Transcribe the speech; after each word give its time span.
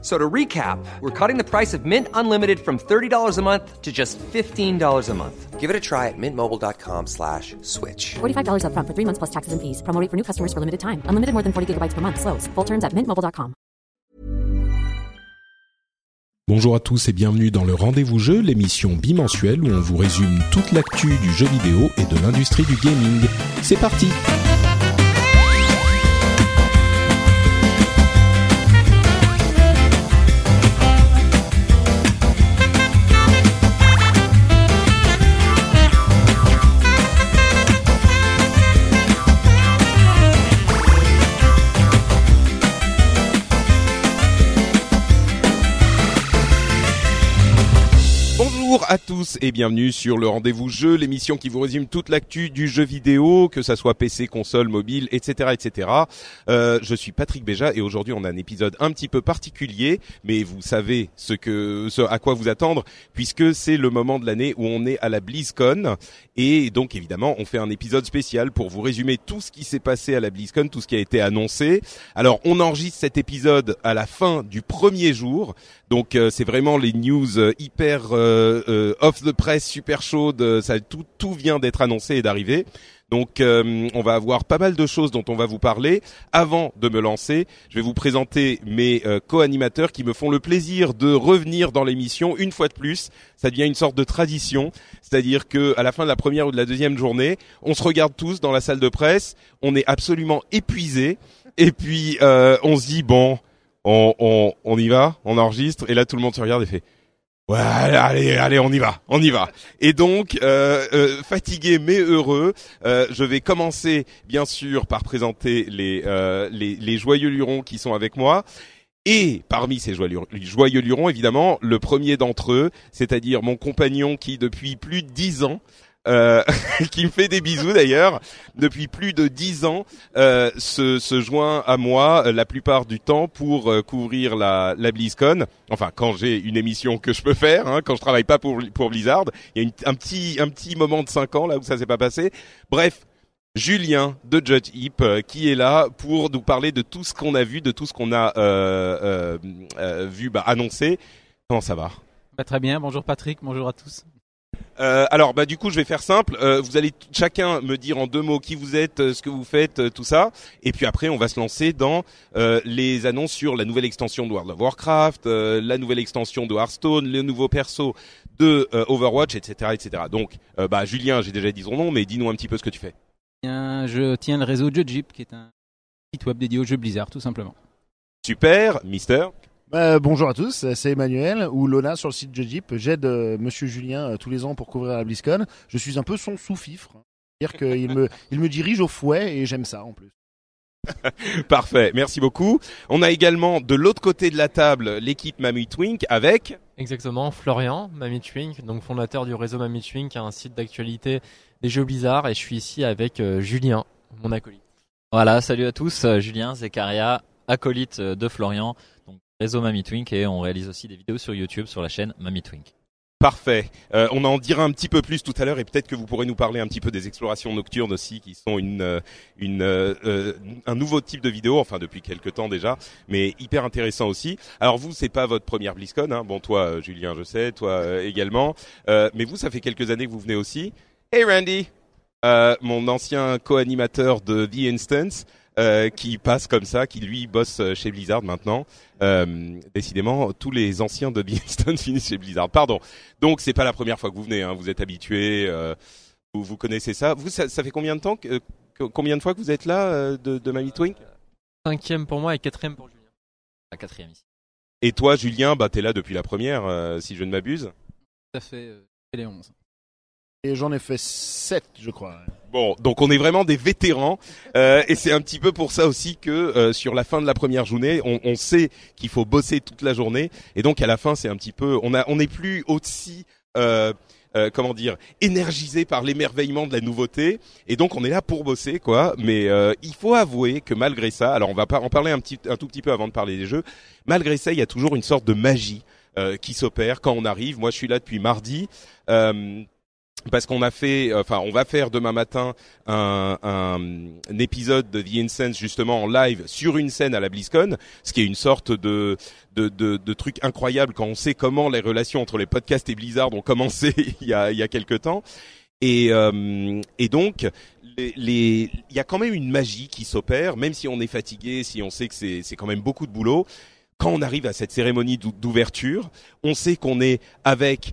So 0.00 0.16
to 0.16 0.30
recap, 0.30 0.78
we're 1.00 1.10
cutting 1.10 1.38
the 1.38 1.44
price 1.44 1.74
of 1.74 1.84
Mint 1.84 2.06
Unlimited 2.14 2.60
from 2.60 2.78
$30 2.78 3.36
a 3.36 3.42
month 3.42 3.82
to 3.82 3.90
just 3.90 4.16
$15 4.32 5.08
a 5.08 5.14
month. 5.14 5.58
Give 5.58 5.70
it 5.70 5.74
a 5.74 5.80
try 5.80 6.06
at 6.06 6.14
mintmobile.com 6.16 7.08
slash 7.08 7.56
switch. 7.62 8.14
$45 8.20 8.62
upfront 8.62 8.86
for 8.86 8.94
three 8.94 9.04
months 9.04 9.18
plus 9.18 9.30
taxes 9.30 9.52
and 9.52 9.60
fees. 9.60 9.82
Promo 9.82 10.00
rate 10.00 10.08
for 10.08 10.16
new 10.16 10.22
customers 10.22 10.52
for 10.52 10.60
limited 10.60 10.78
time. 10.78 11.02
Unlimited 11.06 11.32
more 11.34 11.42
than 11.42 11.52
40 11.52 11.74
gigabytes 11.74 11.94
per 11.94 12.00
month. 12.00 12.20
Slows. 12.20 12.46
Full 12.54 12.64
terms 12.64 12.84
at 12.84 12.94
mintmobile.com. 12.94 13.54
Bonjour 16.48 16.74
à 16.74 16.80
tous 16.80 17.10
et 17.10 17.12
bienvenue 17.12 17.50
dans 17.50 17.64
le 17.64 17.74
Rendez-vous 17.74 18.18
Jeu, 18.18 18.40
l'émission 18.40 18.94
bimensuelle 18.94 19.62
où 19.62 19.68
on 19.68 19.80
vous 19.80 19.98
résume 19.98 20.38
toute 20.50 20.72
l'actu 20.72 21.08
du 21.08 21.30
jeu 21.32 21.44
vidéo 21.44 21.90
et 21.98 22.06
de 22.06 22.22
l'industrie 22.22 22.62
du 22.62 22.74
gaming. 22.76 23.20
C'est 23.60 23.76
parti 23.76 24.08
Bonjour 48.78 48.92
à 48.92 48.98
tous 48.98 49.38
et 49.40 49.50
bienvenue 49.50 49.90
sur 49.90 50.18
le 50.18 50.28
Rendez-vous 50.28 50.68
Jeu, 50.68 50.94
l'émission 50.94 51.36
qui 51.36 51.48
vous 51.48 51.58
résume 51.58 51.88
toute 51.88 52.08
l'actu 52.08 52.48
du 52.48 52.68
jeu 52.68 52.84
vidéo, 52.84 53.48
que 53.48 53.60
ça 53.60 53.74
soit 53.74 53.94
PC, 53.94 54.28
console, 54.28 54.68
mobile, 54.68 55.08
etc., 55.10 55.50
etc. 55.52 55.88
Euh, 56.48 56.78
je 56.80 56.94
suis 56.94 57.10
Patrick 57.10 57.44
Béja 57.44 57.72
et 57.74 57.80
aujourd'hui 57.80 58.12
on 58.12 58.22
a 58.22 58.28
un 58.28 58.36
épisode 58.36 58.76
un 58.78 58.92
petit 58.92 59.08
peu 59.08 59.20
particulier, 59.20 60.00
mais 60.22 60.44
vous 60.44 60.62
savez 60.62 61.10
ce 61.16 61.34
que, 61.34 61.88
ce 61.90 62.02
à 62.02 62.20
quoi 62.20 62.34
vous 62.34 62.48
attendre, 62.48 62.84
puisque 63.14 63.52
c'est 63.52 63.78
le 63.78 63.90
moment 63.90 64.20
de 64.20 64.26
l'année 64.26 64.54
où 64.56 64.64
on 64.64 64.86
est 64.86 65.00
à 65.00 65.08
la 65.08 65.18
BlizzCon 65.18 65.96
et 66.36 66.70
donc 66.70 66.94
évidemment 66.94 67.34
on 67.38 67.44
fait 67.44 67.58
un 67.58 67.70
épisode 67.70 68.06
spécial 68.06 68.52
pour 68.52 68.70
vous 68.70 68.80
résumer 68.80 69.18
tout 69.18 69.40
ce 69.40 69.50
qui 69.50 69.64
s'est 69.64 69.80
passé 69.80 70.14
à 70.14 70.20
la 70.20 70.30
BlizzCon, 70.30 70.68
tout 70.68 70.80
ce 70.80 70.86
qui 70.86 70.94
a 70.94 71.00
été 71.00 71.20
annoncé. 71.20 71.82
Alors 72.14 72.38
on 72.44 72.60
enregistre 72.60 73.00
cet 73.00 73.18
épisode 73.18 73.76
à 73.82 73.92
la 73.92 74.06
fin 74.06 74.44
du 74.44 74.62
premier 74.62 75.14
jour, 75.14 75.56
donc 75.90 76.14
euh, 76.14 76.28
c'est 76.30 76.44
vraiment 76.44 76.76
les 76.76 76.92
news 76.92 77.38
euh, 77.38 77.52
hyper 77.58 78.12
euh, 78.12 78.62
euh, 78.68 78.94
off 79.00 79.22
the 79.22 79.32
press, 79.32 79.64
super 79.64 80.02
chaudes. 80.02 80.42
euh, 80.42 80.60
Ça 80.60 80.78
tout 80.80 81.04
tout 81.16 81.32
vient 81.32 81.58
d'être 81.58 81.80
annoncé 81.80 82.16
et 82.16 82.22
d'arriver. 82.22 82.66
Donc 83.10 83.40
euh, 83.40 83.88
on 83.94 84.02
va 84.02 84.14
avoir 84.16 84.44
pas 84.44 84.58
mal 84.58 84.74
de 84.76 84.86
choses 84.86 85.10
dont 85.10 85.24
on 85.28 85.34
va 85.34 85.46
vous 85.46 85.58
parler. 85.58 86.02
Avant 86.32 86.74
de 86.78 86.90
me 86.90 87.00
lancer, 87.00 87.46
je 87.70 87.76
vais 87.76 87.80
vous 87.80 87.94
présenter 87.94 88.60
mes 88.66 89.02
co-animateurs 89.28 89.92
qui 89.92 90.04
me 90.04 90.12
font 90.12 90.28
le 90.30 90.40
plaisir 90.40 90.92
de 90.92 91.14
revenir 91.14 91.72
dans 91.72 91.84
l'émission 91.84 92.36
une 92.36 92.52
fois 92.52 92.68
de 92.68 92.74
plus. 92.74 93.08
Ça 93.38 93.48
devient 93.48 93.64
une 93.64 93.74
sorte 93.74 93.96
de 93.96 94.04
tradition, 94.04 94.72
c'est-à-dire 95.00 95.48
que 95.48 95.72
à 95.78 95.82
la 95.82 95.92
fin 95.92 96.02
de 96.02 96.08
la 96.08 96.16
première 96.16 96.48
ou 96.48 96.52
de 96.52 96.58
la 96.58 96.66
deuxième 96.66 96.98
journée, 96.98 97.38
on 97.62 97.72
se 97.72 97.82
regarde 97.82 98.12
tous 98.14 98.40
dans 98.40 98.52
la 98.52 98.60
salle 98.60 98.78
de 98.80 98.90
presse, 98.90 99.36
on 99.62 99.74
est 99.74 99.84
absolument 99.86 100.42
épuisé 100.52 101.16
et 101.56 101.72
puis 101.72 102.18
on 102.20 102.76
se 102.76 102.86
dit 102.86 103.02
bon, 103.02 103.38
on, 103.90 104.14
on, 104.18 104.52
on 104.64 104.78
y 104.78 104.88
va, 104.88 105.16
on 105.24 105.38
enregistre 105.38 105.88
et 105.88 105.94
là 105.94 106.04
tout 106.04 106.16
le 106.16 106.22
monde 106.22 106.34
se 106.34 106.40
regarde 106.42 106.62
et 106.62 106.66
fait 106.66 106.82
Ouais, 107.48 107.58
allez, 107.58 108.32
allez, 108.32 108.58
on 108.58 108.70
y 108.70 108.78
va, 108.78 109.00
on 109.08 109.22
y 109.22 109.30
va. 109.30 109.48
Et 109.80 109.94
donc, 109.94 110.38
euh, 110.42 110.86
euh, 110.92 111.22
fatigué 111.22 111.78
mais 111.78 111.98
heureux, 111.98 112.52
euh, 112.84 113.06
je 113.10 113.24
vais 113.24 113.40
commencer 113.40 114.04
bien 114.26 114.44
sûr 114.44 114.86
par 114.86 115.02
présenter 115.02 115.64
les, 115.64 116.02
euh, 116.04 116.50
les, 116.52 116.76
les 116.76 116.98
joyeux 116.98 117.30
lurons 117.30 117.62
qui 117.62 117.78
sont 117.78 117.94
avec 117.94 118.18
moi. 118.18 118.44
Et 119.06 119.40
parmi 119.48 119.80
ces 119.80 119.94
joyeux, 119.94 120.20
lurons, 120.82 121.08
évidemment, 121.08 121.58
le 121.62 121.78
premier 121.78 122.18
d'entre 122.18 122.52
eux, 122.52 122.70
c'est-à-dire 122.92 123.42
mon 123.42 123.56
compagnon 123.56 124.18
qui 124.18 124.36
depuis 124.36 124.76
plus 124.76 125.02
de 125.02 125.08
dix 125.08 125.42
ans 125.42 125.62
euh, 126.08 126.42
qui 126.90 127.04
me 127.04 127.10
fait 127.10 127.28
des 127.28 127.40
bisous 127.40 127.72
d'ailleurs, 127.72 128.20
depuis 128.56 128.88
plus 128.88 129.12
de 129.12 129.28
dix 129.28 129.64
ans, 129.64 129.86
euh, 130.16 130.50
se, 130.56 130.98
se 130.98 131.20
joint 131.20 131.62
à 131.66 131.76
moi 131.76 132.24
euh, 132.26 132.32
la 132.32 132.44
plupart 132.44 132.86
du 132.86 132.98
temps 132.98 133.28
pour 133.28 133.70
euh, 133.70 133.82
couvrir 133.82 134.36
la, 134.36 134.74
la 134.76 134.90
BlizzCon. 134.92 135.46
Enfin, 135.70 135.90
quand 135.94 136.16
j'ai 136.16 136.38
une 136.38 136.56
émission 136.56 136.98
que 136.98 137.12
je 137.12 137.22
peux 137.22 137.34
faire, 137.34 137.68
hein, 137.68 137.80
quand 137.84 137.94
je 137.94 138.00
travaille 138.00 138.24
pas 138.24 138.38
pour, 138.38 138.58
pour 138.74 138.90
Blizzard, 138.90 139.26
il 139.54 139.62
y 139.62 139.66
a 139.66 139.88
un 139.88 139.94
petit 139.94 140.38
un 140.40 140.48
petit 140.48 140.76
moment 140.76 141.02
de 141.02 141.08
cinq 141.08 141.34
ans 141.34 141.46
là 141.46 141.58
où 141.58 141.62
ça 141.62 141.78
s'est 141.78 141.86
pas 141.86 141.98
passé. 141.98 142.32
Bref. 142.70 143.00
Julien 143.54 144.16
de 144.24 144.40
Judge 144.44 144.70
Heap 144.74 145.00
euh, 145.00 145.20
qui 145.20 145.50
est 145.50 145.54
là 145.54 145.88
pour 145.90 146.30
nous 146.30 146.40
parler 146.40 146.70
de 146.70 146.82
tout 146.82 147.04
ce 147.04 147.12
qu'on 147.12 147.34
a 147.34 147.44
vu, 147.44 147.60
de 147.60 147.72
tout 147.72 147.86
ce 147.86 147.92
qu'on 147.92 148.12
a 148.12 148.32
euh, 148.38 149.38
euh, 149.78 150.06
vu 150.06 150.30
bah, 150.30 150.42
annoncé. 150.46 150.98
Comment 151.48 151.60
ça 151.60 151.74
va? 151.74 151.90
Bah, 152.36 152.44
très 152.44 152.60
bien, 152.60 152.78
bonjour 152.78 153.02
Patrick, 153.02 153.38
bonjour 153.42 153.68
à 153.68 153.72
tous. 153.72 154.04
Euh, 154.80 155.06
alors, 155.10 155.34
bah 155.34 155.46
du 155.46 155.56
coup, 155.58 155.70
je 155.70 155.76
vais 155.76 155.84
faire 155.84 156.02
simple. 156.02 156.36
Euh, 156.40 156.60
vous 156.60 156.76
allez 156.76 156.92
chacun 157.10 157.60
me 157.60 157.76
dire 157.76 157.98
en 157.98 158.06
deux 158.06 158.22
mots 158.22 158.38
qui 158.38 158.54
vous 158.54 158.76
êtes, 158.76 159.00
euh, 159.00 159.14
ce 159.14 159.22
que 159.22 159.30
vous 159.30 159.44
faites, 159.44 159.92
tout 159.92 160.04
ça, 160.04 160.30
et 160.62 160.72
puis 160.72 160.86
après, 160.86 161.08
on 161.08 161.16
va 161.16 161.28
se 161.28 161.38
lancer 161.38 161.72
dans 161.72 162.04
les 162.64 163.06
annonces 163.06 163.32
sur 163.32 163.56
la 163.56 163.64
nouvelle 163.64 163.84
extension 163.84 164.26
de 164.26 164.32
World 164.32 164.50
of 164.50 164.60
Warcraft, 164.60 165.26
la 165.26 165.78
nouvelle 165.78 165.98
extension 165.98 166.46
de 166.46 166.54
Hearthstone, 166.54 167.08
le 167.08 167.22
nouveau 167.22 167.48
perso 167.48 167.94
de 168.38 168.68
Overwatch, 168.72 169.34
etc., 169.34 169.72
etc. 169.74 170.04
Donc, 170.10 170.34
bah 170.70 170.84
Julien, 170.84 171.22
j'ai 171.22 171.32
déjà 171.32 171.50
dit 171.50 171.62
son 171.62 171.76
nom, 171.76 171.90
mais 171.90 172.04
dis-nous 172.04 172.28
un 172.28 172.34
petit 172.34 172.48
peu 172.48 172.56
ce 172.56 172.62
que 172.62 172.70
tu 172.70 172.78
fais. 172.78 172.94
Je 173.42 174.14
tiens 174.16 174.38
le 174.38 174.44
réseau 174.44 174.70
Judgeip, 174.72 175.12
qui 175.12 175.22
est 175.22 175.32
un 175.32 175.50
site 176.14 176.26
web 176.26 176.38
dédié 176.38 176.58
aux 176.58 176.64
jeux 176.64 176.76
Blizzard, 176.76 177.10
tout 177.10 177.20
simplement. 177.20 177.54
Super, 178.24 178.80
Mister. 178.84 179.28
Bah, 179.70 179.98
bonjour 179.98 180.30
à 180.30 180.34
tous, 180.34 180.64
c'est 180.74 180.92
Emmanuel 180.92 181.46
ou 181.52 181.66
Lona 181.66 181.94
sur 181.94 182.08
le 182.08 182.14
site 182.14 182.30
de 182.30 182.42
Jeep. 182.42 182.74
J'aide 182.76 183.04
euh, 183.04 183.36
Monsieur 183.38 183.66
Julien 183.66 184.12
euh, 184.12 184.16
tous 184.16 184.30
les 184.30 184.46
ans 184.46 184.54
pour 184.54 184.66
couvrir 184.66 184.96
la 184.96 185.04
BlizzCon. 185.04 185.44
Je 185.68 185.76
suis 185.76 185.98
un 185.98 186.02
peu 186.02 186.16
son 186.16 186.38
sous-fifre, 186.38 186.96
c'est-à-dire 187.38 187.58
qu'il 187.58 187.94
me, 187.94 188.08
il 188.30 188.40
me 188.40 188.48
dirige 188.48 188.80
au 188.80 188.88
fouet 188.88 189.36
et 189.36 189.44
j'aime 189.44 189.66
ça 189.66 189.84
en 189.84 189.92
plus. 189.92 190.10
Parfait, 191.48 191.92
merci 191.94 192.18
beaucoup. 192.18 192.60
On 192.88 193.02
a 193.02 193.10
également 193.10 193.60
de 193.60 193.74
l'autre 193.74 194.00
côté 194.00 194.30
de 194.30 194.38
la 194.38 194.48
table 194.48 194.96
l'équipe 194.98 195.38
Mamie 195.38 195.66
Twink 195.66 196.06
avec. 196.08 196.58
Exactement, 196.78 197.30
Florian, 197.30 197.90
Mamie 197.92 198.20
Twink, 198.20 198.64
donc 198.64 198.82
fondateur 198.82 199.26
du 199.26 199.34
réseau 199.34 199.58
Mamie 199.58 199.82
Twink, 199.82 200.16
un 200.16 200.30
site 200.30 200.54
d'actualité 200.54 201.20
des 201.60 201.68
jeux 201.68 201.84
Blizzard, 201.84 202.26
et 202.26 202.32
je 202.34 202.38
suis 202.38 202.56
ici 202.56 202.84
avec 202.84 203.20
euh, 203.20 203.40
Julien, 203.40 203.84
mon 204.22 204.32
acolyte. 204.32 204.62
Voilà, 205.12 205.42
salut 205.42 205.66
à 205.66 205.72
tous, 205.72 206.04
euh, 206.04 206.20
Julien, 206.20 206.54
Zekaria, 206.54 207.22
acolyte 207.48 207.98
euh, 207.98 208.14
de 208.14 208.28
Florian, 208.28 208.76
donc 209.06 209.18
réseau 209.40 209.60
Mamie 209.60 209.84
Twink 209.84 210.12
et 210.12 210.26
on 210.26 210.40
réalise 210.40 210.68
aussi 210.68 210.88
des 210.88 210.96
vidéos 210.96 211.18
sur 211.18 211.32
YouTube 211.32 211.66
sur 211.66 211.80
la 211.80 211.88
chaîne 211.88 212.12
Mamie 212.18 212.42
Twink. 212.42 212.74
Parfait. 213.20 213.70
Euh, 213.94 214.08
on 214.12 214.24
en 214.24 214.38
dira 214.38 214.62
un 214.64 214.70
petit 214.70 214.88
peu 214.88 215.02
plus 215.02 215.22
tout 215.22 215.34
à 215.38 215.44
l'heure 215.44 215.58
et 215.58 215.64
peut-être 215.64 215.88
que 215.88 215.96
vous 215.96 216.06
pourrez 216.06 216.26
nous 216.26 216.36
parler 216.36 216.60
un 216.60 216.68
petit 216.68 216.80
peu 216.80 216.92
des 216.92 217.08
explorations 217.08 217.52
nocturnes 217.52 217.92
aussi, 217.92 218.20
qui 218.20 218.34
sont 218.34 218.58
une, 218.58 218.80
euh, 218.80 219.00
une, 219.36 219.62
euh, 219.62 219.94
euh, 220.04 220.32
un 220.66 220.74
nouveau 220.76 221.00
type 221.00 221.20
de 221.20 221.28
vidéo, 221.28 221.58
enfin 221.58 221.78
depuis 221.80 222.00
quelques 222.00 222.34
temps 222.34 222.48
déjà, 222.48 222.78
mais 223.08 223.34
hyper 223.40 223.64
intéressant 223.64 224.06
aussi. 224.06 224.38
Alors 224.60 224.78
vous, 224.78 224.92
c'est 224.92 225.08
pas 225.08 225.26
votre 225.26 225.44
première 225.44 225.74
BlizzCon, 225.74 226.10
hein. 226.12 226.24
bon 226.24 226.38
toi, 226.38 226.60
euh, 226.62 226.80
Julien, 226.80 227.14
je 227.16 227.24
sais, 227.24 227.50
toi 227.50 227.70
euh, 227.70 228.06
également, 228.06 228.54
mais 228.86 229.24
vous, 229.24 229.36
ça 229.36 229.50
fait 229.50 229.60
quelques 229.60 229.90
années 229.90 230.06
que 230.06 230.12
vous 230.12 230.20
venez 230.20 230.36
aussi. 230.36 230.72
Hey 231.12 231.24
Randy, 231.24 231.68
mon 232.60 232.86
ancien 232.86 233.38
co-animateur 233.38 234.20
de 234.20 234.46
The 234.46 234.72
Instance. 234.72 235.26
Euh, 235.58 235.88
qui 235.90 236.18
passe 236.18 236.46
comme 236.46 236.64
ça, 236.64 236.86
qui 236.86 237.00
lui 237.00 237.26
bosse 237.26 237.60
euh, 237.60 237.74
chez 237.74 237.90
Blizzard 237.90 238.22
maintenant. 238.22 238.64
Euh, 239.02 239.60
décidément, 239.74 240.32
tous 240.32 240.50
les 240.50 240.80
anciens 240.80 241.10
de 241.10 241.20
The 241.22 241.32
Instance 241.44 241.82
finissent 241.84 242.08
chez 242.08 242.18
Blizzard. 242.18 242.48
Pardon. 242.50 242.80
Donc 243.20 243.40
c'est 243.40 243.52
pas 243.52 243.64
la 243.64 243.72
première 243.72 243.98
fois 243.98 244.10
que 244.10 244.14
vous 244.16 244.22
venez, 244.22 244.42
hein. 244.42 244.52
vous 244.54 244.70
êtes 244.70 244.80
habitué, 244.80 245.46
euh, 245.48 245.74
vous, 246.32 246.44
vous 246.44 246.56
connaissez 246.56 246.94
ça. 246.94 247.14
Vous, 247.14 247.28
ça, 247.28 247.48
ça 247.48 247.62
fait 247.62 247.70
combien 247.70 247.96
de 247.96 248.00
temps, 248.00 248.16
que, 248.16 248.40
que- 248.74 248.84
combien 248.84 249.16
de 249.16 249.22
fois 249.22 249.34
que 249.34 249.38
vous 249.38 249.50
êtes 249.50 249.64
là 249.64 249.86
euh, 249.88 250.16
de, 250.16 250.38
de 250.38 250.50
Mamie 250.52 250.72
Twink? 250.72 250.96
Cinquième 251.66 252.06
pour 252.06 252.20
moi 252.20 252.34
et 252.34 252.38
quatrième 252.38 252.76
pour 252.76 252.88
Julien. 252.88 253.00
La 253.72 253.76
quatrième 253.78 254.10
ici. 254.12 254.22
Et 254.80 254.92
toi, 254.92 255.16
Julien, 255.16 255.56
bah 255.56 255.68
t'es 255.68 255.82
là 255.82 255.92
depuis 255.92 256.14
la 256.14 256.22
première, 256.22 256.64
euh, 256.64 257.00
si 257.00 257.16
je 257.16 257.24
ne 257.24 257.30
m'abuse. 257.32 257.72
Ça 258.32 258.40
fait 258.40 258.68
euh, 258.68 258.80
les 259.12 259.26
11. 259.26 259.50
Et 260.44 260.54
j'en 260.54 260.70
ai 260.72 260.78
fait 260.78 260.98
7, 260.98 261.64
je 261.80 261.90
crois. 261.90 262.20
Bon, 262.50 262.76
donc 262.80 263.02
on 263.02 263.10
est 263.10 263.18
vraiment 263.18 263.44
des 263.44 263.58
vétérans, 263.58 264.18
euh, 264.56 264.82
et 264.88 264.94
c'est 264.94 265.12
un 265.12 265.20
petit 265.20 265.38
peu 265.38 265.52
pour 265.52 265.70
ça 265.70 265.86
aussi 265.86 266.16
que 266.16 266.30
euh, 266.30 266.72
sur 266.72 266.94
la 266.94 267.04
fin 267.04 267.20
de 267.20 267.26
la 267.26 267.34
première 267.34 267.66
journée, 267.66 268.00
on, 268.04 268.20
on 268.24 268.36
sait 268.36 268.70
qu'il 268.96 269.10
faut 269.10 269.26
bosser 269.26 269.60
toute 269.60 269.82
la 269.82 269.92
journée, 269.92 270.30
et 270.56 270.62
donc 270.62 270.80
à 270.80 270.86
la 270.86 270.96
fin, 270.96 271.14
c'est 271.14 271.28
un 271.28 271.36
petit 271.36 271.52
peu, 271.52 271.78
on 271.82 271.92
a, 271.92 272.04
on 272.08 272.16
n'est 272.16 272.26
plus 272.26 272.64
aussi 272.66 273.26
euh, 273.58 273.92
euh, 274.36 274.50
comment 274.52 274.74
dire, 274.74 274.96
énergisés 275.20 275.84
par 275.84 276.02
l'émerveillement 276.02 276.66
de 276.66 276.72
la 276.72 276.80
nouveauté, 276.80 277.40
et 277.66 277.76
donc 277.76 277.96
on 277.96 278.04
est 278.04 278.10
là 278.10 278.22
pour 278.22 278.44
bosser, 278.44 278.78
quoi. 278.78 279.14
Mais 279.18 279.48
euh, 279.48 279.72
il 279.82 279.94
faut 279.94 280.14
avouer 280.14 280.60
que 280.60 280.74
malgré 280.74 281.10
ça, 281.10 281.34
alors 281.34 281.50
on 281.50 281.54
va 281.54 281.66
pas 281.66 281.80
en 281.80 281.88
parler 281.88 282.12
un 282.12 282.20
petit, 282.20 282.38
un 282.48 282.56
tout 282.56 282.66
petit 282.66 282.82
peu 282.82 282.92
avant 282.92 283.08
de 283.08 283.12
parler 283.12 283.36
des 283.36 283.46
jeux. 283.46 283.62
Malgré 284.06 284.36
ça, 284.36 284.52
il 284.52 284.58
y 284.58 284.62
a 284.62 284.66
toujours 284.66 284.96
une 284.96 285.02
sorte 285.02 285.24
de 285.24 285.34
magie 285.34 285.82
euh, 286.18 286.36
qui 286.36 286.52
s'opère 286.54 287.00
quand 287.00 287.12
on 287.12 287.24
arrive. 287.24 287.58
Moi, 287.58 287.70
je 287.70 287.76
suis 287.76 287.88
là 287.88 287.98
depuis 287.98 288.18
mardi. 288.18 288.68
Euh, 290.26 290.30
parce 290.30 290.46
qu'on 290.46 290.62
a 290.62 290.70
fait, 290.70 291.12
enfin, 291.14 291.38
on 291.38 291.50
va 291.50 291.64
faire 291.64 291.90
demain 291.90 292.12
matin 292.12 292.54
un, 292.86 293.38
un, 293.42 293.78
un 294.30 294.38
épisode 294.38 294.90
de 294.90 295.00
The 295.02 295.16
Incense 295.16 295.58
justement 295.58 296.02
en 296.02 296.06
live 296.06 296.42
sur 296.46 296.76
une 296.76 296.90
scène 296.90 297.14
à 297.14 297.20
la 297.20 297.28
BlizzCon, 297.28 297.76
ce 298.02 298.12
qui 298.12 298.20
est 298.22 298.26
une 298.26 298.34
sorte 298.34 298.72
de 298.72 299.16
de, 299.54 299.68
de, 299.68 299.96
de 299.96 300.12
truc 300.14 300.36
incroyable 300.42 300.92
quand 300.94 301.06
on 301.06 301.14
sait 301.16 301.34
comment 301.34 301.68
les 301.68 301.80
relations 301.80 302.20
entre 302.22 302.38
les 302.38 302.46
podcasts 302.46 302.88
et 302.88 302.94
Blizzard 302.94 303.32
ont 303.34 303.42
commencé 303.42 303.92
il 304.20 304.28
y 304.28 304.34
a 304.34 304.52
il 304.52 304.58
y 304.58 304.62
a 304.62 304.68
quelque 304.68 304.94
temps. 304.94 305.22
Et, 305.80 306.08
euh, 306.10 306.80
et 306.98 307.08
donc, 307.08 307.48
il 307.98 308.68
y 308.90 308.98
a 308.98 309.04
quand 309.04 309.18
même 309.18 309.34
une 309.34 309.50
magie 309.50 309.88
qui 309.88 310.04
s'opère, 310.04 310.56
même 310.56 310.74
si 310.74 310.88
on 310.88 311.00
est 311.00 311.06
fatigué, 311.06 311.62
si 311.62 311.82
on 311.82 311.90
sait 311.90 312.08
que 312.08 312.14
c'est 312.14 312.56
quand 312.56 312.66
même 312.66 312.80
beaucoup 312.80 313.06
de 313.06 313.12
boulot. 313.12 313.46
Quand 313.96 314.10
on 314.10 314.22
arrive 314.22 314.46
à 314.46 314.52
cette 314.52 314.70
cérémonie 314.70 315.18
d'ou- 315.18 315.32
d'ouverture, 315.32 316.10
on 316.44 316.54
sait 316.54 316.76
qu'on 316.76 317.00
est 317.00 317.20
avec 317.44 317.92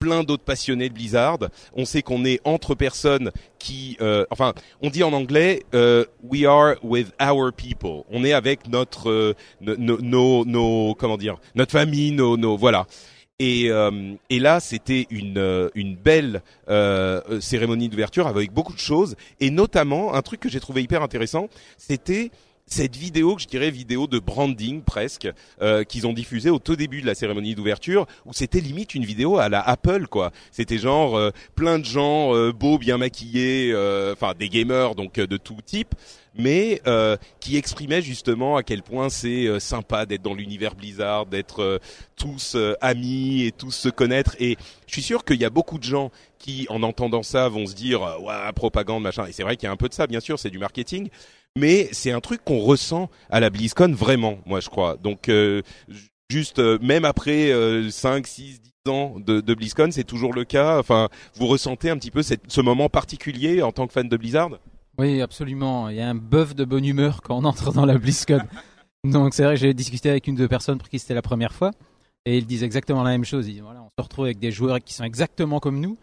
plein 0.00 0.24
d'autres 0.24 0.42
passionnés 0.42 0.88
de 0.88 0.94
Blizzard. 0.94 1.38
On 1.74 1.84
sait 1.84 2.00
qu'on 2.02 2.24
est 2.24 2.40
entre 2.44 2.74
personnes 2.74 3.30
qui, 3.58 3.98
euh, 4.00 4.24
enfin, 4.30 4.54
on 4.80 4.88
dit 4.88 5.02
en 5.04 5.12
anglais, 5.12 5.62
euh, 5.74 6.04
we 6.22 6.44
are 6.46 6.74
with 6.82 7.12
our 7.22 7.52
people. 7.52 8.02
On 8.10 8.24
est 8.24 8.32
avec 8.32 8.66
notre, 8.66 9.10
euh, 9.10 9.34
no- 9.60 9.76
no- 9.76 9.98
nos, 10.00 10.44
nos, 10.46 10.94
comment 10.94 11.18
dire, 11.18 11.36
notre 11.54 11.72
famille, 11.72 12.12
nos, 12.12 12.38
nos, 12.38 12.56
voilà. 12.56 12.86
Et, 13.38 13.70
euh, 13.70 14.14
et 14.30 14.38
là, 14.38 14.58
c'était 14.60 15.06
une, 15.10 15.36
euh, 15.38 15.68
une 15.74 15.96
belle 15.96 16.42
euh, 16.70 17.40
cérémonie 17.40 17.90
d'ouverture 17.90 18.26
avec 18.26 18.52
beaucoup 18.52 18.72
de 18.74 18.78
choses, 18.78 19.16
et 19.38 19.50
notamment 19.50 20.14
un 20.14 20.22
truc 20.22 20.40
que 20.40 20.48
j'ai 20.48 20.60
trouvé 20.60 20.82
hyper 20.82 21.02
intéressant, 21.02 21.48
c'était 21.76 22.30
cette 22.70 22.96
vidéo, 22.96 23.34
que 23.34 23.42
je 23.42 23.48
dirais 23.48 23.70
vidéo 23.70 24.06
de 24.06 24.20
branding 24.20 24.82
presque, 24.82 25.28
euh, 25.60 25.82
qu'ils 25.84 26.06
ont 26.06 26.12
diffusée 26.12 26.50
au 26.50 26.60
tout 26.60 26.76
début 26.76 27.02
de 27.02 27.06
la 27.06 27.14
cérémonie 27.14 27.54
d'ouverture, 27.56 28.06
où 28.24 28.32
c'était 28.32 28.60
limite 28.60 28.94
une 28.94 29.04
vidéo 29.04 29.38
à 29.38 29.48
la 29.48 29.60
Apple, 29.60 30.06
quoi. 30.06 30.30
C'était 30.52 30.78
genre 30.78 31.16
euh, 31.16 31.30
plein 31.56 31.80
de 31.80 31.84
gens 31.84 32.34
euh, 32.34 32.52
beaux, 32.52 32.78
bien 32.78 32.96
maquillés, 32.96 33.72
euh, 33.72 34.12
enfin 34.12 34.34
des 34.38 34.48
gamers 34.48 34.94
donc 34.94 35.18
euh, 35.18 35.26
de 35.26 35.36
tout 35.36 35.56
type, 35.66 35.94
mais 36.36 36.80
euh, 36.86 37.16
qui 37.40 37.56
exprimaient 37.56 38.02
justement 38.02 38.56
à 38.56 38.62
quel 38.62 38.82
point 38.82 39.08
c'est 39.08 39.46
euh, 39.46 39.58
sympa 39.58 40.06
d'être 40.06 40.22
dans 40.22 40.34
l'univers 40.34 40.76
Blizzard, 40.76 41.26
d'être 41.26 41.62
euh, 41.62 41.78
tous 42.16 42.54
euh, 42.54 42.74
amis 42.80 43.42
et 43.42 43.52
tous 43.52 43.72
se 43.72 43.88
connaître. 43.88 44.36
Et 44.38 44.56
je 44.86 44.92
suis 44.92 45.02
sûr 45.02 45.24
qu'il 45.24 45.40
y 45.40 45.44
a 45.44 45.50
beaucoup 45.50 45.78
de 45.78 45.84
gens 45.84 46.12
qui, 46.38 46.66
en 46.70 46.84
entendant 46.84 47.24
ça, 47.24 47.48
vont 47.48 47.66
se 47.66 47.74
dire 47.74 48.02
ouais 48.22 48.52
propagande 48.54 49.02
machin. 49.02 49.26
Et 49.26 49.32
c'est 49.32 49.42
vrai 49.42 49.56
qu'il 49.56 49.66
y 49.66 49.68
a 49.68 49.72
un 49.72 49.76
peu 49.76 49.88
de 49.88 49.94
ça, 49.94 50.06
bien 50.06 50.20
sûr, 50.20 50.38
c'est 50.38 50.50
du 50.50 50.58
marketing, 50.58 51.08
mais 51.58 51.88
c'est 51.92 52.12
un 52.12 52.20
truc 52.20 52.42
qu'on 52.44 52.58
ressent 52.60 53.10
à 53.30 53.40
la 53.40 53.50
BlizzCon 53.50 53.92
vraiment, 53.92 54.38
moi 54.46 54.60
je 54.60 54.68
crois. 54.68 54.96
Donc 54.96 55.28
euh, 55.28 55.62
ju- 55.88 56.08
juste 56.30 56.58
euh, 56.58 56.78
même 56.80 57.04
après 57.04 57.50
euh, 57.50 57.90
5, 57.90 58.26
6, 58.26 58.60
10 58.60 58.70
ans 58.90 59.16
de, 59.18 59.40
de 59.40 59.54
BlizzCon, 59.54 59.90
c'est 59.90 60.04
toujours 60.04 60.32
le 60.32 60.44
cas. 60.44 60.78
Enfin, 60.78 61.08
vous 61.34 61.46
ressentez 61.46 61.90
un 61.90 61.96
petit 61.96 62.10
peu 62.10 62.22
cette, 62.22 62.50
ce 62.50 62.60
moment 62.60 62.88
particulier 62.88 63.62
en 63.62 63.72
tant 63.72 63.86
que 63.86 63.92
fan 63.92 64.08
de 64.08 64.16
Blizzard? 64.16 64.50
Oui, 64.98 65.20
absolument. 65.20 65.88
Il 65.88 65.96
y 65.96 66.00
a 66.00 66.08
un 66.08 66.14
bœuf 66.14 66.54
de 66.54 66.64
bonne 66.64 66.84
humeur 66.84 67.22
quand 67.22 67.36
on 67.38 67.44
entre 67.44 67.72
dans 67.72 67.86
la 67.86 67.98
BlizzCon. 67.98 68.40
Donc 69.04 69.32
c'est 69.34 69.44
vrai 69.44 69.54
que 69.54 69.60
j'ai 69.60 69.72
discuté 69.74 70.10
avec 70.10 70.26
une 70.26 70.34
de 70.36 70.46
personnes 70.46 70.78
pour 70.78 70.88
qui 70.88 70.98
c'était 70.98 71.14
la 71.14 71.22
première 71.22 71.52
fois. 71.54 71.70
Et 72.26 72.36
ils 72.38 72.46
disent 72.46 72.62
exactement 72.62 73.02
la 73.02 73.10
même 73.10 73.24
chose. 73.24 73.48
Ils 73.48 73.54
disent, 73.54 73.62
voilà, 73.62 73.80
on 73.82 73.88
se 73.98 74.02
retrouve 74.02 74.26
avec 74.26 74.38
des 74.38 74.52
joueurs 74.52 74.78
qui 74.78 74.92
sont 74.92 75.04
exactement 75.04 75.58
comme 75.58 75.80
nous. 75.80 75.96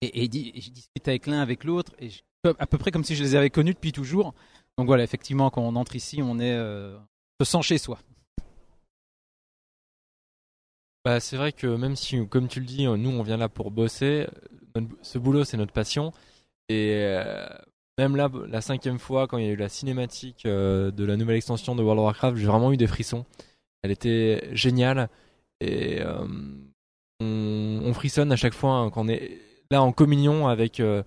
Et, 0.00 0.22
je 0.24 0.70
discute 0.70 1.06
avec 1.08 1.26
l'un, 1.26 1.40
avec 1.40 1.64
l'autre. 1.64 1.92
Et 1.98 2.08
je- 2.08 2.20
à 2.58 2.66
peu 2.66 2.78
près 2.78 2.90
comme 2.90 3.04
si 3.04 3.14
je 3.16 3.22
les 3.22 3.34
avais 3.34 3.50
connus 3.50 3.74
depuis 3.74 3.92
toujours. 3.92 4.32
Donc 4.78 4.86
voilà, 4.86 5.02
effectivement, 5.02 5.50
quand 5.50 5.62
on 5.62 5.76
entre 5.76 5.96
ici, 5.96 6.20
on 6.22 6.38
est, 6.38 6.52
euh, 6.56 6.96
se 7.40 7.44
sent 7.44 7.62
chez 7.62 7.78
soi. 7.78 7.98
Bah, 11.04 11.20
c'est 11.20 11.36
vrai 11.36 11.52
que 11.52 11.66
même 11.66 11.96
si, 11.96 12.26
comme 12.28 12.48
tu 12.48 12.60
le 12.60 12.66
dis, 12.66 12.84
nous 12.86 13.10
on 13.10 13.22
vient 13.22 13.36
là 13.36 13.48
pour 13.48 13.70
bosser, 13.70 14.26
notre- 14.74 14.96
ce 15.02 15.18
boulot 15.18 15.44
c'est 15.44 15.56
notre 15.56 15.72
passion. 15.72 16.12
Et 16.68 16.92
euh, 16.96 17.46
même 17.98 18.16
là, 18.16 18.28
la 18.48 18.60
cinquième 18.60 18.98
fois, 18.98 19.26
quand 19.26 19.38
il 19.38 19.46
y 19.46 19.48
a 19.48 19.52
eu 19.52 19.56
la 19.56 19.68
cinématique 19.68 20.44
euh, 20.46 20.90
de 20.90 21.04
la 21.04 21.16
nouvelle 21.16 21.36
extension 21.36 21.74
de 21.74 21.82
World 21.82 21.98
of 22.00 22.04
Warcraft, 22.06 22.36
j'ai 22.36 22.46
vraiment 22.46 22.72
eu 22.72 22.76
des 22.76 22.86
frissons. 22.86 23.24
Elle 23.82 23.90
était 23.90 24.48
géniale. 24.52 25.08
Et 25.60 26.00
euh, 26.02 26.26
on, 27.20 27.80
on 27.84 27.94
frissonne 27.94 28.30
à 28.32 28.36
chaque 28.36 28.54
fois 28.54 28.72
hein, 28.74 28.90
quand 28.90 29.04
on 29.06 29.08
est 29.08 29.38
là 29.70 29.82
en 29.82 29.92
communion 29.92 30.48
avec 30.48 30.80
euh, 30.80 31.02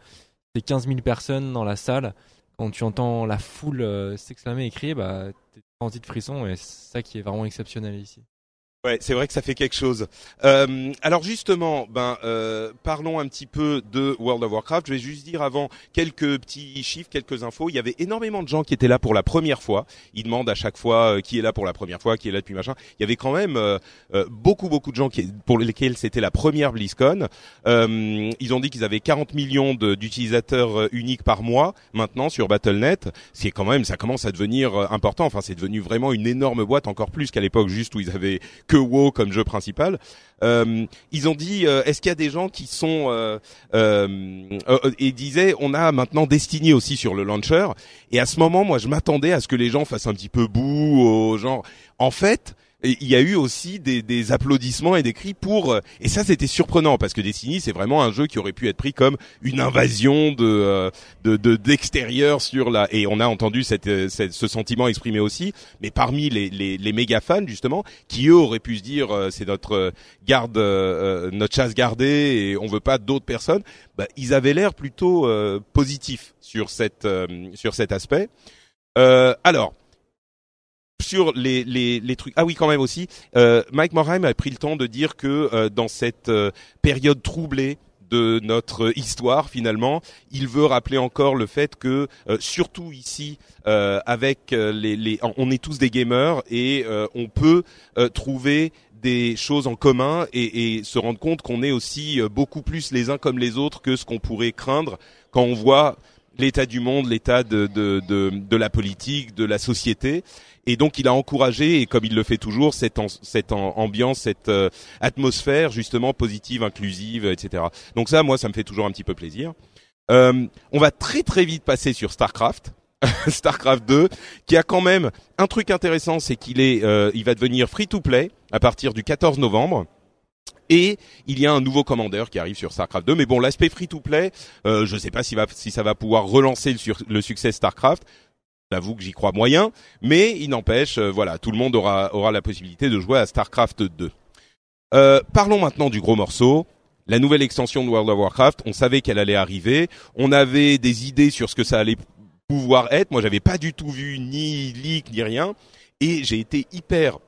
ces 0.55 0.61
15 0.61 0.87
000 0.87 1.01
personnes 1.01 1.53
dans 1.53 1.63
la 1.63 1.75
salle. 1.75 2.13
Quand 2.61 2.69
tu 2.69 2.83
entends 2.83 3.25
la 3.25 3.39
foule 3.39 3.81
euh, 3.81 4.15
s'exclamer 4.17 4.67
et 4.67 4.69
crier, 4.69 4.93
bah, 4.93 5.31
t'es 5.51 5.63
rempli 5.79 5.99
de 5.99 6.05
frissons 6.05 6.45
et 6.45 6.55
c'est 6.55 6.91
ça 6.91 7.01
qui 7.01 7.17
est 7.17 7.23
vraiment 7.23 7.43
exceptionnel 7.43 7.95
ici. 7.95 8.21
Ouais, 8.83 8.97
c'est 8.99 9.13
vrai 9.13 9.27
que 9.27 9.33
ça 9.33 9.43
fait 9.43 9.53
quelque 9.53 9.75
chose. 9.75 10.07
Euh, 10.43 10.91
alors 11.03 11.21
justement, 11.21 11.85
ben 11.87 12.17
euh, 12.23 12.71
parlons 12.81 13.19
un 13.19 13.27
petit 13.27 13.45
peu 13.45 13.83
de 13.91 14.15
World 14.17 14.43
of 14.43 14.51
Warcraft. 14.53 14.87
Je 14.87 14.93
vais 14.93 14.97
juste 14.97 15.23
dire 15.23 15.43
avant 15.43 15.69
quelques 15.93 16.39
petits 16.39 16.81
chiffres, 16.81 17.07
quelques 17.07 17.43
infos. 17.43 17.69
Il 17.69 17.75
y 17.75 17.77
avait 17.77 17.93
énormément 17.99 18.41
de 18.41 18.47
gens 18.47 18.63
qui 18.63 18.73
étaient 18.73 18.87
là 18.87 18.97
pour 18.97 19.13
la 19.13 19.21
première 19.21 19.61
fois. 19.61 19.85
Ils 20.15 20.23
demandent 20.23 20.49
à 20.49 20.55
chaque 20.55 20.79
fois 20.79 21.17
euh, 21.17 21.21
qui 21.21 21.37
est 21.37 21.43
là 21.43 21.53
pour 21.53 21.67
la 21.67 21.73
première 21.73 22.01
fois, 22.01 22.17
qui 22.17 22.29
est 22.29 22.31
là 22.31 22.39
depuis 22.39 22.55
machin. 22.55 22.73
Il 22.97 23.03
y 23.03 23.05
avait 23.05 23.17
quand 23.17 23.33
même 23.33 23.55
euh, 23.55 23.77
euh, 24.15 24.25
beaucoup 24.31 24.67
beaucoup 24.67 24.89
de 24.89 24.95
gens 24.95 25.09
qui, 25.09 25.29
pour 25.45 25.59
lesquels 25.59 25.95
c'était 25.95 26.19
la 26.19 26.31
première 26.31 26.73
BlizzCon. 26.73 27.27
Ils 27.67 28.51
ont 28.51 28.59
dit 28.59 28.71
qu'ils 28.71 28.83
avaient 28.83 28.99
40 28.99 29.35
millions 29.35 29.75
d'utilisateurs 29.75 30.91
uniques 30.91 31.21
par 31.21 31.43
mois 31.43 31.75
maintenant 31.93 32.29
sur 32.29 32.47
Battle.net. 32.47 33.09
Ce 33.33 33.41
qui 33.41 33.49
est 33.49 33.51
quand 33.51 33.65
même, 33.65 33.85
ça 33.85 33.95
commence 33.95 34.25
à 34.25 34.31
devenir 34.31 34.75
important. 34.91 35.25
Enfin, 35.25 35.41
c'est 35.41 35.53
devenu 35.53 35.81
vraiment 35.81 36.13
une 36.13 36.25
énorme 36.25 36.63
boîte, 36.63 36.87
encore 36.87 37.11
plus 37.11 37.29
qu'à 37.29 37.41
l'époque 37.41 37.67
juste 37.67 37.93
où 37.93 37.99
ils 37.99 38.09
avaient 38.09 38.39
que 38.71 38.77
WoW 38.77 39.11
comme 39.11 39.33
jeu 39.33 39.43
principal. 39.43 39.99
Euh, 40.43 40.85
ils 41.11 41.27
ont 41.27 41.35
dit, 41.35 41.67
euh, 41.67 41.83
est-ce 41.83 42.01
qu'il 42.01 42.09
y 42.09 42.11
a 42.11 42.15
des 42.15 42.29
gens 42.29 42.47
qui 42.47 42.65
sont 42.65 43.07
euh, 43.09 43.37
euh, 43.75 44.07
euh, 44.69 44.91
et 44.97 45.11
disaient, 45.11 45.53
on 45.59 45.73
a 45.73 45.91
maintenant 45.91 46.25
Destiny 46.25 46.73
aussi 46.73 46.95
sur 46.95 47.13
le 47.13 47.23
launcher. 47.23 47.67
Et 48.11 48.19
à 48.19 48.25
ce 48.25 48.39
moment, 48.39 48.63
moi, 48.63 48.77
je 48.77 48.87
m'attendais 48.87 49.33
à 49.33 49.41
ce 49.41 49.47
que 49.47 49.57
les 49.57 49.69
gens 49.69 49.83
fassent 49.83 50.07
un 50.07 50.13
petit 50.13 50.29
peu 50.29 50.47
boue 50.47 51.01
au 51.01 51.37
genre. 51.37 51.63
En 51.99 52.11
fait. 52.11 52.55
Il 52.83 53.07
y 53.07 53.15
a 53.15 53.19
eu 53.21 53.35
aussi 53.35 53.79
des, 53.79 54.01
des 54.01 54.31
applaudissements 54.31 54.95
et 54.95 55.03
des 55.03 55.13
cris 55.13 55.35
pour 55.35 55.71
euh, 55.71 55.81
et 55.99 56.07
ça 56.09 56.23
c'était 56.23 56.47
surprenant 56.47 56.97
parce 56.97 57.13
que 57.13 57.21
Destiny 57.21 57.61
c'est 57.61 57.73
vraiment 57.73 58.01
un 58.03 58.11
jeu 58.11 58.25
qui 58.25 58.39
aurait 58.39 58.53
pu 58.53 58.67
être 58.69 58.77
pris 58.77 58.91
comme 58.91 59.17
une 59.43 59.59
invasion 59.59 60.31
de 60.31 60.43
euh, 60.45 60.89
de 61.23 61.37
de- 61.37 61.55
d'extérieur 61.57 62.41
sur 62.41 62.71
la 62.71 62.87
et 62.91 63.05
on 63.05 63.19
a 63.19 63.27
entendu 63.27 63.63
cette, 63.63 63.85
euh, 63.85 64.09
cette- 64.09 64.33
ce 64.33 64.47
sentiment 64.47 64.87
exprimé 64.87 65.19
aussi. 65.19 65.53
Mais 65.81 65.91
parmi 65.91 66.29
les, 66.31 66.49
les 66.49 66.77
les 66.77 66.91
méga 66.93 67.21
fans 67.21 67.45
justement 67.45 67.83
qui 68.07 68.27
eux 68.29 68.35
auraient 68.35 68.59
pu 68.59 68.77
se 68.77 68.83
dire 68.83 69.09
c'est 69.29 69.47
notre 69.47 69.93
garde 70.25 70.57
notre 70.57 71.55
chasse 71.55 71.75
gardée 71.75 72.05
et 72.51 72.57
on 72.57 72.65
veut 72.65 72.79
pas 72.79 72.97
d'autres 72.97 73.25
personnes 73.25 73.61
bah, 73.95 74.07
ils 74.17 74.33
avaient 74.33 74.53
l'air 74.55 74.73
plutôt 74.73 75.27
euh, 75.27 75.59
positifs 75.73 76.33
sur 76.41 76.71
cette 76.71 77.05
euh, 77.05 77.27
sur 77.53 77.75
cet 77.75 77.91
aspect. 77.91 78.27
Euh, 78.97 79.35
alors 79.43 79.73
sur 81.01 81.33
les, 81.33 81.63
les, 81.63 81.99
les 81.99 82.15
trucs. 82.15 82.33
Ah 82.35 82.45
oui, 82.45 82.55
quand 82.55 82.67
même 82.67 82.81
aussi. 82.81 83.07
Euh, 83.35 83.63
Mike 83.71 83.93
Morheim 83.93 84.23
a 84.23 84.33
pris 84.33 84.49
le 84.49 84.57
temps 84.57 84.75
de 84.75 84.87
dire 84.87 85.15
que 85.15 85.49
euh, 85.53 85.69
dans 85.69 85.87
cette 85.87 86.29
euh, 86.29 86.51
période 86.81 87.21
troublée 87.21 87.77
de 88.11 88.41
notre 88.43 88.91
histoire, 88.97 89.49
finalement, 89.49 90.01
il 90.31 90.47
veut 90.47 90.65
rappeler 90.65 90.97
encore 90.97 91.35
le 91.35 91.47
fait 91.47 91.77
que, 91.77 92.07
euh, 92.29 92.37
surtout 92.39 92.91
ici, 92.91 93.39
euh, 93.67 94.01
avec 94.05 94.51
euh, 94.51 94.71
les, 94.73 94.97
les, 94.97 95.17
on 95.37 95.49
est 95.49 95.61
tous 95.61 95.77
des 95.77 95.89
gamers 95.89 96.43
et 96.51 96.85
on 97.15 97.27
peut 97.27 97.63
trouver 98.13 98.73
des 99.01 99.35
choses 99.35 99.65
en 99.65 99.75
commun 99.75 100.27
et, 100.33 100.75
et 100.75 100.83
se 100.83 100.99
rendre 100.99 101.19
compte 101.19 101.41
qu'on 101.41 101.63
est 101.63 101.71
aussi 101.71 102.19
beaucoup 102.29 102.61
plus 102.61 102.91
les 102.91 103.09
uns 103.09 103.17
comme 103.17 103.39
les 103.39 103.57
autres 103.57 103.81
que 103.81 103.95
ce 103.95 104.05
qu'on 104.05 104.19
pourrait 104.19 104.51
craindre 104.51 104.99
quand 105.31 105.41
on 105.41 105.53
voit 105.53 105.97
l'état 106.37 106.65
du 106.65 106.79
monde, 106.79 107.07
l'état 107.09 107.43
de, 107.43 107.67
de, 107.67 108.01
de, 108.07 108.29
de 108.29 108.57
la 108.57 108.69
politique, 108.69 109.35
de 109.35 109.45
la 109.45 109.57
société. 109.57 110.23
Et 110.65 110.75
donc 110.75 110.99
il 110.99 111.07
a 111.07 111.13
encouragé, 111.13 111.81
et 111.81 111.85
comme 111.85 112.05
il 112.05 112.15
le 112.15 112.23
fait 112.23 112.37
toujours, 112.37 112.73
cette, 112.73 112.99
cette 113.21 113.51
ambiance, 113.51 114.19
cette 114.19 114.49
euh, 114.49 114.69
atmosphère 114.99 115.71
justement 115.71 116.13
positive, 116.13 116.63
inclusive, 116.63 117.25
etc. 117.25 117.63
Donc 117.95 118.09
ça, 118.09 118.23
moi, 118.23 118.37
ça 118.37 118.47
me 118.47 118.53
fait 118.53 118.63
toujours 118.63 118.85
un 118.85 118.91
petit 118.91 119.03
peu 119.03 119.15
plaisir. 119.15 119.53
Euh, 120.09 120.45
on 120.71 120.79
va 120.79 120.91
très 120.91 121.23
très 121.23 121.45
vite 121.45 121.63
passer 121.63 121.93
sur 121.93 122.11
Starcraft. 122.11 122.73
Starcraft 123.27 123.83
2, 123.87 124.09
qui 124.45 124.57
a 124.57 124.63
quand 124.63 124.81
même 124.81 125.09
un 125.39 125.47
truc 125.47 125.71
intéressant, 125.71 126.19
c'est 126.19 126.35
qu'il 126.35 126.59
est, 126.59 126.83
euh, 126.83 127.09
il 127.15 127.23
va 127.23 127.33
devenir 127.33 127.67
free 127.67 127.87
to 127.87 127.99
play 127.99 128.29
à 128.51 128.59
partir 128.59 128.93
du 128.93 129.03
14 129.03 129.39
novembre. 129.39 129.87
Et 130.69 130.97
il 131.27 131.39
y 131.39 131.45
a 131.45 131.51
un 131.51 131.59
nouveau 131.59 131.83
commandeur 131.83 132.29
qui 132.29 132.39
arrive 132.39 132.55
sur 132.55 132.71
Starcraft 132.71 133.05
2. 133.05 133.15
Mais 133.15 133.25
bon, 133.25 133.39
l'aspect 133.39 133.69
free-to-play, 133.69 134.31
euh, 134.65 134.85
je 134.85 134.95
ne 134.95 134.99
sais 134.99 135.11
pas 135.11 135.21
si, 135.21 135.35
va, 135.35 135.45
si 135.49 135.69
ça 135.69 135.83
va 135.83 135.95
pouvoir 135.95 136.25
relancer 136.25 136.75
le, 137.07 137.21
succès 137.21 137.51
Starcraft. 137.51 138.03
J'avoue 138.71 138.95
que 138.95 139.03
j'y 139.03 139.11
crois 139.11 139.33
moyen, 139.33 139.71
mais 140.01 140.37
il 140.39 140.49
n'empêche, 140.49 140.97
euh, 140.97 141.11
voilà, 141.11 141.37
tout 141.37 141.51
le 141.51 141.57
monde 141.57 141.75
aura, 141.75 142.15
aura 142.15 142.31
la 142.31 142.41
possibilité 142.41 142.89
de 142.89 143.01
jouer 143.01 143.19
à 143.19 143.25
Starcraft 143.25 143.83
2. 143.83 144.11
Euh, 144.93 145.19
parlons 145.33 145.59
maintenant 145.59 145.89
du 145.89 145.99
gros 145.99 146.15
morceau, 146.15 146.65
la 147.07 147.19
nouvelle 147.19 147.41
extension 147.41 147.83
de 147.83 147.89
World 147.89 148.09
of 148.09 148.17
Warcraft. 148.17 148.61
On 148.65 148.73
savait 148.73 149.01
qu'elle 149.01 149.19
allait 149.19 149.35
arriver. 149.35 149.89
On 150.15 150.31
avait 150.31 150.77
des 150.77 151.07
idées 151.07 151.31
sur 151.31 151.49
ce 151.49 151.55
que 151.55 151.65
ça 151.65 151.79
allait 151.79 151.97
pouvoir 152.47 152.91
être. 152.91 153.11
Moi, 153.11 153.21
j'avais 153.21 153.39
pas 153.39 153.57
du 153.57 153.73
tout 153.73 153.89
vu 153.89 154.19
ni 154.19 154.73
leak 154.73 155.11
ni 155.11 155.23
rien, 155.23 155.53
et 155.99 156.23
j'ai 156.23 156.39
été 156.39 156.65
hyper 156.71 157.19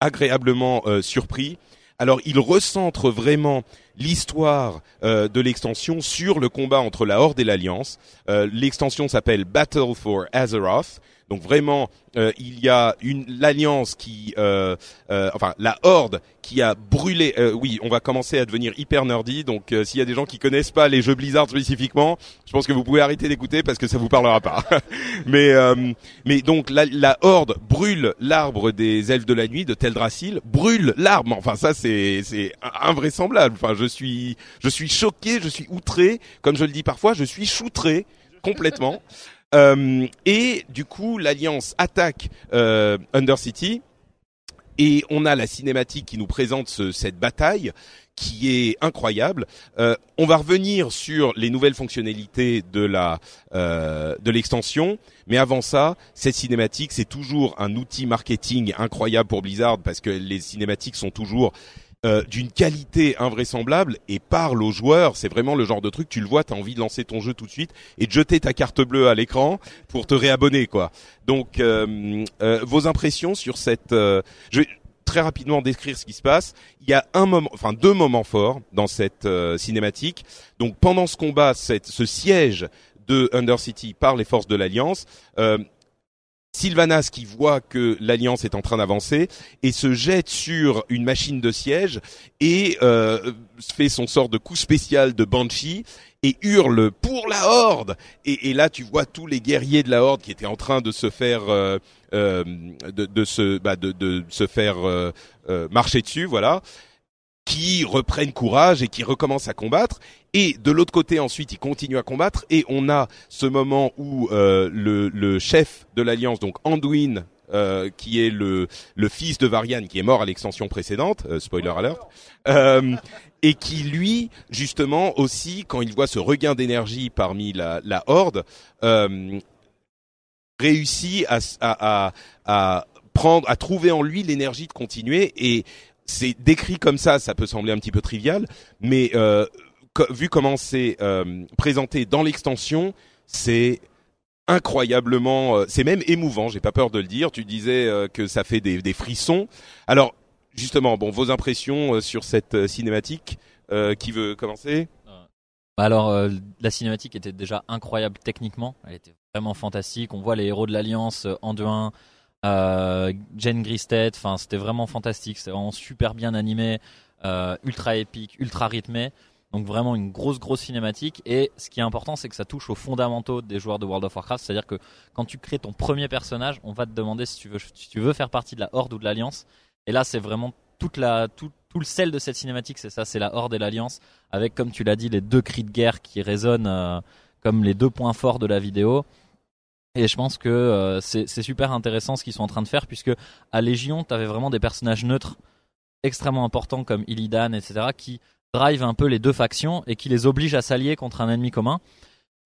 agréablement 0.00 0.82
euh, 0.86 1.02
surpris. 1.02 1.58
Alors, 2.00 2.18
il 2.24 2.38
recentre 2.38 3.10
vraiment 3.10 3.62
l'histoire 3.98 4.80
euh, 5.02 5.28
de 5.28 5.38
l'extension 5.38 6.00
sur 6.00 6.40
le 6.40 6.48
combat 6.48 6.80
entre 6.80 7.04
la 7.04 7.20
Horde 7.20 7.38
et 7.38 7.44
l'Alliance. 7.44 7.98
Euh, 8.30 8.48
l'extension 8.50 9.06
s'appelle 9.06 9.44
Battle 9.44 9.94
for 9.94 10.24
Azeroth. 10.32 11.02
Donc 11.30 11.42
vraiment, 11.42 11.88
euh, 12.16 12.32
il 12.38 12.58
y 12.58 12.68
a 12.68 12.96
une 13.00 13.24
l'alliance 13.28 13.94
qui, 13.94 14.34
euh, 14.36 14.74
euh, 15.10 15.30
enfin 15.32 15.54
la 15.58 15.78
horde 15.84 16.20
qui 16.42 16.60
a 16.60 16.74
brûlé. 16.74 17.34
euh, 17.38 17.52
oui, 17.52 17.78
on 17.82 17.88
va 17.88 18.00
commencer 18.00 18.36
à 18.38 18.44
devenir 18.44 18.72
hyper 18.76 19.04
nerdy. 19.04 19.44
Donc 19.44 19.70
euh, 19.70 19.84
s'il 19.84 20.00
y 20.00 20.02
a 20.02 20.04
des 20.04 20.14
gens 20.14 20.24
qui 20.24 20.40
connaissent 20.40 20.72
pas 20.72 20.88
les 20.88 21.02
jeux 21.02 21.14
Blizzard 21.14 21.48
spécifiquement, 21.48 22.18
je 22.46 22.50
pense 22.52 22.66
que 22.66 22.72
vous 22.72 22.82
pouvez 22.82 23.00
arrêter 23.00 23.28
d'écouter 23.28 23.62
parce 23.62 23.78
que 23.78 23.86
ça 23.86 23.96
vous 23.96 24.08
parlera 24.08 24.40
pas. 24.40 24.64
mais 25.26 25.50
euh, 25.52 25.92
mais 26.24 26.42
donc 26.42 26.68
la, 26.68 26.84
la 26.86 27.16
horde 27.20 27.58
brûle 27.68 28.14
l'arbre 28.18 28.72
des 28.72 29.12
elfes 29.12 29.26
de 29.26 29.34
la 29.34 29.46
nuit 29.46 29.64
de 29.64 29.74
Teldrassil, 29.74 30.40
brûle 30.44 30.94
l'arbre. 30.96 31.36
Enfin 31.38 31.54
ça 31.54 31.74
c'est 31.74 32.22
c'est 32.24 32.52
invraisemblable. 32.82 33.54
Enfin 33.54 33.74
je 33.78 33.84
suis 33.84 34.36
je 34.58 34.68
suis 34.68 34.88
choqué, 34.88 35.40
je 35.40 35.48
suis 35.48 35.66
outré, 35.70 36.20
comme 36.42 36.56
je 36.56 36.64
le 36.64 36.72
dis 36.72 36.82
parfois, 36.82 37.14
je 37.14 37.22
suis 37.22 37.46
choutré 37.46 38.04
complètement. 38.42 39.00
Euh, 39.54 40.06
et 40.26 40.64
du 40.68 40.84
coup, 40.84 41.18
l'Alliance 41.18 41.74
attaque 41.78 42.28
euh, 42.52 42.98
Undercity. 43.12 43.82
Et 44.78 45.04
on 45.10 45.26
a 45.26 45.34
la 45.36 45.46
cinématique 45.46 46.06
qui 46.06 46.16
nous 46.16 46.26
présente 46.26 46.68
ce- 46.68 46.90
cette 46.90 47.18
bataille 47.18 47.72
qui 48.16 48.50
est 48.50 48.76
incroyable. 48.80 49.46
Euh, 49.78 49.94
on 50.16 50.24
va 50.24 50.36
revenir 50.36 50.90
sur 50.90 51.34
les 51.36 51.50
nouvelles 51.50 51.74
fonctionnalités 51.74 52.62
de 52.72 52.80
la 52.80 53.18
euh, 53.54 54.16
de 54.22 54.30
l'extension, 54.30 54.96
mais 55.26 55.36
avant 55.36 55.60
ça, 55.60 55.96
cette 56.14 56.34
cinématique 56.34 56.92
c'est 56.92 57.04
toujours 57.08 57.54
un 57.58 57.76
outil 57.76 58.06
marketing 58.06 58.72
incroyable 58.78 59.28
pour 59.28 59.42
Blizzard 59.42 59.78
parce 59.78 60.00
que 60.00 60.08
les 60.10 60.40
cinématiques 60.40 60.96
sont 60.96 61.10
toujours 61.10 61.52
euh, 62.06 62.22
d'une 62.24 62.50
qualité 62.50 63.14
invraisemblable 63.18 63.98
et 64.08 64.20
parle 64.20 64.62
aux 64.62 64.72
joueurs. 64.72 65.16
C'est 65.16 65.28
vraiment 65.28 65.54
le 65.54 65.66
genre 65.66 65.82
de 65.82 65.90
truc, 65.90 66.08
tu 66.08 66.20
le 66.20 66.26
vois, 66.26 66.44
tu 66.44 66.54
as 66.54 66.56
envie 66.56 66.74
de 66.74 66.80
lancer 66.80 67.04
ton 67.04 67.20
jeu 67.20 67.34
tout 67.34 67.44
de 67.44 67.50
suite 67.50 67.72
et 67.98 68.06
de 68.06 68.12
jeter 68.12 68.40
ta 68.40 68.54
carte 68.54 68.80
bleue 68.80 69.08
à 69.08 69.14
l'écran 69.14 69.60
pour 69.86 70.06
te 70.06 70.14
réabonner, 70.14 70.66
quoi. 70.66 70.92
Donc, 71.26 71.60
euh, 71.60 72.24
euh, 72.40 72.60
vos 72.62 72.86
impressions 72.86 73.34
sur 73.34 73.58
cette... 73.58 73.92
euh, 73.92 74.22
je 74.50 74.60
vais 74.60 74.68
très 75.04 75.20
rapidement 75.20 75.60
décrire 75.60 75.98
ce 75.98 76.06
qui 76.06 76.14
se 76.14 76.22
passe. 76.22 76.54
Il 76.80 76.88
y 76.88 76.94
a 76.94 77.04
un 77.12 77.26
moment, 77.26 77.50
enfin 77.52 77.74
deux 77.74 77.92
moments 77.92 78.24
forts 78.24 78.60
dans 78.72 78.86
cette 78.86 79.28
cinématique. 79.58 80.24
Donc, 80.58 80.76
pendant 80.80 81.06
ce 81.06 81.18
combat, 81.18 81.52
cette, 81.52 81.86
ce 81.86 82.06
siège 82.06 82.66
de 83.08 83.28
Undercity 83.32 83.92
par 83.92 84.16
les 84.16 84.24
forces 84.24 84.46
de 84.46 84.56
l'Alliance, 84.56 85.06
Sylvanas 86.52 87.10
qui 87.12 87.24
voit 87.24 87.60
que 87.60 87.96
l'Alliance 88.00 88.44
est 88.44 88.54
en 88.54 88.60
train 88.60 88.78
d'avancer 88.78 89.28
et 89.62 89.70
se 89.70 89.92
jette 89.92 90.28
sur 90.28 90.84
une 90.88 91.04
machine 91.04 91.40
de 91.40 91.52
siège 91.52 92.00
et 92.40 92.76
euh, 92.82 93.32
fait 93.74 93.88
son 93.88 94.06
sort 94.06 94.28
de 94.28 94.36
coup 94.36 94.56
spécial 94.56 95.14
de 95.14 95.24
Banshee 95.24 95.84
et 96.22 96.36
hurle 96.42 96.90
pour 96.90 97.28
la 97.28 97.46
Horde! 97.46 97.96
Et, 98.24 98.52
là 98.52 98.68
tu 98.68 98.82
vois 98.82 99.06
tous 99.06 99.26
les 99.26 99.40
guerriers 99.40 99.82
de 99.82 99.90
la 99.90 100.02
Horde 100.02 100.22
qui 100.22 100.32
étaient 100.32 100.46
en 100.46 100.56
train 100.56 100.80
de 100.80 100.90
se 100.90 101.08
faire 101.08 101.48
euh, 101.48 101.78
euh, 102.12 102.44
de, 102.92 103.06
de 103.06 103.24
se 103.24 103.58
bah, 103.58 103.76
de, 103.76 104.24
se 104.28 104.46
faire 104.46 104.76
marcher 105.70 106.02
dessus 106.02 106.24
voilà 106.24 106.62
qui 107.50 107.82
reprennent 107.84 108.32
courage 108.32 108.80
et 108.80 108.86
qui 108.86 109.02
recommencent 109.02 109.48
à 109.48 109.54
combattre. 109.54 109.98
Et 110.34 110.56
de 110.62 110.70
l'autre 110.70 110.92
côté, 110.92 111.18
ensuite, 111.18 111.50
ils 111.50 111.58
continuent 111.58 111.98
à 111.98 112.04
combattre. 112.04 112.44
Et 112.48 112.64
on 112.68 112.88
a 112.88 113.08
ce 113.28 113.46
moment 113.46 113.90
où 113.98 114.28
euh, 114.30 114.70
le, 114.72 115.08
le 115.08 115.40
chef 115.40 115.84
de 115.96 116.02
l'alliance, 116.02 116.38
donc 116.38 116.58
Anduin, 116.62 117.24
euh, 117.52 117.90
qui 117.96 118.24
est 118.24 118.30
le, 118.30 118.68
le 118.94 119.08
fils 119.08 119.36
de 119.38 119.48
Varian, 119.48 119.84
qui 119.88 119.98
est 119.98 120.04
mort 120.04 120.22
à 120.22 120.26
l'extension 120.26 120.68
précédente, 120.68 121.24
euh, 121.28 121.40
spoiler 121.40 121.72
alert, 121.76 121.98
euh, 122.46 122.94
et 123.42 123.54
qui 123.54 123.82
lui, 123.82 124.30
justement, 124.50 125.18
aussi, 125.18 125.64
quand 125.66 125.80
il 125.82 125.92
voit 125.92 126.06
ce 126.06 126.20
regain 126.20 126.54
d'énergie 126.54 127.10
parmi 127.10 127.52
la, 127.52 127.80
la 127.82 128.04
horde, 128.06 128.44
euh, 128.84 129.40
réussit 130.60 131.26
à, 131.28 131.38
à, 131.60 132.06
à, 132.06 132.12
à 132.44 132.86
prendre, 133.12 133.50
à 133.50 133.56
trouver 133.56 133.90
en 133.90 134.02
lui 134.02 134.22
l'énergie 134.22 134.68
de 134.68 134.72
continuer 134.72 135.32
et 135.36 135.64
c'est 136.10 136.36
décrit 136.40 136.78
comme 136.78 136.98
ça, 136.98 137.18
ça 137.18 137.34
peut 137.34 137.46
sembler 137.46 137.72
un 137.72 137.78
petit 137.78 137.92
peu 137.92 138.00
trivial, 138.00 138.46
mais 138.80 139.10
euh, 139.14 139.46
vu 140.10 140.28
comment 140.28 140.56
c'est 140.56 140.96
euh, 141.00 141.44
présenté 141.56 142.04
dans 142.04 142.22
l'extension, 142.22 142.94
c'est 143.26 143.80
incroyablement, 144.48 145.58
euh, 145.58 145.64
c'est 145.68 145.84
même 145.84 146.02
émouvant. 146.06 146.48
J'ai 146.48 146.60
pas 146.60 146.72
peur 146.72 146.90
de 146.90 146.98
le 146.98 147.06
dire. 147.06 147.30
Tu 147.30 147.44
disais 147.44 147.88
que 148.12 148.26
ça 148.26 148.44
fait 148.44 148.60
des, 148.60 148.92
frissons. 148.92 149.48
Alors 149.86 150.14
justement, 150.54 150.96
bon, 150.96 151.10
vos 151.10 151.30
impressions 151.30 152.00
sur 152.00 152.24
cette 152.24 152.66
cinématique. 152.66 153.38
qui 153.98 154.10
veut 154.10 154.34
commencer? 154.34 154.88
Bah 155.78 155.84
alors, 155.84 156.28
la 156.60 156.70
cinématique 156.70 157.14
était 157.14 157.32
déjà 157.32 157.64
incroyable 157.68 158.18
techniquement. 158.22 158.74
Elle 158.86 158.94
était 158.94 159.14
vraiment 159.34 159.54
fantastique. 159.54 160.12
On 160.12 160.20
voit 160.20 160.36
les 160.36 160.46
héros 160.46 160.66
de 160.66 160.72
l'Alliance 160.72 161.26
euh, 161.26 161.34
en 161.42 161.54
2-1. 161.54 161.90
Euh, 162.44 163.12
Jen 163.36 163.62
Gristed, 163.62 164.14
enfin 164.16 164.38
c'était 164.38 164.56
vraiment 164.56 164.86
fantastique, 164.86 165.38
c'était 165.38 165.50
vraiment 165.50 165.72
super 165.72 166.14
bien 166.14 166.32
animé, 166.34 166.80
euh, 167.24 167.56
ultra 167.64 167.96
épique, 167.96 168.36
ultra 168.38 168.66
rythmé, 168.66 169.12
donc 169.52 169.66
vraiment 169.66 169.94
une 169.94 170.10
grosse 170.10 170.38
grosse 170.40 170.60
cinématique. 170.60 171.20
Et 171.26 171.52
ce 171.58 171.68
qui 171.68 171.80
est 171.80 171.82
important, 171.82 172.16
c'est 172.16 172.28
que 172.30 172.36
ça 172.36 172.46
touche 172.46 172.70
aux 172.70 172.74
fondamentaux 172.74 173.42
des 173.42 173.58
joueurs 173.58 173.78
de 173.78 173.84
World 173.84 174.04
of 174.04 174.16
Warcraft, 174.16 174.42
c'est-à-dire 174.42 174.66
que 174.66 174.78
quand 175.12 175.26
tu 175.26 175.36
crées 175.38 175.58
ton 175.58 175.72
premier 175.72 176.08
personnage, 176.08 176.60
on 176.62 176.72
va 176.72 176.86
te 176.86 176.92
demander 176.92 177.26
si 177.26 177.38
tu 177.38 177.48
veux 177.48 177.58
si 177.58 177.90
tu 177.90 178.00
veux 178.00 178.14
faire 178.14 178.30
partie 178.30 178.54
de 178.54 178.60
la 178.60 178.70
Horde 178.72 178.94
ou 178.94 178.98
de 178.98 179.04
l'Alliance. 179.04 179.46
Et 179.86 179.92
là, 179.92 180.04
c'est 180.04 180.18
vraiment 180.18 180.54
toute 180.78 180.96
la 180.96 181.28
tout, 181.28 181.50
tout 181.68 181.78
le 181.78 181.84
sel 181.84 182.10
de 182.10 182.18
cette 182.18 182.36
cinématique, 182.36 182.78
c'est 182.78 182.90
ça, 182.90 183.04
c'est 183.04 183.18
la 183.18 183.34
Horde 183.34 183.52
et 183.54 183.58
l'Alliance, 183.58 184.00
avec 184.32 184.54
comme 184.54 184.70
tu 184.70 184.82
l'as 184.82 184.96
dit 184.96 185.10
les 185.10 185.20
deux 185.20 185.42
cris 185.42 185.64
de 185.64 185.70
guerre 185.70 186.00
qui 186.00 186.22
résonnent 186.22 186.66
euh, 186.66 187.00
comme 187.42 187.64
les 187.64 187.74
deux 187.74 187.90
points 187.90 188.12
forts 188.14 188.38
de 188.38 188.46
la 188.46 188.58
vidéo. 188.58 189.04
Et 189.94 190.06
je 190.06 190.16
pense 190.16 190.38
que 190.38 190.48
euh, 190.48 191.00
c'est 191.00 191.42
super 191.42 191.72
intéressant 191.72 192.16
ce 192.16 192.22
qu'ils 192.22 192.32
sont 192.32 192.42
en 192.42 192.48
train 192.48 192.62
de 192.62 192.68
faire, 192.68 192.86
puisque 192.86 193.10
à 193.50 193.60
Légion, 193.60 194.04
tu 194.04 194.14
avais 194.14 194.26
vraiment 194.26 194.50
des 194.50 194.60
personnages 194.60 195.04
neutres 195.04 195.36
extrêmement 196.02 196.44
importants 196.44 196.84
comme 196.84 197.04
Illidan, 197.06 197.52
etc., 197.52 197.88
qui 197.96 198.20
drive 198.54 198.82
un 198.82 198.94
peu 198.94 199.06
les 199.06 199.18
deux 199.18 199.32
factions 199.32 199.82
et 199.86 199.96
qui 199.96 200.08
les 200.08 200.26
obligent 200.26 200.54
à 200.54 200.62
s'allier 200.62 200.96
contre 200.96 201.20
un 201.20 201.28
ennemi 201.28 201.50
commun. 201.50 201.80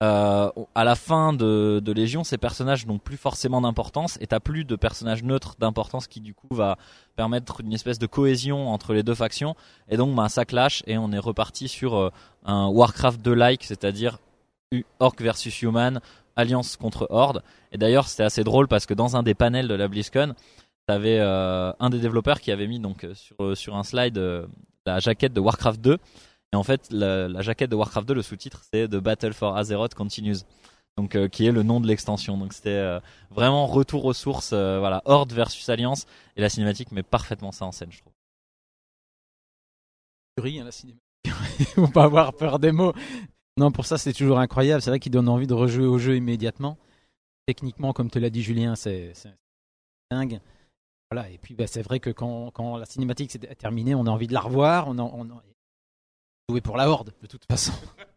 Euh, 0.02 0.50
à 0.74 0.84
la 0.84 0.96
fin 0.96 1.32
de, 1.32 1.92
Légion, 1.94 2.24
ces 2.24 2.36
personnages 2.36 2.86
n'ont 2.86 2.98
plus 2.98 3.16
forcément 3.16 3.60
d'importance 3.60 4.18
et 4.20 4.26
t'as 4.26 4.40
plus 4.40 4.64
de 4.64 4.76
personnages 4.76 5.22
neutres 5.22 5.54
d'importance 5.58 6.08
qui 6.08 6.20
du 6.20 6.34
coup 6.34 6.48
va 6.50 6.76
permettre 7.16 7.60
une 7.60 7.72
espèce 7.72 7.98
de 7.98 8.06
cohésion 8.06 8.68
entre 8.68 8.92
les 8.92 9.02
deux 9.02 9.14
factions 9.14 9.54
et 9.88 9.96
donc 9.96 10.14
bah, 10.14 10.28
ça 10.28 10.44
clash 10.44 10.82
et 10.86 10.98
on 10.98 11.12
est 11.12 11.18
reparti 11.18 11.68
sur 11.68 11.94
euh, 11.94 12.10
un 12.44 12.66
Warcraft 12.66 13.22
2 13.22 13.32
like, 13.32 13.64
c'est-à-dire 13.64 14.18
Orc 14.98 15.14
versus 15.20 15.62
Human, 15.62 16.00
Alliance 16.36 16.76
contre 16.76 17.06
Horde. 17.10 17.42
Et 17.72 17.78
d'ailleurs, 17.78 18.08
c'était 18.08 18.22
assez 18.22 18.44
drôle 18.44 18.68
parce 18.68 18.86
que 18.86 18.94
dans 18.94 19.16
un 19.16 19.22
des 19.22 19.34
panels 19.34 19.68
de 19.68 19.74
la 19.74 19.88
BlizzCon, 19.88 20.34
t'avais 20.86 21.18
euh, 21.20 21.72
un 21.78 21.90
des 21.90 21.98
développeurs 21.98 22.40
qui 22.40 22.52
avait 22.52 22.66
mis 22.66 22.80
donc 22.80 23.04
euh, 23.04 23.14
sur 23.14 23.36
euh, 23.40 23.54
sur 23.54 23.76
un 23.76 23.84
slide 23.84 24.18
euh, 24.18 24.46
la 24.86 25.00
jaquette 25.00 25.32
de 25.32 25.40
Warcraft 25.40 25.80
2. 25.80 25.98
Et 26.52 26.56
en 26.56 26.62
fait, 26.62 26.88
la, 26.90 27.42
jaquette 27.42 27.70
de 27.70 27.76
Warcraft 27.76 28.06
2, 28.06 28.14
le 28.14 28.22
sous-titre, 28.22 28.62
c'est 28.72 28.86
The 28.86 28.96
Battle 28.96 29.32
for 29.32 29.56
Azeroth 29.56 29.94
Continues. 29.94 30.44
Donc, 30.96 31.18
qui 31.30 31.46
est 31.46 31.50
le 31.50 31.64
nom 31.64 31.80
de 31.80 31.88
l'extension. 31.88 32.38
Donc, 32.38 32.52
c'était 32.52 33.00
vraiment 33.28 33.66
retour 33.66 34.04
aux 34.04 34.12
sources. 34.12 34.52
voilà, 34.52 35.02
Horde 35.04 35.32
versus 35.32 35.68
Alliance. 35.68 36.06
Et 36.36 36.40
la 36.40 36.48
cinématique 36.48 36.92
met 36.92 37.02
parfaitement 37.02 37.50
ça 37.50 37.64
en 37.64 37.72
scène, 37.72 37.90
je 37.90 37.98
trouve. 37.98 38.12
Hein, 40.38 40.64
la 40.64 40.70
cinématique. 40.70 41.02
Faut 41.74 41.88
pas 41.88 42.04
avoir 42.04 42.34
peur 42.34 42.60
des 42.60 42.70
mots. 42.70 42.92
Non, 43.56 43.70
pour 43.70 43.86
ça, 43.86 43.98
c'est 43.98 44.12
toujours 44.12 44.38
incroyable. 44.38 44.82
C'est 44.82 44.90
vrai 44.90 44.98
qu'il 44.98 45.12
donne 45.12 45.28
envie 45.28 45.46
de 45.46 45.54
rejouer 45.54 45.86
au 45.86 45.98
jeu 45.98 46.16
immédiatement. 46.16 46.76
Techniquement, 47.46 47.92
comme 47.92 48.10
te 48.10 48.18
l'a 48.18 48.30
dit 48.30 48.42
Julien, 48.42 48.74
c'est 48.74 49.12
dingue. 50.10 50.40
Voilà. 51.10 51.30
Et 51.30 51.38
puis, 51.38 51.54
bah, 51.54 51.66
c'est 51.66 51.82
vrai 51.82 52.00
que 52.00 52.10
quand, 52.10 52.76
la 52.76 52.86
cinématique 52.86 53.30
s'est 53.30 53.38
terminée, 53.38 53.94
on 53.94 54.06
a 54.06 54.10
envie 54.10 54.26
de 54.26 54.34
la 54.34 54.40
revoir. 54.40 54.88
On 54.88 54.98
a, 54.98 55.02
on 55.02 55.24
a 55.30 55.42
joué 56.48 56.60
pour 56.60 56.76
la 56.76 56.88
horde, 56.88 57.12
de 57.20 57.26
toute 57.26 57.44
façon. 57.44 57.72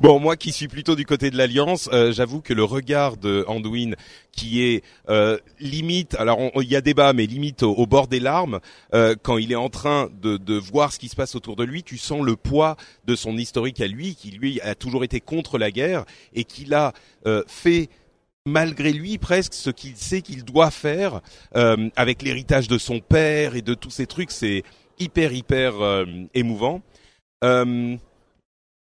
Bon, 0.00 0.18
moi 0.18 0.36
qui 0.36 0.52
suis 0.52 0.68
plutôt 0.68 0.96
du 0.96 1.04
côté 1.04 1.30
de 1.30 1.36
l'Alliance, 1.36 1.88
euh, 1.92 2.12
j'avoue 2.12 2.40
que 2.40 2.52
le 2.52 2.64
regard 2.64 3.16
de 3.16 3.44
Anduin, 3.48 3.92
qui 4.32 4.62
est 4.62 4.82
euh, 5.08 5.38
limite, 5.60 6.14
alors 6.16 6.38
il 6.56 6.68
y 6.68 6.76
a 6.76 6.80
débat, 6.80 7.12
mais 7.12 7.26
limite 7.26 7.62
au, 7.62 7.86
bord 7.86 8.08
des 8.08 8.20
larmes, 8.20 8.60
euh, 8.94 9.14
quand 9.22 9.38
il 9.38 9.52
est 9.52 9.56
en 9.56 9.68
train 9.68 10.08
de, 10.20 10.36
de 10.36 10.54
voir 10.54 10.92
ce 10.92 10.98
qui 10.98 11.08
se 11.08 11.16
passe 11.16 11.34
autour 11.34 11.56
de 11.56 11.64
lui, 11.64 11.82
tu 11.82 11.98
sens 11.98 12.22
le 12.22 12.36
poids 12.36 12.76
de 13.06 13.14
son 13.14 13.36
historique 13.36 13.80
à 13.80 13.86
lui, 13.86 14.14
qui 14.14 14.30
lui 14.30 14.60
a 14.60 14.74
toujours 14.74 15.04
été 15.04 15.20
contre 15.20 15.58
la 15.58 15.70
guerre 15.70 16.04
et 16.34 16.44
qu'il 16.44 16.74
a 16.74 16.92
euh, 17.26 17.42
fait 17.46 17.88
malgré 18.46 18.92
lui 18.92 19.18
presque 19.18 19.54
ce 19.54 19.70
qu'il 19.70 19.96
sait 19.96 20.22
qu'il 20.22 20.44
doit 20.44 20.70
faire 20.70 21.20
euh, 21.56 21.88
avec 21.96 22.22
l'héritage 22.22 22.68
de 22.68 22.78
son 22.78 23.00
père 23.00 23.56
et 23.56 23.62
de 23.62 23.74
tous 23.74 23.90
ces 23.90 24.06
trucs, 24.06 24.30
c'est 24.30 24.62
hyper 24.98 25.32
hyper 25.32 25.80
euh, 25.80 26.04
émouvant. 26.32 26.80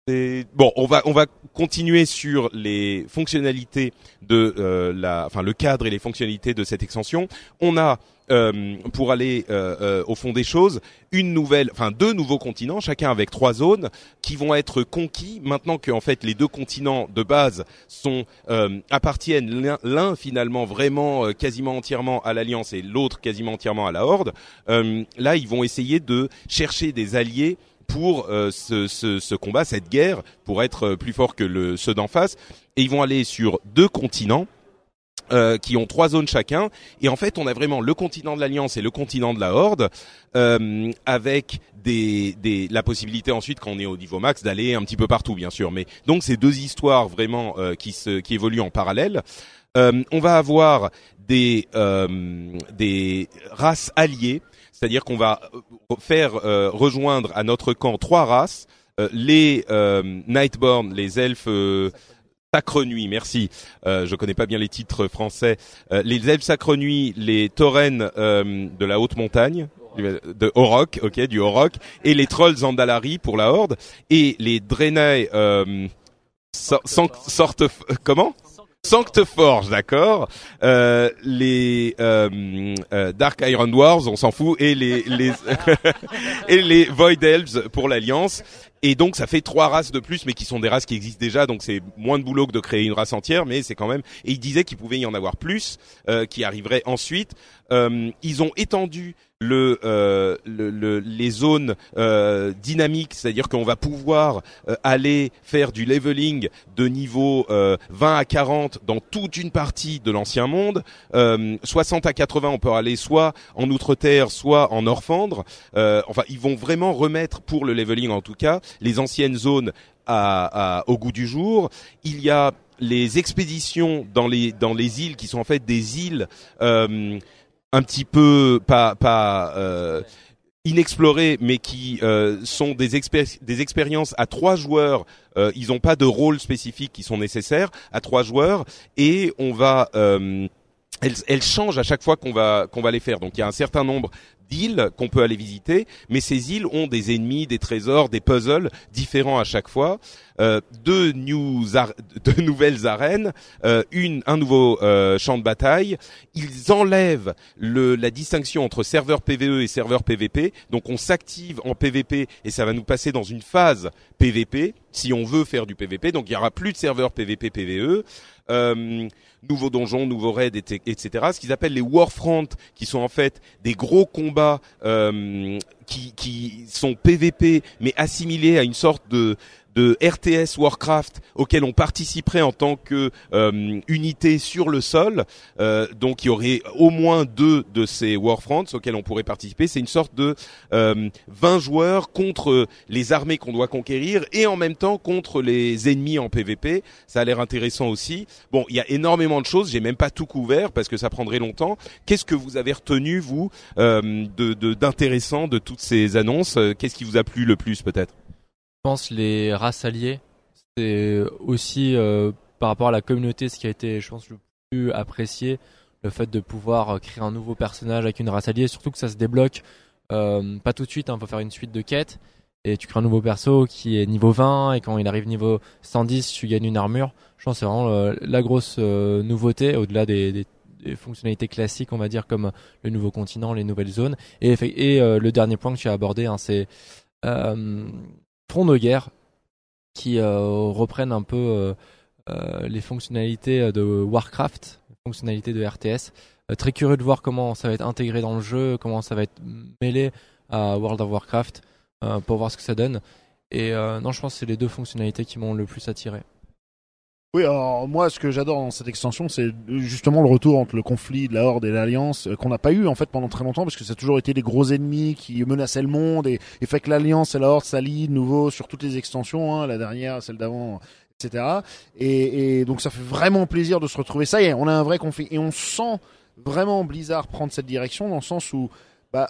Bon, 0.07 0.71
on 0.77 0.85
va 0.85 1.01
on 1.03 1.11
va 1.11 1.25
continuer 1.53 2.05
sur 2.05 2.49
les 2.53 3.05
fonctionnalités 3.09 3.91
de 4.21 4.55
euh, 4.57 4.93
la, 4.95 5.25
enfin 5.25 5.41
le 5.41 5.51
cadre 5.51 5.85
et 5.85 5.89
les 5.89 5.99
fonctionnalités 5.99 6.53
de 6.53 6.63
cette 6.63 6.81
extension. 6.81 7.27
On 7.59 7.75
a 7.75 7.99
euh, 8.31 8.77
pour 8.93 9.11
aller 9.11 9.43
euh, 9.49 9.75
euh, 9.81 10.03
au 10.07 10.15
fond 10.15 10.31
des 10.31 10.45
choses, 10.45 10.79
une 11.11 11.33
nouvelle, 11.33 11.69
enfin 11.73 11.91
deux 11.91 12.13
nouveaux 12.13 12.37
continents, 12.37 12.79
chacun 12.79 13.11
avec 13.11 13.31
trois 13.31 13.51
zones, 13.51 13.89
qui 14.21 14.37
vont 14.37 14.55
être 14.55 14.83
conquis 14.83 15.41
maintenant 15.43 15.77
que 15.77 15.91
en 15.91 15.99
fait 15.99 16.23
les 16.23 16.35
deux 16.35 16.47
continents 16.47 17.09
de 17.13 17.23
base 17.23 17.65
sont 17.89 18.23
euh, 18.49 18.79
appartiennent 18.89 19.77
l'un- 19.83 20.15
finalement 20.15 20.63
vraiment 20.63 21.25
euh, 21.25 21.33
quasiment 21.33 21.75
entièrement 21.75 22.21
à 22.21 22.33
l'alliance 22.33 22.71
et 22.71 22.81
l'autre 22.81 23.19
quasiment 23.19 23.53
entièrement 23.53 23.87
à 23.87 23.91
la 23.91 24.05
horde. 24.05 24.31
Là, 24.67 25.35
ils 25.35 25.47
vont 25.49 25.65
essayer 25.65 25.99
de 25.99 26.29
chercher 26.47 26.93
des 26.93 27.17
alliés 27.17 27.57
pour 27.87 28.27
euh, 28.29 28.51
ce, 28.51 28.87
ce, 28.87 29.19
ce 29.19 29.35
combat, 29.35 29.65
cette 29.65 29.89
guerre, 29.89 30.21
pour 30.43 30.61
être 30.63 30.83
euh, 30.89 30.95
plus 30.97 31.13
fort 31.13 31.35
que 31.35 31.43
le, 31.43 31.77
ceux 31.77 31.93
d'en 31.93 32.07
face. 32.07 32.35
Et 32.75 32.83
ils 32.83 32.89
vont 32.89 33.01
aller 33.01 33.23
sur 33.23 33.59
deux 33.65 33.87
continents. 33.89 34.45
euh, 35.33 35.57
qui 35.57 35.75
ont 35.75 35.85
trois 35.87 36.07
zones 36.07 36.27
chacun 36.27 36.69
et 37.01 37.09
en 37.09 37.17
fait 37.17 37.37
on 37.37 37.47
a 37.47 37.53
vraiment 37.53 37.81
le 37.81 37.93
continent 37.93 38.37
de 38.37 38.39
l'alliance 38.39 38.77
et 38.77 38.81
le 38.81 38.91
continent 38.91 39.33
de 39.33 39.41
la 39.41 39.53
horde 39.53 39.89
euh, 40.37 40.89
avec 41.05 41.59
des, 41.83 42.33
des 42.41 42.69
la 42.69 42.81
possibilité 42.81 43.33
ensuite 43.33 43.59
quand 43.59 43.71
on 43.71 43.79
est 43.79 43.85
au 43.85 43.97
niveau 43.97 44.19
max 44.19 44.41
d'aller 44.41 44.73
un 44.73 44.83
petit 44.85 44.95
peu 44.95 45.05
partout 45.07 45.35
bien 45.35 45.49
sûr 45.49 45.69
mais 45.69 45.85
donc 46.05 46.23
c'est 46.23 46.37
deux 46.37 46.59
histoires 46.59 47.09
vraiment 47.09 47.55
euh, 47.57 47.73
qui 47.73 47.91
se 47.91 48.21
qui 48.21 48.35
évoluent 48.35 48.61
en 48.61 48.69
parallèle 48.69 49.21
Euh, 49.75 50.01
on 50.13 50.19
va 50.21 50.37
avoir 50.37 50.91
des 51.27 51.67
euh, 51.75 52.07
des 52.77 53.27
races 53.51 53.91
alliées 53.97 54.41
c'est-à-dire 54.77 55.03
qu'on 55.03 55.17
va 55.17 55.39
euh, 55.53 55.95
faire 55.99 56.35
euh, 56.45 56.69
rejoindre 56.71 57.31
à 57.35 57.43
notre 57.43 57.73
camp 57.73 57.97
trois 57.97 58.25
races 58.25 58.67
euh, 58.99 59.09
les 59.11 59.65
Nightborn 60.27 60.93
les 60.93 61.19
elfes 61.19 61.47
Sacre 62.53 62.83
Nuit, 62.85 63.07
merci. 63.09 63.49
Euh, 63.85 64.05
je 64.05 64.15
connais 64.15 64.33
pas 64.33 64.45
bien 64.45 64.57
les 64.57 64.69
titres 64.69 65.07
français. 65.09 65.57
Les 65.91 66.29
elfes 66.29 66.43
Sacre 66.43 66.75
Nuit, 66.77 67.13
les 67.17 67.49
taurennes 67.49 68.09
euh, 68.17 68.67
de 68.79 68.85
la 68.85 68.99
haute 69.01 69.17
montagne, 69.17 69.67
de 69.97 70.51
Orok, 70.55 70.99
ok, 71.03 71.19
du 71.27 71.39
Orok, 71.39 71.73
et 72.05 72.13
les 72.13 72.25
trolls 72.25 72.55
Zandalari 72.57 73.17
pour 73.17 73.35
la 73.35 73.51
Horde, 73.51 73.75
et 74.09 74.35
les 74.39 74.59
Draenei 74.61 75.29
euh, 75.33 75.87
so- 76.55 76.79
san- 76.85 77.09
sortent 77.27 77.63
comment? 78.03 78.33
Sancteforge, 78.87 79.69
d'accord. 79.69 80.29
Euh, 80.63 81.09
les 81.21 81.93
euh, 81.99 82.73
euh, 82.93 83.11
Dark 83.11 83.43
Iron 83.45 83.67
Dwarves, 83.67 84.07
on 84.07 84.15
s'en 84.15 84.31
fout, 84.31 84.55
et 84.61 84.75
les 84.75 85.03
les 85.03 85.33
et 86.47 86.61
les 86.61 86.85
Void 86.85 87.21
Elves 87.21 87.67
pour 87.69 87.89
l'Alliance. 87.89 88.43
Et 88.83 88.95
donc 88.95 89.15
ça 89.15 89.27
fait 89.27 89.41
trois 89.41 89.67
races 89.69 89.91
de 89.91 89.99
plus, 89.99 90.25
mais 90.25 90.33
qui 90.33 90.45
sont 90.45 90.59
des 90.59 90.69
races 90.69 90.85
qui 90.85 90.95
existent 90.95 91.19
déjà, 91.19 91.45
donc 91.47 91.63
c'est 91.63 91.81
moins 91.97 92.19
de 92.19 92.23
boulot 92.23 92.47
que 92.47 92.51
de 92.51 92.59
créer 92.59 92.83
une 92.83 92.93
race 92.93 93.13
entière, 93.13 93.45
mais 93.45 93.63
c'est 93.63 93.75
quand 93.75 93.87
même. 93.87 94.01
Et 94.25 94.31
il 94.33 94.39
disait 94.39 94.63
qu'il 94.63 94.77
pouvait 94.77 94.99
y 94.99 95.05
en 95.05 95.13
avoir 95.13 95.35
plus, 95.37 95.77
euh, 96.09 96.25
qui 96.25 96.43
arriveraient 96.43 96.83
ensuite. 96.85 97.31
Euh, 97.71 98.11
ils 98.23 98.43
ont 98.43 98.51
étendu 98.55 99.15
le, 99.39 99.77
euh, 99.83 100.35
le- 100.45 100.71
le- 100.71 100.99
les 100.99 101.29
zones 101.29 101.75
euh, 101.97 102.53
dynamiques, 102.63 103.13
c'est-à-dire 103.13 103.49
qu'on 103.49 103.63
va 103.63 103.75
pouvoir 103.75 104.41
euh, 104.67 104.75
aller 104.83 105.31
faire 105.43 105.71
du 105.71 105.85
leveling 105.85 106.49
de 106.75 106.87
niveau 106.87 107.45
euh, 107.51 107.77
20 107.91 108.17
à 108.17 108.25
40 108.25 108.79
dans 108.87 108.99
toute 108.99 109.37
une 109.37 109.51
partie 109.51 109.99
de 109.99 110.09
l'ancien 110.09 110.47
monde. 110.47 110.81
Euh, 111.13 111.57
60 111.63 112.07
à 112.07 112.13
80, 112.13 112.49
on 112.49 112.57
peut 112.57 112.71
aller 112.71 112.95
soit 112.95 113.33
en 113.53 113.69
outre-terre, 113.69 114.31
soit 114.31 114.73
en 114.73 114.87
Orfandre. 114.87 115.43
Euh, 115.75 116.01
enfin, 116.07 116.23
ils 116.29 116.39
vont 116.39 116.55
vraiment 116.55 116.93
remettre 116.93 117.41
pour 117.41 117.63
le 117.65 117.73
leveling 117.73 118.09
en 118.09 118.21
tout 118.21 118.33
cas 118.33 118.59
les 118.81 118.99
anciennes 118.99 119.35
zones 119.35 119.71
au 120.07 120.97
goût 120.97 121.11
du 121.11 121.27
jour. 121.27 121.69
Il 122.03 122.21
y 122.21 122.29
a 122.29 122.53
les 122.79 123.17
expéditions 123.17 124.05
dans 124.13 124.27
les 124.27 124.51
dans 124.51 124.73
les 124.73 125.01
îles 125.01 125.15
qui 125.15 125.27
sont 125.27 125.39
en 125.39 125.43
fait 125.43 125.65
des 125.65 126.05
îles 126.05 126.27
euh, 126.61 127.19
un 127.71 127.81
petit 127.81 128.05
peu 128.05 128.59
pas 128.65 128.95
pas 128.95 129.53
euh, 129.57 130.01
inexplorées, 130.63 131.37
mais 131.39 131.59
qui 131.59 131.99
euh, 132.03 132.39
sont 132.43 132.73
des, 132.73 132.89
des 133.41 133.61
expériences 133.61 134.13
à 134.17 134.25
trois 134.25 134.55
joueurs. 134.55 135.05
Ils 135.55 135.67
n'ont 135.67 135.79
pas 135.79 135.95
de 135.95 136.05
rôle 136.05 136.39
spécifique 136.39 136.91
qui 136.91 137.03
sont 137.03 137.17
nécessaires 137.17 137.69
à 137.91 138.01
trois 138.01 138.23
joueurs, 138.23 138.65
et 138.97 139.31
on 139.37 139.53
va 139.53 139.89
elles, 139.93 141.13
elles 141.27 141.43
changent 141.43 141.77
à 141.77 141.83
chaque 141.83 142.01
fois 142.01 142.15
qu'on 142.15 142.33
va 142.33 142.65
qu'on 142.71 142.81
va 142.81 142.89
les 142.89 142.99
faire. 142.99 143.19
Donc 143.19 143.33
il 143.35 143.41
y 143.41 143.43
a 143.43 143.47
un 143.47 143.51
certain 143.51 143.83
nombre 143.83 144.09
d'îles 144.49 144.89
qu'on 144.97 145.07
peut 145.07 145.23
aller 145.23 145.35
visiter, 145.35 145.87
mais 146.09 146.21
ces 146.21 146.53
îles 146.53 146.65
ont 146.67 146.87
des 146.87 147.13
ennemis, 147.13 147.47
des 147.47 147.59
trésors, 147.59 148.09
des 148.09 148.19
puzzles 148.19 148.69
différents 148.91 149.39
à 149.39 149.43
chaque 149.43 149.67
fois. 149.67 149.99
Euh, 150.39 150.61
deux, 150.83 151.13
news 151.13 151.65
deux 152.23 152.41
nouvelles 152.43 152.85
arènes, 152.85 153.33
euh, 153.65 153.83
une 153.91 154.21
un 154.27 154.37
nouveau 154.37 154.79
euh, 154.83 155.17
champ 155.17 155.37
de 155.37 155.43
bataille. 155.43 155.97
Ils 156.35 156.71
enlèvent 156.71 157.33
le, 157.57 157.95
la 157.95 158.11
distinction 158.11 158.63
entre 158.63 158.83
serveur 158.83 159.21
PVE 159.21 159.61
et 159.61 159.67
serveur 159.67 160.03
PVP. 160.03 160.53
Donc 160.69 160.89
on 160.89 160.97
s'active 160.97 161.59
en 161.65 161.73
PVP 161.73 162.27
et 162.45 162.51
ça 162.51 162.65
va 162.65 162.73
nous 162.73 162.83
passer 162.83 163.11
dans 163.11 163.23
une 163.23 163.41
phase 163.41 163.89
PVP 164.19 164.75
si 164.91 165.13
on 165.13 165.23
veut 165.23 165.43
faire 165.43 165.65
du 165.65 165.75
PVP. 165.75 166.11
Donc 166.11 166.29
il 166.29 166.33
y 166.33 166.35
aura 166.35 166.51
plus 166.51 166.71
de 166.71 166.77
serveur 166.77 167.11
PVP 167.11 167.49
PVE. 167.49 168.03
Euh, 168.49 169.07
nouveaux 169.47 169.69
donjons, 169.69 170.05
nouveaux 170.07 170.31
raids, 170.31 170.51
et- 170.55 170.81
etc. 170.85 171.25
Ce 171.33 171.39
qu'ils 171.39 171.51
appellent 171.51 171.73
les 171.73 171.81
Warfront, 171.81 172.47
qui 172.75 172.85
sont 172.85 172.99
en 172.99 173.07
fait 173.07 173.39
des 173.63 173.73
gros 173.73 174.05
combats 174.05 174.59
euh, 174.83 175.59
qui 175.85 176.65
sont 176.67 176.95
PVP, 176.95 177.61
mais 177.79 177.93
assimilés 177.97 178.57
à 178.57 178.63
une 178.63 178.73
sorte 178.73 179.03
de 179.09 179.37
de 179.77 179.95
RTS 180.03 180.57
Warcraft 180.57 181.21
auquel 181.35 181.63
on 181.63 181.71
participerait 181.71 182.41
en 182.41 182.51
tant 182.51 182.77
que 182.77 183.11
euh, 183.33 183.79
unité 183.87 184.39
sur 184.39 184.69
le 184.69 184.81
sol. 184.81 185.23
Euh, 185.59 185.85
donc 185.93 186.23
il 186.23 186.27
y 186.27 186.29
aurait 186.31 186.63
au 186.73 186.89
moins 186.89 187.25
deux 187.25 187.63
de 187.75 187.85
ces 187.85 188.17
Warfronts 188.17 188.73
auxquels 188.73 188.95
on 188.95 189.03
pourrait 189.03 189.21
participer. 189.21 189.67
C'est 189.67 189.79
une 189.79 189.85
sorte 189.85 190.15
de 190.15 190.33
euh, 190.73 191.09
20 191.27 191.59
joueurs 191.59 192.11
contre 192.11 192.65
les 192.89 193.13
armées 193.13 193.37
qu'on 193.37 193.53
doit 193.53 193.67
conquérir 193.67 194.25
et 194.33 194.47
en 194.47 194.55
même 194.55 194.75
temps 194.75 194.97
contre 194.97 195.43
les 195.43 195.91
ennemis 195.91 196.17
en 196.17 196.27
PVP. 196.27 196.81
Ça 197.05 197.21
a 197.21 197.25
l'air 197.25 197.39
intéressant 197.39 197.87
aussi. 197.89 198.25
Bon, 198.51 198.65
il 198.69 198.77
y 198.77 198.79
a 198.79 198.89
énormément 198.89 199.41
de 199.41 199.45
choses. 199.45 199.69
J'ai 199.69 199.79
même 199.79 199.95
pas 199.95 200.09
tout 200.09 200.25
couvert 200.25 200.71
parce 200.71 200.87
que 200.87 200.97
ça 200.97 201.11
prendrait 201.11 201.37
longtemps. 201.37 201.77
Qu'est-ce 202.07 202.25
que 202.25 202.33
vous 202.33 202.57
avez 202.57 202.73
retenu 202.73 203.19
vous 203.19 203.51
euh, 203.77 204.25
de 204.35 204.73
d'intéressant 204.73 205.47
de, 205.47 205.59
toutes 205.59 205.81
ces 205.81 206.17
annonces? 206.17 206.57
Qu'est-ce 206.79 206.95
qui 206.95 207.03
vous 207.03 207.17
a 207.17 207.23
plu 207.23 207.45
le 207.45 207.55
plus 207.55 207.83
peut-être? 207.83 208.15
Pense 208.87 209.11
les 209.11 209.53
races 209.53 209.83
alliées, 209.83 210.21
c'est 210.77 211.21
aussi 211.41 211.93
euh, 211.97 212.31
par 212.57 212.69
rapport 212.69 212.87
à 212.87 212.91
la 212.91 213.01
communauté 213.01 213.49
ce 213.49 213.59
qui 213.59 213.67
a 213.67 213.69
été, 213.69 213.99
je 213.99 214.07
pense, 214.07 214.29
le 214.29 214.37
plus 214.71 214.93
apprécié, 214.93 215.59
le 216.03 216.09
fait 216.09 216.29
de 216.29 216.39
pouvoir 216.39 216.91
euh, 216.91 216.99
créer 216.99 217.21
un 217.21 217.31
nouveau 217.31 217.53
personnage 217.53 218.05
avec 218.05 218.21
une 218.21 218.29
race 218.29 218.47
alliée, 218.47 218.69
surtout 218.69 218.89
que 218.89 218.97
ça 218.97 219.09
se 219.09 219.17
débloque 219.17 219.61
euh, 220.13 220.57
pas 220.59 220.71
tout 220.71 220.85
de 220.85 220.89
suite, 220.89 221.09
il 221.13 221.19
faut 221.19 221.27
faire 221.27 221.39
une 221.39 221.51
suite 221.51 221.73
de 221.73 221.81
quêtes, 221.81 222.17
et 222.63 222.77
tu 222.77 222.87
crées 222.87 222.99
un 222.99 223.03
nouveau 223.03 223.21
perso 223.21 223.65
qui 223.65 223.99
est 223.99 224.05
niveau 224.05 224.31
20, 224.31 224.75
et 224.75 224.79
quand 224.79 224.97
il 224.97 225.05
arrive 225.09 225.27
niveau 225.27 225.59
110, 225.81 226.31
tu 226.31 226.47
gagnes 226.47 226.63
une 226.63 226.77
armure. 226.77 227.11
Je 227.37 227.43
pense 227.43 227.59
c'est 227.59 227.65
vraiment 227.65 228.13
la 228.21 228.41
grosse 228.41 228.77
nouveauté, 228.77 229.75
au-delà 229.75 230.05
des, 230.05 230.45
fonctionnalités 230.95 231.49
classiques, 231.49 231.91
on 231.91 231.97
va 231.97 232.07
dire, 232.07 232.25
comme 232.25 232.53
le 232.83 232.89
nouveau 232.89 233.11
continent, 233.11 233.53
les 233.53 233.65
nouvelles 233.65 233.91
zones. 233.91 234.15
Et, 234.39 234.55
le 234.55 235.29
dernier 235.31 235.57
point 235.57 235.73
que 235.73 235.77
tu 235.77 235.89
as 235.89 235.93
abordé, 235.93 236.25
hein, 236.25 236.37
c'est 236.37 236.69
front 238.49 238.65
de 238.65 238.77
guerre 238.77 239.09
qui 239.93 240.19
euh, 240.19 240.39
reprennent 240.39 241.11
un 241.11 241.23
peu 241.23 241.35
euh, 241.35 241.73
euh, 242.29 242.67
les 242.67 242.81
fonctionnalités 242.81 243.71
de 243.71 243.81
Warcraft, 243.81 244.81
les 244.89 244.95
fonctionnalités 245.05 245.53
de 245.53 245.65
RTS. 245.65 246.13
Très 246.57 246.71
curieux 246.71 246.95
de 246.95 247.03
voir 247.03 247.21
comment 247.21 247.55
ça 247.55 247.67
va 247.67 247.73
être 247.73 247.85
intégré 247.85 248.21
dans 248.21 248.35
le 248.35 248.41
jeu, 248.41 248.77
comment 248.77 249.01
ça 249.01 249.15
va 249.15 249.23
être 249.23 249.41
mêlé 249.81 250.11
à 250.49 250.77
World 250.77 251.01
of 251.01 251.09
Warcraft 251.09 251.61
pour 252.25 252.37
voir 252.37 252.51
ce 252.51 252.55
que 252.55 252.63
ça 252.63 252.73
donne. 252.73 253.01
Et 253.51 253.73
non, 253.73 254.13
je 254.13 254.21
pense 254.21 254.33
que 254.35 254.39
c'est 254.39 254.45
les 254.45 254.55
deux 254.55 254.69
fonctionnalités 254.69 255.25
qui 255.25 255.39
m'ont 255.39 255.53
le 255.53 255.65
plus 255.65 255.89
attiré. 255.89 256.21
Oui, 257.33 257.43
alors 257.43 257.89
moi, 257.89 258.09
ce 258.09 258.21
que 258.21 258.31
j'adore 258.31 258.55
dans 258.55 258.71
cette 258.71 258.87
extension, 258.87 259.27
c'est 259.27 259.49
justement 259.67 260.21
le 260.21 260.29
retour 260.29 260.57
entre 260.57 260.77
le 260.77 260.81
conflit 260.81 261.27
de 261.27 261.33
la 261.33 261.43
Horde 261.43 261.65
et 261.65 261.71
l'Alliance, 261.71 262.27
euh, 262.27 262.35
qu'on 262.37 262.47
n'a 262.47 262.57
pas 262.57 262.71
eu 262.71 262.87
en 262.87 262.95
fait 262.95 263.09
pendant 263.09 263.27
très 263.27 263.43
longtemps, 263.43 263.63
parce 263.63 263.75
que 263.75 263.83
ça 263.83 263.91
a 263.91 263.95
toujours 263.95 264.17
été 264.17 264.33
des 264.33 264.41
gros 264.41 264.71
ennemis 264.71 265.13
qui 265.13 265.43
menaçaient 265.43 265.81
le 265.81 265.89
monde, 265.89 266.25
et, 266.25 266.39
fait 266.65 266.79
que 266.79 266.89
l'Alliance 266.89 267.35
et 267.35 267.39
la 267.39 267.49
Horde 267.49 267.65
s'allient 267.65 268.07
de 268.07 268.13
nouveau 268.13 268.49
sur 268.49 268.69
toutes 268.69 268.81
les 268.81 268.97
extensions, 268.97 269.53
hein, 269.53 269.67
la 269.67 269.77
dernière, 269.77 270.23
celle 270.23 270.37
d'avant, 270.37 270.79
etc. 271.19 271.43
Et, 271.99 272.63
donc 272.63 272.79
ça 272.79 272.89
fait 272.89 273.03
vraiment 273.03 273.45
plaisir 273.45 273.81
de 273.81 273.87
se 273.87 273.97
retrouver. 273.97 274.25
Ça 274.25 274.41
y 274.41 274.45
est, 274.45 274.53
on 274.53 274.67
a 274.67 274.73
un 274.73 274.83
vrai 274.83 274.97
conflit, 274.97 275.27
et 275.29 275.37
on 275.37 275.51
sent 275.51 275.99
vraiment 276.37 276.85
Blizzard 276.85 277.27
prendre 277.27 277.51
cette 277.51 277.65
direction, 277.65 278.07
dans 278.07 278.15
le 278.15 278.21
sens 278.21 278.53
où, 278.53 278.69
bah, 279.11 279.29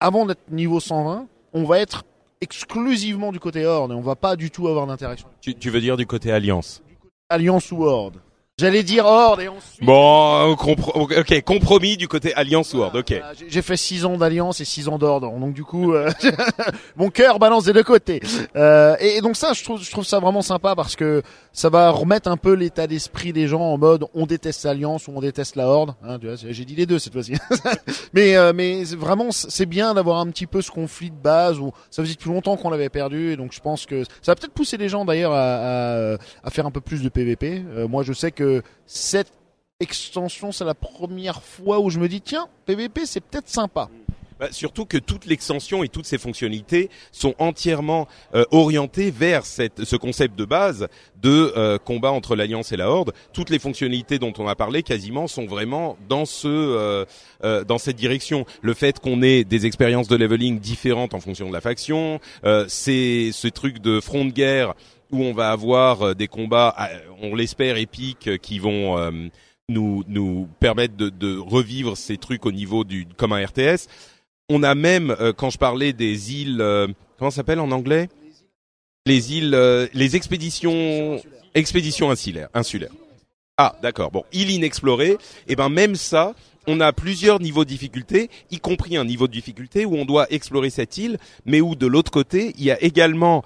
avant 0.00 0.24
d'être 0.24 0.50
niveau 0.50 0.80
120, 0.80 1.26
on 1.52 1.64
va 1.64 1.80
être 1.80 2.04
exclusivement 2.40 3.30
du 3.30 3.40
côté 3.40 3.66
Horde, 3.66 3.92
et 3.92 3.94
on 3.94 4.00
va 4.00 4.16
pas 4.16 4.36
du 4.36 4.50
tout 4.50 4.68
avoir 4.68 4.86
d'interaction. 4.86 5.28
tu 5.42 5.70
veux 5.70 5.80
dire 5.82 5.98
du 5.98 6.06
côté 6.06 6.32
Alliance? 6.32 6.82
Alliance 7.28 7.72
Horde 7.74 8.20
J'allais 8.58 8.82
dire 8.84 9.04
Horde 9.04 9.42
et 9.42 9.48
ensuite. 9.48 9.84
Bon, 9.84 10.54
compro- 10.54 11.18
ok, 11.20 11.42
compromis 11.42 11.98
du 11.98 12.08
côté 12.08 12.32
Alliance 12.32 12.72
ou 12.72 12.78
Horde, 12.80 12.96
ok. 12.96 13.10
Voilà, 13.10 13.32
j'ai- 13.46 13.60
fait 13.60 13.76
6 13.76 14.06
ans 14.06 14.16
d'alliance 14.16 14.60
et 14.62 14.64
6 14.64 14.88
ans 14.88 14.96
d'ordre, 14.96 15.30
donc 15.30 15.52
du 15.52 15.62
coup, 15.62 15.92
euh, 15.92 16.10
mon 16.96 17.10
cœur 17.10 17.38
balance 17.38 17.64
des 17.64 17.74
deux 17.74 17.82
côtés. 17.82 18.18
Euh, 18.56 18.96
et, 18.98 19.16
et 19.18 19.20
donc 19.20 19.36
ça, 19.36 19.52
je 19.52 19.62
trouve, 19.62 19.82
je 19.82 19.90
trouve 19.90 20.06
ça 20.06 20.20
vraiment 20.20 20.40
sympa 20.40 20.74
parce 20.74 20.96
que 20.96 21.20
ça 21.52 21.68
va 21.68 21.90
remettre 21.90 22.30
un 22.30 22.38
peu 22.38 22.54
l'état 22.54 22.86
d'esprit 22.86 23.34
des 23.34 23.46
gens 23.46 23.60
en 23.60 23.76
mode 23.76 24.06
on 24.14 24.24
déteste 24.24 24.64
l'alliance 24.64 25.06
ou 25.06 25.12
on 25.14 25.20
déteste 25.20 25.54
la 25.56 25.66
horde. 25.68 25.94
Hein, 26.02 26.16
j'ai 26.48 26.64
dit 26.64 26.74
les 26.76 26.86
deux 26.86 26.98
cette 26.98 27.12
fois-ci. 27.12 27.34
mais 28.14 28.36
euh, 28.38 28.54
mais 28.54 28.84
vraiment, 28.84 29.32
c'est 29.32 29.66
bien 29.66 29.92
d'avoir 29.92 30.18
un 30.20 30.28
petit 30.30 30.46
peu 30.46 30.62
ce 30.62 30.70
conflit 30.70 31.10
de 31.10 31.16
base 31.16 31.58
où 31.58 31.72
ça 31.90 32.02
faisait 32.02 32.14
depuis 32.14 32.30
longtemps 32.30 32.56
qu'on 32.56 32.70
l'avait 32.70 32.88
perdu 32.88 33.32
et 33.32 33.36
donc 33.36 33.52
je 33.52 33.60
pense 33.60 33.84
que 33.84 34.04
ça 34.22 34.32
va 34.32 34.34
peut-être 34.36 34.54
pousser 34.54 34.78
les 34.78 34.88
gens 34.88 35.04
d'ailleurs 35.04 35.32
à, 35.32 36.14
à, 36.14 36.16
à 36.42 36.50
faire 36.50 36.64
un 36.64 36.70
peu 36.70 36.80
plus 36.80 37.02
de 37.02 37.10
PVP. 37.10 37.62
Euh, 37.76 37.86
moi, 37.86 38.02
je 38.02 38.14
sais 38.14 38.30
que 38.30 38.45
cette 38.86 39.32
extension, 39.80 40.52
c'est 40.52 40.64
la 40.64 40.74
première 40.74 41.42
fois 41.42 41.80
où 41.80 41.90
je 41.90 41.98
me 41.98 42.08
dis 42.08 42.20
tiens, 42.20 42.48
PVP, 42.64 43.06
c'est 43.06 43.20
peut-être 43.20 43.48
sympa. 43.48 43.88
Bah, 44.38 44.48
surtout 44.50 44.84
que 44.84 44.98
toute 44.98 45.24
l'extension 45.24 45.82
et 45.82 45.88
toutes 45.88 46.04
ces 46.04 46.18
fonctionnalités 46.18 46.90
sont 47.10 47.34
entièrement 47.38 48.06
euh, 48.34 48.44
orientées 48.50 49.10
vers 49.10 49.46
cette, 49.46 49.84
ce 49.84 49.96
concept 49.96 50.38
de 50.38 50.44
base 50.44 50.88
de 51.22 51.54
euh, 51.56 51.78
combat 51.78 52.12
entre 52.12 52.36
l'Alliance 52.36 52.70
et 52.70 52.76
la 52.76 52.90
Horde. 52.90 53.12
Toutes 53.32 53.48
les 53.48 53.58
fonctionnalités 53.58 54.18
dont 54.18 54.34
on 54.38 54.46
a 54.46 54.54
parlé 54.54 54.82
quasiment 54.82 55.26
sont 55.26 55.46
vraiment 55.46 55.96
dans 56.08 56.26
ce 56.26 56.48
euh, 56.48 57.04
euh, 57.44 57.64
dans 57.64 57.78
cette 57.78 57.96
direction. 57.96 58.44
Le 58.60 58.74
fait 58.74 59.00
qu'on 59.00 59.22
ait 59.22 59.44
des 59.44 59.64
expériences 59.64 60.08
de 60.08 60.16
leveling 60.16 60.58
différentes 60.58 61.14
en 61.14 61.20
fonction 61.20 61.48
de 61.48 61.52
la 61.54 61.62
faction, 61.62 62.20
c'est 62.68 63.30
ce 63.32 63.48
truc 63.48 63.78
de 63.80 64.00
front 64.00 64.24
de 64.24 64.30
guerre 64.30 64.74
où 65.16 65.22
on 65.22 65.32
va 65.32 65.50
avoir 65.50 66.02
euh, 66.02 66.14
des 66.14 66.28
combats, 66.28 66.76
on 67.22 67.34
l'espère 67.34 67.76
épiques, 67.76 68.28
euh, 68.28 68.36
qui 68.36 68.58
vont 68.58 68.98
euh, 68.98 69.10
nous 69.68 70.04
nous 70.06 70.48
permettre 70.60 70.94
de, 70.96 71.38
revivre 71.38 71.96
ces 71.96 72.18
trucs 72.18 72.46
au 72.46 72.52
niveau 72.52 72.84
du 72.84 73.06
comme 73.16 73.32
un 73.32 73.44
RTS. 73.44 73.88
On 74.48 74.62
a 74.62 74.76
même, 74.76 75.16
quand 75.36 75.50
je 75.50 75.58
parlais 75.58 75.92
des 75.92 76.40
îles, 76.40 76.64
comment 77.18 77.32
ça 77.32 77.36
s'appelle 77.38 77.58
en 77.58 77.72
anglais? 77.72 78.08
Les 79.04 79.36
îles, 79.36 79.50
les 79.92 80.14
expéditions, 80.14 81.20
expéditions 81.54 82.12
insulaires. 82.12 82.48
insulaires. 82.54 82.92
Ah, 83.56 83.74
d'accord. 83.82 84.12
Bon, 84.12 84.22
île 84.32 84.50
inexplorée. 84.50 85.16
Et 85.48 85.56
ben 85.56 85.68
même 85.68 85.96
ça, 85.96 86.36
on 86.68 86.78
a 86.78 86.92
plusieurs 86.92 87.40
niveaux 87.40 87.64
de 87.64 87.70
difficulté, 87.70 88.30
y 88.52 88.58
compris 88.58 88.96
un 88.96 89.04
niveau 89.04 89.26
de 89.26 89.32
difficulté 89.32 89.84
où 89.84 89.96
on 89.96 90.04
doit 90.04 90.26
explorer 90.30 90.70
cette 90.70 90.96
île, 90.96 91.18
mais 91.44 91.60
où 91.60 91.74
de 91.74 91.86
l'autre 91.88 92.12
côté, 92.12 92.52
il 92.56 92.64
y 92.64 92.70
a 92.70 92.80
également. 92.82 93.42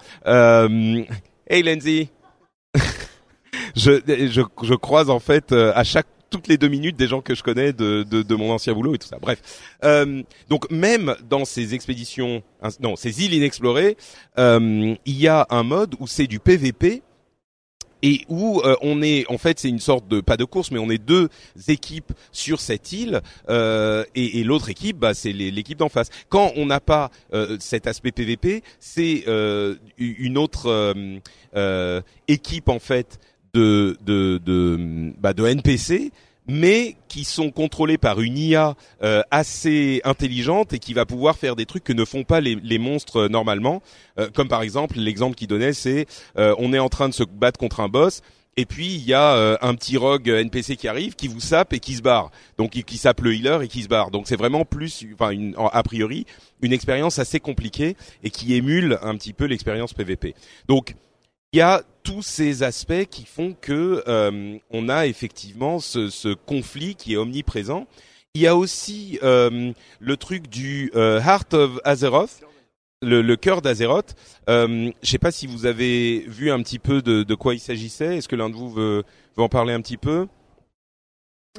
Hey 1.51 1.63
Lindsay, 1.63 2.07
je, 3.75 3.99
je 4.05 4.41
je 4.63 4.73
croise 4.73 5.09
en 5.09 5.19
fait 5.19 5.51
euh, 5.51 5.73
à 5.75 5.83
chaque 5.83 6.07
toutes 6.29 6.47
les 6.47 6.57
deux 6.57 6.69
minutes 6.69 6.95
des 6.95 7.07
gens 7.07 7.19
que 7.19 7.35
je 7.35 7.43
connais 7.43 7.73
de, 7.73 8.03
de, 8.03 8.21
de 8.21 8.35
mon 8.35 8.51
ancien 8.51 8.73
boulot 8.73 8.95
et 8.95 8.97
tout 8.97 9.07
ça. 9.09 9.17
Bref, 9.21 9.41
euh, 9.83 10.23
donc 10.47 10.71
même 10.71 11.13
dans 11.29 11.43
ces 11.43 11.73
expéditions, 11.73 12.41
non, 12.79 12.95
ces 12.95 13.25
îles 13.25 13.33
inexplorées, 13.33 13.97
euh, 14.39 14.95
il 15.05 15.19
y 15.19 15.27
a 15.27 15.45
un 15.49 15.63
mode 15.63 15.95
où 15.99 16.07
c'est 16.07 16.25
du 16.25 16.39
PVP 16.39 17.01
et 18.01 18.25
où 18.29 18.61
euh, 18.61 18.75
on 18.81 19.01
est, 19.01 19.25
en 19.29 19.37
fait, 19.37 19.59
c'est 19.59 19.69
une 19.69 19.79
sorte 19.79 20.07
de 20.07 20.21
pas 20.21 20.37
de 20.37 20.45
course, 20.45 20.71
mais 20.71 20.79
on 20.79 20.89
est 20.89 20.97
deux 20.97 21.29
équipes 21.67 22.11
sur 22.31 22.59
cette 22.59 22.91
île 22.91 23.21
euh, 23.49 24.03
et, 24.15 24.39
et 24.39 24.43
l'autre 24.43 24.69
équipe, 24.69 24.97
bah, 24.97 25.13
c'est 25.13 25.31
l'équipe 25.33 25.77
d'en 25.77 25.89
face. 25.89 26.09
Quand 26.29 26.51
on 26.55 26.65
n'a 26.65 26.79
pas 26.79 27.11
euh, 27.33 27.57
cet 27.59 27.87
aspect 27.87 28.11
PVP, 28.11 28.63
c'est 28.79 29.23
euh, 29.27 29.75
une 29.97 30.37
autre 30.37 30.67
euh, 30.67 31.19
euh, 31.55 32.01
équipe 32.27 32.69
en 32.69 32.79
fait 32.79 33.19
de 33.53 33.97
de 34.05 34.39
de, 34.43 35.11
bah, 35.19 35.33
de 35.33 35.45
NPC 35.45 36.11
mais 36.51 36.97
qui 37.07 37.23
sont 37.23 37.49
contrôlés 37.49 37.97
par 37.97 38.19
une 38.19 38.37
IA 38.37 38.75
euh, 39.03 39.21
assez 39.31 40.01
intelligente 40.03 40.73
et 40.73 40.79
qui 40.79 40.93
va 40.93 41.05
pouvoir 41.05 41.37
faire 41.37 41.55
des 41.55 41.65
trucs 41.65 41.85
que 41.85 41.93
ne 41.93 42.03
font 42.03 42.25
pas 42.25 42.41
les, 42.41 42.55
les 42.55 42.77
monstres 42.77 43.21
euh, 43.21 43.27
normalement. 43.29 43.81
Euh, 44.19 44.29
comme 44.33 44.49
par 44.49 44.61
exemple, 44.61 44.97
l'exemple 44.97 45.35
qu'il 45.35 45.47
donnait, 45.47 45.71
c'est 45.71 46.07
euh, 46.37 46.53
on 46.57 46.73
est 46.73 46.79
en 46.79 46.89
train 46.89 47.07
de 47.07 47.13
se 47.13 47.23
battre 47.23 47.57
contre 47.57 47.79
un 47.79 47.87
boss. 47.87 48.21
Et 48.57 48.65
puis 48.65 48.87
il 48.87 49.05
y 49.05 49.13
a 49.13 49.35
euh, 49.35 49.57
un 49.61 49.75
petit 49.75 49.95
rogue 49.95 50.27
NPC 50.27 50.75
qui 50.75 50.89
arrive, 50.89 51.15
qui 51.15 51.29
vous 51.29 51.39
sape 51.39 51.71
et 51.71 51.79
qui 51.79 51.93
se 51.93 52.01
barre. 52.01 52.31
Donc 52.57 52.71
qui, 52.71 52.97
sape 52.97 53.21
le 53.21 53.33
healer 53.33 53.61
et 53.61 53.69
qui 53.69 53.81
se 53.83 53.87
barre. 53.87 54.11
Donc 54.11 54.27
c'est 54.27 54.35
vraiment 54.35 54.65
plus, 54.65 55.05
enfin 55.13 55.29
une, 55.29 55.55
a 55.57 55.83
priori, 55.83 56.25
une 56.61 56.73
expérience 56.73 57.17
assez 57.17 57.39
compliquée 57.39 57.95
et 58.23 58.29
qui 58.29 58.55
émule 58.55 58.99
un 59.03 59.15
petit 59.15 59.31
peu 59.31 59.45
l'expérience 59.45 59.93
PVP. 59.93 60.35
Donc 60.67 60.95
il 61.53 61.57
y 61.57 61.61
a 61.61 61.83
tous 62.03 62.21
ces 62.21 62.63
aspects 62.63 63.05
qui 63.09 63.25
font 63.25 63.55
que 63.59 64.03
euh, 64.07 64.57
on 64.71 64.89
a 64.89 65.05
effectivement 65.07 65.79
ce, 65.79 66.09
ce 66.09 66.33
conflit 66.33 66.95
qui 66.95 67.13
est 67.13 67.17
omniprésent. 67.17 67.87
Il 68.33 68.41
y 68.41 68.47
a 68.47 68.55
aussi 68.55 69.19
euh, 69.23 69.73
le 69.99 70.17
truc 70.17 70.47
du 70.47 70.91
euh, 70.95 71.19
Heart 71.19 71.53
of 71.53 71.79
Azeroth, 71.83 72.41
le, 73.01 73.21
le 73.21 73.35
cœur 73.35 73.61
d'Azeroth. 73.61 74.15
Euh, 74.49 74.91
Je 75.03 75.09
sais 75.09 75.17
pas 75.17 75.31
si 75.31 75.45
vous 75.47 75.65
avez 75.65 76.19
vu 76.27 76.49
un 76.51 76.61
petit 76.63 76.79
peu 76.79 77.01
de, 77.01 77.23
de 77.23 77.35
quoi 77.35 77.53
il 77.53 77.59
s'agissait. 77.59 78.17
Est-ce 78.17 78.29
que 78.29 78.37
l'un 78.37 78.49
de 78.49 78.55
vous 78.55 78.71
veut, 78.71 79.03
veut 79.35 79.43
en 79.43 79.49
parler 79.49 79.73
un 79.73 79.81
petit 79.81 79.97
peu? 79.97 80.27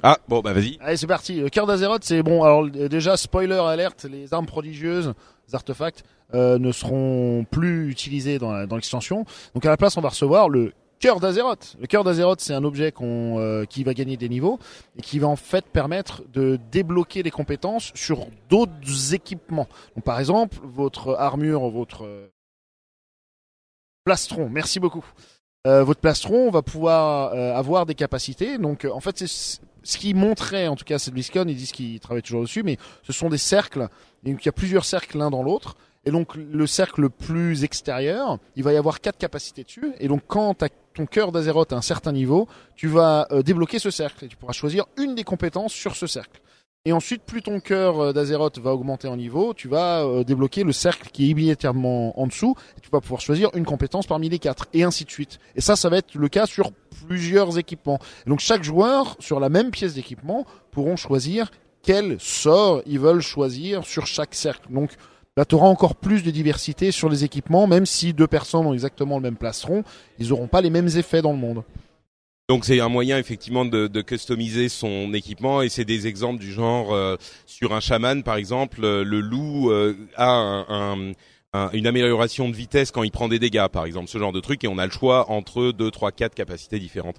Ah 0.03 0.17
bon 0.27 0.41
bah 0.41 0.55
vas-y. 0.55 0.79
Allez, 0.81 0.97
c'est 0.97 1.07
parti. 1.07 1.35
Le 1.41 1.51
cœur 1.51 1.67
d'Azeroth, 1.67 2.03
c'est 2.03 2.23
bon. 2.23 2.43
Alors 2.43 2.67
déjà, 2.67 3.19
spoiler 3.19 3.57
alerte, 3.57 4.07
les 4.11 4.33
armes 4.33 4.47
prodigieuses, 4.47 5.13
les 5.47 5.55
artefacts, 5.55 6.03
euh, 6.35 6.59
ne 6.59 6.73
seront 6.73 7.45
plus 7.51 7.91
utilisés 7.91 8.39
dans 8.39 8.67
dans 8.67 8.77
l'extension. 8.77 9.25
Donc 9.55 9.65
à 9.67 9.71
la 9.71 9.77
place, 9.77 9.97
on 9.97 10.01
va 10.01 10.09
recevoir 10.09 10.49
le 10.49 10.73
cœur 10.99 11.21
d'Azeroth. 11.21 11.77
Le 11.81 11.87
cœur 11.87 12.05
d'Azeroth, 12.05 12.41
c'est 12.41 12.55
un 12.55 12.65
objet 12.65 12.93
euh, 13.01 13.65
qui 13.67 13.85
va 13.85 13.93
gagner 13.93 14.17
des 14.17 14.29
niveaux 14.29 14.59
et 14.97 15.03
qui 15.03 15.19
va 15.19 15.29
en 15.29 15.37
fait 15.37 15.65
permettre 15.67 16.23
de 16.33 16.59
débloquer 16.71 17.23
des 17.23 17.31
compétences 17.31 17.91
sur 17.95 18.27
d'autres 18.49 19.15
équipements. 19.15 19.69
Donc 19.97 20.05
par 20.05 20.21
exemple, 20.21 20.59
votre 20.63 21.17
armure, 21.19 21.69
votre 21.71 22.05
euh, 22.05 22.29
plastron. 24.05 24.49
Merci 24.49 24.81
beaucoup. 24.81 25.05
Votre 25.65 26.01
plastron 26.01 26.51
va 26.51 26.61
pouvoir 26.61 27.33
avoir 27.57 27.87
des 27.87 27.95
capacités. 27.95 28.59
Donc, 28.59 28.85
en 28.85 28.99
fait, 28.99 29.17
c'est 29.17 29.61
ce 29.85 29.99
qui 29.99 30.15
montrait, 30.15 30.69
en 30.69 30.77
tout 30.77 30.85
cas, 30.85 30.99
c'est 30.99 31.11
BlizzCon, 31.11 31.45
ils 31.47 31.57
disent 31.57 31.73
qu'ils 31.73 32.01
travaillent 32.01 32.23
toujours 32.23 32.43
dessus, 32.43 32.63
mais 32.63 32.79
ce 33.03 33.13
sont 33.13 33.29
des 33.29 33.39
cercles. 33.39 33.89
Donc, 34.23 34.43
il 34.43 34.47
y 34.47 34.49
a 34.49 34.53
plusieurs 34.53 34.85
cercles 34.85 35.19
l'un 35.19 35.31
dans 35.31 35.43
l'autre. 35.43 35.77
Et 36.05 36.11
donc, 36.11 36.35
le 36.35 36.67
cercle 36.67 37.01
le 37.03 37.11
plus 37.11 37.63
extérieur, 37.65 38.39
il 38.57 38.65
va 38.65 38.73
y 38.73 38.77
avoir 38.77 39.01
quatre 39.01 39.19
capacités 39.19 39.63
dessus. 39.63 39.93
Et 40.01 40.09
donc, 40.09 40.23
quand 40.27 40.55
t'as- 40.55 40.69
ton 40.95 41.07
cœur 41.07 41.33
d'Azeroth 41.33 41.73
à 41.73 41.77
un 41.77 41.83
certain 41.83 42.13
niveau, 42.13 42.49
tu 42.77 42.89
vas 42.89 43.27
euh, 43.31 43.43
débloquer 43.43 43.79
ce 43.79 43.91
cercle. 43.91 44.25
Et 44.25 44.29
tu 44.29 44.37
pourras 44.37 44.53
choisir 44.53 44.85
une 44.99 45.15
des 45.15 45.25
compétences 45.25 45.73
sur 45.73 45.95
ce 45.97 46.07
cercle. 46.07 46.41
Et 46.85 46.93
ensuite, 46.93 47.23
plus 47.23 47.41
ton 47.43 47.61
cœur 47.61 48.01
euh, 48.01 48.13
d'Azeroth 48.13 48.59
va 48.59 48.75
augmenter 48.75 49.07
en 49.07 49.17
niveau, 49.17 49.55
tu 49.55 49.69
vas 49.69 50.03
euh, 50.05 50.25
débloquer 50.25 50.65
le 50.65 50.73
cercle 50.73 51.09
qui 51.13 51.27
est 51.27 51.29
immédiatement 51.29 52.19
en 52.21 52.27
dessous, 52.27 52.57
et 52.77 52.81
tu 52.81 52.91
vas 52.91 53.01
pouvoir 53.01 53.21
choisir 53.21 53.51
une 53.55 53.65
compétence 53.65 54.09
parmi 54.09 54.29
les 54.29 54.41
quatre, 54.41 54.67
et 54.73 54.83
ainsi 54.83 55.05
de 55.05 55.11
suite. 55.13 55.39
Et 55.55 55.61
ça, 55.61 55.77
ça 55.77 55.89
va 55.89 55.99
être 55.99 56.17
le 56.17 56.29
cas 56.29 56.47
sur 56.47 56.73
plusieurs 57.07 57.57
équipements. 57.57 58.01
Et 58.27 58.31
donc 58.31 58.41
chaque 58.41 58.65
joueur, 58.65 59.17
sur 59.21 59.39
la 59.39 59.49
même 59.49 59.71
pièce 59.71 59.95
d'équipement, 59.95 60.45
pourront 60.73 60.97
choisir 60.97 61.53
quel 61.83 62.17
sort 62.19 62.83
ils 62.87 62.99
veulent 62.99 63.21
choisir 63.23 63.85
sur 63.85 64.07
chaque 64.07 64.35
cercle. 64.35 64.67
Donc 64.73 64.91
là, 65.37 65.45
tu 65.45 65.55
auras 65.55 65.67
encore 65.69 65.97
plus 65.97 66.23
de 66.23 66.31
diversité 66.31 66.91
sur 66.93 67.09
les 67.09 67.25
équipements, 67.25 67.67
même 67.67 67.87
si 67.87 68.13
deux 68.13 68.27
personnes 68.27 68.67
ont 68.67 68.73
exactement 68.75 69.17
le 69.17 69.23
même 69.23 69.37
plastron, 69.37 69.83
ils 70.19 70.29
n'auront 70.29 70.47
pas 70.49 70.61
les 70.61 70.71
mêmes 70.71 70.89
effets 70.97 71.23
dans 71.23 71.33
le 71.33 71.39
monde. 71.39 71.63
Donc 72.49 72.65
c'est 72.65 72.81
un 72.81 72.89
moyen 72.89 73.19
effectivement 73.19 73.65
de, 73.65 73.87
de 73.87 74.03
customiser 74.03 74.69
son 74.69 75.15
équipement 75.15 75.63
et 75.63 75.69
c'est 75.71 75.85
des 75.87 76.07
exemples 76.07 76.39
du 76.41 76.53
genre 76.53 76.93
euh, 76.93 77.17
sur 77.47 77.73
un 77.73 77.81
chaman 77.81 78.23
par 78.23 78.35
exemple 78.37 78.85
euh, 78.85 79.05
le 79.05 79.21
loup 79.21 79.71
euh, 79.71 79.95
a 80.17 80.29
un- 80.29 80.67
un- 80.69 81.13
un- 81.55 81.71
une 81.73 81.87
amélioration 81.87 82.49
de 82.51 82.55
vitesse 82.55 82.91
quand 82.91 83.05
il 83.05 83.13
prend 83.13 83.29
des 83.29 83.39
dégâts 83.39 83.69
par 83.69 83.87
exemple 83.87 84.09
ce 84.09 84.19
genre 84.19 84.33
de 84.33 84.41
truc 84.41 84.65
et 84.65 84.69
on 84.69 84.77
a 84.77 84.85
le 84.85 84.93
choix 84.93 85.31
entre 85.31 85.71
deux 85.71 85.91
trois 85.91 86.11
quatre 86.13 86.35
capacités 86.35 86.79
différentes. 86.81 87.17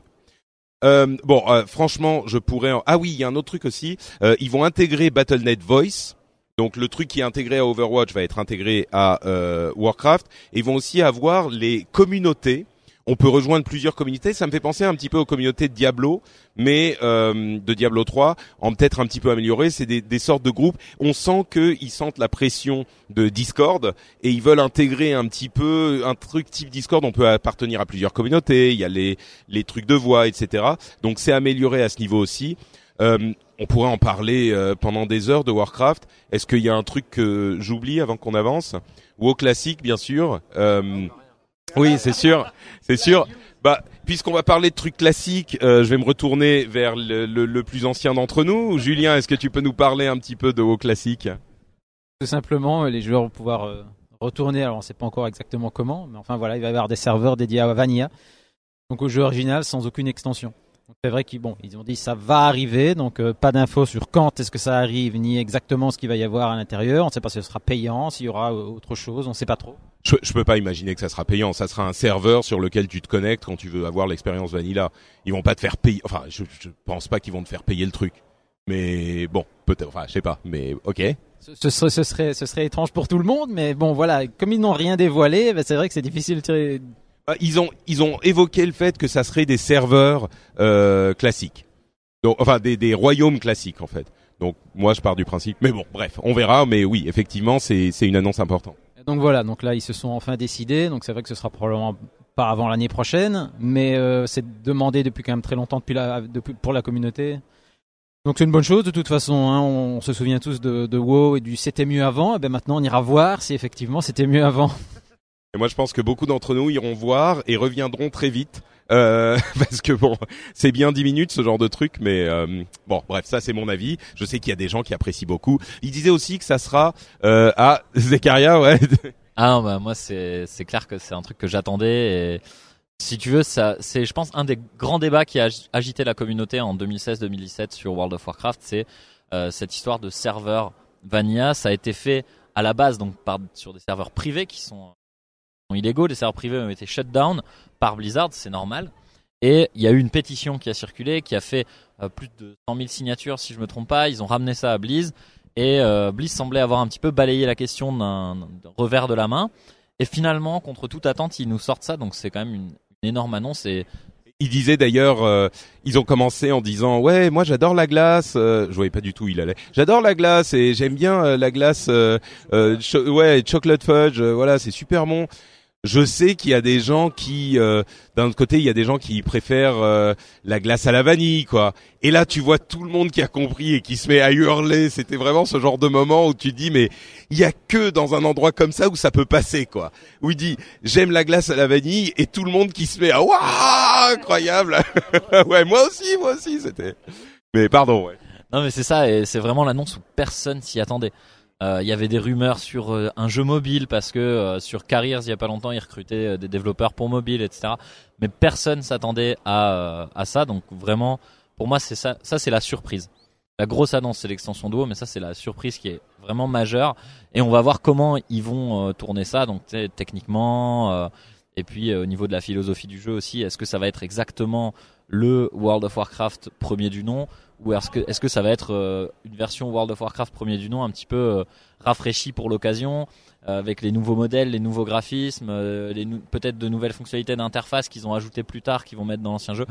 Euh, 0.84 1.18
bon 1.24 1.42
euh, 1.48 1.66
franchement 1.66 2.24
je 2.28 2.38
pourrais 2.38 2.74
ah 2.86 2.98
oui 2.98 3.10
il 3.12 3.18
y 3.18 3.24
a 3.24 3.28
un 3.30 3.36
autre 3.36 3.48
truc 3.48 3.66
aussi 3.66 3.98
Euh, 4.22 4.36
ils 4.40 4.52
vont 4.52 4.66
intégrer 4.66 5.10
Battle.net 5.10 5.64
Voice 5.64 6.16
donc 6.58 6.76
le 6.78 6.88
truc 6.88 7.08
qui 7.08 7.20
est 7.20 7.24
intégré 7.24 7.58
à 7.58 7.66
Overwatch 7.66 8.14
va 8.14 8.24
être 8.24 8.40
intégré 8.40 8.88
à 8.92 9.20
euh, 9.26 9.72
Warcraft 9.76 10.28
et 10.54 10.60
ils 10.60 10.64
vont 10.64 10.76
aussi 10.76 11.02
avoir 11.02 11.50
les 11.50 11.88
communautés 11.92 12.66
on 13.06 13.16
peut 13.16 13.28
rejoindre 13.28 13.66
plusieurs 13.66 13.96
communautés. 13.96 14.34
Ça 14.34 14.48
me 14.48 14.52
fait 14.52 14.60
penser 14.60 14.86
un 14.86 14.96
petit 14.96 15.10
peu 15.10 15.18
aux 15.18 15.26
communautés 15.26 15.68
de 15.68 15.74
Diablo, 15.74 16.22
mais 16.56 16.98
euh, 17.02 17.60
de 17.60 17.74
Diablo 17.74 18.04
3, 18.04 18.36
en 18.62 18.74
peut-être 18.74 19.00
un 19.00 19.06
petit 19.06 19.20
peu 19.20 19.30
amélioré. 19.30 19.70
C'est 19.70 19.86
des, 19.86 20.02
des 20.02 20.20
sortes 20.20 20.44
de 20.44 20.52
groupes. 20.52 20.78
On 21.00 21.12
sent 21.12 21.44
qu'ils 21.52 21.92
sentent 21.92 22.18
la 22.18 22.30
pression 22.30 22.86
de 23.10 23.28
Discord 23.28 23.94
et 24.22 24.30
ils 24.30 24.42
veulent 24.42 24.62
intégrer 24.62 25.14
un 25.14 25.28
petit 25.28 25.50
peu 25.50 26.04
un 26.06 26.16
truc 26.16 26.50
type 26.50 26.70
Discord. 26.70 27.04
On 27.04 27.12
peut 27.12 27.28
appartenir 27.28 27.82
à 27.82 27.86
plusieurs 27.86 28.14
communautés. 28.14 28.72
Il 28.72 28.80
y 28.80 28.86
a 28.86 28.90
les 28.90 29.18
les 29.50 29.64
trucs 29.66 29.86
de 29.86 29.96
voix, 29.96 30.28
etc. 30.28 30.64
Donc 31.02 31.20
c'est 31.20 31.34
amélioré 31.34 31.84
à 31.84 31.90
ce 31.90 32.00
niveau 32.00 32.20
aussi. 32.20 32.56
Euh, 33.02 33.34
on 33.60 33.66
pourrait 33.66 33.90
en 33.90 33.98
parler 33.98 34.52
euh, 34.52 34.76
pendant 34.76 35.06
des 35.06 35.30
heures 35.30 35.44
de 35.44 35.52
Warcraft. 35.52 36.08
Est-ce 36.32 36.48
qu'il 36.48 36.60
y 36.60 36.70
a 36.70 36.76
un 36.76 36.84
truc 36.84 37.10
que 37.10 37.58
j'oublie 37.60 38.02
avant 38.02 38.18
qu'on 38.18 38.34
avance? 38.34 38.76
WoW 39.20 39.36
classique, 39.36 39.82
bien 39.84 39.98
sûr. 39.98 40.42
Euh, 40.58 41.08
Oui, 41.76 41.98
c'est 41.98 42.14
sûr, 42.14 42.52
c'est 42.82 42.98
sûr. 42.98 43.28
Bah, 43.64 43.82
puisqu'on 44.06 44.34
va 44.34 44.44
parler 44.44 44.70
de 44.70 44.76
trucs 44.76 44.98
classiques, 44.98 45.58
euh, 45.64 45.84
je 45.84 45.90
vais 45.90 45.98
me 45.98 46.04
retourner 46.04 46.66
vers 46.66 46.96
le, 46.96 47.26
le- 47.26 47.64
plus 47.64 47.86
ancien 47.86 48.14
d'entre 48.14 48.44
nous. 48.44 48.78
Julien, 48.78 49.16
est-ce 49.16 49.28
que 49.28 49.36
tu 49.36 49.50
peux 49.50 49.62
nous 49.62 49.72
parler 49.74 50.08
un 50.08 50.18
petit 50.18 50.36
peu 50.36 50.52
de 50.52 50.62
WoW 50.62 50.78
classique? 50.78 51.30
Tout 52.20 52.28
simplement, 52.28 52.84
les 52.86 53.02
joueurs 53.02 53.22
vont 53.22 53.30
pouvoir 53.30 53.86
retourner. 54.20 54.64
Alors, 54.64 54.76
on 54.76 54.80
ne 54.80 54.84
sait 54.84 54.94
pas 54.94 55.06
encore 55.06 55.28
exactement 55.28 55.70
comment, 55.70 56.08
mais 56.08 56.18
enfin 56.18 56.36
voilà, 56.38 56.58
il 56.58 56.62
va 56.62 56.68
y 56.68 56.70
avoir 56.70 56.88
des 56.88 56.96
serveurs 56.98 57.38
dédiés 57.38 57.60
à 57.62 57.74
Vanilla, 57.74 58.10
donc 58.90 59.02
au 59.02 59.08
jeu 59.10 59.22
original 59.22 59.64
sans 59.64 59.88
aucune 59.88 60.08
extension. 60.08 60.54
C'est 61.04 61.10
vrai 61.10 61.24
qu'ils 61.24 61.40
bon, 61.40 61.56
ils 61.64 61.78
ont 61.78 61.84
dit 61.84 61.96
ça 61.96 62.14
va 62.14 62.42
arriver, 62.42 62.94
donc 62.96 63.20
euh, 63.20 63.34
pas 63.34 63.52
d'infos 63.52 63.86
sur 63.86 64.10
quand 64.12 64.40
est-ce 64.40 64.52
que 64.52 64.58
ça 64.58 64.78
arrive, 64.78 65.18
ni 65.18 65.38
exactement 65.38 65.92
ce 65.92 65.98
qu'il 65.98 66.10
va 66.10 66.16
y 66.16 66.24
avoir 66.24 66.52
à 66.52 66.56
l'intérieur. 66.56 67.06
On 67.06 67.08
ne 67.08 67.12
sait 67.12 67.22
pas 67.22 67.30
si 67.30 67.36
ce 67.36 67.42
sera 67.42 67.60
payant, 67.60 68.10
s'il 68.10 68.26
y 68.26 68.30
aura 68.30 68.52
euh, 68.54 68.64
autre 68.66 68.96
chose, 68.96 69.26
on 69.26 69.30
ne 69.32 69.36
sait 69.36 69.46
pas 69.46 69.56
trop. 69.56 69.76
je, 70.04 70.16
je 70.22 70.34
peux 70.34 70.44
pas 70.44 70.58
imaginer 70.58 70.94
que 70.94 71.02
ça 71.02 71.10
sera 71.10 71.26
payant. 71.26 71.54
Ça 71.54 71.68
sera 71.68 71.88
un 71.88 71.94
serveur 71.94 72.44
sur 72.44 72.60
lequel 72.60 72.88
tu 72.88 73.02
te 73.02 73.08
connectes 73.08 73.46
quand 73.46 73.56
tu 73.56 73.70
veux 73.70 73.86
avoir 73.86 74.08
l'expérience 74.08 74.52
vanilla. 74.52 74.92
Ils 75.26 75.34
vont 75.34 75.42
pas 75.42 75.56
te 75.56 75.62
faire 75.62 75.78
payer. 75.78 76.02
Enfin, 76.04 76.24
je, 76.28 76.44
je 76.60 76.70
pense 76.86 77.08
pas 77.08 77.20
qu'ils 77.20 77.34
vont 77.34 77.44
te 77.44 77.50
faire 77.50 77.64
payer 77.64 77.86
le 77.86 77.92
truc. 77.92 78.14
Mais 78.68 79.28
bon, 79.28 79.46
peut-être. 79.66 79.88
Enfin, 79.88 80.04
je 80.08 80.14
sais 80.14 80.22
pas. 80.22 80.40
Mais 80.46 80.76
ok. 80.84 81.02
Ce, 81.40 81.56
ce 81.56 81.70
serait, 81.70 81.90
ce, 81.90 82.04
serait, 82.04 82.34
ce 82.34 82.46
serait 82.46 82.66
étrange 82.66 82.92
pour 82.94 83.10
tout 83.10 83.18
le 83.18 83.26
monde, 83.26 83.50
mais 83.52 83.74
bon 83.74 83.92
voilà, 83.92 84.28
comme 84.28 84.54
ils 84.54 84.62
n'ont 84.62 84.72
rien 84.72 84.96
dévoilé, 84.96 85.54
ben, 85.54 85.62
c'est 85.68 85.76
vrai 85.76 85.90
que 85.90 85.94
c'est 85.94 86.02
difficile 86.02 86.38
de 86.38 86.42
tirer. 86.42 86.82
Bah, 87.28 87.36
Ils 87.40 87.60
ont 87.60 87.70
ils 87.88 88.04
ont 88.04 88.20
évoqué 88.22 88.66
le 88.66 88.72
fait 88.72 88.98
que 88.98 89.08
ça 89.08 89.24
serait 89.24 89.46
des 89.46 89.58
serveurs 89.58 90.30
euh, 90.60 91.14
classiques. 91.14 91.66
Donc, 92.24 92.38
enfin, 92.40 92.60
des, 92.60 92.78
des 92.78 92.94
royaumes 92.94 93.40
classiques 93.40 93.82
en 93.82 93.88
fait. 93.88 94.08
Donc 94.40 94.56
moi, 94.76 94.94
je 94.94 95.02
pars 95.02 95.16
du 95.16 95.26
principe. 95.26 95.58
Mais 95.62 95.72
bon, 95.72 95.86
bref, 95.94 96.20
on 96.24 96.34
verra. 96.34 96.66
Mais 96.66 96.86
oui, 96.86 97.06
effectivement, 97.08 97.60
c'est 97.60 97.92
une 98.02 98.16
annonce 98.16 98.40
importante. 98.40 98.76
Donc 99.06 99.20
voilà, 99.20 99.44
donc 99.44 99.64
là 99.64 99.76
ils 99.76 99.82
se 99.82 99.94
sont 99.94 100.10
enfin 100.10 100.38
décidés, 100.38 100.90
donc 100.90 101.04
c'est 101.04 101.12
vrai 101.12 101.24
que 101.24 101.30
ce 101.30 101.36
sera 101.36 101.50
probablement 101.50 101.96
pas 102.36 102.50
avant 102.50 102.68
l'année 102.68 102.88
prochaine, 102.88 103.52
mais 103.60 103.96
euh, 103.96 104.26
c'est 104.28 104.64
demandé 104.64 105.04
depuis 105.04 105.24
quand 105.24 105.34
même 105.34 105.42
très 105.42 105.56
longtemps 105.56 105.80
depuis 105.80 105.94
la, 105.94 106.22
depuis, 106.22 106.54
pour 106.54 106.74
la 106.74 106.82
communauté. 106.82 107.40
Donc 108.26 108.38
c'est 108.38 108.46
une 108.46 108.52
bonne 108.52 108.64
chose 108.64 108.86
de 108.86 108.92
toute 108.92 109.10
façon, 109.10 109.34
hein, 109.34 109.60
on, 109.60 110.00
se 110.00 110.14
souvient 110.14 110.40
tous 110.40 110.62
de, 110.62 110.86
de 110.86 110.98
WoW 110.98 111.38
et 111.38 111.42
du 111.42 111.58
c'était 111.58 111.86
mieux 111.86 112.04
avant, 112.04 112.38
et 112.38 112.40
ben 112.40 112.50
maintenant 112.50 112.78
on 112.78 112.84
ira 112.84 113.02
voir 113.02 113.42
si 113.42 113.54
effectivement 113.54 114.00
c'était 114.00 114.28
mieux 114.28 114.46
avant. 114.46 114.72
Et 115.56 115.60
moi, 115.60 115.68
je 115.68 115.76
pense 115.76 115.94
que 115.94 116.02
beaucoup 116.02 116.26
d'entre 116.26 116.56
nous 116.56 116.70
iront 116.72 116.94
voir 116.94 117.44
et 117.46 117.58
reviendront 117.58 118.10
très 118.10 118.30
vite. 118.32 118.62
Euh, 118.92 119.38
parce 119.60 119.82
que 119.82 119.94
bon, 119.94 120.18
c'est 120.54 120.72
bien 120.72 120.92
10 120.92 121.04
minutes 121.04 121.32
ce 121.32 121.42
genre 121.44 121.58
de 121.60 121.68
truc, 121.68 121.94
mais 122.02 122.28
euh, 122.28 122.64
bon, 122.88 123.02
bref, 123.08 123.26
ça 123.26 123.40
c'est 123.40 123.54
mon 123.54 123.70
avis. 123.70 123.98
Je 124.16 124.26
sais 124.26 124.40
qu'il 124.40 124.50
y 124.50 124.54
a 124.54 124.58
des 124.58 124.68
gens 124.68 124.82
qui 124.82 124.94
apprécient 124.94 125.28
beaucoup. 125.28 125.60
Il 125.84 125.92
disait 125.92 126.10
aussi 126.10 126.40
que 126.40 126.44
ça 126.46 126.58
sera 126.58 126.94
euh, 127.24 127.52
à 127.56 127.84
Zekaria, 127.96 128.60
ouais. 128.60 128.80
Ah 129.36 129.62
bah 129.64 129.80
moi 129.80 129.96
c'est 129.96 130.46
c'est 130.48 130.64
clair 130.66 130.86
que 130.88 131.00
c'est 131.00 131.16
un 131.16 131.24
truc 131.24 131.40
que 131.40 131.48
j'attendais 131.48 132.36
et 132.36 132.42
si 133.00 133.18
tu 133.18 133.32
veux 133.32 133.42
ça 133.42 133.76
c'est 133.80 134.06
je 134.06 134.14
pense 134.14 134.30
un 134.36 134.46
des 134.46 134.60
grands 134.78 135.00
débats 135.00 135.26
qui 135.26 135.40
a 135.40 135.46
ag- 135.46 135.70
agité 135.74 136.04
la 136.04 136.14
communauté 136.14 136.62
en 136.62 136.76
2016-2017 136.76 137.74
sur 137.74 137.94
World 137.94 138.14
of 138.14 138.28
Warcraft 138.28 138.60
c'est 138.62 138.86
euh, 139.34 139.50
cette 139.50 139.76
histoire 139.76 139.98
de 139.98 140.12
serveur 140.12 140.72
vanilla 141.04 141.56
ça 141.56 141.70
a 141.70 141.72
été 141.72 141.94
fait 141.94 142.26
à 142.54 142.62
la 142.62 142.76
base 142.76 143.00
donc 143.00 143.16
par 143.26 143.40
sur 143.56 143.74
des 143.74 143.80
serveurs 143.80 144.12
privés 144.12 144.46
qui 144.46 144.62
sont 144.62 144.94
illégaux 145.74 146.08
les 146.08 146.16
serveurs 146.16 146.34
privés 146.34 146.60
ont 146.60 146.70
été 146.70 146.86
shut 146.86 147.12
down 147.12 147.42
par 147.80 147.96
Blizzard 147.96 148.30
c'est 148.32 148.50
normal 148.50 148.92
et 149.42 149.70
il 149.76 149.82
y 149.82 149.88
a 149.88 149.92
eu 149.92 150.00
une 150.00 150.10
pétition 150.10 150.58
qui 150.58 150.70
a 150.70 150.74
circulé 150.74 151.22
qui 151.22 151.36
a 151.36 151.42
fait 151.42 151.66
euh, 152.02 152.10
plus 152.10 152.30
de 152.40 152.56
100 152.68 152.76
000 152.76 152.88
signatures 152.88 153.40
si 153.40 153.54
je 153.54 153.60
me 153.60 153.68
trompe 153.68 153.88
pas 153.88 154.10
ils 154.10 154.24
ont 154.24 154.28
ramené 154.28 154.54
ça 154.54 154.74
à 154.74 154.78
Blizz 154.78 155.14
et 155.56 155.80
euh, 155.80 156.12
Blizz 156.12 156.32
semblait 156.32 156.60
avoir 156.60 156.80
un 156.80 156.88
petit 156.88 157.00
peu 157.00 157.12
balayé 157.12 157.46
la 157.46 157.56
question 157.56 157.96
d'un 157.96 158.38
revers 158.78 159.08
de 159.08 159.14
la 159.14 159.28
main. 159.28 159.50
Et 160.00 160.06
finalement, 160.06 160.60
contre 160.60 160.88
toute 160.88 161.06
attente, 161.06 161.40
ils 161.40 161.48
nous 161.48 161.60
sortent 161.60 161.84
ça, 161.84 161.98
donc 161.98 162.16
c'est 162.16 162.32
quand 162.32 162.44
même 162.44 162.56
une, 162.56 162.72
énorme 163.04 163.34
annonce. 163.34 163.66
Et 163.66 163.86
Il 164.40 164.50
disait 164.50 164.78
d'ailleurs, 164.78 165.24
euh, 165.24 165.50
ils 165.84 166.00
ont 166.00 166.04
commencé 166.04 166.52
en 166.52 166.62
disant 166.62 167.00
ouais, 167.00 167.30
moi 167.30 167.44
j'adore 167.44 167.74
la 167.74 167.86
glace. 167.86 168.34
euh, 168.36 168.68
je 168.70 168.76
voyais 168.76 168.90
pas 168.90 169.02
du 169.02 169.14
tout 169.14 169.26
où 169.26 169.28
il 169.28 169.42
allait. 169.42 169.56
J'adore 169.74 170.02
la 170.02 170.16
glace 170.16 170.54
et 170.54 170.74
j'aime 170.74 170.96
bien 170.96 171.24
euh, 171.24 171.38
la 171.38 171.52
glace. 171.52 171.90
ouais, 171.90 173.44
chocolate 173.46 173.84
fudge. 173.84 174.22
voilà, 174.22 174.58
c'est 174.58 174.72
super 174.72 175.06
bon. 175.06 175.28
Je 175.86 176.06
sais 176.06 176.36
qu'il 176.36 176.52
y 176.52 176.54
a 176.54 176.62
des 176.62 176.80
gens 176.80 177.10
qui, 177.10 177.60
euh, 177.60 177.84
d'un 178.16 178.28
autre 178.28 178.38
côté, 178.38 178.56
il 178.58 178.64
y 178.64 178.70
a 178.70 178.74
des 178.74 178.86
gens 178.86 178.98
qui 178.98 179.22
préfèrent 179.22 179.80
euh, 179.80 180.14
la 180.46 180.62
glace 180.62 180.88
à 180.88 180.94
la 180.94 181.04
vanille, 181.04 181.44
quoi. 181.44 181.74
Et 182.02 182.10
là, 182.10 182.26
tu 182.26 182.40
vois 182.40 182.58
tout 182.58 182.86
le 182.86 182.90
monde 182.90 183.12
qui 183.12 183.22
a 183.22 183.28
compris 183.28 183.74
et 183.74 183.82
qui 183.82 183.98
se 183.98 184.08
met 184.08 184.22
à 184.22 184.32
hurler. 184.32 184.90
C'était 184.90 185.18
vraiment 185.18 185.44
ce 185.44 185.60
genre 185.60 185.78
de 185.78 185.90
moment 185.90 186.28
où 186.28 186.34
tu 186.34 186.54
dis, 186.54 186.72
mais 186.72 186.88
il 187.32 187.38
y 187.38 187.44
a 187.44 187.52
que 187.52 187.90
dans 187.90 188.16
un 188.16 188.24
endroit 188.24 188.54
comme 188.54 188.72
ça 188.72 188.88
où 188.88 188.96
ça 188.96 189.12
peut 189.12 189.26
passer, 189.26 189.66
quoi. 189.66 189.92
Où 190.22 190.32
il 190.32 190.38
dit, 190.38 190.56
j'aime 190.84 191.12
la 191.12 191.26
glace 191.26 191.50
à 191.50 191.56
la 191.58 191.68
vanille 191.68 192.14
et 192.16 192.28
tout 192.28 192.46
le 192.46 192.52
monde 192.52 192.72
qui 192.72 192.86
se 192.86 193.02
met 193.02 193.12
à, 193.12 193.22
waouh, 193.22 194.14
incroyable. 194.14 194.78
ouais, 195.48 195.66
moi 195.66 195.86
aussi, 195.86 196.16
moi 196.18 196.36
aussi, 196.36 196.62
c'était. 196.62 196.96
Mais 197.54 197.68
pardon, 197.68 198.06
ouais. 198.08 198.18
non, 198.54 198.64
mais 198.64 198.72
c'est 198.72 198.84
ça, 198.84 199.10
et 199.10 199.26
c'est 199.26 199.40
vraiment 199.40 199.66
l'annonce 199.66 199.98
où 199.98 200.00
personne 200.16 200.62
s'y 200.62 200.80
attendait. 200.80 201.12
Euh, 201.64 201.82
Il 201.82 201.88
y 201.88 201.94
avait 201.94 202.08
des 202.10 202.20
rumeurs 202.20 202.60
sur 202.60 202.94
euh, 202.94 203.10
un 203.16 203.30
jeu 203.30 203.44
mobile 203.44 203.88
parce 203.88 204.12
que 204.12 204.20
euh, 204.20 204.60
sur 204.60 204.86
Careers 204.86 205.22
il 205.22 205.30
y 205.30 205.32
a 205.32 205.38
pas 205.38 205.48
longtemps 205.48 205.72
ils 205.72 205.80
recrutaient 205.80 206.38
des 206.38 206.48
développeurs 206.50 206.94
pour 206.94 207.10
mobile 207.10 207.42
etc. 207.42 207.76
Mais 208.20 208.28
personne 208.28 208.82
s'attendait 208.82 209.38
à 209.46 210.10
à 210.14 210.26
ça 210.26 210.46
donc 210.46 210.64
vraiment 210.72 211.20
pour 211.56 211.68
moi 211.68 211.80
c'est 211.80 211.96
ça 211.96 212.18
ça 212.22 212.38
c'est 212.38 212.52
la 212.52 212.60
surprise. 212.60 213.10
La 213.60 213.66
grosse 213.66 213.94
annonce 213.94 214.20
c'est 214.20 214.28
l'extension 214.28 214.70
Duo 214.70 214.86
mais 214.86 214.96
ça 214.96 215.06
c'est 215.06 215.22
la 215.22 215.34
surprise 215.34 215.78
qui 215.78 215.88
est 215.90 216.02
vraiment 216.22 216.48
majeure 216.48 216.96
et 217.34 217.42
on 217.42 217.50
va 217.50 217.62
voir 217.62 217.82
comment 217.82 218.18
ils 218.30 218.44
vont 218.44 218.92
tourner 218.94 219.24
ça 219.24 219.46
donc 219.46 219.62
techniquement 219.96 221.10
et 221.56 221.64
puis 221.64 221.94
au 221.94 222.08
niveau 222.08 222.28
de 222.28 222.32
la 222.34 222.42
philosophie 222.42 222.88
du 222.88 223.00
jeu 223.00 223.14
aussi 223.14 223.44
est-ce 223.44 223.58
que 223.58 223.66
ça 223.66 223.78
va 223.78 223.88
être 223.88 224.02
exactement 224.04 224.74
le 225.08 225.50
World 225.54 225.84
of 225.84 225.96
Warcraft 225.96 226.50
premier 226.60 226.90
du 226.90 227.04
nom 227.04 227.28
ou 227.66 227.74
est-ce 227.74 227.90
que 227.90 228.00
est-ce 228.08 228.20
que 228.20 228.28
ça 228.28 228.42
va 228.42 228.50
être 228.50 228.74
euh, 228.74 229.08
une 229.24 229.36
version 229.36 229.70
World 229.70 229.92
of 229.92 230.02
Warcraft 230.02 230.34
premier 230.34 230.58
du 230.58 230.70
nom 230.70 230.84
un 230.84 230.90
petit 230.90 231.06
peu 231.06 231.16
euh, 231.16 231.44
rafraîchie 231.80 232.32
pour 232.32 232.50
l'occasion 232.50 233.08
euh, 233.48 233.60
avec 233.60 233.82
les 233.82 233.92
nouveaux 233.92 234.16
modèles, 234.16 234.52
les 234.52 234.60
nouveaux 234.60 234.86
graphismes, 234.86 235.48
peut-être 236.32 236.58
de 236.58 236.70
nouvelles 236.70 236.94
fonctionnalités 236.94 237.36
d'interface 237.36 237.90
qu'ils 237.90 238.08
ont 238.08 238.14
ajoutées 238.14 238.44
plus 238.44 238.62
tard, 238.62 238.86
qu'ils 238.86 238.98
vont 238.98 239.06
mettre 239.06 239.24
dans 239.24 239.32
l'ancien 239.32 239.54
jeu. 239.54 239.66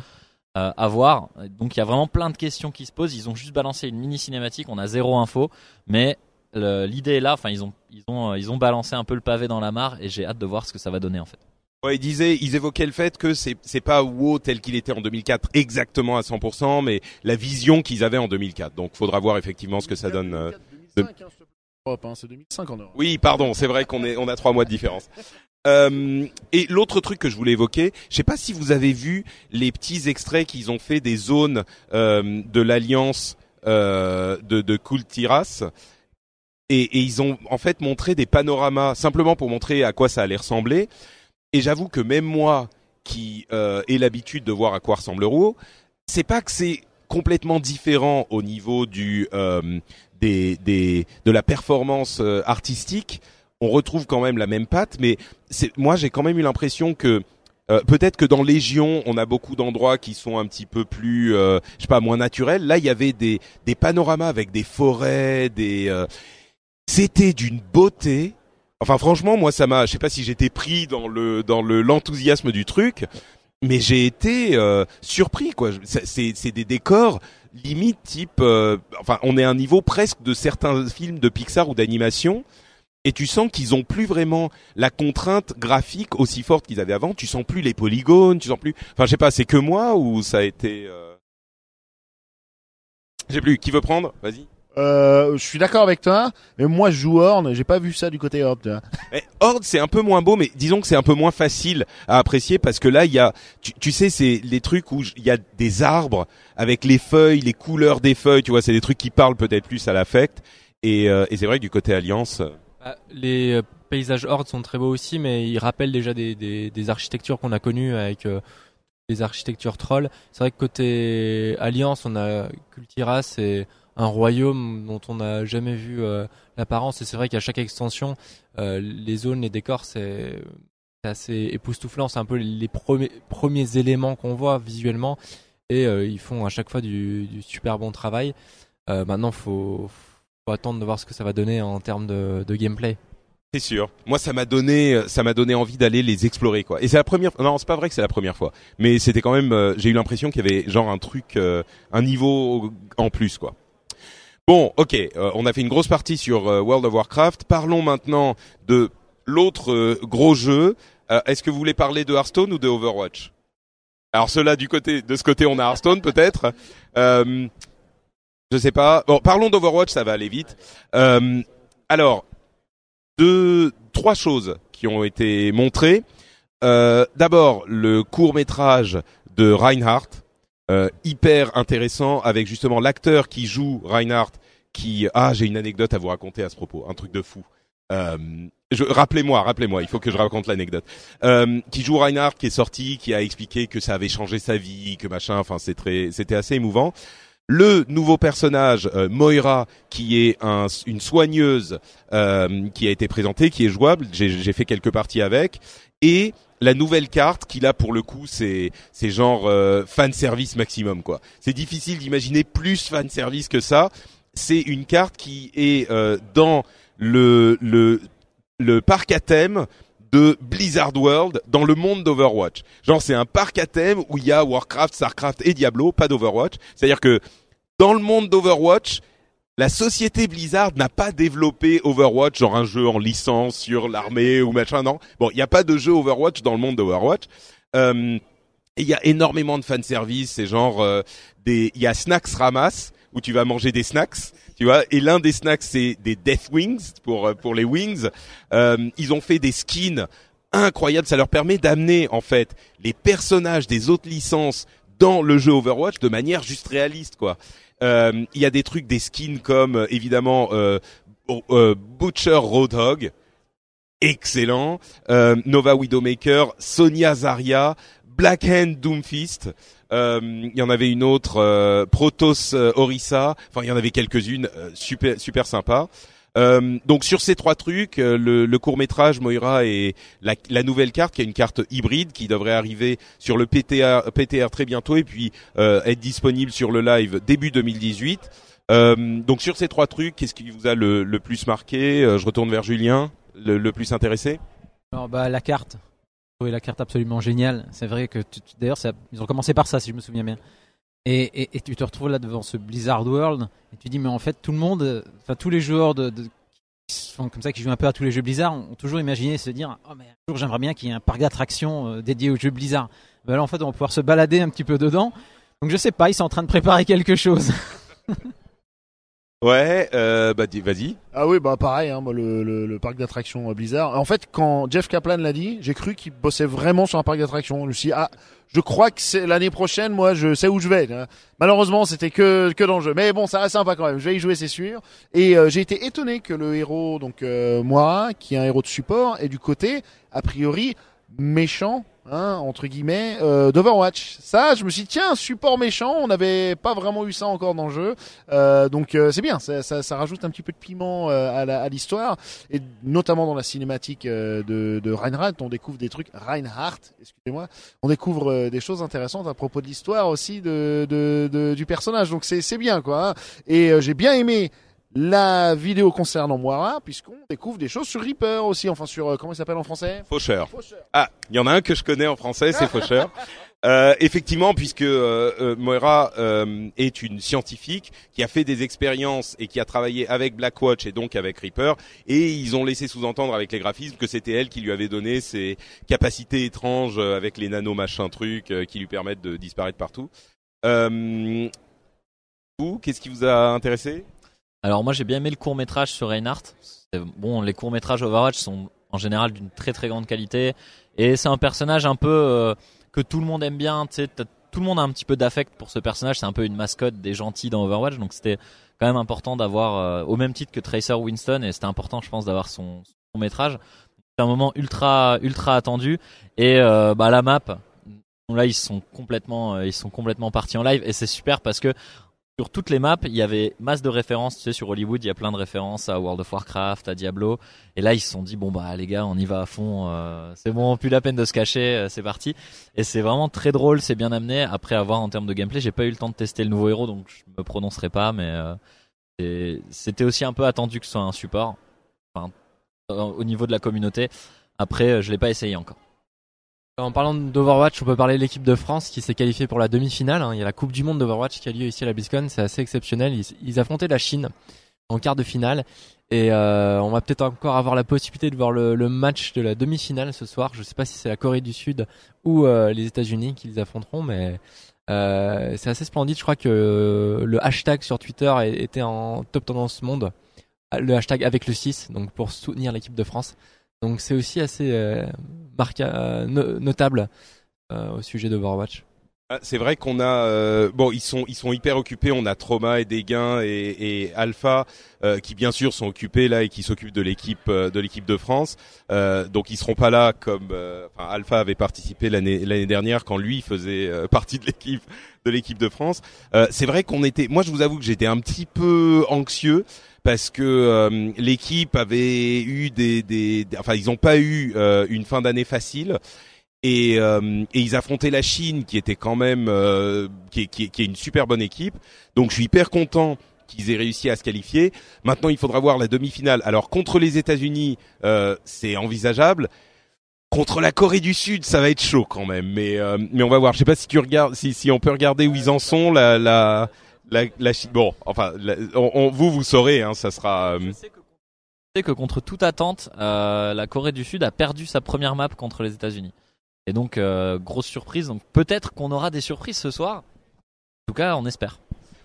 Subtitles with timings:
[0.54, 1.30] À voir.
[1.58, 3.14] Donc il y a vraiment plein de questions qui se posent.
[3.14, 5.50] Ils ont juste balancé une mini cinématique, on a zéro info,
[5.86, 6.18] mais
[6.54, 7.32] l'idée est là.
[7.32, 9.96] Enfin ils ont ils ont ils ont balancé un peu le pavé dans la mare
[10.02, 11.38] et j'ai hâte de voir ce que ça va donner en fait.
[11.84, 14.92] Ouais, ils disaient, ils évoquaient le fait que c'est c'est pas WoW tel qu'il était
[14.92, 18.74] en 2004 exactement à 100%, mais la vision qu'ils avaient en 2004.
[18.74, 20.32] Donc, faudra voir effectivement ce que ça donne.
[20.34, 20.52] euh,
[20.96, 21.46] 2005, hein, s'il te plaît,
[21.86, 22.92] en Europe, hein, c'est 2005 en Europe.
[22.94, 25.08] Oui, pardon, c'est vrai qu'on est, on a trois mois de différence.
[25.66, 29.24] Euh, et l'autre truc que je voulais évoquer, je sais pas si vous avez vu
[29.50, 31.64] les petits extraits qu'ils ont fait des zones
[31.94, 35.64] euh, de l'alliance euh, de, de Kultiras.
[36.68, 40.22] Et, et ils ont en fait montré des panoramas simplement pour montrer à quoi ça
[40.22, 40.88] allait ressembler.
[41.52, 42.68] Et j'avoue que même moi,
[43.04, 45.56] qui euh, ai l'habitude de voir à quoi ressemble WoW,
[46.06, 49.80] c'est pas que c'est complètement différent au niveau du euh,
[50.20, 53.20] des, des de la performance euh, artistique.
[53.60, 55.18] On retrouve quand même la même patte, mais
[55.76, 57.22] moi j'ai quand même eu l'impression que
[57.70, 61.34] euh, peut-être que dans Légion, on a beaucoup d'endroits qui sont un petit peu plus,
[61.34, 62.66] euh, je sais pas, moins naturels.
[62.66, 66.06] Là, il y avait des des panoramas avec des forêts, des euh,
[66.86, 68.34] c'était d'une beauté.
[68.82, 69.86] Enfin, franchement, moi, ça m'a.
[69.86, 73.06] Je sais pas si j'étais pris dans le dans le l'enthousiasme du truc,
[73.62, 75.70] mais j'ai été euh, surpris, quoi.
[75.84, 77.20] C'est c'est des décors
[77.54, 78.40] limite type.
[78.40, 82.44] euh, enfin, on est à un niveau presque de certains films de Pixar ou d'animation.
[83.04, 87.14] Et tu sens qu'ils ont plus vraiment la contrainte graphique aussi forte qu'ils avaient avant.
[87.14, 88.74] Tu sens plus les polygones, tu sens plus.
[88.92, 90.86] Enfin, je sais pas, c'est que moi ou ça a été.
[90.88, 91.14] Euh...
[93.28, 93.58] J'ai plus.
[93.58, 94.12] Qui veut prendre?
[94.22, 94.46] Vas-y.
[94.78, 98.08] Euh, je suis d'accord avec toi, mais moi je joue Horn, j'ai pas vu ça
[98.08, 98.60] du côté Horde.
[98.62, 98.80] tu vois.
[99.40, 102.18] Horde, c'est un peu moins beau, mais disons que c'est un peu moins facile à
[102.18, 105.22] apprécier parce que là, il y a, tu, tu sais, c'est les trucs où il
[105.24, 108.80] y a des arbres avec les feuilles, les couleurs des feuilles, tu vois, c'est des
[108.80, 110.42] trucs qui parlent peut-être plus à l'affect.
[110.82, 112.48] Et, euh, et c'est vrai que du côté Alliance, euh,
[112.82, 116.70] Bah, les euh, paysages Horde sont très beaux aussi, mais ils rappellent déjà des, des,
[116.70, 118.40] des architectures qu'on a connues avec euh,
[119.08, 120.08] les architectures trolls.
[120.32, 123.66] C'est vrai que côté Alliance, on a Kultira, c'est
[124.02, 127.00] un royaume dont on n'a jamais vu euh, l'apparence.
[127.00, 128.16] Et c'est vrai qu'à chaque extension,
[128.58, 130.42] euh, les zones, les décors, c'est
[131.04, 132.08] assez époustouflant.
[132.08, 135.18] C'est un peu les premiers, éléments qu'on voit visuellement.
[135.70, 138.34] Et euh, ils font à chaque fois du, super bon travail.
[138.88, 139.88] Maintenant, faut,
[140.44, 142.98] faut attendre de voir ce que ça va donner en termes de, gameplay.
[143.54, 143.88] c'est sûr.
[144.04, 146.82] Moi, ça m'a donné, ça m'a donné envie d'aller les explorer, quoi.
[146.82, 147.30] Et c'est la première.
[147.40, 149.74] Non, c'est pas vrai que c'est la première fois, mais c'était quand même.
[149.78, 153.54] J'ai eu l'impression qu'il y avait genre un truc, un niveau en plus, quoi.
[154.48, 157.44] Bon, ok, euh, on a fait une grosse partie sur euh, World of Warcraft.
[157.44, 158.34] Parlons maintenant
[158.66, 158.90] de
[159.24, 160.74] l'autre euh, gros jeu.
[161.26, 163.32] Est-ce que vous voulez parler de Hearthstone ou de Overwatch?
[164.14, 166.54] Alors cela du côté, de ce côté, on a Hearthstone peut-être.
[166.96, 167.48] Je
[168.56, 169.04] sais pas.
[169.06, 170.56] Bon, parlons d'Overwatch, ça va aller vite.
[171.90, 172.24] Alors,
[173.18, 176.02] deux, trois choses qui ont été montrées.
[176.62, 178.98] D'abord, le court métrage
[179.36, 180.21] de Reinhardt,
[180.72, 184.32] euh, hyper intéressant, avec justement l'acteur qui joue Reinhardt.
[184.72, 187.44] Qui ah, j'ai une anecdote à vous raconter à ce propos, un truc de fou.
[187.92, 188.16] Euh,
[188.80, 190.84] rappelez-moi, rappelez-moi, il faut que je raconte l'anecdote.
[191.24, 194.56] Euh, qui joue Reinhardt, qui est sorti, qui a expliqué que ça avait changé sa
[194.56, 195.36] vie, que machin.
[195.38, 196.94] Enfin, c'est très, c'était assez émouvant.
[197.48, 201.80] Le nouveau personnage euh, Moira, qui est un, une soigneuse,
[202.14, 204.06] euh, qui a été présentée, qui est jouable.
[204.10, 205.60] J'ai fait quelques parties avec,
[206.00, 210.56] et la nouvelle carte qui là pour le coup c'est c'est genre euh, fan service
[210.56, 211.20] maximum quoi.
[211.40, 213.90] C'est difficile d'imaginer plus fan service que ça.
[214.34, 216.62] C'est une carte qui est euh, dans
[216.96, 218.00] le le
[218.58, 219.66] le parc à thème
[220.12, 222.62] de Blizzard World dans le monde d'Overwatch.
[222.82, 226.06] Genre c'est un parc à thème où il y a Warcraft, Starcraft et Diablo, pas
[226.06, 226.54] d'Overwatch.
[226.76, 227.18] C'est-à-dire que
[227.78, 229.00] dans le monde d'Overwatch,
[229.58, 234.52] la société Blizzard n'a pas développé Overwatch, genre un jeu en licence sur l'armée ou
[234.52, 234.98] machin, non.
[235.18, 237.24] Bon, il n'y a pas de jeu Overwatch dans le monde d'Overwatch.
[237.76, 238.18] Euh,
[238.76, 241.02] il y a énormément de fanservice, c'est genre euh,
[241.44, 244.84] des, il y a Snacks Ramas où tu vas manger des snacks, tu vois.
[244.90, 248.08] Et l'un des snacks c'est des Death Wings pour euh, pour les wings.
[248.52, 250.06] Euh, ils ont fait des skins
[250.52, 254.66] incroyables, ça leur permet d'amener en fait les personnages des autres licences
[254.98, 257.36] dans le jeu Overwatch de manière juste réaliste quoi.
[257.82, 260.78] Euh, Il y a des trucs, des skins comme euh, évidemment euh,
[261.28, 263.10] Butcher Roadhog,
[264.00, 269.50] excellent, Nova Widowmaker, Sonia Zarya, Black Hand Doomfist.
[269.90, 271.86] Il y en avait une autre, euh,
[272.76, 273.36] Orisa.
[273.50, 275.88] Enfin, il y en avait quelques-unes, super super sympa.
[276.38, 280.62] Euh, donc sur ces trois trucs, euh, le, le court métrage Moira et la, la
[280.62, 284.64] nouvelle carte, qui est une carte hybride qui devrait arriver sur le PTR, PTR très
[284.64, 288.30] bientôt et puis euh, être disponible sur le live début 2018.
[288.70, 292.02] Euh, donc sur ces trois trucs, qu'est-ce qui vous a le, le plus marqué?
[292.02, 294.40] Euh, Je retourne vers Julien, le, le plus intéressé.
[294.92, 295.76] Alors bah la carte.
[296.38, 297.66] Trouvé la carte absolument géniale.
[297.72, 298.20] C'est vrai que
[298.58, 298.78] d'ailleurs
[299.12, 300.38] ils ont commencé par ça si je me souviens bien.
[301.04, 304.08] Et, et, et tu te retrouves là devant ce Blizzard World et tu dis mais
[304.08, 306.28] en fait tout le monde, enfin tous les joueurs de, de-
[306.86, 309.00] qui sont comme ça qui jouent un peu à tous les jeux Blizzard ont toujours
[309.00, 311.88] imaginé se dire oh mais un jour j'aimerais bien qu'il y ait un parc d'attractions
[311.88, 312.88] euh, dédié aux jeux Blizzard.
[313.24, 315.12] Ben là en fait on va pouvoir se balader un petit peu dedans.
[315.60, 317.50] Donc je sais pas, ils sont en train de préparer quelque chose.
[319.44, 320.96] Ouais, euh, bah vas-y.
[321.12, 323.98] Ah oui, bah pareil, hein, moi, le, le, le parc d'attractions euh, Blizzard.
[323.98, 327.18] En fait, quand Jeff Kaplan l'a dit, j'ai cru qu'il bossait vraiment sur un parc
[327.18, 327.60] d'attractions.
[327.62, 328.08] Je me suis dit, ah,
[328.54, 330.90] je crois que c'est l'année prochaine, moi, je sais où je vais.
[330.92, 331.06] hein.
[331.40, 333.98] Malheureusement, c'était que que dans le jeu, mais bon, ça reste sympa quand même.
[333.98, 334.80] Je vais y jouer, c'est sûr.
[335.14, 338.62] Et euh, j'ai été étonné que le héros, donc euh, Moira, qui est un héros
[338.62, 340.76] de support, est du côté, a priori,
[341.18, 341.84] méchant.
[342.10, 344.18] Hein, entre guillemets, euh, d'Overwatch.
[344.20, 347.54] Ça, je me suis dit, tiens, support méchant, on n'avait pas vraiment eu ça encore
[347.54, 347.94] dans le jeu.
[348.32, 351.30] Euh, donc euh, c'est bien, ça, ça, ça rajoute un petit peu de piment euh,
[351.46, 352.16] à l'histoire
[352.50, 357.46] et notamment dans la cinématique euh, de, de Reinhardt, on découvre des trucs Reinhardt, excusez-moi,
[357.82, 361.66] on découvre euh, des choses intéressantes à propos de l'histoire aussi de, de, de- du
[361.66, 362.10] personnage.
[362.10, 363.10] Donc c'est bien quoi.
[363.10, 363.14] hein.
[363.46, 364.50] Et j'ai bien aimé
[364.94, 369.32] la vidéo concernant Moira puisqu'on découvre des choses sur Reaper aussi, enfin sur euh, comment
[369.32, 370.48] il s'appelle en français Faucheur.
[370.48, 370.80] Faucheur.
[370.92, 373.10] Ah, il y en a un que je connais en français, c'est Faucheur.
[373.64, 379.36] Euh, effectivement, puisque euh, euh, Moira euh, est une scientifique qui a fait des expériences
[379.38, 381.76] et qui a travaillé avec Blackwatch et donc avec Reaper,
[382.08, 385.20] et ils ont laissé sous-entendre avec les graphismes que c'était elle qui lui avait donné
[385.20, 389.78] ces capacités étranges euh, avec les nano machin trucs euh, qui lui permettent de disparaître
[389.78, 390.10] partout.
[390.64, 391.48] Euh,
[392.58, 394.04] vous, qu'est-ce qui vous a intéressé?
[394.62, 396.54] Alors moi j'ai bien aimé le court métrage sur Reinhardt.
[397.16, 400.54] Bon, les courts métrages Overwatch sont en général d'une très très grande qualité
[400.96, 402.54] et c'est un personnage un peu euh,
[402.92, 403.86] que tout le monde aime bien.
[403.86, 406.20] Tout le monde a un petit peu d'affect pour ce personnage.
[406.20, 408.36] C'est un peu une mascotte des gentils dans Overwatch, donc c'était
[408.78, 412.10] quand même important d'avoir euh, au même titre que Tracer Winston et c'était important, je
[412.10, 413.58] pense, d'avoir son, son métrage.
[414.16, 415.98] C'est un moment ultra ultra attendu
[416.36, 417.40] et euh, bah la map.
[418.28, 421.60] Là ils sont complètement euh, ils sont complètement partis en live et c'est super parce
[421.60, 421.74] que
[422.38, 424.36] sur toutes les maps, il y avait masse de références.
[424.36, 426.94] Tu sais, sur Hollywood, il y a plein de références à World of Warcraft, à
[426.94, 427.38] Diablo.
[427.76, 429.88] Et là, ils se sont dit, bon bah les gars, on y va à fond.
[429.88, 431.76] euh, c'est bon, plus la peine de se cacher.
[431.76, 432.34] euh, c'est parti.
[432.74, 434.42] Et c'est vraiment très drôle, c'est bien amené.
[434.42, 436.68] Après avoir en termes de gameplay, j'ai pas eu le temps de tester le nouveau
[436.70, 438.12] héros, donc je me prononcerai pas.
[438.12, 438.30] Mais
[439.20, 441.56] euh, c'était aussi un peu attendu que ce soit un support.
[442.14, 442.30] Enfin,
[442.88, 444.08] au niveau de la communauté.
[444.58, 445.78] Après, je l'ai pas essayé encore.
[446.78, 449.68] En parlant d'Overwatch, on peut parler de l'équipe de France qui s'est qualifiée pour la
[449.68, 450.22] demi-finale.
[450.22, 450.32] hein.
[450.32, 452.28] Il y a la Coupe du Monde d'Overwatch qui a lieu ici à la BlizzCon.
[452.30, 453.12] C'est assez exceptionnel.
[453.42, 454.30] Ils, affrontaient la Chine
[454.88, 455.66] en quart de finale.
[456.10, 459.54] Et euh, on va peut-être encore avoir la possibilité de voir le, match de la
[459.54, 460.52] demi-finale ce soir.
[460.54, 461.86] Je sais pas si c'est la Corée du Sud
[462.24, 464.40] ou euh, les États-Unis qui les affronteront, mais
[464.88, 466.16] euh, c'est assez splendide.
[466.16, 470.10] Je crois que le hashtag sur Twitter était en top tendance monde.
[470.72, 473.36] Le hashtag avec le 6, donc pour soutenir l'équipe de France.
[473.82, 475.04] Donc c'est aussi assez euh,
[475.80, 477.08] euh, no- notable
[477.72, 478.84] euh, au sujet d'Overwatch.
[479.28, 482.12] Ah, C'est vrai qu'on a euh, bon ils sont ils sont hyper occupés.
[482.12, 484.66] On a Trauma et Dégain et, et Alpha
[485.04, 488.04] euh, qui bien sûr sont occupés là et qui s'occupent de l'équipe euh, de l'équipe
[488.04, 488.56] de France.
[488.90, 490.48] Euh, donc ils seront pas là comme
[490.94, 494.82] enfin Alpha avait participé l'année l'année dernière quand lui faisait partie de l'équipe
[495.24, 496.02] de l'équipe de France.
[496.50, 499.64] C'est vrai qu'on était moi je vous avoue que j'étais un petit peu anxieux
[500.02, 505.04] parce que euh, l'équipe avait eu des, des, enfin ils n'ont pas eu euh, une
[505.04, 505.98] fin d'année facile
[506.62, 510.82] et, euh, et ils affrontaient la Chine qui était quand même euh, qui, qui, qui
[510.82, 511.74] est une super bonne équipe.
[512.16, 513.16] Donc je suis hyper content
[513.48, 514.72] qu'ils aient réussi à se qualifier.
[515.04, 516.40] Maintenant, il faudra voir la demi-finale.
[516.44, 519.48] Alors contre les États-Unis, euh, c'est envisageable.
[520.30, 522.50] Contre la Corée du Sud, ça va être chaud quand même.
[522.52, 523.52] Mais euh, mais on va voir.
[523.52, 525.92] Je sais pas si tu regardes, si si on peut regarder où ils en sont.
[525.92, 526.70] La la
[527.12, 527.70] la, la Chine.
[527.72, 529.82] Bon, enfin, la- on, on- vous vous saurez.
[529.82, 530.54] Hein, ça sera.
[530.54, 534.22] euh, Je sais que, je sais que contre toute attente, euh, la Corée du Sud
[534.24, 536.12] a perdu sa première map contre les États-Unis.
[536.66, 538.08] Et donc euh, grosse surprise.
[538.08, 539.98] Donc peut-être qu'on aura des surprises ce soir.
[539.98, 541.58] En tout cas, on espère.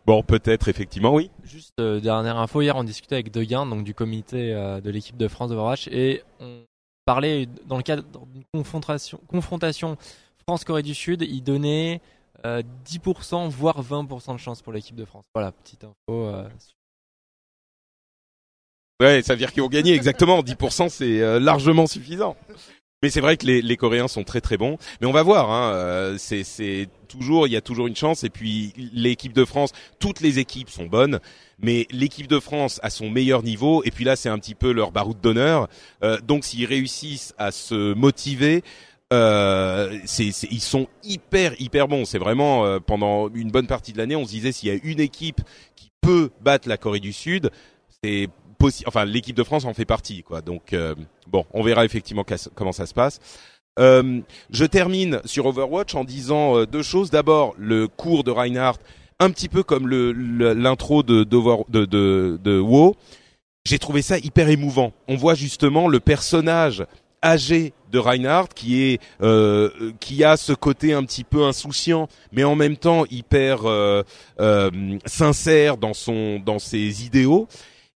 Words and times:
bon, 0.06 0.22
peut-être 0.24 0.68
effectivement, 0.68 1.14
oui. 1.14 1.30
Juste 1.44 1.74
euh, 1.80 2.00
dernière 2.00 2.38
info, 2.38 2.62
hier 2.62 2.76
on 2.76 2.84
discutait 2.84 3.16
avec 3.16 3.32
Deguin, 3.32 3.66
donc 3.66 3.84
du 3.84 3.94
comité 3.94 4.54
euh, 4.54 4.80
de 4.82 4.90
l'équipe 4.90 5.18
de 5.18 5.28
France 5.28 5.50
d'Overwatch, 5.50 5.88
et 5.90 6.24
on 6.40 6.62
parlait 7.06 7.48
dans 7.66 7.78
le 7.78 7.84
cadre 7.84 8.04
d'une 8.34 8.44
confrontation, 8.54 9.20
confrontation 9.28 9.98
France-Corée 10.48 10.84
du 10.84 10.94
Sud, 10.96 11.24
il 11.24 11.42
donnait 11.42 12.02
euh, 12.46 12.62
10% 12.86 13.50
voire 13.50 13.82
20% 13.82 14.34
de 14.34 14.38
chance 14.40 14.62
pour 14.62 14.74
l'équipe 14.74 14.96
de 14.96 15.06
France. 15.06 15.26
Voilà, 15.34 15.52
petite 15.52 15.84
info. 15.84 15.96
euh, 16.10 16.48
Ouais, 19.00 19.22
ça 19.22 19.34
veut 19.34 19.38
dire 19.38 19.52
qu'ils 19.54 19.62
vont 19.62 19.70
gagner 19.70 19.94
exactement. 19.94 20.42
10% 20.42 20.90
c'est 20.90 21.22
euh, 21.22 21.40
largement 21.40 21.86
suffisant. 21.86 22.36
Mais 23.04 23.12
c'est 23.12 23.22
vrai 23.22 23.38
que 23.38 23.46
les, 23.46 23.62
les 23.62 23.78
Coréens 23.78 24.08
sont 24.08 24.24
très 24.24 24.42
très 24.42 24.58
bons. 24.58 24.80
Mais 25.02 25.06
on 25.08 25.12
va 25.12 25.22
voir. 25.22 25.52
Hein, 25.52 25.72
euh, 25.74 26.18
c'est 26.18 26.90
toujours, 27.08 27.46
il 27.46 27.54
y 27.54 27.56
a 27.56 27.62
toujours 27.62 27.86
une 27.86 27.96
chance. 27.96 28.24
Et 28.24 28.30
puis 28.32 28.74
l'équipe 28.94 29.34
de 29.34 29.46
France, 29.46 29.72
toutes 30.00 30.20
les 30.20 30.40
équipes 30.40 30.72
sont 30.72 30.88
bonnes, 30.88 31.20
mais 31.60 31.86
l'équipe 31.92 32.26
de 32.26 32.40
France 32.40 32.80
a 32.82 32.90
son 32.90 33.12
meilleur 33.12 33.44
niveau. 33.44 33.84
Et 33.84 33.92
puis 33.92 34.04
là, 34.04 34.16
c'est 34.16 34.30
un 34.30 34.40
petit 34.40 34.56
peu 34.56 34.72
leur 34.72 34.92
baroud 34.92 35.22
d'honneur. 35.22 35.68
Euh, 36.04 36.20
donc 36.22 36.44
s'ils 36.44 36.66
réussissent 36.66 37.36
à 37.38 37.52
se 37.52 37.94
motiver. 37.94 38.64
Euh, 39.14 39.98
c'est, 40.06 40.32
c'est- 40.32 40.48
ils 40.52 40.62
sont 40.62 40.88
hyper 41.04 41.54
hyper 41.62 41.88
bons. 41.88 42.06
C'est 42.06 42.18
vraiment 42.18 42.66
euh, 42.66 42.80
pendant 42.80 43.30
une 43.30 43.52
bonne 43.52 43.68
partie 43.68 43.94
de 43.94 43.98
l'année, 43.98 44.16
on 44.16 44.26
se 44.26 44.32
disait 44.32 44.52
s'il 44.52 44.70
y 44.70 44.72
a 44.72 44.80
une 44.84 45.00
équipe 45.00 45.42
qui 45.76 45.90
peut 46.02 46.30
battre 46.42 46.68
la 46.68 46.78
Corée 46.78 47.00
du 47.00 47.14
Sud, 47.14 47.50
c'est 48.04 48.28
possible. 48.58 48.88
Enfin, 48.88 49.06
l'équipe 49.06 49.36
de 49.36 49.44
France 49.44 49.66
en 49.66 49.74
fait 49.74 49.86
partie, 49.86 50.24
quoi. 50.24 50.42
Donc 50.42 50.74
euh, 50.74 50.94
bon, 51.28 51.46
on 51.54 51.64
verra 51.64 51.86
effectivement 51.86 52.26
comment 52.56 52.72
ça 52.74 52.86
se 52.86 52.94
passe. 52.94 53.20
Euh, 53.80 54.20
je 54.50 54.66
termine 54.66 55.22
sur 55.24 55.46
Overwatch 55.46 55.94
en 55.96 56.04
disant 56.04 56.58
euh, 56.58 56.66
deux 56.66 56.84
choses. 56.84 57.10
D'abord, 57.10 57.54
le 57.58 57.88
cours 57.88 58.24
de 58.24 58.32
Reinhardt, 58.32 58.80
un 59.20 59.30
petit 59.30 59.48
peu 59.50 59.64
comme 59.64 59.88
l'intro 59.90 61.04
de 61.04 61.24
de 61.24 61.86
de 62.44 62.60
WoW. 62.60 62.96
J'ai 63.66 63.80
trouvé 63.80 64.02
ça 64.02 64.18
hyper 64.18 64.50
émouvant. 64.50 64.94
On 65.08 65.16
voit 65.16 65.36
justement 65.36 65.88
le 65.88 66.00
personnage 66.00 66.86
âgé 67.24 67.74
de 67.92 68.00
Reinhardt 68.00 68.50
qui 68.54 68.84
est 68.84 69.02
euh, 69.22 69.70
qui 70.00 70.24
a 70.24 70.38
ce 70.38 70.54
côté 70.54 70.94
un 70.94 71.04
petit 71.04 71.24
peu 71.24 71.44
insouciant 71.46 72.08
mais 72.32 72.44
en 72.44 72.56
même 72.56 72.78
temps 72.78 73.06
hyper 73.10 73.66
euh, 73.66 74.04
euh, 74.40 74.70
sincère 75.06 75.78
dans 75.78 75.94
son 75.94 76.40
dans 76.40 76.60
ses 76.60 77.06
idéaux. 77.06 77.48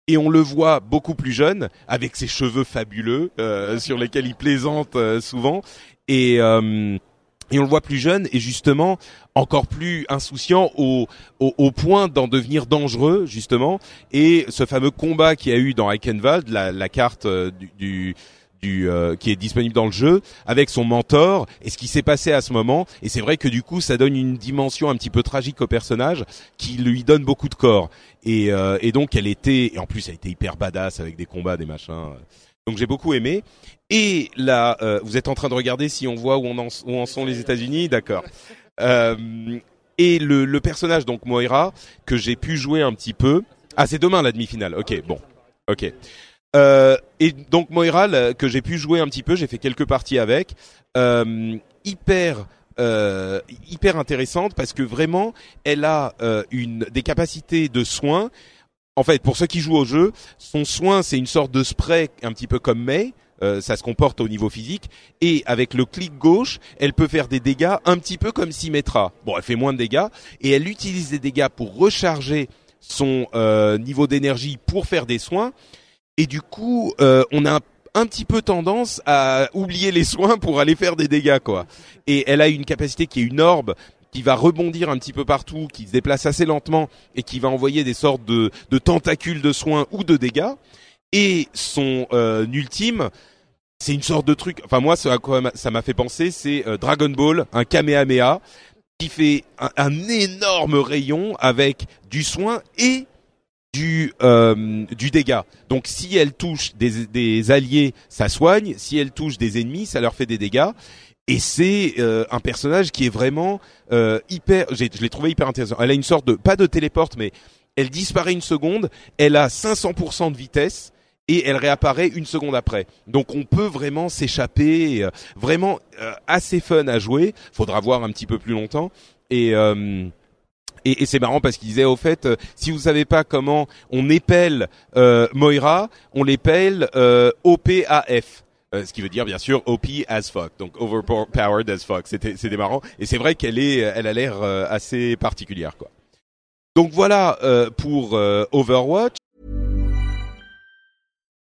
Et 0.09 0.17
on 0.17 0.31
le 0.31 0.41
voit 0.41 0.81
beaucoup 0.81 1.15
plus 1.15 1.33
jeune 1.33 1.69
avec 1.87 2.17
ses 2.17 2.27
cheveux 2.27 2.65
fabuleux 2.65 3.31
euh, 3.39 3.79
sur 3.79 3.99
lesquels 3.99 4.27
il 4.27 4.35
plaisante 4.35 4.97
euh, 4.97 5.21
souvent. 5.21 5.63
Et 6.09 6.41
euh, 6.41 6.97
et 7.51 7.59
on 7.59 7.63
le 7.63 7.69
voit 7.69 7.81
plus 7.81 7.97
jeune 7.97 8.29
et 8.33 8.41
justement 8.41 8.99
encore 9.35 9.67
plus 9.67 10.05
insouciant 10.11 10.71
au, 10.77 11.07
au, 11.41 11.55
au 11.57 11.71
point 11.71 12.07
d'en 12.09 12.29
devenir 12.29 12.67
dangereux 12.67 13.25
justement. 13.25 13.79
Et 14.13 14.45
ce 14.49 14.67
fameux 14.67 14.91
combat 14.91 15.35
qu'il 15.35 15.53
y 15.53 15.55
a 15.55 15.59
eu 15.59 15.73
dans 15.73 15.91
Eichenwald 15.91 16.49
la, 16.49 16.73
la 16.73 16.89
carte 16.91 17.27
du, 17.27 17.71
du 17.79 18.15
du 18.61 18.89
euh, 18.89 19.17
qui 19.17 19.31
est 19.31 19.37
disponible 19.37 19.75
dans 19.75 19.87
le 19.87 19.93
jeu 19.93 20.21
avec 20.47 20.71
son 20.71 20.85
mentor 20.85 21.47
et 21.63 21.71
ce 21.71 21.79
qui 21.79 21.89
s'est 21.89 22.03
passé 22.03 22.33
à 22.33 22.41
ce 22.41 22.53
moment. 22.53 22.87
Et 23.03 23.09
c'est 23.09 23.21
vrai 23.21 23.37
que 23.37 23.49
du 23.49 23.63
coup 23.63 23.81
ça 23.81 23.97
donne 23.97 24.17
une 24.17 24.37
dimension 24.37 24.91
un 24.91 24.97
petit 24.97 25.11
peu 25.11 25.23
tragique 25.23 25.61
au 25.61 25.67
personnage 25.67 26.25
qui 26.57 26.73
lui 26.79 27.05
donne 27.05 27.25
beaucoup 27.25 27.49
de 27.49 27.55
corps. 27.55 27.91
Et, 28.25 28.51
euh, 28.53 28.79
et 28.81 28.93
donc 28.93 29.15
elle 29.15 29.27
était 29.27 29.73
et 29.75 29.79
en 29.79 29.87
plus 29.87 30.09
elle 30.09 30.17
était 30.17 30.31
hyper 30.31 30.57
badass 30.57 31.01
avec 31.01 31.17
des 31.17 31.27
combats 31.27 31.57
des 31.57 31.67
machins 31.67 32.15
donc 32.67 32.77
j'ai 32.77 32.87
beaucoup 32.87 33.15
aimé. 33.15 33.45
Et 33.91 34.31
là 34.37 34.77
euh, 34.83 35.01
vous 35.03 35.17
êtes 35.17 35.29
en 35.29 35.35
train 35.35 35.49
de 35.49 35.55
regarder 35.55 35.89
si 35.89 36.07
on 36.07 36.15
voit 36.15 36.37
où 36.37 36.47
on 36.47 36.59
en 36.59 37.07
sont 37.07 37.25
les 37.25 37.41
États-Unis. 37.41 37.89
D'accord. 37.89 38.25
Euh, 38.81 39.59
et 39.97 40.19
le, 40.19 40.45
le 40.45 40.61
personnage 40.61 41.05
donc 41.07 41.25
Moira 41.27 41.73
que 42.07 42.17
j'ai 42.17 42.37
pu 42.37 42.57
jouer 42.57 42.83
un 42.83 42.93
petit 42.93 43.15
peu. 43.15 43.43
Ah 43.77 43.87
c'est 43.87 43.99
demain 43.99 44.23
la 44.23 44.33
demi-finale. 44.33 44.75
Ok 44.75 45.01
bon. 45.07 45.19
Ok 45.69 45.93
euh, 46.57 46.97
et 47.21 47.33
donc 47.33 47.71
Moira 47.71 48.07
là, 48.07 48.35
que 48.35 48.49
j'ai 48.49 48.63
pu 48.63 48.79
jouer 48.79 49.01
un 49.01 49.07
petit 49.07 49.23
peu, 49.23 49.37
j'ai 49.37 49.47
fait 49.47 49.59
quelques 49.59 49.87
parties 49.87 50.19
avec, 50.19 50.55
euh, 50.97 51.57
hyper 51.85 52.47
euh, 52.81 53.41
hyper 53.69 53.97
intéressante 53.97 54.55
parce 54.55 54.73
que 54.73 54.83
vraiment 54.85 55.35
elle 55.65 55.85
a 55.85 56.15
euh, 56.23 56.45
une 56.51 56.87
des 56.93 57.03
capacités 57.03 57.69
de 57.69 57.83
soins. 57.85 58.31
En 58.95 59.03
fait, 59.05 59.23
pour 59.23 59.37
ceux 59.37 59.47
qui 59.47 59.61
jouent 59.61 59.77
au 59.77 59.85
jeu, 59.85 60.13
son 60.39 60.65
soin 60.65 61.03
c'est 61.03 61.19
une 61.19 61.27
sorte 61.27 61.51
de 61.51 61.65
spray 61.65 62.09
un 62.23 62.33
petit 62.33 62.47
peu 62.47 62.59
comme 62.59 62.83
May. 62.83 63.15
Euh, 63.41 63.61
ça 63.61 63.77
se 63.77 63.85
comporte 63.85 64.21
au 64.21 64.29
niveau 64.29 64.49
physique 64.49 64.91
et 65.21 65.45
avec 65.47 65.73
le 65.75 65.85
clic 65.85 66.19
gauche, 66.19 66.59
elle 66.81 66.93
peut 66.93 67.07
faire 67.07 67.29
des 67.29 67.39
dégâts 67.39 67.77
un 67.85 67.97
petit 67.99 68.19
peu 68.19 68.33
comme 68.33 68.51
Symmetra. 68.51 69.13
Bon, 69.25 69.37
elle 69.37 69.45
fait 69.45 69.55
moins 69.55 69.73
de 69.73 69.79
dégâts 69.79 70.07
et 70.41 70.51
elle 70.51 70.67
utilise 70.67 71.11
des 71.11 71.21
dégâts 71.21 71.49
pour 71.49 71.77
recharger 71.77 72.49
son 72.81 73.27
euh, 73.35 73.79
niveau 73.79 74.07
d'énergie 74.09 74.59
pour 74.67 74.87
faire 74.87 75.07
des 75.07 75.19
soins. 75.19 75.53
Et 76.19 76.27
du 76.27 76.43
coup, 76.43 76.93
euh, 77.01 77.23
on 77.31 77.47
a 77.47 77.61
un, 77.95 78.07
petit 78.07 78.25
peu 78.25 78.43
tendance 78.43 79.01
à 79.07 79.49
oublier 79.55 79.93
les 79.93 80.05
soins 80.05 80.37
pour 80.37 80.59
aller 80.59 80.75
faire 80.75 80.97
des 80.97 81.07
dégâts, 81.07 81.39
quoi. 81.39 81.67
Et 82.09 82.25
elle 82.27 82.41
a 82.41 82.49
une 82.49 82.65
capacité 82.65 83.07
qui 83.07 83.21
est 83.21 83.25
une 83.25 83.41
orbe 83.41 83.75
qui 84.13 84.23
va 84.23 84.35
rebondir 84.35 84.91
un 84.91 84.99
petit 84.99 85.13
peu 85.13 85.25
partout, 85.25 85.69
qui 85.73 85.87
se 85.87 85.93
déplace 85.93 86.27
assez 86.27 86.45
lentement 86.45 86.89
et 87.15 87.23
qui 87.23 87.39
va 87.39 87.49
envoyer 87.49 87.85
des 87.85 87.95
sortes 87.95 88.25
de, 88.25 88.51
tentacules 88.79 89.43
de 89.43 89.53
soins 89.53 89.87
ou 89.93 90.03
de 90.03 90.17
dégâts. 90.17 90.55
Et 91.13 91.47
son 91.55 92.07
euh, 92.13 92.47
ultime, 92.53 93.11
c'est 93.79 93.95
une 93.95 94.03
sorte 94.03 94.27
de 94.27 94.35
truc. 94.35 94.61
Enfin 94.65 94.81
moi, 94.81 94.97
ça 94.97 95.71
m'a 95.71 95.83
fait 95.83 95.95
penser, 95.95 96.33
c'est 96.33 96.67
euh, 96.67 96.79
Dragon 96.79 97.11
Ball, 97.11 97.47
un 97.53 97.65
Kamehameha 97.65 98.41
qui 98.99 99.09
fait 99.09 99.45
un 99.77 100.09
énorme 100.09 100.75
rayon 100.75 101.37
avec 101.39 101.87
du 102.11 102.25
soin 102.25 102.61
et 102.77 103.07
du 103.79 104.13
euh, 104.23 104.85
du 104.97 105.11
dégât. 105.11 105.45
Donc 105.69 105.87
si 105.87 106.17
elle 106.17 106.33
touche 106.33 106.75
des, 106.75 107.07
des 107.07 107.51
alliés, 107.51 107.95
ça 108.09 108.29
soigne. 108.29 108.75
Si 108.77 108.99
elle 108.99 109.11
touche 109.13 109.39
des 109.39 109.61
ennemis, 109.61 109.87
ça 109.87 110.01
leur 110.01 110.15
fait 110.15 110.27
des 110.27 110.39
dégâts. 110.39 110.71
Et 111.29 111.39
c'est 111.39 111.95
euh, 111.99 112.25
un 112.31 112.41
personnage 112.41 112.91
qui 112.91 113.07
est 113.07 113.11
vraiment 113.13 113.61
euh, 113.93 114.19
hyper. 114.31 114.67
Je 114.73 114.85
l'ai 115.01 115.09
trouvé 115.11 115.31
hyper 115.31 115.47
intéressant. 115.49 115.77
Elle 115.81 115.91
a 115.91 115.95
une 115.95 116.03
sorte 116.03 116.27
de 116.27 116.35
pas 116.35 116.57
de 116.57 116.67
téléporte, 116.67 117.17
mais 117.17 117.31
elle 117.77 117.91
disparaît 117.91 118.33
une 118.33 118.41
seconde. 118.41 118.89
Elle 119.19 119.37
a 119.37 119.49
500% 119.49 120.33
de 120.33 120.37
vitesse 120.37 120.93
et 121.29 121.47
elle 121.47 121.57
réapparaît 121.57 122.09
une 122.09 122.25
seconde 122.27 122.55
après. 122.57 122.87
Donc 123.07 123.35
on 123.35 123.45
peut 123.45 123.67
vraiment 123.67 124.09
s'échapper. 124.09 125.05
euh, 125.05 125.11
Vraiment 125.37 125.79
euh, 126.01 126.13
assez 126.27 126.61
fun 126.61 126.89
à 126.89 126.99
jouer. 126.99 127.35
Faudra 127.53 127.81
voir 127.81 128.03
un 128.03 128.11
petit 128.11 128.27
peu 128.27 128.39
plus 128.39 128.55
longtemps. 128.55 128.91
Et 129.31 129.55
euh, 129.55 130.09
et, 130.89 131.07
c'est 131.07 131.19
marrant 131.19 131.41
parce 131.41 131.57
qu'il 131.57 131.69
disait 131.69 131.85
au 131.85 131.97
fait, 131.97 132.27
euh, 132.27 132.37
si 132.55 132.71
vous 132.71 132.79
savez 132.79 133.05
pas 133.05 133.25
comment 133.25 133.67
on 133.91 134.09
épelle 134.11 134.69
euh, 134.97 135.29
Moira, 135.35 135.89
on 136.13 136.25
l'épelle 136.25 136.89
euh, 136.95 137.31
OPAF. 137.45 138.45
Euh, 138.75 138.85
ce 138.85 138.93
qui 138.93 139.01
veut 139.01 139.09
dire 139.09 139.25
bien 139.25 139.39
sûr 139.39 139.63
OP 139.65 139.87
as 140.09 140.31
fuck, 140.31 140.53
donc 140.59 140.79
overpowered 140.79 141.69
as 141.71 141.85
fuck. 141.85 142.07
C'était 142.07 142.37
c'était 142.37 142.59
marrant 142.59 142.83
et 142.99 143.07
c'est 143.07 143.17
vrai 143.17 143.35
qu'elle 143.35 143.59
est, 143.59 143.79
elle 143.79 144.07
a 144.07 144.13
l'air 144.13 144.43
euh, 144.43 144.67
assez 144.69 145.17
particulière 145.17 145.77
quoi. 145.79 145.91
Donc 146.77 146.91
voilà 146.93 147.39
pour 147.77 148.13
Overwatch. 148.13 149.17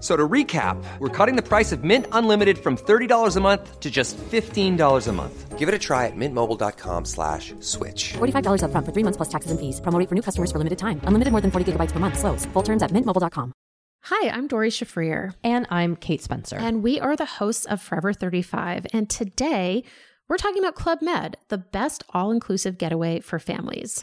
F- 0.00 0.04
So 0.04 0.16
to 0.16 0.26
recap, 0.26 0.82
we're 0.98 1.08
cutting 1.10 1.36
the 1.36 1.42
price 1.46 1.72
of 1.72 1.84
Mint 1.84 2.06
Unlimited 2.12 2.56
from 2.58 2.76
$30 2.78 3.36
a 3.36 3.40
month 3.40 3.80
to 3.80 3.90
just 3.90 4.16
$15 4.16 5.08
a 5.08 5.12
month. 5.12 5.58
Give 5.58 5.68
it 5.68 5.74
a 5.74 5.78
try 5.78 6.06
at 6.06 6.16
mintmobile.com 6.16 7.04
slash 7.04 7.52
switch. 7.60 8.14
$45 8.14 8.62
upfront 8.64 8.86
for 8.86 8.92
three 8.92 9.04
months 9.04 9.18
plus 9.18 9.28
taxes 9.28 9.50
and 9.50 9.60
fees. 9.60 9.78
Promo 9.82 9.98
rate 9.98 10.08
for 10.08 10.14
new 10.14 10.22
customers 10.22 10.50
for 10.50 10.56
limited 10.58 10.78
time. 10.78 11.00
Unlimited 11.04 11.32
more 11.32 11.42
than 11.42 11.50
40 11.50 11.72
gigabytes 11.72 11.92
per 11.92 12.00
month. 12.00 12.18
Slows. 12.18 12.46
Full 12.54 12.62
terms 12.62 12.82
at 12.82 12.90
mintmobile.com. 12.92 13.52
Hi, 14.04 14.30
I'm 14.30 14.46
Dory 14.48 14.70
Shafrir, 14.70 15.34
And 15.44 15.66
I'm 15.68 15.94
Kate 15.96 16.22
Spencer. 16.22 16.56
and 16.56 16.82
we 16.82 16.98
are 16.98 17.16
the 17.16 17.26
hosts 17.38 17.66
of 17.66 17.82
Forever 17.82 18.14
35. 18.14 18.86
And 18.94 19.10
today 19.10 19.84
we're 20.26 20.38
talking 20.38 20.62
about 20.64 20.74
Club 20.74 21.02
Med, 21.02 21.36
the 21.48 21.58
best 21.58 22.02
all 22.14 22.30
inclusive 22.30 22.78
getaway 22.78 23.20
for 23.20 23.38
families. 23.38 24.02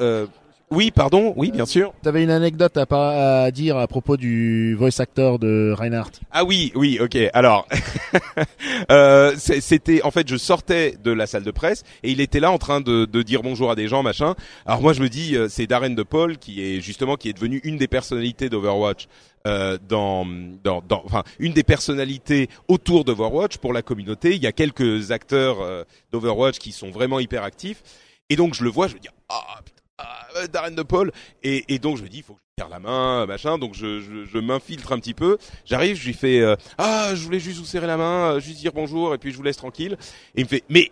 Euh, 0.00 0.26
oui, 0.72 0.92
pardon, 0.92 1.32
oui, 1.36 1.50
bien 1.50 1.66
sûr. 1.66 1.92
T'avais 2.02 2.22
une 2.22 2.30
anecdote 2.30 2.76
à, 2.76 2.86
pas- 2.86 3.42
à 3.44 3.50
dire 3.50 3.76
à 3.76 3.88
propos 3.88 4.16
du 4.16 4.74
voice 4.76 5.00
actor 5.00 5.40
de 5.40 5.74
Reinhardt. 5.76 6.12
Ah 6.30 6.44
oui, 6.44 6.70
oui, 6.76 6.98
ok. 7.00 7.16
Alors, 7.32 7.66
euh, 8.92 9.34
c'était 9.36 10.02
en 10.02 10.10
fait, 10.12 10.28
je 10.28 10.36
sortais 10.36 10.94
de 11.02 11.10
la 11.10 11.26
salle 11.26 11.42
de 11.42 11.50
presse 11.50 11.82
et 12.04 12.10
il 12.12 12.20
était 12.20 12.38
là 12.38 12.52
en 12.52 12.58
train 12.58 12.80
de, 12.80 13.04
de 13.04 13.22
dire 13.22 13.42
bonjour 13.42 13.70
à 13.70 13.74
des 13.74 13.88
gens, 13.88 14.02
machin. 14.04 14.34
Alors 14.64 14.80
moi, 14.80 14.92
je 14.92 15.02
me 15.02 15.08
dis, 15.08 15.36
euh, 15.36 15.48
c'est 15.48 15.66
Darren 15.66 15.90
de 15.90 16.02
Paul 16.04 16.38
qui 16.38 16.62
est 16.62 16.80
justement 16.80 17.16
qui 17.16 17.28
est 17.28 17.32
devenu 17.32 17.60
une 17.64 17.76
des 17.76 17.88
personnalités 17.88 18.48
d'Overwatch. 18.48 19.06
Euh, 19.46 19.78
dans, 19.88 20.26
dans, 20.62 20.82
dans, 20.86 21.02
enfin, 21.06 21.22
une 21.38 21.54
des 21.54 21.62
personnalités 21.62 22.50
autour 22.68 23.04
d'Overwatch 23.06 23.56
pour 23.56 23.72
la 23.72 23.80
communauté. 23.80 24.34
Il 24.36 24.42
y 24.42 24.46
a 24.46 24.52
quelques 24.52 25.12
acteurs 25.12 25.62
euh, 25.62 25.82
d'Overwatch 26.12 26.58
qui 26.58 26.72
sont 26.72 26.90
vraiment 26.90 27.18
hyper 27.20 27.42
actifs. 27.42 27.82
Et 28.30 28.36
donc 28.36 28.54
je 28.54 28.64
le 28.64 28.70
vois, 28.70 28.88
je 28.88 28.94
me 28.94 29.00
dis, 29.00 29.08
ah, 29.28 29.60
putain, 29.64 29.82
ah, 29.98 30.46
Darren 30.46 30.70
de 30.70 30.82
Paul. 30.82 31.12
Et, 31.42 31.78
donc 31.78 31.98
je 31.98 32.02
me 32.02 32.08
dis, 32.08 32.18
il 32.18 32.22
faut 32.22 32.34
que 32.34 32.40
je 32.40 32.62
serre 32.62 32.70
la 32.70 32.78
main, 32.78 33.26
machin. 33.26 33.58
Donc 33.58 33.74
je, 33.74 34.38
m'infiltre 34.38 34.92
un 34.92 34.98
petit 34.98 35.14
peu. 35.14 35.36
J'arrive, 35.66 35.96
je 35.96 36.06
lui 36.06 36.14
fais, 36.14 36.40
euh, 36.40 36.56
ah, 36.78 37.10
je 37.14 37.22
voulais 37.22 37.40
juste 37.40 37.58
vous 37.58 37.64
serrer 37.64 37.86
la 37.86 37.96
main, 37.96 38.32
euh, 38.32 38.40
juste 38.40 38.58
dire 38.58 38.72
bonjour, 38.72 39.12
et 39.14 39.18
puis 39.18 39.32
je 39.32 39.36
vous 39.36 39.42
laisse 39.42 39.56
tranquille. 39.56 39.98
Et 40.34 40.40
il 40.40 40.44
me 40.44 40.48
fait, 40.48 40.62
mais 40.68 40.90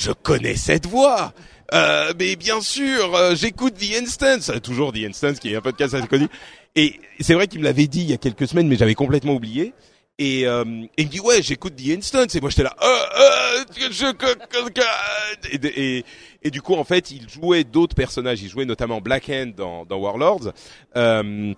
je 0.00 0.12
connais 0.12 0.56
cette 0.56 0.86
voix. 0.86 1.34
Euh, 1.74 2.12
mais 2.18 2.36
bien 2.36 2.60
sûr, 2.60 3.36
j'écoute 3.36 3.74
The 3.74 4.02
Instance, 4.02 4.50
toujours 4.62 4.92
The 4.92 5.04
Instance, 5.08 5.38
qui 5.38 5.52
est 5.52 5.56
un 5.56 5.60
podcast 5.60 5.94
assez 5.94 6.06
connu. 6.06 6.28
Et 6.76 7.00
c'est 7.20 7.34
vrai 7.34 7.48
qu'il 7.48 7.60
me 7.60 7.64
l'avait 7.64 7.86
dit 7.88 8.00
il 8.00 8.10
y 8.10 8.12
a 8.12 8.16
quelques 8.16 8.48
semaines, 8.48 8.68
mais 8.68 8.76
j'avais 8.76 8.94
complètement 8.94 9.34
oublié. 9.34 9.74
Et, 10.22 10.46
euh, 10.46 10.64
et 10.98 11.02
il 11.02 11.06
me 11.06 11.10
dit 11.10 11.20
ouais, 11.20 11.40
j'écoute 11.42 11.74
The 11.76 11.96
Instance. 11.96 12.34
Et 12.34 12.40
moi 12.42 12.50
j'étais 12.50 12.62
là, 12.62 12.76
euh, 12.82 12.86
euh, 13.18 13.64
et, 15.50 15.96
et, 15.98 16.04
et 16.42 16.50
du 16.50 16.60
coup 16.60 16.74
en 16.74 16.84
fait, 16.84 17.10
il 17.10 17.26
jouait 17.28 17.64
d'autres 17.64 17.94
personnages. 17.96 18.42
Il 18.42 18.50
jouait 18.50 18.66
notamment 18.66 19.00
Black 19.00 19.30
Hand 19.30 19.54
dans, 19.56 19.86
dans 19.86 19.96
Warlords. 19.96 20.52
Euh, 20.94 21.54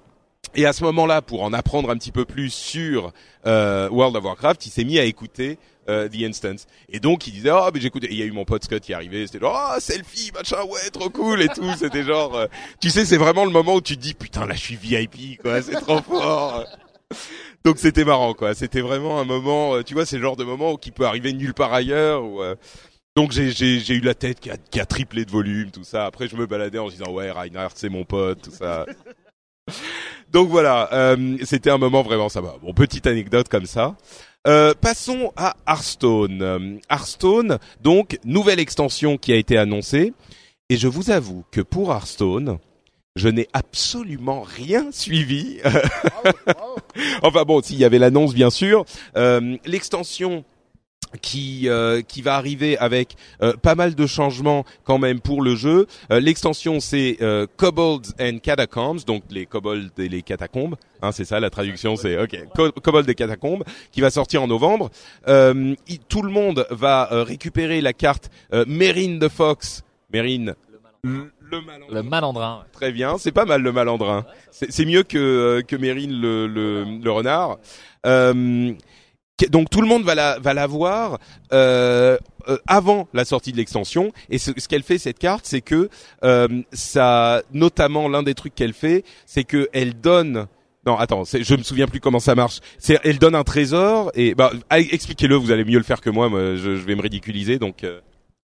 et 0.54 0.64
à 0.66 0.72
ce 0.72 0.84
moment-là, 0.84 1.22
pour 1.22 1.42
en 1.42 1.52
apprendre 1.52 1.90
un 1.90 1.96
petit 1.96 2.12
peu 2.12 2.24
plus 2.24 2.50
sur 2.52 3.12
euh, 3.46 3.88
World 3.90 4.14
of 4.16 4.24
Warcraft, 4.24 4.64
il 4.66 4.70
s'est 4.70 4.84
mis 4.84 4.98
à 5.00 5.04
écouter 5.04 5.58
euh, 5.88 6.08
The 6.08 6.22
Instance. 6.22 6.66
Et 6.88 7.00
donc 7.00 7.26
il 7.26 7.32
disait 7.32 7.50
oh 7.52 7.68
mais 7.74 7.80
j'écoute. 7.80 8.04
Il 8.08 8.16
y 8.16 8.22
a 8.22 8.26
eu 8.26 8.30
mon 8.32 8.44
pote 8.44 8.62
Scott 8.62 8.80
qui 8.80 8.92
est 8.92 8.94
arrivé. 8.94 9.26
C'était 9.26 9.40
genre 9.40 9.72
oh 9.74 9.80
selfie 9.80 10.30
machin 10.32 10.62
ouais 10.66 10.88
trop 10.92 11.10
cool 11.10 11.42
et 11.42 11.48
tout. 11.48 11.68
C'était 11.76 12.04
genre 12.04 12.36
euh, 12.36 12.46
tu 12.80 12.90
sais 12.90 13.04
c'est 13.04 13.16
vraiment 13.16 13.44
le 13.44 13.50
moment 13.50 13.74
où 13.74 13.80
tu 13.80 13.96
te 13.96 14.02
dis 14.02 14.14
putain 14.14 14.46
là 14.46 14.54
je 14.54 14.60
suis 14.60 14.76
VIP 14.76 15.40
quoi 15.42 15.60
c'est 15.62 15.80
trop 15.80 16.00
fort. 16.00 16.64
Donc 17.64 17.78
c'était 17.78 18.04
marrant 18.04 18.34
quoi. 18.34 18.54
C'était 18.54 18.80
vraiment 18.80 19.20
un 19.20 19.24
moment. 19.24 19.74
euh, 19.74 19.82
Tu 19.82 19.94
vois 19.94 20.06
c'est 20.06 20.16
le 20.16 20.22
genre 20.22 20.36
de 20.36 20.44
moment 20.44 20.76
qui 20.76 20.90
peut 20.90 21.06
arriver 21.06 21.32
nulle 21.32 21.54
part 21.54 21.72
ailleurs. 21.72 22.22
Euh, 22.42 22.54
donc 23.14 23.32
j'ai 23.32 23.94
eu 23.94 24.00
la 24.00 24.14
tête 24.14 24.40
qui 24.40 24.50
a, 24.50 24.56
qui 24.56 24.80
a 24.80 24.86
triplé 24.86 25.24
de 25.24 25.30
volume 25.30 25.70
tout 25.70 25.84
ça. 25.84 26.06
Après 26.06 26.28
je 26.28 26.36
me 26.36 26.46
baladais 26.46 26.78
en 26.78 26.88
disant 26.88 27.10
ouais 27.12 27.30
Reinhardt 27.30 27.72
c'est 27.76 27.90
mon 27.90 28.04
pote 28.04 28.42
tout 28.42 28.50
ça. 28.50 28.86
Donc 30.32 30.48
voilà, 30.48 30.88
euh, 30.92 31.36
c'était 31.44 31.70
un 31.70 31.76
moment 31.78 32.02
vraiment 32.02 32.28
sympa. 32.30 32.54
Bon, 32.62 32.72
petite 32.72 33.06
anecdote 33.06 33.48
comme 33.48 33.66
ça. 33.66 33.96
Euh, 34.48 34.72
passons 34.74 35.30
à 35.36 35.54
Hearthstone. 35.68 36.80
Hearthstone, 36.90 37.58
donc 37.82 38.18
nouvelle 38.24 38.58
extension 38.58 39.18
qui 39.18 39.32
a 39.32 39.36
été 39.36 39.58
annoncée. 39.58 40.14
Et 40.70 40.76
je 40.78 40.88
vous 40.88 41.10
avoue 41.10 41.44
que 41.52 41.60
pour 41.60 41.92
Hearthstone, 41.92 42.58
je 43.14 43.28
n'ai 43.28 43.46
absolument 43.52 44.40
rien 44.42 44.90
suivi. 44.90 45.58
enfin 47.22 47.42
bon, 47.44 47.62
s'il 47.62 47.78
y 47.78 47.84
avait 47.84 47.98
l'annonce 47.98 48.34
bien 48.34 48.50
sûr, 48.50 48.84
Euh, 49.16 49.56
l'extension 49.64 50.44
qui 51.20 51.68
euh, 51.68 52.00
qui 52.00 52.22
va 52.22 52.36
arriver 52.36 52.78
avec 52.78 53.16
euh, 53.42 53.52
pas 53.54 53.74
mal 53.74 53.94
de 53.94 54.06
changements 54.06 54.64
quand 54.84 54.96
même 54.98 55.20
pour 55.20 55.42
le 55.42 55.54
jeu. 55.56 55.86
Euh, 56.10 56.20
L'extension 56.20 56.80
c'est 56.80 57.18
euh, 57.20 57.46
Kobolds 57.58 58.14
and 58.18 58.38
Catacombs, 58.42 59.04
donc 59.06 59.22
les 59.30 59.44
kobolds 59.44 59.90
et 59.98 60.08
les 60.08 60.22
catacombes. 60.22 60.76
Hein, 61.02 61.12
c'est 61.12 61.26
ça 61.26 61.38
la 61.38 61.50
traduction, 61.50 61.96
c'est 61.96 62.16
ok. 62.18 62.46
Co- 62.56 62.72
Kobolds 62.72 63.08
et 63.10 63.14
catacombes 63.14 63.64
qui 63.90 64.00
va 64.00 64.08
sortir 64.10 64.42
en 64.42 64.46
novembre. 64.46 64.90
Euh, 65.28 65.74
tout 66.08 66.22
le 66.22 66.30
monde 66.30 66.66
va 66.70 67.12
euh, 67.12 67.24
récupérer 67.24 67.82
la 67.82 67.92
carte 67.92 68.30
euh, 68.54 68.64
Meryn 68.66 69.18
the 69.18 69.28
Fox. 69.28 69.82
Meryn. 70.14 70.54
Le, 71.04 71.30
le 71.52 71.60
malandrin. 71.66 71.94
Le 71.94 72.02
malandrin. 72.02 72.56
ouais. 72.58 72.70
Très 72.72 72.92
bien, 72.92 73.18
c'est 73.18 73.32
pas 73.32 73.44
mal 73.44 73.62
le 73.62 73.72
malandrin. 73.72 74.24
C'est 74.50 74.84
mieux 74.84 75.02
que 75.02 75.18
euh, 75.18 75.62
que 75.62 75.76
Mérine 75.76 76.12
le, 76.20 76.46
le 76.46 76.84
le 77.02 77.10
renard. 77.10 77.58
Euh, 78.06 78.72
Donc 79.50 79.70
tout 79.70 79.80
le 79.80 79.88
monde 79.88 80.04
va 80.04 80.14
la 80.14 80.38
va 80.38 80.54
la 80.54 80.66
voir 80.66 81.18
euh, 81.52 82.16
euh, 82.48 82.58
avant 82.66 83.08
la 83.12 83.24
sortie 83.24 83.52
de 83.52 83.56
l'extension. 83.56 84.12
Et 84.30 84.38
ce, 84.38 84.52
ce 84.56 84.68
qu'elle 84.68 84.82
fait 84.84 84.98
cette 84.98 85.18
carte, 85.18 85.44
c'est 85.46 85.60
que 85.62 85.88
euh, 86.24 86.48
ça, 86.72 87.42
notamment 87.52 88.08
l'un 88.08 88.22
des 88.22 88.34
trucs 88.34 88.54
qu'elle 88.54 88.72
fait, 88.74 89.04
c'est 89.26 89.44
que 89.44 89.68
elle 89.72 89.94
donne. 90.00 90.46
Non, 90.84 90.96
attends, 90.98 91.22
je 91.24 91.54
me 91.54 91.62
souviens 91.62 91.86
plus 91.86 92.00
comment 92.00 92.18
ça 92.18 92.34
marche. 92.34 92.58
C'est, 92.78 92.98
elle 93.04 93.18
donne 93.20 93.36
un 93.36 93.44
trésor 93.44 94.10
et 94.14 94.34
bah 94.34 94.50
ah, 94.68 94.80
expliquez-le, 94.80 95.36
vous 95.36 95.52
allez 95.52 95.64
mieux 95.64 95.78
le 95.78 95.84
faire 95.84 96.00
que 96.00 96.10
moi. 96.10 96.28
moi 96.28 96.56
je, 96.56 96.76
je 96.76 96.84
vais 96.86 96.94
me 96.96 97.02
ridiculiser, 97.02 97.58
donc. 97.58 97.84
euh, 97.84 98.00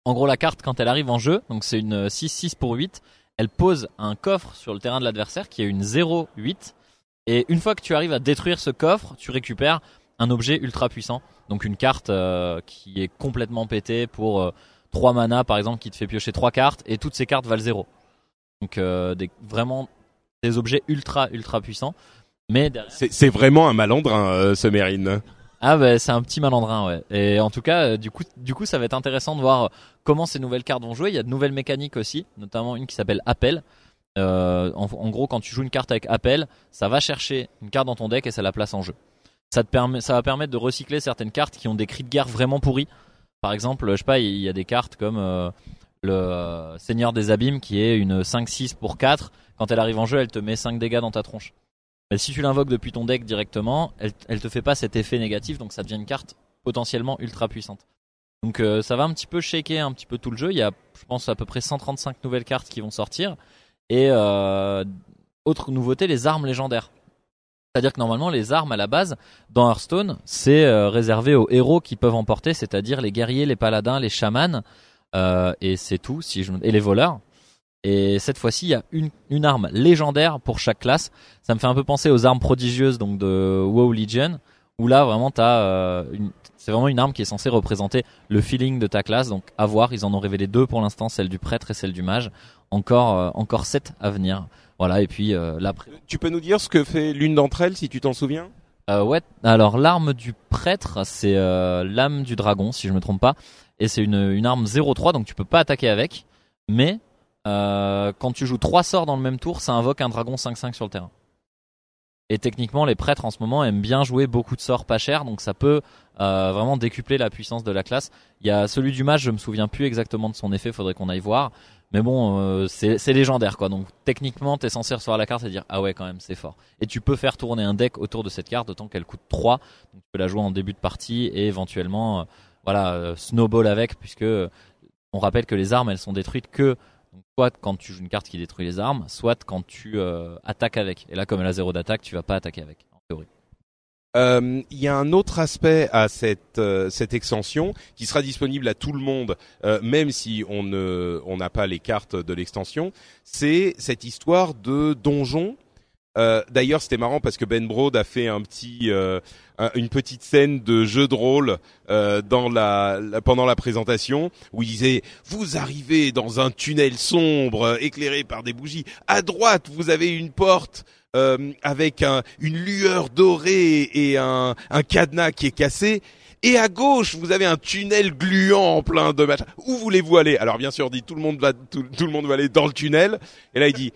En 0.07 0.15
gros, 0.15 0.29
la 0.29 0.37
carte, 0.37 0.63
quand 0.63 0.79
elle 0.79 0.87
arrive 0.87 1.11
en 1.11 1.19
jeu, 1.19 1.43
donc 1.51 1.65
c'est 1.65 1.81
une 1.81 2.07
6-6 2.07 2.55
pour 2.55 2.75
8, 2.75 3.03
elle 3.39 3.49
pose 3.49 3.89
un 3.99 4.15
coffre 4.15 4.55
sur 4.55 4.73
le 4.73 4.79
terrain 4.79 5.01
de 5.01 5.05
l'adversaire 5.05 5.49
qui 5.49 5.63
est 5.63 5.67
une 5.67 5.83
0-8. 5.83 6.75
Et 7.27 7.45
une 7.49 7.59
fois 7.59 7.75
que 7.75 7.83
tu 7.83 7.93
arrives 7.93 8.13
à 8.13 8.21
détruire 8.21 8.61
ce 8.61 8.71
coffre, 8.71 9.17
tu 9.19 9.33
récupères 9.33 9.81
un 10.21 10.31
objet 10.31 10.61
ultra 10.63 10.89
puissant. 10.89 11.23
Donc 11.49 11.65
une 11.65 11.77
carte 11.77 12.09
euh, 12.09 12.61
qui 12.67 13.03
est 13.03 13.09
complètement 13.19 13.67
pétée 13.67 14.07
pour 14.07 14.43
euh, 14.43 14.53
3 14.93 15.13
mana 15.13 15.43
par 15.43 15.59
exemple 15.59 15.81
qui 15.81 15.91
te 15.91 15.97
fait 15.97 16.07
piocher 16.07 16.31
3 16.31 16.53
cartes 16.53 16.85
et 16.87 16.99
toutes 16.99 17.17
ces 17.17 17.27
cartes 17.27 17.47
valent 17.47 17.63
0. 17.63 17.87
Donc 18.63 18.79
euh, 18.79 19.17
des, 19.17 19.29
vraiment 19.43 19.89
des 20.45 20.57
objets 20.57 20.85
ultra 20.87 21.29
ultra 21.33 21.61
puissants. 21.61 21.97
Mais 22.49 22.71
c'est, 22.91 23.29
vraiment 23.29 23.69
un 23.69 23.73
malandrin, 23.73 24.29
euh, 24.29 24.55
ce. 24.55 24.69
Ah 25.61 25.77
bah 25.77 25.99
c'est 25.99 26.13
un 26.13 26.23
petit 26.23 26.41
malandrin 26.41 26.87
ouais. 26.87 27.03
Et 27.11 27.41
en 27.41 27.51
tout 27.51 27.63
cas 27.63 27.85
euh, 27.85 27.97
du 27.97 28.11
coup 28.11 28.25
du 28.37 28.55
coup 28.55 28.67
ça 28.67 28.79
va 28.79 28.85
être 28.85 28.95
intéressant 28.95 29.37
de 29.37 29.41
voir 29.41 29.65
euh, 29.65 29.69
comment 30.05 30.27
ces 30.27 30.39
nouvelles 30.39 30.65
cartes 30.65 30.83
vont 30.83 30.95
jouer. 30.95 31.11
Il 31.11 31.15
y 31.15 31.19
a 31.19 31.23
de 31.23 31.29
nouvelles 31.29 31.53
mécaniques 31.53 31.97
aussi, 31.97 32.27
notamment 32.37 32.77
une 32.77 32.87
qui 32.87 32.95
s'appelle 32.95 33.23
appel. 33.27 33.63
Euh, 34.19 34.73
en, 34.75 35.11
gros 35.11 35.27
quand 35.27 35.41
tu 35.41 35.55
joues 35.55 35.63
une 35.63 35.71
carte 35.71 35.91
avec 35.91 36.07
appel, 36.09 36.47
ça 36.71 36.89
va 36.89 37.01
chercher 37.01 37.51
une 37.61 37.69
carte 37.71 37.87
dans 37.87 37.97
ton 37.97 38.09
deck 38.09 38.27
et 38.27 38.31
ça 38.31 38.43
la 38.43 38.53
place 38.53 38.75
en 38.75 38.83
jeu. 38.83 38.95
Ça 39.51 39.63
te 39.63 39.69
permet 39.69 40.01
ça 40.01 40.15
va 40.15 40.23
permettre 40.23 40.53
de 40.53 40.57
recycler 40.57 41.01
certaines 41.01 41.31
cartes 41.31 41.57
qui 41.57 41.69
ont 41.69 41.75
des 41.75 41.87
cris 41.87 42.03
de 42.03 42.09
guerre 42.09 42.29
vraiment 42.29 42.61
pourris. 42.61 42.89
Par 43.41 43.53
exemple, 43.53 43.91
je 43.91 43.97
sais 43.97 44.05
pas, 44.05 44.19
il 44.19 44.39
y 44.39 44.49
a 44.49 44.53
des 44.53 44.65
cartes 44.65 44.97
comme 44.97 45.53
le 46.03 46.75
Seigneur 46.79 47.13
des 47.13 47.31
Abîmes 47.31 47.61
qui 47.61 47.81
est 47.81 47.97
une 47.97 48.23
5-6 48.23 48.75
pour 48.75 48.99
4. 48.99 49.31
Quand 49.59 49.71
elle 49.71 49.79
arrive 49.79 49.99
en 49.99 50.07
jeu, 50.07 50.19
elle 50.19 50.29
te 50.29 50.39
met 50.39 50.57
5 50.57 50.79
dégâts 50.79 51.01
dans 51.01 51.11
ta 51.11 51.23
tronche. 51.23 51.53
Mais 52.11 52.19
si 52.19 52.33
tu 52.33 52.43
l'invoques 52.43 52.69
depuis 52.69 52.93
ton 52.93 53.05
deck 53.05 53.25
directement, 53.25 53.93
elle, 53.99 54.13
elle 54.29 54.41
te 54.41 54.49
fait 54.49 54.63
pas 54.63 54.75
cet 54.75 54.97
effet 54.97 55.19
négatif, 55.19 55.59
donc 55.59 55.73
ça 55.73 55.83
devient 55.83 55.97
une 55.97 56.07
carte 56.07 56.37
potentiellement 56.63 57.17
ultra 57.21 57.49
puissante. 57.49 57.87
Donc 58.43 58.61
euh, 58.61 58.83
ça 58.83 58.97
va 58.97 59.05
un 59.05 59.13
petit 59.13 59.27
peu 59.27 59.41
shaker 59.41 59.85
un 59.87 59.93
petit 59.93 60.07
peu 60.07 60.19
tout 60.19 60.31
le 60.31 60.37
jeu. 60.37 60.53
Il 60.53 60.57
y 60.57 60.63
a, 60.63 60.71
je 60.99 61.05
pense, 61.05 61.29
à 61.29 61.35
peu 61.35 61.45
près 61.45 61.61
135 61.61 62.23
nouvelles 62.23 62.45
cartes 62.45 62.69
qui 62.69 62.81
vont 62.81 62.91
sortir. 62.91 63.37
Et 63.89 64.09
euh, 64.11 64.85
autre 65.45 65.71
nouveauté, 65.71 66.07
les 66.07 66.27
armes 66.27 66.47
légendaires. 66.47 66.91
C'est-à-dire 67.75 67.93
que 67.93 68.01
normalement, 68.01 68.31
les 68.31 68.53
armes 68.53 68.73
à 68.73 68.77
la 68.77 68.87
base, 68.87 69.17
dans 69.51 69.69
Hearthstone, 69.69 70.19
c'est 70.25 70.65
euh, 70.65 70.89
réservé 70.89 71.35
aux 71.35 71.49
héros 71.51 71.81
qui 71.81 71.97
peuvent 71.97 72.15
en 72.15 72.25
porter, 72.25 72.55
c'est-à-dire 72.55 73.01
les 73.01 73.13
guerriers, 73.13 73.47
les 73.47 73.57
paladins, 73.57 74.01
les 74.01 74.09
chamans, 74.09 74.63
et 75.61 75.77
c'est 75.77 75.99
tout, 75.99 76.21
et 76.63 76.71
les 76.73 76.81
voleurs. 76.81 77.21
Et 77.89 78.19
cette 78.19 78.37
fois-ci, 78.37 78.67
il 78.67 78.71
y 78.71 78.75
a 78.75 78.83
une, 78.91 79.11
une 79.31 79.45
arme 79.45 79.69
légendaire 79.71 80.41
pour 80.41 80.59
chaque 80.59 80.81
classe. 80.81 81.13
Ça 81.43 81.55
me 81.55 81.61
fait 81.61 81.69
un 81.69 81.75
peu 81.75 81.85
penser 81.85 82.11
aux 82.11 82.27
armes 82.27 82.41
prodigieuses 82.41 82.99
donc 82.99 83.17
de 83.17 83.63
WoW 83.65 83.93
Legion, 83.93 84.41
où 84.81 84.89
là 84.89 85.05
vraiment 85.05 85.31
t'as 85.31 85.61
euh, 85.61 86.05
une, 86.13 86.33
c'est 86.57 86.73
vraiment 86.73 86.89
une 86.89 86.99
arme 86.99 87.13
qui 87.13 87.23
est 87.23 87.27
censée 87.27 87.49
représenter 87.49 88.03
le 88.29 88.41
feeling 88.41 88.81
de 88.81 88.89
ta 88.89 89.05
classe. 89.05 89.29
Donc 89.29 89.45
à 89.57 89.67
voir, 89.67 89.93
ils 89.93 90.05
en 90.05 90.13
ont 90.15 90.19
révélé 90.19 90.49
deux 90.49 90.67
pour 90.67 90.81
l'instant, 90.81 91.09
celle 91.09 91.29
du 91.29 91.39
prêtre 91.39 91.71
et 91.71 91.75
celle 91.75 91.93
du 91.93 92.03
mage. 92.03 92.33
Encore, 92.73 93.17
euh, 93.17 93.31
encore 93.35 93.67
sept 93.67 93.93
à 94.01 94.11
venir. 94.11 94.49
Voilà, 94.81 95.01
et 95.01 95.07
puis 95.07 95.33
euh, 95.33 95.61
là, 95.61 95.73
Tu 96.09 96.19
peux 96.19 96.29
nous 96.29 96.41
dire 96.41 96.61
ce 96.61 96.69
que 96.69 96.83
fait 96.83 97.13
l'une 97.13 97.37
d'entre 97.37 97.61
elles, 97.61 97.77
si 97.77 97.89
tu 97.89 98.01
t'en 98.01 98.15
souviens? 98.15 98.49
Euh, 98.91 99.05
ouais, 99.05 99.21
alors 99.45 99.79
l'arme 99.79 100.13
du 100.13 100.33
prêtre, 100.51 101.05
c'est 101.05 101.37
euh, 101.37 101.85
l'âme 101.85 102.25
du 102.25 102.35
dragon, 102.35 102.73
si 102.73 102.89
je 102.89 102.93
me 102.93 103.01
trompe 103.01 103.21
pas, 103.21 103.35
et 103.79 103.87
c'est 103.87 104.03
une, 104.03 104.33
une 104.33 104.45
arme 104.45 104.65
0-3, 104.65 105.13
donc 105.13 105.25
tu 105.25 105.37
peux 105.37 105.45
pas 105.45 105.61
attaquer 105.61 105.89
avec, 105.89 106.27
mais 106.69 106.99
euh, 107.47 108.13
quand 108.19 108.33
tu 108.33 108.45
joues 108.47 108.59
trois 108.59 108.83
sorts 108.83 109.07
dans 109.07 109.17
le 109.17 109.23
même 109.23 109.39
tour, 109.39 109.61
ça 109.61 109.73
invoque 109.73 110.01
un 110.01 110.09
dragon 110.09 110.35
5-5 110.35 110.75
sur 110.75 110.85
le 110.85 110.91
terrain. 110.91 111.11
Et 112.29 112.39
techniquement, 112.39 112.85
les 112.85 112.97
prêtres 112.97 113.25
en 113.25 113.31
ce 113.31 113.37
moment 113.39 113.63
aiment 113.63 113.81
bien 113.81 114.03
jouer 114.03 114.27
beaucoup 114.27 114.57
de 114.57 114.61
sorts 114.61 114.85
pas 114.85 114.99
chers, 114.99 115.25
donc 115.25 115.41
ça 115.41 115.55
peut 115.55 115.81
euh, 116.21 116.53
vraiment 116.53 116.77
décupler 116.77 117.19
la 117.19 117.31
puissance 117.31 117.63
de 117.63 117.71
la 117.71 117.85
classe. 117.85 118.11
Il 118.41 118.49
y 118.49 118.51
a 118.51 118.67
celui 118.67 118.91
du 118.91 119.05
mage, 119.05 119.23
je 119.23 119.31
me 119.31 119.39
souviens 119.39 119.69
plus 119.69 119.85
exactement 119.85 120.29
de 120.29 120.35
son 120.35 120.53
effet, 120.53 120.73
faudrait 120.73 120.95
qu'on 120.95 121.09
aille 121.09 121.21
voir. 121.21 121.53
Mais 121.93 122.03
bon, 122.03 122.41
euh, 122.41 122.67
c'est 122.67 123.13
légendaire 123.13 123.57
quoi. 123.57 123.69
Donc 123.69 123.87
techniquement, 124.05 124.59
t'es 124.59 124.69
censé 124.71 124.93
recevoir 124.93 125.19
la 125.19 125.27
carte 125.27 125.45
et 125.45 125.51
dire 125.51 125.63
ah 125.69 125.81
ouais 125.81 125.95
quand 125.95 126.05
même 126.05 126.19
c'est 126.19 126.35
fort. 126.35 126.57
Et 126.81 126.87
tu 126.87 127.01
peux 127.01 127.15
faire 127.15 127.37
tourner 127.37 127.63
un 127.63 127.75
deck 127.75 127.97
autour 127.99 128.25
de 128.25 128.29
cette 128.29 128.49
carte, 128.49 128.67
d'autant 128.67 128.89
qu'elle 128.89 129.05
coûte 129.05 129.21
3. 129.29 129.59
Donc 129.95 130.03
tu 130.03 130.09
peux 130.11 130.19
la 130.19 130.27
jouer 130.27 130.41
en 130.41 130.51
début 130.51 130.73
de 130.73 130.79
partie 130.79 131.27
et 131.27 131.47
éventuellement 131.47 132.27
voilà 132.65 133.15
snowball 133.15 133.69
avec, 133.69 134.01
puisque 134.01 134.25
on 135.13 135.21
rappelle 135.21 135.47
que 135.47 135.55
les 135.55 135.73
armes 135.73 135.91
elles 135.91 135.99
sont 135.99 136.13
détruites 136.13 136.49
que 136.51 136.77
soit 137.39 137.55
quand 137.61 137.77
tu 137.77 137.93
joues 137.93 138.01
une 138.01 138.09
carte 138.09 138.29
qui 138.29 138.39
détruit 138.39 138.67
les 138.67 138.79
armes, 138.79 139.05
soit 139.09 139.45
quand 139.45 139.67
tu 139.67 139.99
euh, 139.99 140.37
attaques 140.45 140.77
avec. 140.77 141.07
Et 141.09 141.15
là 141.15 141.27
comme 141.27 141.41
elle 141.41 141.47
a 141.47 141.53
zéro 141.53 141.73
d'attaque, 141.73 142.03
tu 142.03 142.15
vas 142.15 142.23
pas 142.23 142.37
attaquer 142.37 142.63
avec 142.63 142.79
en 142.93 143.01
théorie. 143.09 143.27
Euh, 144.17 144.63
Il 144.71 144.79
y 144.79 144.89
a 144.89 144.97
un 144.97 145.13
autre 145.13 145.39
aspect 145.39 145.89
à 145.93 146.09
cette 146.09 146.59
euh, 146.59 146.89
cette 146.91 147.13
extension 147.13 147.75
qui 147.95 148.07
sera 148.07 148.23
disponible 148.23 148.67
à 148.69 148.75
tout 148.75 148.93
le 148.93 149.01
monde, 149.01 149.37
même 149.83 150.11
si 150.11 150.45
on 150.49 150.63
n'a 151.37 151.51
pas 151.51 151.67
les 151.67 151.79
cartes 151.79 152.17
de 152.17 152.35
l'extension. 152.35 152.93
C'est 153.25 153.75
cette 153.79 154.05
histoire 154.05 154.55
de 154.55 154.95
donjon. 154.95 155.57
Euh, 156.17 156.43
D'ailleurs, 156.51 156.81
c'était 156.83 156.97
marrant 156.97 157.21
parce 157.21 157.37
que 157.37 157.45
Ben 157.45 157.67
Brode 157.67 157.97
a 157.97 158.05
fait 158.05 158.29
un 158.29 158.41
petit 158.41 158.91
euh, 158.91 159.21
un- 159.59 159.71
une 159.75 159.89
petite 159.89 160.23
scène 160.23 160.61
de 160.61 160.85
jeu 160.85 161.09
de 161.09 161.15
rôle 161.15 161.59
euh, 161.91 162.23
dans 162.23 162.49
la, 162.49 162.99
pendant 163.25 163.45
la 163.47 163.57
présentation 163.57 164.31
où 164.53 164.63
il 164.63 164.69
disait 164.69 165.03
vous 165.27 165.57
arrivez 165.57 166.13
dans 166.13 166.41
un 166.41 166.51
tunnel 166.51 166.95
sombre 166.97 167.63
euh, 167.63 167.77
éclairé 167.81 168.25
par 168.25 168.43
des 168.43 168.53
bougies. 168.53 168.85
À 169.07 169.23
droite, 169.23 169.69
vous 169.73 169.91
avez 169.91 170.09
une 170.09 170.31
porte 170.31 170.85
euh, 171.15 171.53
avec 171.63 172.03
un- 172.03 172.23
une 172.41 172.57
lueur 172.57 173.09
dorée 173.11 173.83
et 173.95 174.17
un, 174.19 174.55
un 174.71 174.83
cadenas 174.83 175.33
qui 175.33 175.47
est 175.47 175.51
cassé. 175.55 176.03
Et 176.43 176.59
à 176.59 176.69
gauche, 176.69 177.15
vous 177.15 177.33
avez 177.33 177.47
un 177.47 177.57
tunnel 177.57 178.13
gluant 178.13 178.83
plein 178.83 179.13
de 179.15 179.25
machins. 179.25 179.47
Où 179.67 179.77
voulez-vous 179.79 180.17
aller? 180.19 180.37
Alors 180.37 180.59
bien 180.59 180.71
sûr, 180.71 180.91
dit 180.91 181.03
tout 181.03 181.15
le 181.15 181.23
monde 181.23 181.41
va 181.41 181.53
tout 181.55 181.83
le 182.01 182.11
monde 182.11 182.27
va 182.27 182.35
aller 182.35 182.49
dans 182.51 182.67
le 182.67 182.73
tunnel. 182.73 183.19
Et 183.55 183.61
là, 183.61 183.69
il 183.69 183.75
dit 183.75 183.93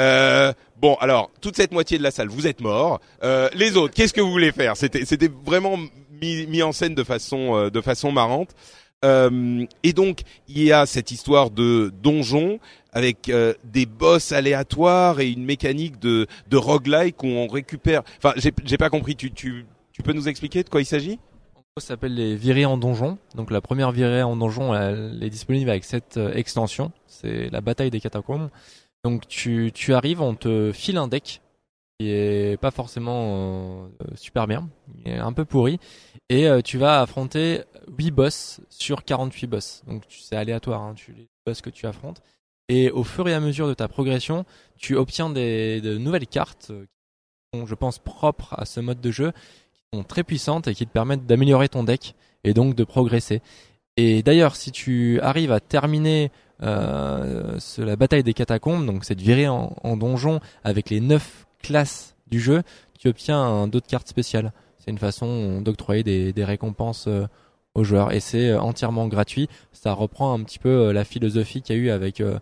euh, 0.00 0.52
bon, 0.80 0.94
alors 1.00 1.30
toute 1.40 1.56
cette 1.56 1.72
moitié 1.72 1.98
de 1.98 2.02
la 2.02 2.10
salle, 2.10 2.28
vous 2.28 2.46
êtes 2.46 2.60
morts. 2.60 3.00
Euh, 3.22 3.48
les 3.54 3.76
autres, 3.76 3.94
qu'est-ce 3.94 4.12
que 4.12 4.20
vous 4.20 4.30
voulez 4.30 4.52
faire? 4.52 4.76
C'était 4.76 5.30
vraiment 5.44 5.76
mis, 6.20 6.46
mis 6.46 6.62
en 6.62 6.72
scène 6.72 6.94
de 6.94 7.04
façon 7.04 7.56
euh, 7.56 7.70
de 7.70 7.80
façon 7.80 8.12
marrante. 8.12 8.50
Euh, 9.04 9.64
et 9.84 9.92
donc 9.92 10.22
il 10.48 10.60
y 10.60 10.72
a 10.72 10.84
cette 10.84 11.12
histoire 11.12 11.50
de 11.50 11.92
donjon 12.02 12.58
avec 12.92 13.28
euh, 13.28 13.54
des 13.62 13.86
boss 13.86 14.32
aléatoires 14.32 15.20
et 15.20 15.30
une 15.30 15.44
mécanique 15.44 16.00
de 16.00 16.26
de 16.48 16.56
roguelike 16.56 17.22
où 17.22 17.28
on 17.28 17.46
récupère. 17.46 18.02
Enfin, 18.18 18.34
j'ai 18.36 18.52
j'ai 18.64 18.78
pas 18.78 18.90
compris. 18.90 19.14
Tu 19.14 19.30
tu 19.30 19.66
tu 19.92 20.02
peux 20.02 20.12
nous 20.12 20.28
expliquer 20.28 20.64
de 20.64 20.68
quoi 20.68 20.80
il 20.80 20.86
s'agit? 20.86 21.20
Ça 21.78 21.86
s'appelle 21.86 22.14
les 22.14 22.34
virées 22.34 22.64
en 22.64 22.76
donjon. 22.76 23.18
Donc 23.36 23.52
la 23.52 23.60
première 23.60 23.92
virée 23.92 24.24
en 24.24 24.34
donjon, 24.34 24.74
elle 24.74 25.22
est 25.22 25.30
disponible 25.30 25.70
avec 25.70 25.84
cette 25.84 26.16
euh, 26.16 26.32
extension. 26.34 26.90
C'est 27.06 27.50
la 27.50 27.60
bataille 27.60 27.90
des 27.90 28.00
catacombes. 28.00 28.48
Donc 29.04 29.26
tu, 29.28 29.72
arrives, 29.94 30.20
on 30.20 30.34
te 30.34 30.72
file 30.72 30.98
un 30.98 31.08
deck 31.08 31.40
qui 31.98 32.10
est 32.10 32.60
pas 32.60 32.70
forcément 32.70 33.84
euh, 33.84 33.88
super 34.14 34.46
bien, 34.46 34.68
un 35.06 35.32
peu 35.32 35.44
pourri, 35.44 35.80
et 36.28 36.46
euh, 36.46 36.60
tu 36.60 36.78
vas 36.78 37.00
affronter 37.00 37.62
8 37.96 38.10
boss 38.12 38.60
sur 38.68 39.04
48 39.04 39.46
boss. 39.46 39.82
Donc 39.86 40.02
c'est 40.08 40.36
aléatoire, 40.36 40.82
hein, 40.82 40.94
tu, 40.94 41.12
les 41.12 41.26
boss 41.46 41.60
que 41.60 41.70
tu 41.70 41.86
affrontes. 41.86 42.22
Et 42.68 42.90
au 42.90 43.02
fur 43.02 43.26
et 43.28 43.34
à 43.34 43.40
mesure 43.40 43.66
de 43.66 43.74
ta 43.74 43.88
progression, 43.88 44.44
tu 44.76 44.94
obtiens 44.94 45.30
des, 45.30 45.80
de 45.80 45.96
nouvelles 45.96 46.26
cartes 46.26 46.70
euh, 46.70 46.84
qui 46.84 47.58
sont, 47.58 47.66
je 47.66 47.74
pense, 47.74 47.98
propres 47.98 48.54
à 48.58 48.66
ce 48.66 48.80
mode 48.80 49.00
de 49.00 49.10
jeu, 49.10 49.32
qui 49.72 49.80
sont 49.92 50.04
très 50.04 50.22
puissantes 50.22 50.68
et 50.68 50.74
qui 50.74 50.86
te 50.86 50.92
permettent 50.92 51.26
d'améliorer 51.26 51.68
ton 51.68 51.82
deck 51.82 52.14
et 52.44 52.52
donc 52.52 52.74
de 52.74 52.84
progresser. 52.84 53.40
Et 53.96 54.22
d'ailleurs, 54.22 54.54
si 54.54 54.70
tu 54.70 55.18
arrives 55.22 55.50
à 55.50 55.60
terminer 55.60 56.30
euh, 56.62 57.58
la 57.78 57.96
bataille 57.96 58.22
des 58.22 58.34
catacombes, 58.34 58.86
donc 58.86 59.04
cette 59.04 59.20
virée 59.20 59.48
en, 59.48 59.76
en 59.82 59.96
donjon 59.96 60.40
avec 60.64 60.90
les 60.90 61.00
9 61.00 61.46
classes 61.62 62.16
du 62.26 62.40
jeu, 62.40 62.62
tu 62.98 63.08
obtiens 63.08 63.40
un, 63.40 63.68
d'autres 63.68 63.86
cartes 63.86 64.08
spéciales. 64.08 64.52
C'est 64.78 64.90
une 64.90 64.98
façon 64.98 65.60
d'octroyer 65.60 66.02
des, 66.02 66.32
des 66.32 66.44
récompenses 66.44 67.06
euh, 67.08 67.26
aux 67.74 67.84
joueurs 67.84 68.12
et 68.12 68.20
c'est 68.20 68.50
euh, 68.50 68.60
entièrement 68.60 69.08
gratuit. 69.08 69.48
Ça 69.72 69.92
reprend 69.92 70.32
un 70.34 70.42
petit 70.42 70.58
peu 70.58 70.68
euh, 70.68 70.92
la 70.92 71.04
philosophie 71.04 71.62
qu'il 71.62 71.76
y 71.76 71.78
a 71.78 71.82
eu 71.82 71.90
avec 71.90 72.20
euh, 72.20 72.38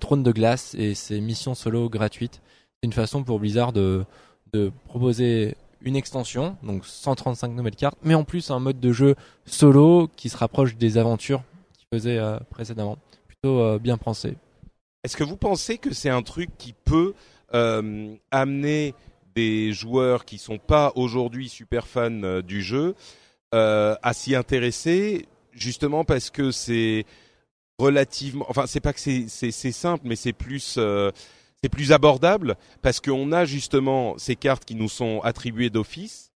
Trône 0.00 0.22
de 0.22 0.30
glace 0.30 0.76
et 0.78 0.94
ses 0.94 1.20
missions 1.20 1.56
solo 1.56 1.88
gratuites. 1.88 2.40
C'est 2.74 2.86
une 2.86 2.92
façon 2.92 3.24
pour 3.24 3.40
Blizzard 3.40 3.72
de, 3.72 4.04
de 4.52 4.70
proposer 4.86 5.56
une 5.84 5.96
extension, 5.96 6.56
donc 6.62 6.84
135 6.86 7.48
nouvelles 7.48 7.76
cartes, 7.76 7.98
mais 8.02 8.14
en 8.14 8.24
plus 8.24 8.50
un 8.50 8.58
mode 8.58 8.80
de 8.80 8.92
jeu 8.92 9.16
solo 9.44 10.08
qui 10.16 10.28
se 10.28 10.36
rapproche 10.36 10.76
des 10.76 10.96
aventures 10.96 11.42
qu'il 11.76 11.86
faisait 11.92 12.18
euh, 12.18 12.38
précédemment. 12.50 12.98
Euh, 13.44 13.78
bien 13.78 13.98
pensé. 13.98 14.36
Est-ce 15.02 15.16
que 15.16 15.24
vous 15.24 15.36
pensez 15.36 15.78
que 15.78 15.92
c'est 15.92 16.08
un 16.08 16.22
truc 16.22 16.50
qui 16.56 16.72
peut 16.72 17.14
euh, 17.52 18.14
amener 18.30 18.94
des 19.34 19.72
joueurs 19.72 20.24
qui 20.24 20.38
sont 20.38 20.58
pas 20.58 20.92
aujourd'hui 20.94 21.48
super 21.48 21.86
fans 21.86 22.22
euh, 22.22 22.42
du 22.42 22.62
jeu 22.62 22.94
à 23.56 24.12
s'y 24.14 24.34
intéresser, 24.34 25.28
justement 25.52 26.04
parce 26.04 26.28
que 26.28 26.50
c'est 26.50 27.06
relativement, 27.78 28.44
enfin 28.48 28.66
c'est 28.66 28.80
pas 28.80 28.92
que 28.92 28.98
c'est 28.98 29.50
simple, 29.52 30.08
mais 30.08 30.16
c'est 30.16 30.32
plus 30.32 30.76
c'est 31.62 31.68
plus 31.68 31.92
abordable 31.92 32.56
parce 32.82 32.98
qu'on 32.98 33.30
a 33.30 33.44
justement 33.44 34.18
ces 34.18 34.34
cartes 34.34 34.64
qui 34.64 34.74
nous 34.74 34.88
sont 34.88 35.20
attribuées 35.20 35.70
d'office 35.70 36.32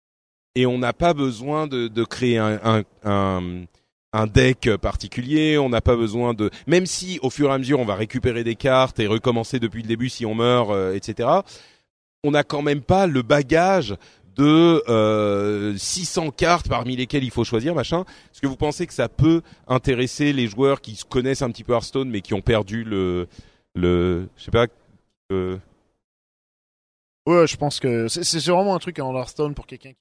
et 0.56 0.66
on 0.66 0.78
n'a 0.78 0.92
pas 0.92 1.14
besoin 1.14 1.68
de, 1.68 2.04
créer 2.04 2.38
un, 2.38 2.84
un 4.16 4.28
deck 4.28 4.70
particulier, 4.78 5.58
on 5.58 5.70
n'a 5.70 5.82
pas 5.82 5.96
besoin 5.96 6.34
de... 6.34 6.50
Même 6.68 6.86
si 6.86 7.20
au 7.22 7.30
fur 7.30 7.50
et 7.50 7.54
à 7.54 7.58
mesure 7.58 7.80
on 7.80 7.86
va 7.86 7.96
récupérer 7.96 8.44
des 8.44 8.56
cartes 8.56 9.00
et 9.00 9.08
recommencer 9.08 9.60
depuis 9.60 9.82
le 9.82 9.88
début 9.88 10.10
si 10.10 10.26
on 10.26 10.34
meurt, 10.34 10.72
euh, 10.72 10.96
etc., 10.96 11.30
on 12.24 12.32
n'a 12.32 12.44
quand 12.44 12.62
même 12.62 12.82
pas 12.82 13.08
le 13.08 13.22
bagage 13.22 13.96
de 14.36 14.84
euh, 14.90 15.76
600 15.78 16.32
cartes 16.32 16.68
parmi 16.68 16.96
lesquelles 16.96 17.24
il 17.24 17.32
faut 17.32 17.44
choisir, 17.44 17.76
machin. 17.76 18.02
Est-ce 18.02 18.42
que 18.42 18.48
vous 18.48 18.56
pensez 18.56 18.88
que 18.88 18.94
ça 18.94 19.10
peut 19.10 19.42
intéresser 19.68 20.34
les 20.34 20.48
joueurs 20.48 20.82
qui 20.82 20.96
se 20.96 21.06
connaissent 21.06 21.42
un 21.42 21.52
petit 21.52 21.64
peu 21.64 21.74
Hearthstone 21.74 22.10
mais 22.10 22.22
qui 22.22 22.34
ont 22.34 22.42
perdu 22.42 22.84
le... 22.84 23.28
le 23.76 24.28
je 24.38 24.44
sais 24.44 24.52
pas... 24.52 24.68
euh, 25.32 25.58
Ouais, 27.28 27.48
je 27.48 27.58
pense 27.58 27.80
que 27.80 28.08
c'est 28.08 28.46
vraiment 28.46 28.76
un 28.76 28.80
truc 28.80 29.00
en 29.00 29.14
Hearthstone 29.16 29.56
pour 29.56 29.66
quelqu'un 29.66 29.90
qui 29.90 29.98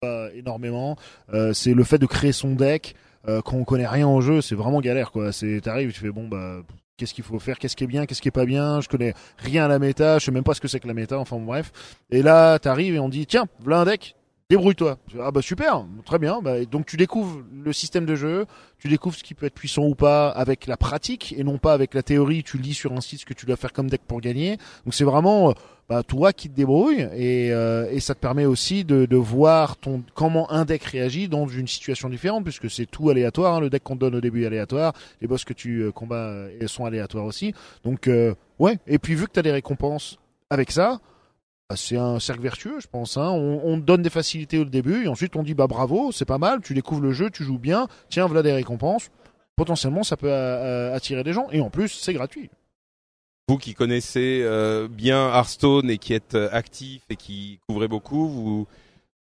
pas 0.00 0.28
énormément. 0.34 0.96
Euh, 1.32 1.52
c'est 1.54 1.72
le 1.72 1.84
fait 1.84 1.98
de 1.98 2.06
créer 2.06 2.32
son 2.32 2.54
deck 2.54 2.94
euh, 3.28 3.40
quand 3.42 3.56
on 3.56 3.64
connaît 3.64 3.86
rien 3.86 4.08
au 4.08 4.20
jeu, 4.20 4.40
c'est 4.40 4.54
vraiment 4.54 4.80
galère 4.80 5.10
quoi. 5.10 5.32
C'est 5.32 5.60
t'arrives, 5.60 5.92
tu 5.92 6.00
fais 6.00 6.10
bon 6.10 6.28
bah 6.28 6.62
qu'est-ce 6.96 7.14
qu'il 7.14 7.24
faut 7.24 7.38
faire, 7.38 7.58
qu'est-ce 7.58 7.76
qui 7.76 7.84
est 7.84 7.88
bien, 7.88 8.06
qu'est-ce 8.06 8.22
qui 8.22 8.28
est 8.28 8.32
pas 8.32 8.46
bien. 8.46 8.80
Je 8.80 8.88
connais 8.88 9.14
rien 9.38 9.64
à 9.64 9.68
la 9.68 9.78
méta, 9.78 10.18
je 10.18 10.24
sais 10.24 10.30
même 10.30 10.44
pas 10.44 10.54
ce 10.54 10.60
que 10.60 10.68
c'est 10.68 10.80
que 10.80 10.88
la 10.88 10.94
méta. 10.94 11.18
Enfin 11.18 11.38
bref. 11.38 11.72
Et 12.10 12.22
là 12.22 12.58
t'arrives 12.58 12.94
et 12.94 12.98
on 12.98 13.08
dit 13.08 13.26
tiens, 13.26 13.46
voilà 13.60 13.80
un 13.80 13.84
deck. 13.84 14.16
Débrouille-toi. 14.48 14.96
Ah 15.20 15.32
bah 15.32 15.42
super, 15.42 15.84
très 16.04 16.20
bien. 16.20 16.40
Bah, 16.40 16.64
donc 16.66 16.86
tu 16.86 16.96
découvres 16.96 17.42
le 17.52 17.72
système 17.72 18.06
de 18.06 18.14
jeu, 18.14 18.46
tu 18.78 18.86
découvres 18.86 19.16
ce 19.16 19.24
qui 19.24 19.34
peut 19.34 19.46
être 19.46 19.54
puissant 19.54 19.82
ou 19.82 19.96
pas 19.96 20.28
avec 20.30 20.68
la 20.68 20.76
pratique 20.76 21.34
et 21.36 21.42
non 21.42 21.58
pas 21.58 21.72
avec 21.72 21.94
la 21.94 22.04
théorie. 22.04 22.44
Tu 22.44 22.56
lis 22.56 22.74
sur 22.74 22.92
un 22.92 23.00
site 23.00 23.20
ce 23.22 23.26
que 23.26 23.34
tu 23.34 23.44
dois 23.44 23.56
faire 23.56 23.72
comme 23.72 23.90
deck 23.90 24.02
pour 24.06 24.20
gagner. 24.20 24.56
Donc 24.84 24.94
c'est 24.94 25.02
vraiment 25.02 25.50
euh, 25.50 25.52
bah, 25.88 26.04
toi 26.04 26.32
qui 26.32 26.48
te 26.48 26.54
débrouilles 26.54 27.08
et, 27.16 27.50
euh, 27.50 27.90
et 27.90 27.98
ça 27.98 28.14
te 28.14 28.20
permet 28.20 28.44
aussi 28.44 28.84
de, 28.84 29.04
de 29.06 29.16
voir 29.16 29.78
ton 29.78 30.04
comment 30.14 30.48
un 30.52 30.64
deck 30.64 30.84
réagit 30.84 31.26
dans 31.26 31.48
une 31.48 31.66
situation 31.66 32.08
différente 32.08 32.44
puisque 32.44 32.70
c'est 32.70 32.86
tout 32.86 33.10
aléatoire. 33.10 33.54
hein. 33.56 33.60
Le 33.60 33.68
deck 33.68 33.82
qu'on 33.82 33.96
te 33.96 34.00
donne 34.00 34.14
au 34.14 34.20
début 34.20 34.44
est 34.44 34.46
aléatoire, 34.46 34.92
les 35.20 35.26
boss 35.26 35.44
que 35.44 35.54
tu 35.54 35.80
euh, 35.80 35.90
combats 35.90 36.28
euh, 36.28 36.66
sont 36.68 36.84
aléatoires 36.84 37.24
aussi. 37.24 37.52
Donc 37.82 38.06
euh, 38.06 38.32
ouais. 38.60 38.78
Et 38.86 39.00
puis 39.00 39.16
vu 39.16 39.26
que 39.26 39.32
tu 39.32 39.40
as 39.40 39.42
des 39.42 39.50
récompenses 39.50 40.18
avec 40.50 40.70
ça. 40.70 41.00
Bah, 41.68 41.76
C'est 41.76 41.96
un 41.96 42.18
cercle 42.20 42.42
vertueux, 42.42 42.80
je 42.80 42.86
pense. 42.86 43.16
Hein. 43.16 43.30
On, 43.30 43.76
donne 43.78 44.02
des 44.02 44.10
facilités 44.10 44.58
au 44.58 44.64
début 44.64 45.04
et 45.04 45.08
ensuite 45.08 45.36
on 45.36 45.42
dit 45.42 45.54
bah 45.54 45.66
bravo, 45.66 46.12
c'est 46.12 46.24
pas 46.24 46.38
mal, 46.38 46.60
tu 46.62 46.74
découvres 46.74 47.02
le 47.02 47.12
jeu, 47.12 47.30
tu 47.30 47.44
joues 47.44 47.58
bien, 47.58 47.88
tiens 48.08 48.26
voilà 48.26 48.42
des 48.42 48.52
récompenses. 48.52 49.10
Potentiellement 49.56 50.02
ça 50.02 50.16
peut 50.16 50.30
euh, 50.30 50.94
attirer 50.94 51.24
des 51.24 51.32
gens 51.32 51.48
et 51.50 51.60
en 51.60 51.70
plus 51.70 51.88
c'est 51.88 52.12
gratuit. 52.12 52.50
vous 53.48 53.58
qui 53.58 53.74
connaissez 53.74 54.40
euh, 54.42 54.88
bien 54.88 55.28
Hearthstone 55.28 55.88
et 55.90 55.98
qui 55.98 56.12
êtes 56.12 56.34
euh, 56.34 56.48
actif 56.52 57.02
et 57.08 57.16
qui 57.16 57.60
couvrez 57.68 57.88
beaucoup, 57.88 58.28
vous 58.28 58.66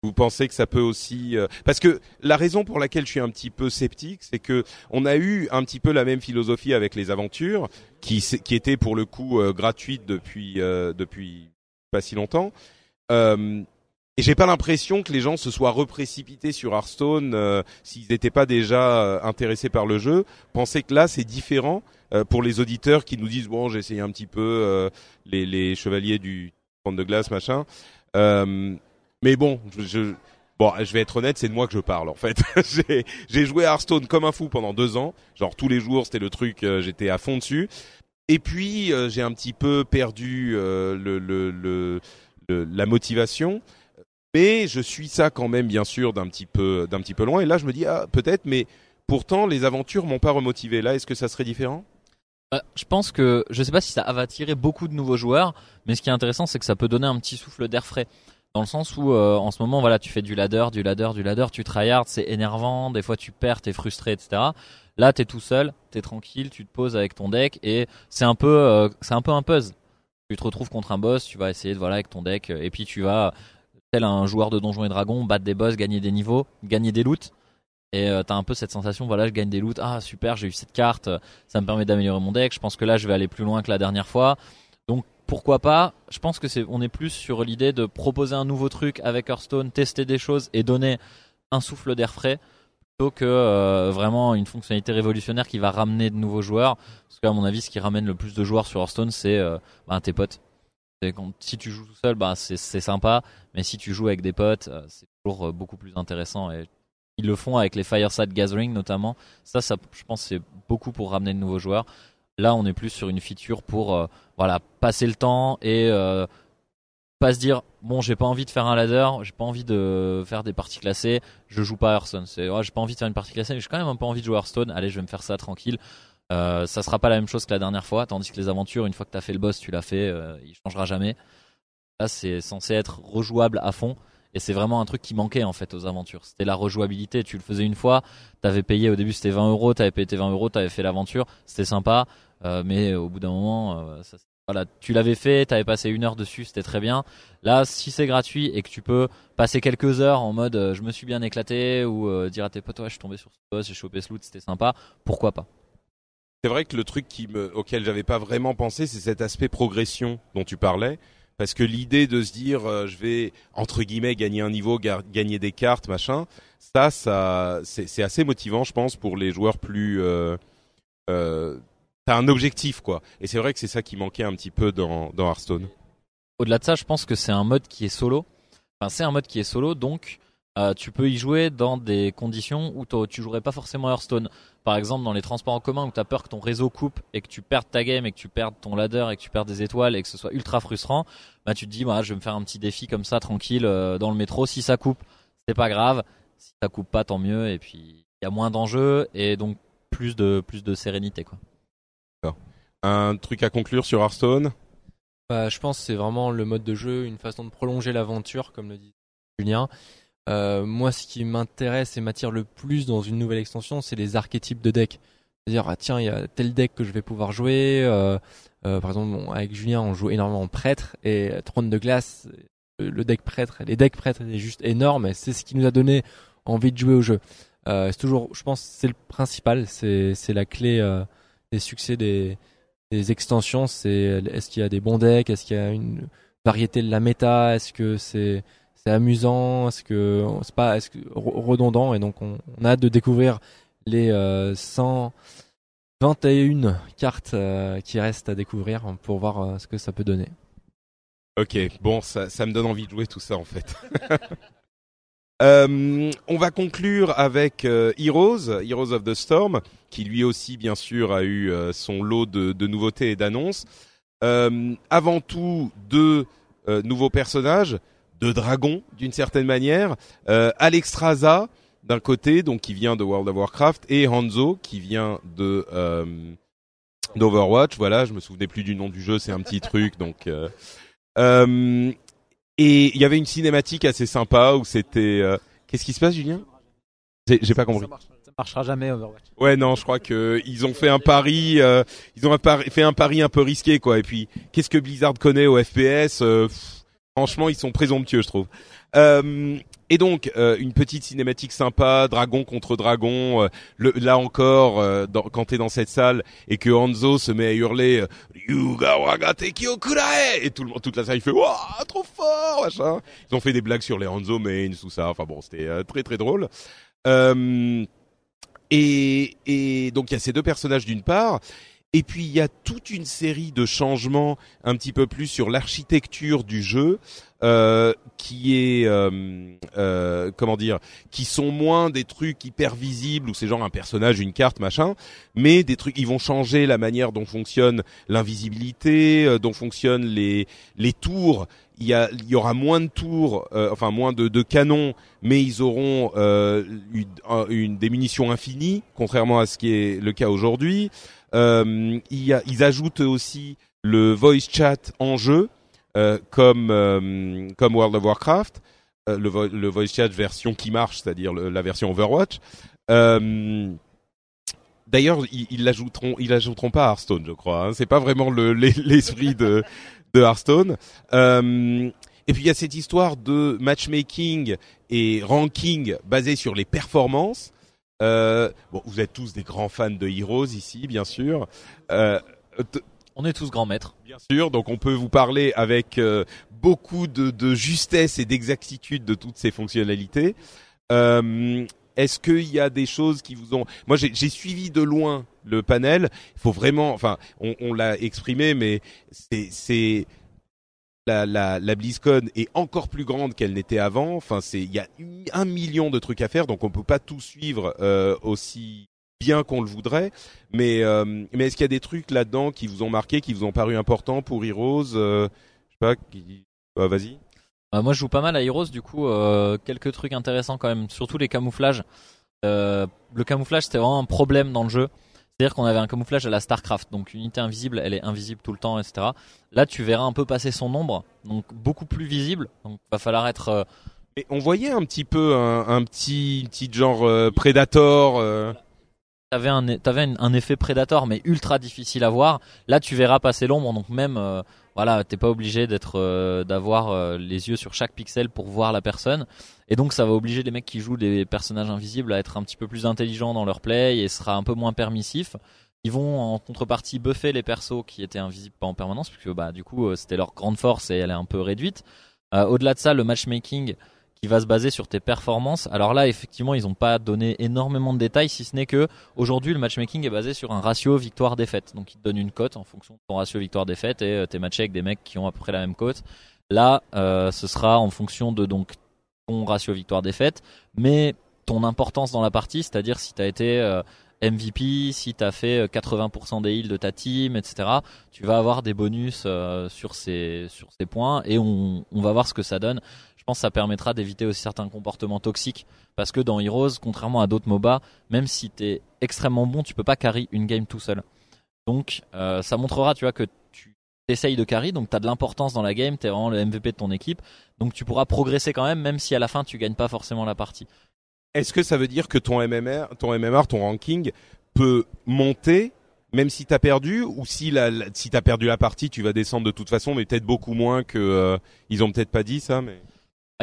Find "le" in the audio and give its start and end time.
8.95-9.05, 19.85-19.97, 36.19-36.29, 40.95-41.19, 41.19-41.51, 41.51-42.01, 58.61-58.67, 98.05-98.15, 107.27-107.35, 115.07-115.15, 129.33-129.39, 137.37-137.41, 156.77-156.83, 194.11-194.17, 206.29-206.45, 208.69-208.77, 212.31-212.43, 222.79-222.89, 222.89-223.05, 228.87-228.95, 303.77-303.93, 310.65-310.71, 350.01-350.13, 353.83-354.13, 359.07-359.29, 359.47-359.67, 368.29-368.53, 395.45-395.63, 409.61-409.67, 423.13-423.23, 424.63-424.69, 428.53-428.57, 462.93-463.05, 469.53-469.59, 506.29-506.45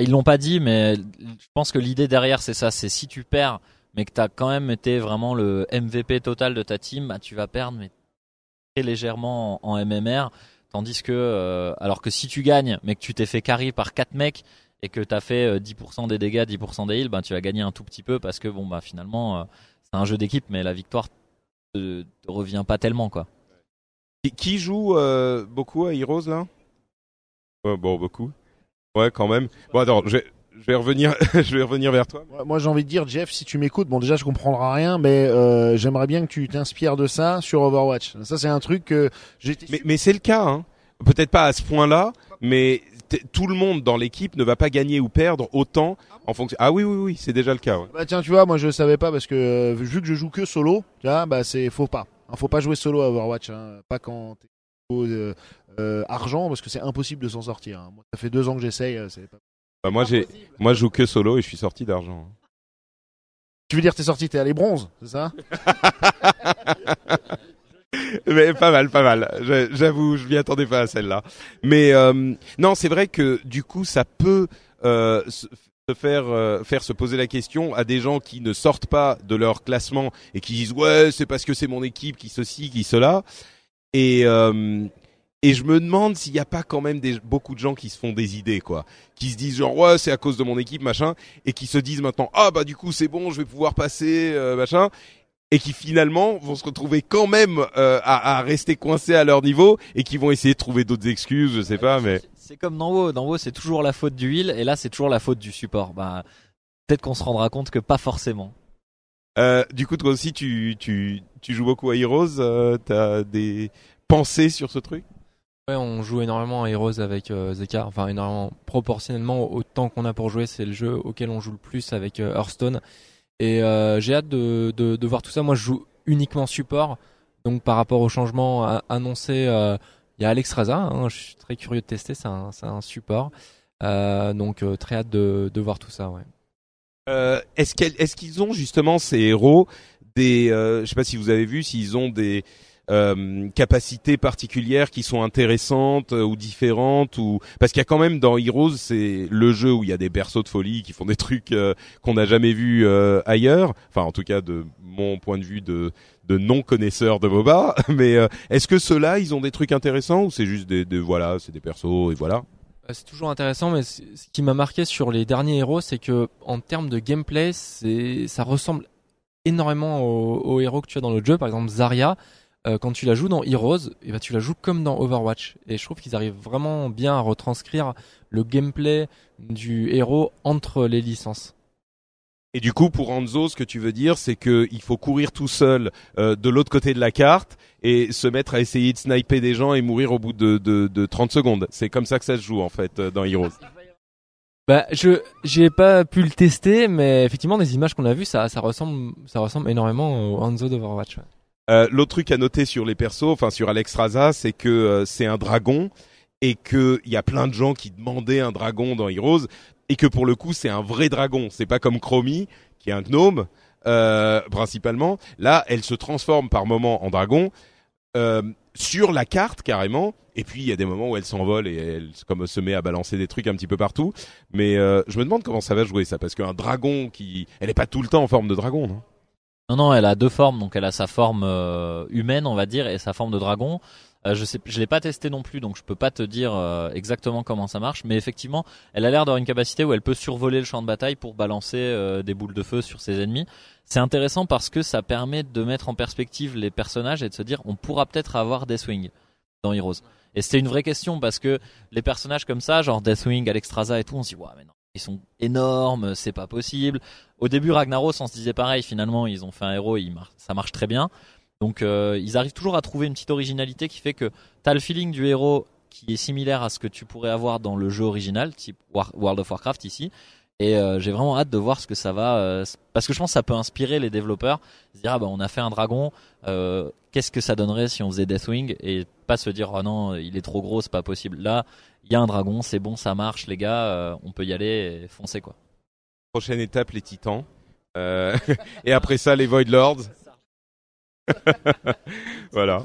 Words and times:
Ils 0.01 0.11
l'ont 0.11 0.22
pas 0.22 0.38
dit, 0.38 0.59
mais 0.59 0.97
je 0.97 1.47
pense 1.55 1.70
que 1.70 1.78
l'idée 1.78 2.09
derrière 2.09 2.40
c'est 2.40 2.55
ça, 2.55 2.70
c'est 2.70 2.88
si 2.88 3.07
tu 3.07 3.24
perds, 3.24 3.61
mais 3.95 4.05
que 4.05 4.12
tu 4.12 4.20
as 4.20 4.28
quand 4.28 4.49
même 4.49 4.70
été 4.70 4.99
vraiment 4.99 5.34
le 5.34 5.66
MVP 5.70 6.20
total 6.20 6.55
de 6.55 6.62
ta 6.62 6.78
team, 6.78 7.09
bah, 7.09 7.18
tu 7.18 7.34
vas 7.34 7.47
perdre, 7.47 7.78
mais 7.78 7.90
très 8.74 8.82
légèrement 8.82 9.61
en, 9.66 9.74
en 9.78 9.84
MMR. 9.84 10.30
Tandis 10.70 11.03
que, 11.03 11.12
euh, 11.12 11.74
alors 11.78 12.01
que 12.01 12.09
si 12.09 12.26
tu 12.28 12.43
gagnes, 12.43 12.78
mais 12.82 12.95
que 12.95 13.01
tu 13.01 13.12
t'es 13.12 13.26
fait 13.26 13.43
carry 13.43 13.72
par 13.72 13.93
4 13.93 14.14
mecs 14.14 14.45
et 14.80 14.88
que 14.88 15.01
tu 15.03 15.14
as 15.14 15.20
fait 15.20 15.45
euh, 15.47 15.59
10% 15.61 16.07
des 16.07 16.18
dégâts, 16.18 16.47
10% 16.47 16.86
des 16.86 16.97
heals, 17.01 17.11
bah, 17.11 17.20
tu 17.20 17.34
vas 17.34 17.43
gagner 17.43 17.61
un 17.61 17.72
tout 17.72 17.84
petit 17.84 18.03
peu 18.03 18.18
parce 18.18 18.38
que 18.38 18.49
bon 18.49 18.66
bah 18.66 18.80
finalement 18.80 19.40
euh, 19.40 19.45
c'est 19.82 19.95
un 19.99 20.07
jeu 20.07 20.16
d'équipe, 20.16 20.47
mais 20.49 20.62
la 20.62 20.72
victoire 20.72 21.09
te, 21.74 22.03
te 22.03 22.30
revient 22.30 22.64
pas 22.66 22.78
tellement 22.78 23.11
quoi. 23.11 23.26
Qui- 24.24 24.30
qui 24.30 24.59
joue 24.59 24.97
euh, 24.97 25.45
beaucoup 25.45 25.84
à 25.84 25.95
Heroes 25.95 26.26
là? 26.28 26.47
Ouais, 27.64 27.76
Bon, 27.76 27.99
beaucoup. 27.99 28.30
Ouais, 28.95 29.11
quand 29.11 29.26
même. 29.26 29.49
Bon, 29.72 29.78
attends, 29.78 30.03
je 30.05 30.18
vais, 30.18 30.24
je 30.61 30.66
vais 30.66 30.74
revenir, 30.74 31.14
je 31.34 31.57
vais 31.57 31.62
revenir 31.62 31.90
vers 31.93 32.07
toi. 32.07 32.24
Moi, 32.45 32.59
j'ai 32.59 32.68
envie 32.68 32.84
de 32.84 32.88
dire, 32.88 33.09
Jeff, 33.09 33.30
si 33.30 33.47
tu 33.47 33.57
m'écoutes, 33.57 33.88
bon, 33.88 34.01
déjà, 34.01 34.16
je 34.16 34.24
comprendrai 34.24 34.82
rien, 34.82 34.99
mais 34.99 35.26
euh, 35.28 35.78
j'aimerais 35.78 36.07
bien 36.07 36.20
que 36.20 36.30
tu 36.30 36.47
t'inspires 36.47 36.97
de 36.97 37.07
ça 37.07 37.40
sur 37.40 37.62
Overwatch. 37.62 38.16
Ça, 38.22 38.36
c'est 38.36 38.49
un 38.49 38.61
truc 38.61 38.84
que 38.84 39.09
j'ai. 39.38 39.57
Mais, 39.70 39.80
mais 39.86 39.97
c'est 39.97 40.12
le 40.12 40.18
cas, 40.18 40.45
hein. 40.45 40.66
Peut-être 41.07 41.30
pas 41.30 41.47
à 41.47 41.53
ce 41.53 41.62
point-là, 41.62 42.12
mais 42.43 42.82
tout 43.32 43.47
le 43.47 43.55
monde 43.55 43.82
dans 43.82 43.97
l'équipe 43.97 44.36
ne 44.36 44.45
va 44.45 44.57
pas 44.57 44.68
gagner 44.70 45.01
ou 45.01 45.09
perdre 45.09 45.49
autant 45.53 45.97
en 46.26 46.34
fonction. 46.34 46.57
Ah 46.61 46.70
oui, 46.70 46.84
oui, 46.84 46.97
oui, 46.97 47.16
c'est 47.18 47.32
déjà 47.32 47.53
le 47.53 47.59
cas. 47.59 47.78
Ouais. 47.78 47.86
Bah 47.93 48.07
tiens, 48.07 48.22
tu 48.22 48.30
vois, 48.30 48.47
moi 48.47 48.57
je 48.57 48.70
savais 48.70 48.99
pas 48.99 49.11
parce 49.11 49.26
que 49.26 49.34
euh, 49.34 49.74
vu 49.74 50.01
que 50.01 50.07
je 50.07 50.14
joue 50.14 50.30
que 50.30 50.45
solo, 50.45 50.84
tu 51.01 51.09
vois, 51.09 51.26
bah 51.26 51.43
c'est 51.43 51.70
faut 51.70 51.88
pas. 51.88 52.07
Hein, 52.28 52.34
faut 52.36 52.47
pas 52.47 52.61
jouer 52.61 52.76
solo 52.76 53.03
à 53.03 53.09
Overwatch, 53.09 53.51
hein. 53.51 53.80
pas 53.88 53.99
quand 53.99 54.36
t'es 54.40 54.47
euh, 54.93 55.34
euh, 55.81 56.05
argent 56.09 56.49
parce 56.49 56.61
que 56.61 56.70
c'est 56.70 56.81
impossible 56.81 57.23
de 57.23 57.29
s'en 57.29 57.43
sortir. 57.43 57.81
hein. 57.81 57.91
Moi, 57.95 58.05
ça 58.12 58.18
fait 58.18 58.31
deux 58.31 58.49
ans 58.49 58.55
que 58.57 58.62
j'essaye. 58.62 58.97
euh, 58.97 59.09
c'est 59.09 59.29
pas... 59.29 59.39
Bah, 59.85 59.91
moi, 59.91 60.05
j'ai, 60.05 60.27
moi, 60.59 60.75
je 60.75 60.81
joue 60.81 60.91
que 60.91 61.07
solo 61.07 61.39
et 61.39 61.43
je 61.43 61.47
suis 61.49 61.57
sorti 61.57 61.85
d'argent. 61.85 62.29
Tu 63.68 63.77
veux 63.77 63.83
dire 63.83 63.95
t'es 63.95 64.03
sorti, 64.03 64.29
t'es 64.29 64.39
allé 64.39 64.53
bronze, 64.53 64.91
c'est 65.01 65.09
ça? 65.09 65.33
Mais 68.27 68.55
pas 68.55 68.70
mal, 68.70 68.89
pas 68.91 69.03
mal. 69.03 69.68
J'avoue, 69.73 70.16
je 70.16 70.27
m'y 70.29 70.37
attendais 70.37 70.66
pas 70.66 70.81
à 70.81 70.87
celle-là. 70.87 71.23
Mais 71.62 71.93
euh, 71.93 72.35
non, 72.59 72.75
c'est 72.75 72.89
vrai 72.89 73.07
que 73.07 73.41
du 73.45 73.62
coup, 73.62 73.85
ça 73.85 74.05
peut 74.05 74.47
euh, 74.85 75.23
se 75.29 75.47
faire 75.95 76.25
euh, 76.29 76.62
faire 76.64 76.83
se 76.83 76.93
poser 76.93 77.16
la 77.16 77.27
question 77.27 77.75
à 77.75 77.85
des 77.85 78.01
gens 78.01 78.18
qui 78.20 78.41
ne 78.41 78.53
sortent 78.53 78.87
pas 78.87 79.18
de 79.25 79.37
leur 79.37 79.62
classement 79.62 80.11
et 80.35 80.41
qui 80.41 80.53
disent 80.55 80.73
ouais, 80.73 81.11
c'est 81.11 81.27
parce 81.27 81.45
que 81.45 81.55
c'est 81.55 81.66
mon 81.66 81.83
équipe 81.83 82.16
qui 82.16 82.29
ceci, 82.29 82.70
qui 82.70 82.85
cela. 82.85 83.25
Et 83.93 84.25
et 85.43 85.55
je 85.55 85.64
me 85.64 85.80
demande 85.80 86.16
s'il 86.16 86.32
n'y 86.32 86.38
a 86.38 86.45
pas 86.45 86.62
quand 86.62 86.80
même 86.80 87.01
des, 87.01 87.18
beaucoup 87.20 87.55
de 87.55 87.59
gens 87.61 87.74
qui 87.74 87.88
se 87.88 87.99
font 87.99 88.12
des 88.12 88.38
idées, 88.38 88.61
quoi, 88.61 88.84
qui 89.16 89.30
se 89.30 89.36
disent 89.36 89.57
genre 89.57 89.76
ouais 89.76 89.99
c'est 89.99 90.12
à 90.12 90.16
cause 90.16 90.36
de 90.36 90.45
mon 90.45 90.59
équipe 90.59 90.82
machin, 90.82 91.14
et 91.45 91.53
qui 91.53 91.66
se 91.66 91.78
disent 91.78 92.01
maintenant 92.03 92.30
ah 92.32 92.51
bah 92.51 92.64
du 92.64 92.76
coup 92.76 92.93
c'est 92.93 93.09
bon 93.09 93.30
je 93.30 93.38
vais 93.38 93.45
pouvoir 93.45 93.74
passer 93.74 94.32
euh, 94.34 94.57
machin, 94.57 94.88
et 95.51 95.59
qui 95.59 95.72
finalement 95.72 96.38
vont 96.38 96.55
se 96.55 96.64
retrouver 96.64 97.03
quand 97.03 97.26
même 97.26 97.59
euh, 97.76 98.01
à, 98.05 98.38
à 98.38 98.43
rester 98.43 98.76
coincés 98.76 99.14
à 99.14 99.24
leur 99.24 99.43
niveau 99.43 99.78
et 99.95 100.03
qui 100.03 100.16
vont 100.16 100.30
essayer 100.30 100.55
de 100.55 100.59
trouver 100.59 100.84
d'autres 100.84 101.09
excuses, 101.09 101.53
je 101.55 101.61
sais 101.62 101.76
pas, 101.78 102.01
mais 102.01 102.20
C'est 102.36 102.57
comme 102.57 102.78
dans 102.78 102.90
WoW, 102.93 103.12
dans 103.12 103.26
WoW 103.26 103.36
c'est 103.38 103.53
toujours 103.53 103.82
la 103.82 103.93
faute 103.93 104.14
du 104.14 104.34
heal 104.34 104.51
et 104.51 104.64
là 104.64 104.76
c'est 104.76 104.88
toujours 104.90 105.09
la 105.11 105.20
faute 105.20 105.38
du 105.38 105.53
support. 105.53 105.93
Bah 105.93 106.24
peut-être 106.86 107.03
qu'on 107.03 107.14
se 107.14 107.22
rendra 107.24 107.49
compte 107.51 107.70
que 107.70 107.78
pas 107.78 107.99
forcément. 107.99 108.55
euh, 109.38 109.64
du 109.72 109.86
coup 109.86 109.97
toi 109.97 110.11
aussi 110.11 110.32
tu 110.32 110.76
tu 110.78 111.20
tu 111.40 111.53
joues 111.55 111.64
beaucoup 111.64 111.90
à 111.90 111.97
Heroes, 111.97 112.38
euh, 112.38 112.78
t'as 112.78 113.22
des 113.24 113.70
pensées 114.09 114.49
sur 114.51 114.70
ce 114.70 114.78
truc? 114.78 115.05
Ouais, 115.68 115.76
on 115.76 116.02
joue 116.02 116.22
énormément 116.22 116.64
à 116.64 116.70
Heroes 116.70 116.98
avec 116.98 117.30
euh, 117.30 117.54
Zeka, 117.54 117.86
enfin 117.86 118.08
énormément 118.08 118.52
proportionnellement 118.66 119.52
au 119.52 119.62
temps 119.62 119.88
qu'on 119.90 120.04
a 120.04 120.12
pour 120.12 120.28
jouer, 120.28 120.46
c'est 120.46 120.64
le 120.64 120.72
jeu 120.72 120.92
auquel 120.92 121.30
on 121.30 121.38
joue 121.38 121.52
le 121.52 121.56
plus 121.56 121.92
avec 121.92 122.18
euh, 122.18 122.34
Hearthstone. 122.34 122.80
Et 123.38 123.62
euh, 123.62 124.00
j'ai 124.00 124.14
hâte 124.14 124.28
de, 124.28 125.06
voir 125.06 125.22
tout 125.22 125.30
ça. 125.30 125.44
Moi, 125.44 125.54
je 125.54 125.62
joue 125.62 125.86
uniquement 126.04 126.48
support, 126.48 126.98
donc 127.44 127.62
par 127.62 127.76
rapport 127.76 128.00
au 128.00 128.08
changement 128.08 128.80
annoncé, 128.88 129.46
euh, 129.46 129.78
il 130.18 130.22
y 130.22 130.24
a 130.24 130.30
Alex 130.30 130.52
Raza, 130.52 130.78
hein, 130.78 131.08
je 131.08 131.16
suis 131.16 131.36
très 131.36 131.54
curieux 131.54 131.80
de 131.80 131.86
tester, 131.86 132.14
c'est 132.14 132.26
un, 132.26 132.80
support. 132.80 133.30
Donc 133.80 134.64
très 134.80 134.96
hâte 134.96 135.10
de, 135.10 135.60
voir 135.60 135.78
tout 135.78 135.90
ça. 135.90 136.10
Ouais. 136.10 136.22
Est-ce 137.56 138.16
qu'ils 138.16 138.42
ont 138.42 138.52
justement 138.52 138.98
ces 138.98 139.20
héros 139.20 139.68
des 140.16 140.48
je 140.48 140.86
sais 140.86 140.96
pas 140.96 141.04
si 141.04 141.16
vous 141.16 141.30
avez 141.30 141.46
vu 141.46 141.62
s'ils 141.62 141.96
ont 141.96 142.08
des 142.08 142.44
euh, 142.91 143.49
capacités 143.55 144.16
particulières 144.16 144.91
qui 144.91 145.03
sont 145.03 145.22
intéressantes 145.22 146.12
euh, 146.12 146.22
ou 146.22 146.35
différentes 146.35 147.16
ou 147.16 147.39
parce 147.61 147.70
qu'il 147.72 147.80
y 147.80 147.83
a 147.83 147.85
quand 147.85 147.99
même 147.99 148.18
dans 148.18 148.37
Heroes 148.39 148.76
c'est 148.76 149.28
le 149.30 149.53
jeu 149.53 149.72
où 149.72 149.85
il 149.85 149.91
y 149.91 149.93
a 149.93 149.97
des 149.97 150.09
berceaux 150.09 150.43
de 150.43 150.49
folie 150.49 150.83
qui 150.83 150.93
font 150.93 151.05
des 151.05 151.14
trucs 151.16 151.53
euh, 151.53 151.74
qu'on 152.03 152.14
n'a 152.14 152.26
jamais 152.26 152.53
vus 152.53 152.85
euh, 152.85 153.22
ailleurs. 153.24 153.74
Enfin 153.89 154.03
en 154.03 154.11
tout 154.12 154.24
cas 154.24 154.41
de 154.41 154.64
mon 154.83 155.18
point 155.18 155.39
de 155.39 155.45
vue 155.45 155.61
de 155.61 155.93
de 156.24 156.39
non 156.39 156.62
connaisseur 156.62 157.20
de 157.20 157.28
MOBA. 157.28 157.74
Mais 157.89 158.16
euh, 158.16 158.26
est-ce 158.51 158.66
que 158.66 158.78
ceux-là 158.78 159.18
ils 159.20 159.35
ont 159.35 159.41
des 159.41 159.51
trucs 159.53 159.72
intéressants 159.72 160.24
ou 160.24 160.30
c'est 160.30 160.47
juste 160.47 160.68
des, 160.68 160.85
des 160.85 160.99
voilà 160.99 161.39
c'est 161.39 161.53
des 161.53 161.61
persos 161.61 162.11
et 162.11 162.14
voilà? 162.14 162.43
Euh, 162.91 162.93
C'est 162.93 163.05
toujours 163.05 163.30
intéressant, 163.30 163.70
mais 163.70 163.83
ce 163.85 164.03
qui 164.33 164.43
m'a 164.43 164.55
marqué 164.55 164.85
sur 164.85 165.12
les 165.12 165.24
derniers 165.24 165.59
héros, 165.59 165.80
c'est 165.80 165.99
que 165.99 166.26
en 166.45 166.59
termes 166.59 166.89
de 166.89 166.99
gameplay, 166.99 167.53
c'est 167.53 168.26
ça 168.26 168.43
ressemble 168.43 168.89
énormément 169.45 170.01
aux, 170.03 170.41
aux 170.41 170.61
héros 170.61 170.80
que 170.80 170.89
tu 170.89 170.99
as 170.99 171.01
dans 171.01 171.12
le 171.12 171.24
jeu. 171.24 171.39
Par 171.39 171.47
exemple, 171.49 171.68
Zarya, 171.68 172.16
euh, 172.66 172.78
quand 172.78 172.92
tu 172.92 173.06
la 173.06 173.14
joues 173.14 173.28
dans 173.28 173.42
Heroes, 173.42 173.90
et 174.02 174.12
ben 174.12 174.18
tu 174.18 174.32
la 174.32 174.38
joues 174.38 174.54
comme 174.60 174.84
dans 174.84 174.98
Overwatch. 174.98 175.56
Et 175.66 175.78
je 175.78 175.84
trouve 175.84 176.00
qu'ils 176.00 176.14
arrivent 176.14 176.38
vraiment 176.40 176.88
bien 176.88 177.14
à 177.14 177.20
retranscrire 177.20 177.94
le 178.30 178.44
gameplay 178.44 179.08
du 179.38 179.90
héros 179.94 180.32
entre 180.44 180.86
les 180.86 181.00
licences. 181.00 181.54
Et 182.54 182.60
du 182.60 182.74
coup, 182.74 182.90
pour 182.90 183.10
Hanzo, 183.10 183.48
ce 183.48 183.56
que 183.56 183.64
tu 183.64 183.78
veux 183.78 183.92
dire, 183.92 184.18
c'est 184.18 184.36
que 184.36 184.68
il 184.70 184.82
faut 184.82 184.98
courir 184.98 185.32
tout 185.32 185.48
seul 185.48 185.90
euh, 186.18 186.36
de 186.36 186.50
l'autre 186.50 186.70
côté 186.70 186.92
de 186.92 187.00
la 187.00 187.10
carte 187.10 187.56
et 187.82 188.12
se 188.12 188.28
mettre 188.28 188.54
à 188.54 188.60
essayer 188.60 188.92
de 188.92 188.98
sniper 188.98 189.40
des 189.40 189.54
gens 189.54 189.72
et 189.72 189.80
mourir 189.80 190.12
au 190.12 190.18
bout 190.18 190.34
de, 190.34 190.58
de, 190.58 190.86
de 190.86 191.06
30 191.06 191.32
secondes. 191.32 191.66
C'est 191.70 191.88
comme 191.88 192.04
ça 192.04 192.18
que 192.18 192.26
ça 192.26 192.36
se 192.36 192.42
joue 192.42 192.60
en 192.60 192.68
fait 192.68 192.98
euh, 192.98 193.10
dans 193.10 193.24
Heroes. 193.24 193.48
Bah, 194.68 194.86
je 194.92 195.20
j'ai 195.44 195.70
pas 195.70 196.04
pu 196.04 196.22
le 196.22 196.30
tester, 196.30 196.88
mais 196.88 197.24
effectivement, 197.24 197.58
des 197.58 197.74
images 197.74 197.94
qu'on 197.94 198.04
a 198.04 198.14
vues, 198.14 198.26
ça, 198.26 198.48
ça 198.48 198.60
ressemble, 198.60 199.14
ça 199.26 199.40
ressemble 199.40 199.68
énormément 199.70 200.34
au 200.34 200.42
Hanzo 200.42 200.68
d'Overwatch. 200.68 201.16
ouais. 201.16 201.24
Euh, 201.70 201.88
L'autre 201.90 202.10
truc 202.10 202.30
à 202.30 202.36
noter 202.36 202.64
sur 202.64 202.84
les 202.84 202.94
persos, 202.94 203.22
enfin 203.24 203.50
sur 203.50 203.68
Alex 203.68 203.94
Raza, 203.94 204.32
c'est 204.32 204.52
que 204.52 204.68
euh, 204.68 205.04
c'est 205.04 205.26
un 205.26 205.38
dragon 205.38 205.90
et 206.40 206.56
que 206.56 207.00
il 207.04 207.12
y 207.12 207.16
a 207.16 207.22
plein 207.22 207.46
de 207.46 207.54
gens 207.54 207.72
qui 207.72 207.90
demandaient 207.90 208.40
un 208.40 208.52
dragon 208.52 208.96
dans 208.96 209.08
Heroes 209.08 209.46
et 209.88 209.96
que 209.96 210.06
pour 210.06 210.26
le 210.26 210.34
coup 210.34 210.52
c'est 210.52 210.68
un 210.68 210.82
vrai 210.82 211.08
dragon. 211.08 211.48
C'est 211.50 211.66
pas 211.66 211.78
comme 211.78 212.00
Chromie 212.00 212.48
qui 212.78 212.90
est 212.90 212.92
un 212.92 213.02
gnome 213.02 213.46
euh, 213.86 214.40
principalement. 214.50 215.18
Là, 215.38 215.64
elle 215.68 215.82
se 215.82 215.94
transforme 215.94 216.48
par 216.48 216.66
moments 216.66 217.04
en 217.04 217.10
dragon 217.10 217.50
euh, 218.16 218.42
sur 218.74 219.12
la 219.12 219.24
carte 219.24 219.62
carrément. 219.62 220.14
Et 220.34 220.44
puis 220.44 220.62
il 220.62 220.68
y 220.68 220.72
a 220.72 220.76
des 220.76 220.84
moments 220.84 221.10
où 221.10 221.16
elle 221.16 221.24
s'envole 221.24 221.68
et 221.68 221.76
elle 221.76 222.10
comme 222.26 222.46
se 222.46 222.60
met 222.60 222.74
à 222.74 222.80
balancer 222.80 223.18
des 223.18 223.28
trucs 223.28 223.46
un 223.46 223.54
petit 223.54 223.66
peu 223.66 223.76
partout. 223.76 224.12
Mais 224.52 224.76
euh, 224.76 225.02
je 225.08 225.18
me 225.18 225.24
demande 225.24 225.42
comment 225.42 225.60
ça 225.60 225.74
va 225.74 225.84
jouer 225.84 226.04
ça 226.04 226.18
parce 226.18 226.34
qu'un 226.34 226.54
dragon 226.54 227.10
qui, 227.10 227.46
elle 227.60 227.70
est 227.70 227.74
pas 227.74 227.86
tout 227.86 228.02
le 228.02 228.08
temps 228.08 228.22
en 228.22 228.28
forme 228.28 228.48
de 228.48 228.54
dragon, 228.54 228.86
non? 228.86 229.02
Non, 229.68 229.76
non, 229.76 229.94
elle 229.94 230.04
a 230.04 230.14
deux 230.14 230.28
formes. 230.28 230.58
Donc, 230.58 230.76
elle 230.76 230.84
a 230.84 230.92
sa 230.92 231.06
forme 231.06 231.44
euh, 231.44 232.06
humaine, 232.10 232.46
on 232.46 232.54
va 232.54 232.66
dire, 232.66 232.86
et 232.86 232.98
sa 232.98 233.12
forme 233.12 233.32
de 233.32 233.38
dragon. 233.38 233.80
Euh, 234.26 234.34
je 234.34 234.44
sais, 234.44 234.60
l'ai 234.76 234.86
pas 234.86 235.00
testé 235.00 235.30
non 235.30 235.42
plus, 235.42 235.60
donc 235.60 235.76
je 235.76 235.82
peux 235.82 235.96
pas 235.96 236.12
te 236.12 236.22
dire 236.22 236.54
euh, 236.54 236.90
exactement 236.90 237.42
comment 237.42 237.66
ça 237.66 237.80
marche. 237.80 238.04
Mais 238.04 238.16
effectivement, 238.16 238.64
elle 238.92 239.04
a 239.04 239.10
l'air 239.10 239.24
d'avoir 239.24 239.38
une 239.38 239.44
capacité 239.44 239.84
où 239.84 239.92
elle 239.92 240.02
peut 240.02 240.14
survoler 240.14 240.60
le 240.60 240.64
champ 240.64 240.80
de 240.80 240.86
bataille 240.86 241.16
pour 241.16 241.34
balancer 241.34 241.78
euh, 241.78 242.22
des 242.22 242.34
boules 242.34 242.54
de 242.54 242.62
feu 242.62 242.82
sur 242.82 243.00
ses 243.00 243.20
ennemis. 243.20 243.46
C'est 243.84 243.98
intéressant 243.98 244.46
parce 244.46 244.70
que 244.70 244.82
ça 244.82 245.02
permet 245.02 245.42
de 245.42 245.64
mettre 245.64 245.88
en 245.88 245.94
perspective 245.94 246.56
les 246.56 246.70
personnages 246.70 247.22
et 247.22 247.28
de 247.28 247.34
se 247.34 247.42
dire, 247.42 247.60
on 247.64 247.74
pourra 247.74 248.06
peut-être 248.06 248.36
avoir 248.36 248.66
des 248.66 248.78
swings 248.78 249.10
dans 249.64 249.72
Heroes. 249.72 250.02
Et 250.34 250.42
c'était 250.42 250.60
une 250.60 250.68
vraie 250.68 250.84
question 250.84 251.18
parce 251.18 251.38
que 251.38 251.58
les 251.90 252.02
personnages 252.02 252.44
comme 252.44 252.60
ça, 252.60 252.82
genre 252.82 253.02
Deathwing, 253.02 253.50
Alexstrasza 253.50 253.98
et 253.98 254.04
tout, 254.04 254.16
on 254.16 254.22
se 254.22 254.30
dit, 254.30 254.34
ouais, 254.36 254.48
mais 254.56 254.64
non, 254.64 254.72
ils 254.95 255.01
sont 255.01 255.20
énormes, 255.40 256.14
c'est 256.14 256.32
pas 256.32 256.47
possible. 256.47 257.01
Au 257.38 257.49
début, 257.49 257.70
Ragnaros, 257.70 258.12
on 258.20 258.26
se 258.26 258.34
disait 258.34 258.53
pareil. 258.53 258.82
Finalement, 258.82 259.26
ils 259.26 259.45
ont 259.45 259.51
fait 259.51 259.64
un 259.64 259.72
héros, 259.72 259.99
mar- 260.12 260.32
ça 260.36 260.55
marche 260.55 260.72
très 260.72 260.86
bien. 260.86 261.09
Donc, 261.61 261.80
euh, 261.82 262.18
ils 262.22 262.36
arrivent 262.36 262.53
toujours 262.53 262.76
à 262.76 262.82
trouver 262.82 263.07
une 263.07 263.14
petite 263.14 263.30
originalité 263.30 263.88
qui 263.88 263.99
fait 264.01 264.14
que 264.14 264.30
t'as 264.62 264.74
le 264.74 264.80
feeling 264.80 265.11
du 265.11 265.26
héros 265.26 265.66
qui 265.88 266.12
est 266.12 266.16
similaire 266.16 266.62
à 266.62 266.70
ce 266.70 266.78
que 266.78 266.88
tu 266.88 267.05
pourrais 267.05 267.30
avoir 267.30 267.61
dans 267.61 267.76
le 267.76 267.88
jeu 267.90 268.05
original, 268.05 268.55
type 268.55 268.76
World 268.93 269.40
of 269.40 269.51
Warcraft 269.51 269.84
ici. 269.84 270.11
Et 270.59 270.76
euh, 270.76 271.00
j'ai 271.00 271.11
vraiment 271.11 271.36
hâte 271.38 271.50
de 271.50 271.59
voir 271.59 271.80
ce 271.80 271.86
que 271.86 271.94
ça 271.94 272.12
va, 272.12 272.36
euh, 272.36 272.64
parce 272.92 273.07
que 273.07 273.12
je 273.12 273.18
pense 273.18 273.30
que 273.30 273.34
ça 273.34 273.42
peut 273.42 273.55
inspirer 273.55 273.98
les 273.98 274.11
développeurs, 274.11 274.61
se 274.94 275.00
dire 275.00 275.12
ah 275.12 275.18
bah 275.18 275.26
on 275.28 275.40
a 275.40 275.48
fait 275.48 275.61
un 275.61 275.70
dragon, 275.70 276.12
euh, 276.46 276.90
qu'est-ce 277.11 277.32
que 277.32 277.40
ça 277.40 277.57
donnerait 277.57 277.88
si 277.88 278.03
on 278.03 278.11
faisait 278.11 278.26
Deathwing 278.26 278.76
et 278.80 279.05
pas 279.26 279.36
se 279.36 279.50
dire 279.50 279.72
oh 279.74 279.82
non 279.82 280.14
il 280.14 280.36
est 280.36 280.42
trop 280.42 280.62
gros, 280.62 280.80
c'est 280.80 280.92
pas 280.92 281.03
possible. 281.03 281.38
Là, 281.38 281.64
il 282.05 282.12
y 282.12 282.16
a 282.16 282.20
un 282.20 282.26
dragon, 282.26 282.62
c'est 282.62 282.78
bon, 282.78 282.96
ça 282.96 283.14
marche 283.14 283.46
les 283.46 283.57
gars, 283.57 283.86
euh, 283.86 284.16
on 284.22 284.32
peut 284.32 284.44
y 284.44 284.53
aller 284.53 285.03
et 285.05 285.09
foncer 285.09 285.40
quoi. 285.40 285.55
Prochaine 286.32 286.61
étape, 286.61 286.90
les 286.92 287.03
titans. 287.03 287.44
Euh, 287.96 288.36
et 288.84 288.92
après 288.92 289.18
ça, 289.18 289.36
les 289.36 289.46
Void 289.46 289.68
Lords. 289.68 290.03
voilà. 292.53 292.84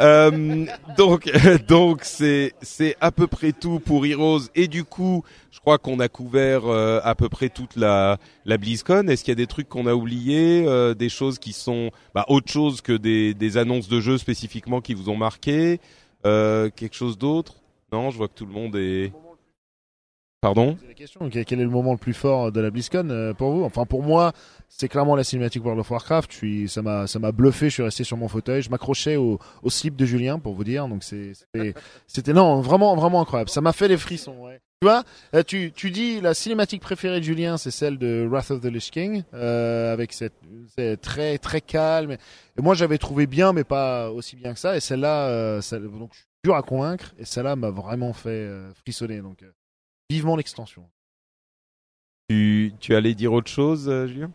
Euh, 0.00 0.66
donc, 0.96 1.30
donc 1.68 2.00
c'est 2.02 2.54
c'est 2.62 2.96
à 3.00 3.12
peu 3.12 3.26
près 3.26 3.52
tout 3.52 3.80
pour 3.80 4.06
Heroes. 4.06 4.48
Et 4.54 4.66
du 4.68 4.84
coup, 4.84 5.24
je 5.50 5.60
crois 5.60 5.78
qu'on 5.78 6.00
a 6.00 6.08
couvert 6.08 6.66
euh, 6.66 7.00
à 7.04 7.14
peu 7.14 7.28
près 7.28 7.48
toute 7.48 7.76
la 7.76 8.18
la 8.44 8.56
BlizzCon. 8.56 9.08
Est-ce 9.08 9.24
qu'il 9.24 9.32
y 9.32 9.32
a 9.32 9.36
des 9.36 9.46
trucs 9.46 9.68
qu'on 9.68 9.86
a 9.86 9.94
oubliés, 9.94 10.64
euh, 10.66 10.94
des 10.94 11.08
choses 11.08 11.38
qui 11.38 11.52
sont 11.52 11.90
bah, 12.14 12.24
autre 12.28 12.50
chose 12.50 12.80
que 12.80 12.92
des 12.92 13.34
des 13.34 13.56
annonces 13.56 13.88
de 13.88 14.00
jeux 14.00 14.18
spécifiquement 14.18 14.80
qui 14.80 14.94
vous 14.94 15.08
ont 15.08 15.16
marqué, 15.16 15.80
euh, 16.26 16.70
quelque 16.74 16.96
chose 16.96 17.18
d'autre? 17.18 17.56
Non, 17.92 18.10
je 18.10 18.16
vois 18.16 18.28
que 18.28 18.34
tout 18.34 18.46
le 18.46 18.52
monde 18.52 18.76
est. 18.76 19.12
Pardon 20.40 20.78
la 20.88 20.94
question. 20.94 21.28
Quel 21.28 21.60
est 21.60 21.64
le 21.64 21.68
moment 21.68 21.92
le 21.92 21.98
plus 21.98 22.14
fort 22.14 22.50
de 22.50 22.60
la 22.62 22.70
BlizzCon 22.70 23.08
euh, 23.10 23.34
pour 23.34 23.50
vous? 23.52 23.62
Enfin, 23.62 23.84
pour 23.84 24.02
moi, 24.02 24.32
c'est 24.70 24.88
clairement 24.88 25.14
la 25.14 25.22
cinématique 25.24 25.62
World 25.62 25.80
of 25.80 25.90
Warcraft. 25.90 26.32
Je 26.32 26.36
suis, 26.36 26.68
ça 26.68 26.80
m'a, 26.80 27.06
ça 27.06 27.18
m'a 27.18 27.30
bluffé. 27.30 27.66
Je 27.68 27.74
suis 27.74 27.82
resté 27.82 28.04
sur 28.04 28.16
mon 28.16 28.26
fauteuil. 28.26 28.62
Je 28.62 28.70
m'accrochais 28.70 29.16
au, 29.16 29.38
au 29.62 29.68
slip 29.68 29.96
de 29.96 30.06
Julien 30.06 30.38
pour 30.38 30.54
vous 30.54 30.64
dire. 30.64 30.88
Donc 30.88 31.04
c'est, 31.04 31.32
c'était, 31.34 31.74
c'était 32.06 32.32
non, 32.32 32.62
vraiment, 32.62 32.96
vraiment 32.96 33.20
incroyable. 33.20 33.50
Ça 33.50 33.60
m'a 33.60 33.74
fait 33.74 33.88
les 33.88 33.98
frissons. 33.98 34.34
Ouais. 34.46 34.60
Tu 34.80 34.86
vois, 34.88 35.02
euh, 35.34 35.42
tu, 35.42 35.72
tu 35.72 35.90
dis 35.90 36.22
la 36.22 36.32
cinématique 36.32 36.80
préférée 36.80 37.20
de 37.20 37.24
Julien, 37.24 37.58
c'est 37.58 37.70
celle 37.70 37.98
de 37.98 38.26
Wrath 38.30 38.50
of 38.50 38.62
the 38.62 38.64
Lich 38.72 38.90
King, 38.90 39.24
euh, 39.34 39.92
avec 39.92 40.14
cette, 40.14 40.32
c'est 40.74 40.96
très, 40.98 41.36
très 41.36 41.60
calme. 41.60 42.12
Et 42.12 42.62
moi, 42.62 42.74
j'avais 42.74 42.96
trouvé 42.96 43.26
bien, 43.26 43.52
mais 43.52 43.64
pas 43.64 44.10
aussi 44.10 44.36
bien 44.36 44.54
que 44.54 44.58
ça. 44.58 44.74
Et 44.78 44.80
celle-là, 44.80 45.26
euh, 45.28 45.60
celle- 45.60 45.82
donc 45.82 46.12
je 46.14 46.20
suis 46.20 46.26
dur 46.44 46.54
à 46.56 46.62
convaincre. 46.62 47.12
Et 47.18 47.26
celle-là 47.26 47.56
m'a 47.56 47.68
vraiment 47.68 48.14
fait 48.14 48.30
euh, 48.30 48.72
frissonner. 48.72 49.20
Donc 49.20 49.42
euh, 49.42 49.50
vivement 50.10 50.36
l'extension. 50.36 50.84
Tu 52.28 52.74
tu 52.80 52.94
allais 52.94 53.14
dire 53.14 53.32
autre 53.32 53.50
chose, 53.50 53.88
euh, 53.88 54.06
Julien? 54.06 54.30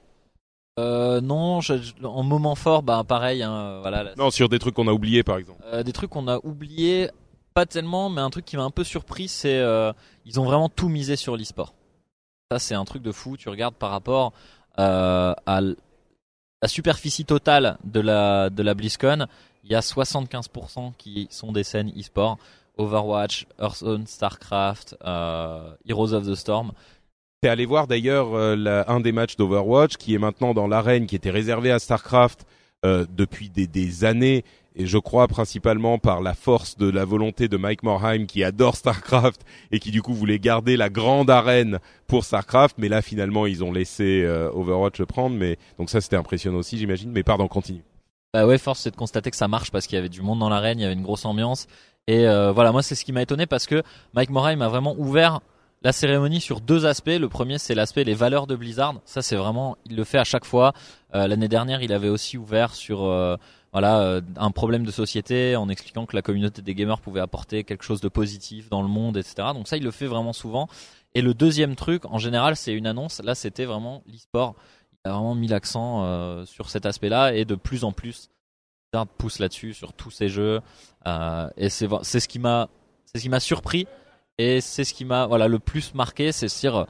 Euh, 0.80 1.22
non, 1.22 1.62
je- 1.62 1.78
je- 1.78 2.06
en 2.06 2.24
moment 2.24 2.56
fort, 2.56 2.84
bah 2.84 3.04
pareil, 3.08 3.44
hein, 3.44 3.80
voilà. 3.82 4.04
la- 4.04 4.16
Non, 4.16 4.30
sur 4.32 4.50
des 4.50 4.60
trucs 4.60 4.76
qu'on 4.76 4.88
a 4.88 4.92
oubliés, 4.92 5.24
par 5.24 5.38
exemple. 5.38 5.62
Euh, 5.68 5.84
des 5.84 5.94
trucs 5.94 6.10
qu'on 6.10 6.28
a 6.28 6.40
oubliés, 6.44 7.10
pas 7.54 7.66
tellement, 7.66 8.10
mais 8.10 8.20
un 8.22 8.30
truc 8.30 8.44
qui 8.44 8.58
m'a 8.58 8.64
un 8.64 8.72
peu 8.72 8.84
surpris, 8.84 9.28
c'est 9.30 9.58
euh, 9.60 9.94
ils 10.26 10.40
ont 10.40 10.44
vraiment 10.46 10.68
tout 10.68 10.90
misé 10.90 11.16
sur 11.16 11.38
l'e-sport. 11.38 11.74
Ça, 12.52 12.60
c'est 12.60 12.76
un 12.76 12.84
truc 12.86 13.02
de 13.02 13.12
fou. 13.14 13.38
Tu 13.38 13.48
regardes 13.50 13.76
par 13.76 13.92
rapport 13.92 14.34
euh, 14.80 15.34
à 15.46 15.62
la 15.62 16.68
superficie 16.68 17.24
totale 17.24 17.78
de 17.86 18.02
la 18.02 18.50
de 18.50 18.62
la 18.62 18.74
BlizzCon, 18.74 19.28
il 19.64 19.72
y 19.72 19.76
a 19.76 19.80
75% 19.82 20.92
qui 20.98 21.28
sont 21.32 21.54
des 21.54 21.64
scènes 21.64 21.92
e-sport. 21.98 22.38
Overwatch, 22.78 23.46
Hearthstone, 23.60 24.06
Starcraft, 24.08 24.98
euh, 25.06 25.74
Heroes 25.88 26.14
of 26.14 26.26
the 26.28 26.36
Storm. 26.36 26.72
T'es 27.42 27.50
allé 27.50 27.66
voir 27.66 27.88
d'ailleurs 27.88 28.34
euh, 28.34 28.84
un 28.88 29.00
des 29.00 29.12
matchs 29.12 29.36
d'Overwatch 29.36 29.98
qui 29.98 30.16
est 30.16 30.18
maintenant 30.18 30.54
dans 30.54 30.68
l'arène, 30.68 31.06
qui 31.06 31.16
était 31.16 31.32
réservé 31.32 31.72
à 31.72 31.80
Starcraft 31.80 32.46
euh, 32.86 33.06
depuis 33.16 33.50
des, 33.50 33.68
des 33.68 34.04
années, 34.04 34.44
et 34.76 34.86
je 34.86 34.98
crois 34.98 35.28
principalement 35.28 35.98
par 35.98 36.22
la 36.22 36.34
force 36.34 36.78
de 36.78 36.90
la 36.90 37.06
volonté 37.06 37.48
de 37.48 37.56
Mike 37.56 37.84
Morheim 37.84 38.26
qui 38.26 38.44
adore 38.44 38.76
Starcraft 38.76 39.42
et 39.72 39.80
qui 39.80 39.92
du 39.92 40.02
coup 40.02 40.14
voulait 40.14 40.40
garder 40.40 40.76
la 40.76 40.90
grande 40.90 41.30
arène 41.30 41.80
pour 42.08 42.26
Starcraft, 42.26 42.76
mais 42.78 42.90
là 42.90 43.02
finalement 43.02 43.46
ils 43.46 43.64
ont 43.64 43.72
laissé 43.72 44.24
euh, 44.24 44.52
Overwatch 44.52 45.00
le 45.00 45.06
prendre, 45.06 45.36
mais 45.36 45.58
donc 45.80 45.90
ça 45.90 46.02
c'était 46.02 46.18
impressionnant 46.18 46.58
aussi 46.58 46.78
j'imagine. 46.78 47.12
Mais 47.12 47.24
pardon, 47.24 47.48
continue. 47.48 47.84
Bah 48.34 48.46
ouais, 48.46 48.58
force 48.58 48.82
c'est 48.82 48.92
de 48.92 48.98
constater 48.98 49.32
que 49.32 49.38
ça 49.38 49.48
marche 49.48 49.72
parce 49.72 49.88
qu'il 49.88 49.96
y 49.96 50.00
avait 50.00 50.10
du 50.10 50.22
monde 50.22 50.40
dans 50.40 50.50
l'arène, 50.50 50.80
il 50.80 50.82
y 50.82 50.86
avait 50.86 50.94
une 50.94 51.04
grosse 51.04 51.26
ambiance. 51.26 51.68
Et 52.08 52.28
euh, 52.28 52.52
voilà, 52.52 52.72
moi 52.72 52.84
c'est 52.84 52.96
ce 52.96 53.04
qui 53.04 53.12
m'a 53.12 53.22
étonné 53.22 53.46
parce 53.46 53.66
que 53.66 53.82
Mike 54.14 54.30
Morheim 54.30 54.62
a 54.62 54.68
vraiment 54.68 54.96
ouvert 54.98 55.42
la 55.82 55.92
cérémonie 55.92 56.42
sur 56.42 56.62
deux 56.62 56.86
aspects. 56.86 57.08
Le 57.08 57.30
premier 57.30 57.58
c'est 57.58 57.76
l'aspect 57.76 58.04
les 58.04 58.14
valeurs 58.14 58.48
de 58.48 58.56
Blizzard. 58.56 58.96
Ça 59.06 59.22
c'est 59.22 59.36
vraiment, 59.36 59.78
il 59.86 59.96
le 59.96 60.04
fait 60.04 60.20
à 60.20 60.24
chaque 60.24 60.46
fois. 60.46 60.74
Euh, 61.14 61.28
L'année 61.28 61.48
dernière 61.48 61.82
il 61.82 61.94
avait 61.94 62.10
aussi 62.10 62.38
ouvert 62.38 62.76
sur 62.76 63.06
euh, 63.06 63.38
voilà 63.72 64.00
euh, 64.00 64.22
un 64.38 64.52
problème 64.52 64.86
de 64.86 64.92
société 64.92 65.56
en 65.56 65.68
expliquant 65.68 66.06
que 66.06 66.16
la 66.16 66.22
communauté 66.22 66.62
des 66.62 66.76
gamers 66.76 67.02
pouvait 67.02 67.22
apporter 67.22 67.64
quelque 67.64 67.84
chose 67.84 68.02
de 68.02 68.08
positif 68.08 68.70
dans 68.70 68.82
le 68.82 68.88
monde, 68.88 69.18
etc. 69.18 69.50
Donc 69.54 69.68
ça 69.68 69.78
il 69.78 69.84
le 69.84 69.92
fait 69.92 70.08
vraiment 70.08 70.34
souvent. 70.34 70.70
Et 71.16 71.22
le 71.22 71.34
deuxième 71.34 71.76
truc, 71.76 72.04
en 72.06 72.18
général, 72.18 72.58
c'est 72.58 72.74
une 72.74 72.86
annonce. 72.86 73.22
Là, 73.24 73.36
c'était 73.36 73.64
vraiment 73.64 74.04
l'e-sport. 74.06 74.54
Il 75.06 75.10
a 75.10 75.14
vraiment 75.14 75.34
mis 75.34 75.48
l'accent 75.48 76.04
euh, 76.04 76.46
sur 76.46 76.70
cet 76.70 76.86
aspect-là 76.86 77.34
et 77.34 77.46
de 77.46 77.56
plus 77.56 77.86
en 77.86 77.94
plus, 77.94 78.30
Pousse 79.06 79.40
là-dessus 79.40 79.74
sur 79.74 79.92
tous 79.92 80.12
ses 80.12 80.30
jeux. 80.30 80.62
Euh, 81.08 81.50
et 81.58 81.70
c'est 81.70 81.88
ce 81.88 82.28
qui 82.28 82.40
m'a 82.40 82.70
c'est 83.14 83.40
surpris 83.40 83.88
et 84.38 84.62
c'est 84.62 84.84
ce 84.84 84.94
qui 84.94 85.06
m'a 85.06 85.26
voilà 85.26 85.48
le 85.48 85.60
plus 85.60 85.94
marqué, 85.94 86.32
c'est 86.32 86.48
dire 86.48 86.86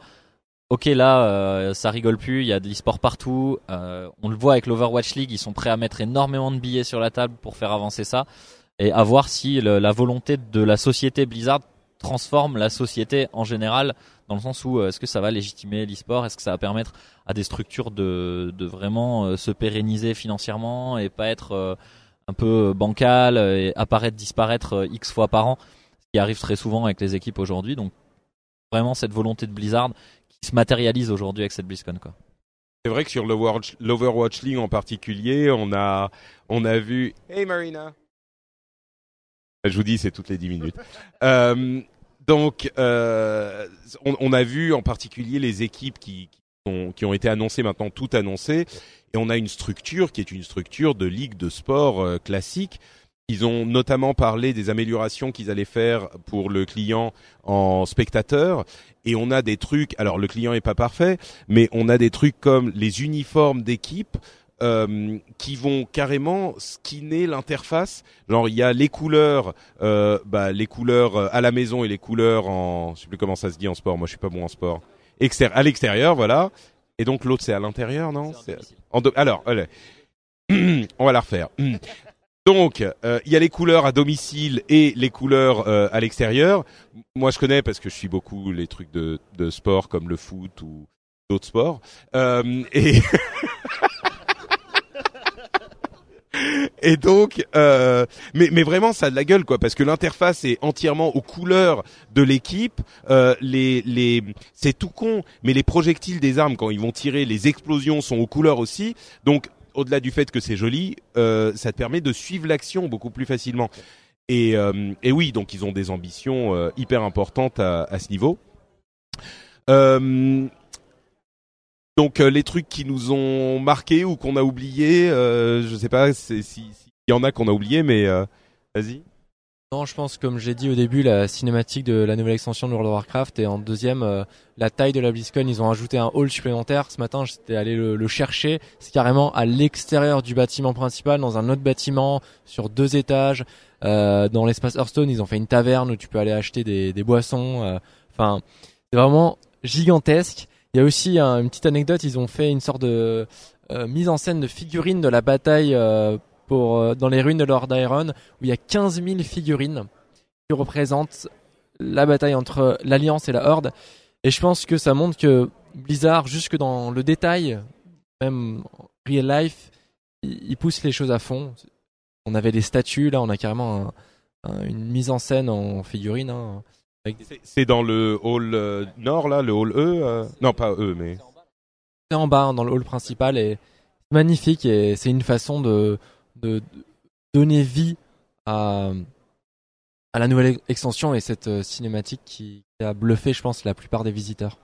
ok 0.70 0.86
là 0.86 1.24
euh, 1.26 1.74
ça 1.74 1.91
rigole 1.91 2.18
plus, 2.18 2.41
il 2.41 2.47
y 2.47 2.53
a 2.53 2.60
de 2.60 2.68
l'e-sport 2.68 2.99
partout. 2.99 3.60
Euh, 3.70 4.10
on 4.22 4.30
le 4.30 4.36
voit 4.36 4.53
avec 4.53 4.68
l'Overwatch 4.68 5.16
League, 5.16 5.32
ils 5.32 5.38
sont 5.38 5.53
prêts 5.53 5.70
à 5.70 5.78
mettre 5.78 6.01
énormément 6.01 6.51
de 6.51 6.60
billets 6.60 6.84
sur 6.84 6.99
la 6.99 7.10
table 7.10 7.36
pour 7.41 7.56
faire 7.56 7.72
avancer 7.72 8.03
ça 8.03 8.26
et 8.78 8.91
à 8.91 9.03
voir 9.03 9.30
si 9.30 9.62
la 9.62 9.91
volonté 9.91 10.38
de 10.38 10.62
la 10.62 10.78
société 10.78 11.26
Blizzard 11.26 11.62
transforme 12.00 12.58
la 12.58 12.70
société 12.70 13.28
en 13.34 13.43
général 13.43 13.96
dans 14.28 14.36
le 14.36 14.41
sens 14.41 14.66
où 14.66 14.80
euh, 14.80 14.88
est-ce 14.88 15.00
que 15.00 15.06
ça 15.06 15.22
va 15.22 15.32
légitimer 15.32 15.86
l'e-sport, 15.86 16.26
est-ce 16.26 16.36
que 16.36 16.41
ça 16.41 16.52
va 16.52 16.58
permettre 16.58 16.93
à 17.26 17.34
des 17.34 17.43
structures 17.43 17.91
de, 17.91 18.54
de 18.58 18.66
vraiment 18.66 19.26
euh, 19.26 19.38
se 19.38 19.52
pérenniser 19.52 20.14
financièrement 20.14 20.98
et 20.98 21.10
pas 21.10 21.28
être 21.28 21.52
euh, 21.52 21.76
un 22.28 22.34
peu 22.34 22.74
bancal 22.76 23.38
et 23.38 23.72
apparaître, 23.76 24.18
disparaître 24.18 24.88
x 24.91 25.12
fois 25.12 25.28
par 25.28 25.48
an, 25.48 25.58
ce 26.00 26.08
qui 26.14 26.20
arrive 26.20 26.39
très 26.39 26.56
souvent 26.56 26.86
avec 26.86 27.00
les 27.00 27.16
équipes 27.16 27.38
aujourd'hui. 27.38 27.76
Donc 27.76 27.91
vraiment 28.72 28.96
cette 28.96 29.14
volonté 29.14 29.46
de 29.46 29.52
Blizzard 29.52 29.91
qui 30.30 30.50
se 30.50 30.56
matérialise 30.56 31.12
aujourd'hui 31.12 31.43
avec 31.43 31.52
cette 31.52 31.68
BlizzCon 31.68 32.00
quoi. 32.02 32.14
C'est 32.84 32.89
vrai 32.89 33.04
que 33.04 33.12
sur 33.12 33.26
l'Overwatch 33.26 33.78
l'Overwatch 33.80 34.41
League 34.43 34.58
en 34.58 34.68
particulier, 34.68 35.52
on 35.52 35.72
a 35.74 36.10
on 36.50 36.66
a 36.66 36.78
vu 36.78 37.14
Hey 37.30 37.46
Marina. 37.46 37.93
Je 39.70 39.76
vous 39.76 39.84
dis, 39.84 39.97
c'est 39.97 40.11
toutes 40.11 40.30
les 40.30 40.38
10 40.38 40.49
minutes. 40.49 40.76
Euh, 41.24 41.82
donc, 42.28 42.72
euh, 42.78 43.68
on, 44.05 44.16
on 44.20 44.34
a 44.34 44.43
vu 44.43 44.74
en 44.74 44.82
particulier 44.82 45.39
les 45.39 45.63
équipes 45.63 45.99
qui, 45.99 46.30
qui, 46.32 46.39
ont, 46.66 46.91
qui 46.91 47.05
ont 47.05 47.13
été 47.13 47.30
annoncées 47.30 47.63
maintenant, 47.63 47.89
toutes 47.89 48.16
annoncées, 48.16 48.66
et 49.13 49.18
on 49.18 49.30
a 49.30 49.38
une 49.38 49.47
structure 49.47 50.11
qui 50.11 50.22
est 50.22 50.32
une 50.32 50.43
structure 50.43 50.95
de 50.95 51.05
ligue 51.05 51.38
de 51.38 51.49
sport 51.49 52.01
euh, 52.01 52.18
classique. 52.18 52.80
Ils 53.28 53.43
ont 53.43 53.66
notamment 53.66 54.13
parlé 54.13 54.53
des 54.53 54.70
améliorations 54.70 55.32
qu'ils 55.32 55.49
allaient 55.49 55.66
faire 55.66 56.09
pour 56.28 56.49
le 56.51 56.66
client 56.66 57.11
en 57.43 57.86
spectateur, 57.88 58.66
et 59.03 59.16
on 59.16 59.32
a 59.32 59.41
des 59.41 59.57
trucs. 59.57 59.95
Alors, 59.99 60.20
le 60.20 60.28
client 60.28 60.53
est 60.53 60.61
pas 60.61 60.76
parfait, 60.76 61.18
mais 61.47 61.70
on 61.72 61.89
a 61.89 61.97
des 61.97 62.11
trucs 62.11 62.39
comme 62.39 62.72
les 62.76 63.01
uniformes 63.03 63.63
d'équipe 63.63 64.18
euh, 64.64 65.18
qui 65.38 65.56
vont 65.56 65.86
carrément 65.91 66.53
skinner 66.58 67.28
l'interface. 67.28 68.03
Genre 68.30 68.47
il 68.49 68.56
y 68.56 68.64
a 68.64 68.72
les 68.74 68.89
couleurs, 68.89 69.53
euh, 69.82 70.20
bah, 70.26 70.51
les 70.51 70.66
couleurs 70.68 71.16
euh, 71.18 71.28
à 71.32 71.41
la 71.41 71.51
maison 71.51 71.84
et 71.84 71.88
les 71.88 71.97
couleurs 71.97 72.47
en, 72.47 72.95
je 72.95 73.01
sais 73.01 73.08
plus 73.08 73.18
comment 73.18 73.36
ça 73.36 73.51
se 73.51 73.58
dit 73.58 73.68
en 73.68 73.76
sport. 73.76 73.97
Moi 73.97 74.08
je 74.08 74.12
suis 74.12 74.18
pas 74.20 74.30
bon 74.30 74.43
en 74.43 74.47
sport. 74.47 74.82
À 75.53 75.64
l'extérieur, 75.64 76.15
voilà. 76.15 76.52
Et 76.98 77.06
donc 77.06 77.26
l'autre 77.26 77.44
c'est 77.44 77.53
à 77.53 77.60
l'intérieur, 77.60 78.11
non? 78.11 78.32
En 78.91 79.02
do- 79.02 79.11
Alors, 79.15 79.44
allez. 79.45 79.65
on 80.99 81.06
va 81.06 81.11
la 81.11 81.19
refaire. 81.22 81.49
Donc, 82.48 82.82
euh, 83.03 83.19
il 83.26 83.32
y 83.32 83.36
a 83.36 83.40
les 83.40 83.49
couleurs 83.49 83.88
à 83.88 83.91
domicile 83.91 84.61
et 84.69 84.94
les 84.95 85.10
couleurs 85.10 85.68
euh, 85.68 85.90
à 85.91 85.99
l'extérieur. 85.99 86.64
Moi, 87.15 87.32
je 87.32 87.40
connais 87.40 87.64
parce 87.64 87.80
que 87.80 87.90
je 87.90 87.95
suis 87.95 88.07
beaucoup 88.07 88.52
les 88.52 88.68
trucs 88.68 88.91
de, 88.91 89.18
de 89.36 89.49
sport 89.49 89.90
comme 89.90 90.10
le 90.10 90.15
foot 90.15 90.61
ou 90.61 90.86
d'autres 91.27 91.48
sports. 91.48 91.82
Euh, 92.15 92.64
et 92.72 93.02
Et 96.82 96.98
donc, 96.98 97.46
euh, 97.56 98.06
mais, 98.34 98.50
mais 98.52 98.64
vraiment, 98.64 98.94
ça 98.94 99.08
a 99.08 99.10
de 99.10 99.16
la 99.16 99.24
gueule, 99.24 99.46
quoi, 99.46 99.58
parce 99.60 99.76
que 99.76 99.84
l'interface 99.84 100.46
est 100.46 100.58
entièrement 100.62 101.16
aux 101.16 101.22
couleurs 101.22 101.84
de 102.14 102.22
l'équipe. 102.22 102.82
Euh, 103.10 103.36
les, 103.42 103.82
les, 103.84 104.24
c'est 104.54 104.78
tout 104.78 104.90
con, 104.90 105.24
mais 105.44 105.54
les 105.54 105.64
projectiles 105.64 106.20
des 106.20 106.40
armes, 106.40 106.56
quand 106.56 106.70
ils 106.70 106.80
vont 106.80 106.92
tirer, 106.92 107.26
les 107.26 107.48
explosions 107.48 108.02
sont 108.02 108.18
aux 108.18 108.28
couleurs 108.28 108.60
aussi. 108.60 108.96
Donc, 109.24 109.48
au-delà 109.74 110.00
du 110.00 110.12
fait 110.12 110.32
que 110.32 110.40
c'est 110.40 110.56
joli, 110.56 110.96
euh, 111.18 111.52
ça 111.56 111.72
te 111.72 111.78
permet 111.78 112.02
de 112.02 112.14
suivre 112.14 112.48
l'action 112.48 112.88
beaucoup 112.88 113.10
plus 113.10 113.26
facilement. 113.26 113.70
Et, 114.28 114.56
euh, 114.56 114.94
et 115.04 115.12
oui, 115.12 115.32
donc 115.32 115.54
ils 115.54 115.66
ont 115.66 115.72
des 115.72 115.92
ambitions 115.92 116.56
euh, 116.56 116.70
hyper 116.78 117.04
importantes 117.04 117.60
à, 117.60 117.84
à 117.84 118.00
ce 118.00 118.10
niveau. 118.10 118.40
Euh, 119.70 120.48
donc 121.97 122.19
euh, 122.19 122.30
les 122.30 122.43
trucs 122.43 122.67
qui 122.69 122.85
nous 122.85 123.11
ont 123.11 123.59
marqué 123.59 124.03
ou 124.05 124.15
qu'on 124.15 124.35
a 124.35 124.43
oublié, 124.43 125.09
euh, 125.09 125.61
je 125.67 125.76
sais 125.76 125.89
pas 125.89 126.13
si 126.13 126.43
s'il 126.43 126.65
y 127.07 127.13
en 127.13 127.23
a 127.23 127.31
qu'on 127.31 127.47
a 127.47 127.51
oublié, 127.51 127.84
mais 127.84 128.05
euh, 128.05 128.26
vas-y. 128.73 129.01
Non, 129.72 129.85
je 129.85 129.95
pense, 129.95 130.17
comme 130.17 130.38
j'ai 130.38 130.53
dit 130.53 130.69
au 130.69 130.76
début, 130.76 131.01
la 131.01 131.27
cinématique 131.27 131.84
de 131.85 131.93
la 131.95 132.15
nouvelle 132.15 132.35
extension 132.35 132.67
de 132.67 132.73
World 132.73 132.88
of 132.88 132.93
Warcraft 132.93 133.39
et 133.39 133.47
en 133.47 133.57
deuxième, 133.57 134.03
euh, 134.03 134.23
la 134.57 134.69
taille 134.69 134.93
de 134.93 134.99
la 134.99 135.11
BlizzCon. 135.11 135.45
Ils 135.47 135.61
ont 135.61 135.69
ajouté 135.69 135.97
un 135.97 136.11
hall 136.13 136.30
supplémentaire. 136.30 136.89
Ce 136.91 136.99
matin, 136.99 137.26
j'étais 137.26 137.55
allé 137.55 137.76
le, 137.76 137.95
le 137.95 138.07
chercher. 138.07 138.59
C'est 138.80 138.93
carrément 138.93 139.34
à 139.34 139.45
l'extérieur 139.45 140.22
du 140.22 140.34
bâtiment 140.35 140.73
principal, 140.73 141.19
dans 141.19 141.38
un 141.38 141.49
autre 141.49 141.61
bâtiment, 141.63 142.22
sur 142.45 142.69
deux 142.69 142.95
étages. 142.95 143.43
Euh, 143.84 144.30
dans 144.30 144.45
l'espace 144.45 144.76
Hearthstone, 144.76 145.09
ils 145.09 145.22
ont 145.22 145.26
fait 145.26 145.38
une 145.38 145.47
taverne 145.47 145.91
où 145.91 145.95
tu 145.97 146.07
peux 146.07 146.19
aller 146.19 146.31
acheter 146.31 146.63
des, 146.63 146.93
des 146.93 147.03
boissons. 147.03 147.63
euh, 147.63 147.80
Enfin, 148.13 148.41
c'est 148.93 148.99
vraiment 148.99 149.38
gigantesque. 149.63 150.47
Il 150.76 150.80
y 150.80 150.81
a 150.81 150.84
aussi 150.84 151.19
un- 151.19 151.39
une 151.39 151.47
petite 151.49 151.65
anecdote. 151.68 152.03
Ils 152.03 152.19
ont 152.19 152.27
fait 152.27 152.52
une 152.52 152.60
sorte 152.60 152.81
de 152.81 153.27
euh, 153.72 153.88
mise 153.88 154.10
en 154.10 154.18
scène 154.18 154.41
de 154.41 154.47
figurines 154.47 154.99
de 154.99 155.07
la 155.07 155.22
bataille 155.22 155.73
euh, 155.73 156.18
pour 156.47 156.80
euh, 156.80 156.95
dans 156.95 157.07
les 157.07 157.22
ruines 157.22 157.38
de 157.38 157.45
Lord 157.45 157.68
Iron 157.72 158.10
où 158.10 158.43
il 158.43 158.49
y 158.49 158.52
a 158.52 158.57
15 158.57 159.02
000 159.02 159.19
figurines 159.19 159.85
qui 160.49 160.53
représentent 160.53 161.30
la 161.80 162.06
bataille 162.06 162.35
entre 162.35 162.77
l'Alliance 162.84 163.30
et 163.30 163.31
la 163.31 163.47
Horde. 163.49 163.72
Et 164.26 164.31
je 164.31 164.41
pense 164.41 164.65
que 164.65 164.77
ça 164.77 164.93
montre 164.93 165.15
que 165.18 165.49
Blizzard, 165.76 166.27
jusque 166.27 166.57
dans 166.57 166.91
le 166.91 167.03
détail, 167.03 167.57
même 168.22 168.64
en 168.77 168.89
real 169.07 169.27
life, 169.43 169.72
il, 170.23 170.57
pousse 170.57 170.84
les 170.84 170.91
choses 170.91 171.11
à 171.11 171.19
fond. 171.19 171.53
On 172.26 172.35
avait 172.35 172.52
des 172.52 172.61
statues, 172.61 173.10
là, 173.11 173.22
on 173.22 173.30
a 173.30 173.38
carrément 173.38 173.93
un- 174.43 174.52
un- 174.52 174.64
une 174.65 174.84
mise 174.91 175.10
en 175.10 175.19
scène 175.19 175.47
en 175.49 175.84
figurine. 175.84 176.31
hein, 176.31 176.64
C'est- 177.44 177.65
dans 177.65 177.84
le 177.84 178.19
hall 178.23 178.53
euh, 178.56 178.86
nord 178.98 179.27
là, 179.30 179.41
le 179.41 179.53
hall 179.53 179.72
E. 179.72 179.76
euh, 180.03 180.26
Non, 180.41 180.53
pas 180.53 180.72
E, 180.73 180.95
mais 180.98 181.18
C'est 182.11 182.18
en 182.18 182.27
bas, 182.27 182.52
dans 182.53 182.64
le 182.64 182.72
hall 182.72 182.84
principal, 182.84 183.38
et 183.38 183.57
c'est 184.10 184.14
magnifique. 184.15 184.65
Et 184.65 184.95
c'est 184.95 185.10
une 185.10 185.22
façon 185.22 185.61
de, 185.61 185.99
donner 187.34 187.64
vie 187.64 187.95
à, 188.45 188.91
à 190.14 190.19
la 190.19 190.27
nouvelle 190.27 190.57
extension 190.69 191.14
et 191.14 191.19
cette 191.19 191.48
euh, 191.48 191.64
cinématique 191.64 192.22
qui, 192.26 192.64
a 192.82 192.94
bluffé, 192.94 193.34
je 193.34 193.41
pense, 193.41 193.64
la 193.65 193.73
plupart 193.73 194.03
des 194.03 194.11
visiteurs. 194.11 194.57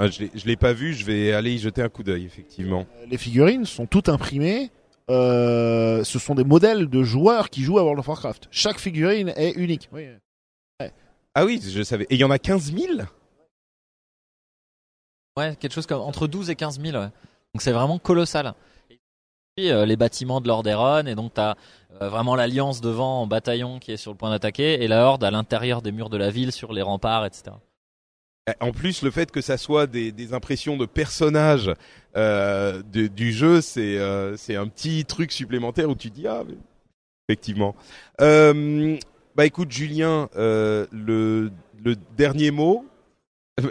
Ah, 0.00 0.08
je 0.08 0.20
l'ai- 0.20 0.30
je 0.34 0.46
l'ai 0.46 0.56
pas 0.56 0.72
vu. 0.72 0.92
Je 0.94 1.04
vais 1.04 1.32
aller 1.32 1.52
y 1.52 1.58
jeter 1.58 1.82
un 1.82 1.88
coup 1.88 2.02
d'œil 2.02 2.24
effectivement. 2.24 2.86
Les 3.08 3.18
figurines 3.18 3.64
sont 3.64 3.86
toutes 3.86 4.08
imprimées. 4.08 4.70
Euh, 5.10 6.04
ce 6.04 6.18
sont 6.18 6.34
des 6.34 6.44
modèles 6.44 6.88
de 6.88 7.02
joueurs 7.02 7.48
qui 7.50 7.62
jouent 7.62 7.78
à 7.78 7.82
World 7.82 8.00
of 8.00 8.08
Warcraft. 8.08 8.48
Chaque 8.50 8.78
figurine 8.78 9.32
est 9.36 9.52
unique. 9.52 9.88
Oui. 9.92 10.04
Ah 11.40 11.44
oui, 11.44 11.60
je 11.64 11.82
savais. 11.84 12.04
Et 12.10 12.14
il 12.16 12.20
y 12.20 12.24
en 12.24 12.30
a 12.32 12.38
15 12.40 12.72
000 12.72 12.94
Ouais, 15.36 15.54
quelque 15.54 15.72
chose 15.72 15.86
comme 15.86 16.00
entre 16.00 16.26
12 16.26 16.50
et 16.50 16.56
15 16.56 16.80
000. 16.80 16.96
ouais. 16.98 17.04
Donc 17.54 17.60
c'est 17.60 17.70
vraiment 17.70 18.00
colossal. 18.00 18.54
Et 18.90 18.98
puis, 19.56 19.70
euh, 19.70 19.86
les 19.86 19.96
bâtiments 19.96 20.40
de 20.40 20.48
Lordaeron, 20.48 21.06
et 21.06 21.14
donc 21.14 21.34
t'as 21.34 21.54
euh, 22.02 22.08
vraiment 22.08 22.34
l'alliance 22.34 22.80
devant 22.80 23.22
en 23.22 23.26
bataillon 23.28 23.78
qui 23.78 23.92
est 23.92 23.96
sur 23.96 24.10
le 24.10 24.16
point 24.16 24.30
d'attaquer, 24.30 24.82
et 24.82 24.88
la 24.88 25.04
horde 25.04 25.22
à 25.22 25.30
l'intérieur 25.30 25.80
des 25.80 25.92
murs 25.92 26.10
de 26.10 26.16
la 26.16 26.30
ville 26.30 26.50
sur 26.50 26.72
les 26.72 26.82
remparts, 26.82 27.24
etc. 27.24 27.54
Eh, 28.48 28.52
En 28.58 28.72
plus, 28.72 29.02
le 29.02 29.12
fait 29.12 29.30
que 29.30 29.40
ça 29.40 29.58
soit 29.58 29.86
des, 29.86 30.10
des 30.10 30.34
impressions 30.34 30.76
de 30.76 30.86
personnages 30.86 31.70
euh, 32.16 32.82
de- 32.82 33.06
du 33.06 33.32
jeu, 33.32 33.60
c'est 33.60 33.96
euh, 33.98 34.34
un 34.48 34.66
petit 34.66 35.04
truc 35.04 35.30
supplémentaire 35.30 35.88
où 35.88 35.94
tu 35.94 36.10
te 36.10 36.16
dis 36.16 36.26
ah 36.26 36.42
mais- 36.48 36.56
effectivement. 37.28 37.76
Euh, 38.20 38.96
bah 39.38 39.46
écoute 39.46 39.70
Julien, 39.70 40.28
euh, 40.36 40.88
le 40.90 41.52
le 41.84 41.94
dernier 42.16 42.50
mot. 42.50 42.84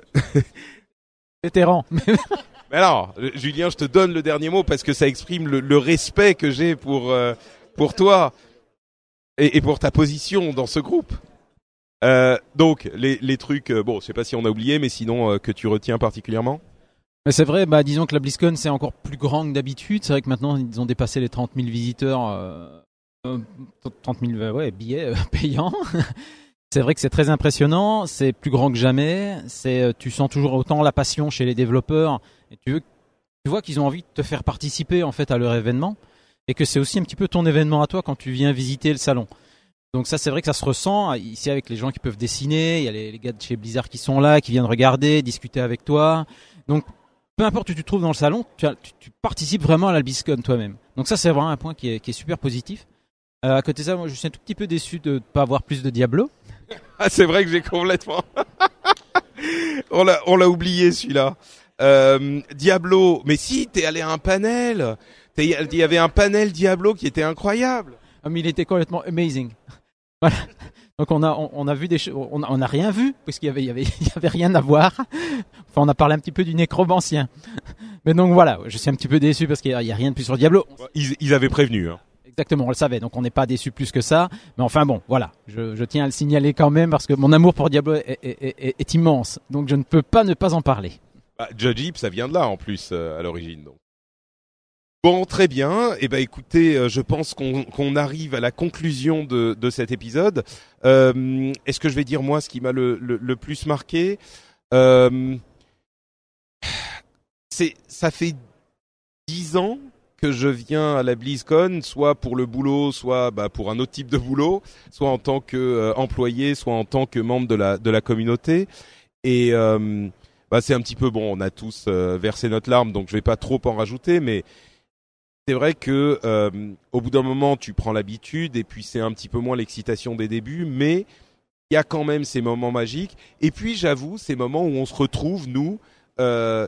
Vétéran. 1.44 1.84
Mais 2.72 2.78
alors, 2.78 3.14
Julien, 3.36 3.70
je 3.70 3.76
te 3.76 3.84
donne 3.84 4.14
le 4.14 4.22
dernier 4.22 4.50
mot 4.50 4.64
parce 4.64 4.82
que 4.82 4.94
ça 4.94 5.08
exprime 5.08 5.46
le, 5.46 5.60
le 5.60 5.78
respect 5.78 6.36
que 6.36 6.52
j'ai 6.52 6.78
pour 6.78 7.12
euh, 7.12 7.34
pour 7.76 7.96
toi 7.96 8.32
et, 9.38 9.58
et 9.58 9.62
pour 9.62 9.78
ta 9.78 9.92
position 9.92 10.54
dans 10.54 10.68
ce 10.68 10.80
groupe. 10.80 11.14
Euh, 12.06 12.38
donc 12.56 12.90
les 12.94 13.18
les 13.22 13.36
trucs, 13.36 13.74
bon, 13.74 14.00
je 14.00 14.06
sais 14.06 14.14
pas 14.14 14.24
si 14.24 14.38
on 14.38 14.46
a 14.46 14.50
oublié, 14.50 14.80
mais 14.80 14.88
sinon 14.88 15.38
que 15.38 15.52
tu 15.52 15.68
retiens 15.68 15.98
particulièrement. 15.98 16.62
Mais 17.28 17.34
c'est 17.34 17.44
vrai, 17.44 17.66
bah, 17.66 17.84
disons 17.84 18.06
que 18.06 18.16
la 18.16 18.22
BlizzCon 18.22 18.56
c'est 18.56 18.70
encore 18.70 18.94
plus 18.94 19.18
grand 19.18 19.46
que 19.46 19.52
d'habitude. 19.52 20.06
C'est 20.06 20.14
vrai 20.14 20.22
que 20.22 20.30
maintenant 20.30 20.56
ils 20.56 20.80
ont 20.80 20.86
dépassé 20.86 21.20
les 21.20 21.28
30 21.28 21.52
000 21.58 21.68
visiteurs, 21.68 22.26
euh, 22.26 22.80
30 23.24 24.20
000 24.26 24.42
euh, 24.42 24.72
billets 24.72 25.06
euh, 25.06 25.16
payants. 25.32 25.74
c'est 26.72 26.82
vrai 26.82 26.94
que 26.94 27.00
c'est 27.00 27.10
très 27.10 27.30
impressionnant, 27.30 28.06
c'est 28.06 28.34
plus 28.34 28.52
grand 28.52 28.72
que 28.72 28.78
jamais. 28.78 29.38
C'est, 29.48 29.82
euh, 29.82 29.94
tu 29.98 30.12
sens 30.12 30.30
toujours 30.30 30.54
autant 30.54 30.82
la 30.84 30.92
passion 30.92 31.30
chez 31.30 31.46
les 31.46 31.56
développeurs. 31.56 32.22
Tu, 32.66 32.82
vois 33.46 33.62
qu'ils 33.62 33.80
ont 33.80 33.86
envie 33.86 34.02
de 34.02 34.08
te 34.14 34.24
faire 34.24 34.44
participer 34.44 35.04
en 35.04 35.14
fait 35.14 35.32
à 35.32 35.38
leur 35.38 35.56
événement 35.56 35.96
et 36.50 36.54
que 36.54 36.66
c'est 36.66 36.80
aussi 36.80 37.00
un 37.00 37.04
petit 37.04 37.16
peu 37.16 37.30
ton 37.30 37.46
événement 37.46 37.82
à 37.82 37.88
toi 37.88 38.02
quand 38.02 38.18
tu 38.18 38.32
viens 38.32 38.52
visiter 38.52 38.92
le 38.92 38.98
salon. 38.98 39.28
Donc 39.94 40.06
ça 40.06 40.18
c'est 40.18 40.30
vrai 40.30 40.42
que 40.42 40.48
ça 40.48 40.54
se 40.54 40.66
ressent 40.66 41.14
ici 41.14 41.50
avec 41.50 41.70
les 41.70 41.78
gens 41.78 41.92
qui 41.92 42.00
peuvent 42.00 42.18
dessiner, 42.18 42.80
il 42.80 42.84
y 42.84 42.90
a 42.90 42.92
les, 42.92 43.18
gars 43.20 43.32
de 43.32 43.42
chez 43.42 43.56
Blizzard 43.56 43.88
qui 43.88 43.98
sont 43.98 44.20
là, 44.20 44.42
qui 44.42 44.52
viennent 44.52 44.66
regarder, 44.66 45.22
discuter 45.22 45.62
avec 45.62 45.86
toi. 45.86 46.26
Donc 46.68 46.84
peu 47.38 47.46
importe 47.46 47.70
où 47.70 47.74
tu 47.74 47.84
te 47.84 47.88
trouves 47.88 48.02
dans 48.02 48.10
le 48.10 48.14
salon, 48.14 48.44
tu, 48.58 48.68
participes 49.22 49.62
vraiment 49.62 49.88
à 49.88 49.94
la 49.94 50.04
toi-même. 50.44 50.76
Donc 50.98 51.08
ça 51.08 51.16
c'est 51.16 51.30
vraiment 51.30 51.50
un 51.50 51.58
point 51.58 51.74
qui 51.74 51.88
est 51.88 52.12
super 52.12 52.38
positif. 52.38 52.86
Euh, 53.48 53.56
à 53.56 53.62
côté 53.62 53.82
de 53.82 53.88
ça, 53.88 53.96
moi 53.96 54.08
je 54.10 54.14
suis 54.14 54.28
un 54.28 54.30
tout 54.30 54.40
petit 54.44 54.56
peu 54.56 54.68
déçu 54.68 55.00
de 55.00 55.14
ne 55.14 55.20
pas 55.20 55.42
avoir 55.44 55.64
plus 55.64 55.82
de 55.82 55.90
Diablo. 55.90 56.30
Ah, 57.00 57.10
c'est 57.10 57.26
vrai 57.26 57.46
que 57.46 57.52
j'ai 57.52 57.62
complètement. 57.62 58.24
on 59.92 60.04
l'a, 60.04 60.20
on 60.26 60.36
l'a 60.36 60.50
oublié 60.50 60.92
celui-là. 60.92 61.36
Euh, 61.80 62.42
Diablo, 62.56 63.22
mais 63.24 63.36
si, 63.38 63.68
t'es 63.68 63.86
allé 63.86 64.02
à 64.02 64.10
un 64.10 64.18
panel. 64.18 64.98
Il 65.38 65.46
y 65.74 65.84
avait 65.84 66.00
un 66.00 66.10
panel 66.10 66.52
Diablo 66.52 66.96
qui 66.96 67.06
était 67.06 67.22
incroyable. 67.22 67.94
Ah, 68.24 68.30
mais 68.30 68.40
il 68.40 68.48
était 68.48 68.66
complètement 68.66 69.02
amazing. 69.02 69.52
Voilà. 70.22 70.36
Donc 70.98 71.12
on 71.12 71.22
a 71.22 71.30
on, 71.34 71.52
on 71.54 71.68
a 71.68 71.76
vu 71.76 71.88
des 71.88 72.00
choses, 72.00 72.16
on 72.32 72.42
a- 72.42 72.48
on 72.50 72.58
n'a 72.58 72.66
rien 72.66 72.90
vu 72.90 73.14
parce 73.24 73.38
qu'il 73.38 73.46
y 73.46 73.50
avait 73.52 73.62
il 73.62 73.68
y 73.68 73.70
avait 73.70 73.84
il 74.02 74.08
y 74.08 74.12
avait 74.16 74.30
rien 74.30 74.56
à 74.56 74.62
voir. 74.62 74.92
Enfin 75.70 75.82
on 75.84 75.88
a 75.88 75.94
parlé 75.94 76.16
un 76.16 76.20
petit 76.20 76.32
peu 76.32 76.44
du 76.44 76.56
nécromancien. 76.56 77.30
Mais 78.04 78.16
donc 78.16 78.34
voilà, 78.34 78.58
je 78.66 78.76
suis 78.80 78.90
un 78.90 78.96
petit 78.96 79.08
peu 79.08 79.20
déçu 79.20 79.48
parce 79.48 79.62
qu'il 79.62 79.70
y 79.70 79.76
a, 79.76 79.84
y 79.84 79.92
a 79.92 79.96
rien 79.96 80.10
de 80.10 80.16
plus 80.16 80.24
sur 80.24 80.36
Diablo. 80.36 80.66
Ils, 80.96 81.16
ils 81.20 81.36
avaient 81.36 81.50
prévenu. 81.50 81.92
Hein. 81.92 82.00
Exactement, 82.38 82.66
on 82.66 82.70
le 82.70 82.76
savait, 82.76 83.00
donc 83.00 83.18
on 83.18 83.24
n'est 83.24 83.32
pas 83.32 83.48
déçu 83.48 83.72
plus 83.72 83.92
que 83.92 84.00
ça. 84.00 84.30
Mais 84.60 84.64
enfin 84.64 84.86
bon, 84.86 85.02
voilà, 85.08 85.32
je, 85.48 85.84
tiens 85.86 86.04
à 86.04 86.06
le 86.06 86.12
signaler 86.12 86.54
quand 86.54 86.70
même 86.70 86.92
parce 86.92 87.08
que 87.08 87.16
mon 87.16 87.32
amour 87.32 87.56
pour 87.56 87.72
Diablo 87.72 87.96
est, 87.96 88.94
immense, 88.94 89.40
donc 89.50 89.68
je 89.68 89.76
ne 89.76 89.82
peux 89.82 90.04
pas 90.04 90.24
ne 90.24 90.36
pas 90.36 90.54
en 90.54 90.62
parler. 90.62 90.92
Bah, 91.40 91.50
Judge 91.58 91.82
Ip, 91.82 91.98
ça 91.98 92.10
vient 92.10 92.28
de 92.28 92.36
là 92.36 92.48
en 92.48 92.56
plus 92.56 92.90
euh, 92.92 93.20
à 93.20 93.24
l'origine. 93.24 93.66
Bon, 95.04 95.26
très 95.26 95.48
bien. 95.48 95.96
Eh 96.00 96.08
ben, 96.08 96.20
écoutez, 96.20 96.78
euh, 96.78 96.90
je 96.90 97.02
pense 97.02 97.34
qu'on 97.34 97.96
arrive 97.96 98.36
à 98.36 98.40
la 98.40 98.52
conclusion 98.52 99.24
de, 99.24 99.70
cet 99.72 99.92
épisode. 99.92 100.44
Euh, 100.86 101.52
Est-ce 101.66 101.80
que 101.80 101.90
je 101.90 101.96
vais 101.96 102.04
dire 102.04 102.22
moi 102.22 102.40
ce 102.40 102.50
qui 102.50 102.62
m'a 102.62 102.72
le, 102.72 103.00
le, 103.00 103.36
plus 103.36 103.66
marqué? 103.66 104.20
C'est, 107.50 107.74
ça 107.88 108.12
fait 108.12 108.36
dix 109.28 109.58
ans 109.58 109.80
que 110.18 110.32
je 110.32 110.48
viens 110.48 110.96
à 110.96 111.04
la 111.04 111.16
BlizzCon, 111.16 111.82
soit 111.84 112.16
pour 112.16 112.36
le 112.36 112.46
boulot, 112.46 112.92
soit 112.92 113.32
bah, 113.32 113.50
pour 113.50 113.70
un 113.72 113.80
autre 113.80 113.92
type 113.92 114.10
de 114.10 114.18
boulot, 114.18 114.62
soit 114.92 115.10
en 115.10 115.18
tant 115.18 115.40
qu'employé, 115.40 116.56
soit 116.56 116.74
en 116.74 116.86
tant 116.86 117.06
que 117.06 117.20
membre 117.20 117.48
de 117.48 117.56
la 117.56 117.78
de 117.78 117.90
la 117.90 118.02
communauté. 118.02 118.68
Et 119.24 119.54
euh, 119.54 120.08
bah, 120.50 120.62
c'est 120.62 120.74
un 120.74 120.82
petit 120.82 120.96
peu 120.96 121.10
bon. 121.10 121.38
On 121.38 121.42
a 121.42 121.50
tous 121.50 121.86
euh, 121.88 122.18
versé 122.18 122.50
notre 122.50 122.70
larme, 122.70 122.92
donc 122.92 123.10
je 123.10 123.14
vais 123.14 123.22
pas 123.22 123.38
trop 123.38 123.62
en 123.66 123.76
rajouter, 123.76 124.20
mais 124.20 124.44
c'est 125.48 125.54
vrai 125.54 125.74
que 125.74 126.20
euh, 126.26 126.50
au 126.92 127.00
bout 127.00 127.10
d'un 127.10 127.22
moment, 127.22 127.56
tu 127.56 127.74
prends 127.74 127.94
l'habitude, 127.94 128.56
et 128.58 128.64
puis 128.64 128.84
c'est 128.84 129.00
un 129.00 129.12
petit 129.14 129.30
peu 129.30 129.40
moins 129.40 129.56
l'excitation 129.56 130.16
des 130.16 130.28
débuts, 130.28 130.66
mais 130.66 131.06
il 131.70 131.76
y 131.76 131.78
a 131.78 131.84
quand 131.84 132.04
même 132.04 132.24
ces 132.24 132.42
moments 132.42 132.72
magiques. 132.72 133.16
Et 133.42 133.52
puis 133.52 133.76
j'avoue, 133.76 134.18
ces 134.18 134.36
moments 134.36 134.64
où 134.64 134.72
on 134.72 134.86
se 134.86 134.96
retrouve 134.96 135.48
nous. 135.48 135.80
Euh, 136.20 136.68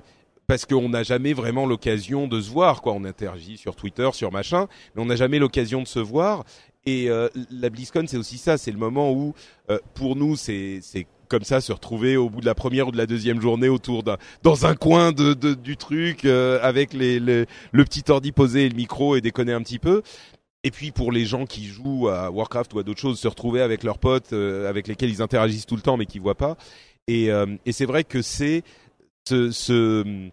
parce 0.49 0.65
qu'on 0.65 0.89
n'a 0.89 1.03
jamais 1.03 1.33
vraiment 1.33 1.67
l'occasion 1.67 2.27
de 2.27 2.41
se 2.41 2.49
voir, 2.49 2.81
quoi. 2.81 2.93
On 2.93 3.05
interagit 3.05 3.55
sur 3.55 3.75
Twitter, 3.75 4.09
sur 4.13 4.31
machin, 4.31 4.65
mais 4.95 5.03
on 5.03 5.05
n'a 5.05 5.15
jamais 5.15 5.37
l'occasion 5.37 5.83
de 5.83 5.87
se 5.87 5.99
voir. 5.99 6.43
Et 6.87 7.07
euh, 7.07 7.29
la 7.51 7.69
BlizzCon, 7.69 8.05
c'est 8.07 8.17
aussi 8.17 8.39
ça. 8.39 8.57
C'est 8.57 8.71
le 8.71 8.79
moment 8.79 9.11
où, 9.11 9.35
euh, 9.69 9.77
pour 9.93 10.15
nous, 10.15 10.35
c'est 10.35 10.81
comme 11.27 11.43
ça 11.43 11.61
se 11.61 11.71
retrouver 11.71 12.17
au 12.17 12.31
bout 12.31 12.41
de 12.41 12.47
la 12.47 12.55
première 12.55 12.87
ou 12.87 12.91
de 12.91 12.97
la 12.97 13.05
deuxième 13.05 13.39
journée 13.39 13.69
autour 13.69 14.01
d'un 14.01 14.17
dans 14.41 14.65
un 14.65 14.73
coin 14.73 15.11
de, 15.11 15.35
du 15.53 15.77
truc 15.77 16.25
euh, 16.25 16.57
avec 16.63 16.93
le 16.93 17.45
petit 17.71 18.05
ordi 18.09 18.31
posé 18.31 18.65
et 18.65 18.69
le 18.69 18.75
micro 18.75 19.15
et 19.15 19.21
déconner 19.21 19.53
un 19.53 19.61
petit 19.61 19.77
peu. 19.77 20.01
Et 20.63 20.71
puis 20.71 20.89
pour 20.89 21.11
les 21.11 21.25
gens 21.25 21.45
qui 21.45 21.67
jouent 21.67 22.07
à 22.09 22.31
Warcraft 22.31 22.73
ou 22.73 22.79
à 22.79 22.83
d'autres 22.83 22.99
choses, 22.99 23.19
se 23.19 23.27
retrouver 23.27 23.61
avec 23.61 23.83
leurs 23.83 23.99
potes 23.99 24.33
avec 24.33 24.87
lesquels 24.87 25.11
ils 25.11 25.21
interagissent 25.21 25.67
tout 25.67 25.75
le 25.75 25.83
temps 25.83 25.95
mais 25.95 26.07
qui 26.07 26.17
voient 26.17 26.33
pas. 26.33 26.57
Et, 27.07 27.29
et 27.65 27.71
c'est 27.71 27.85
vrai 27.85 28.03
que 28.03 28.23
c'est 28.23 28.63
ce, 29.27 29.51
ce 29.51 30.31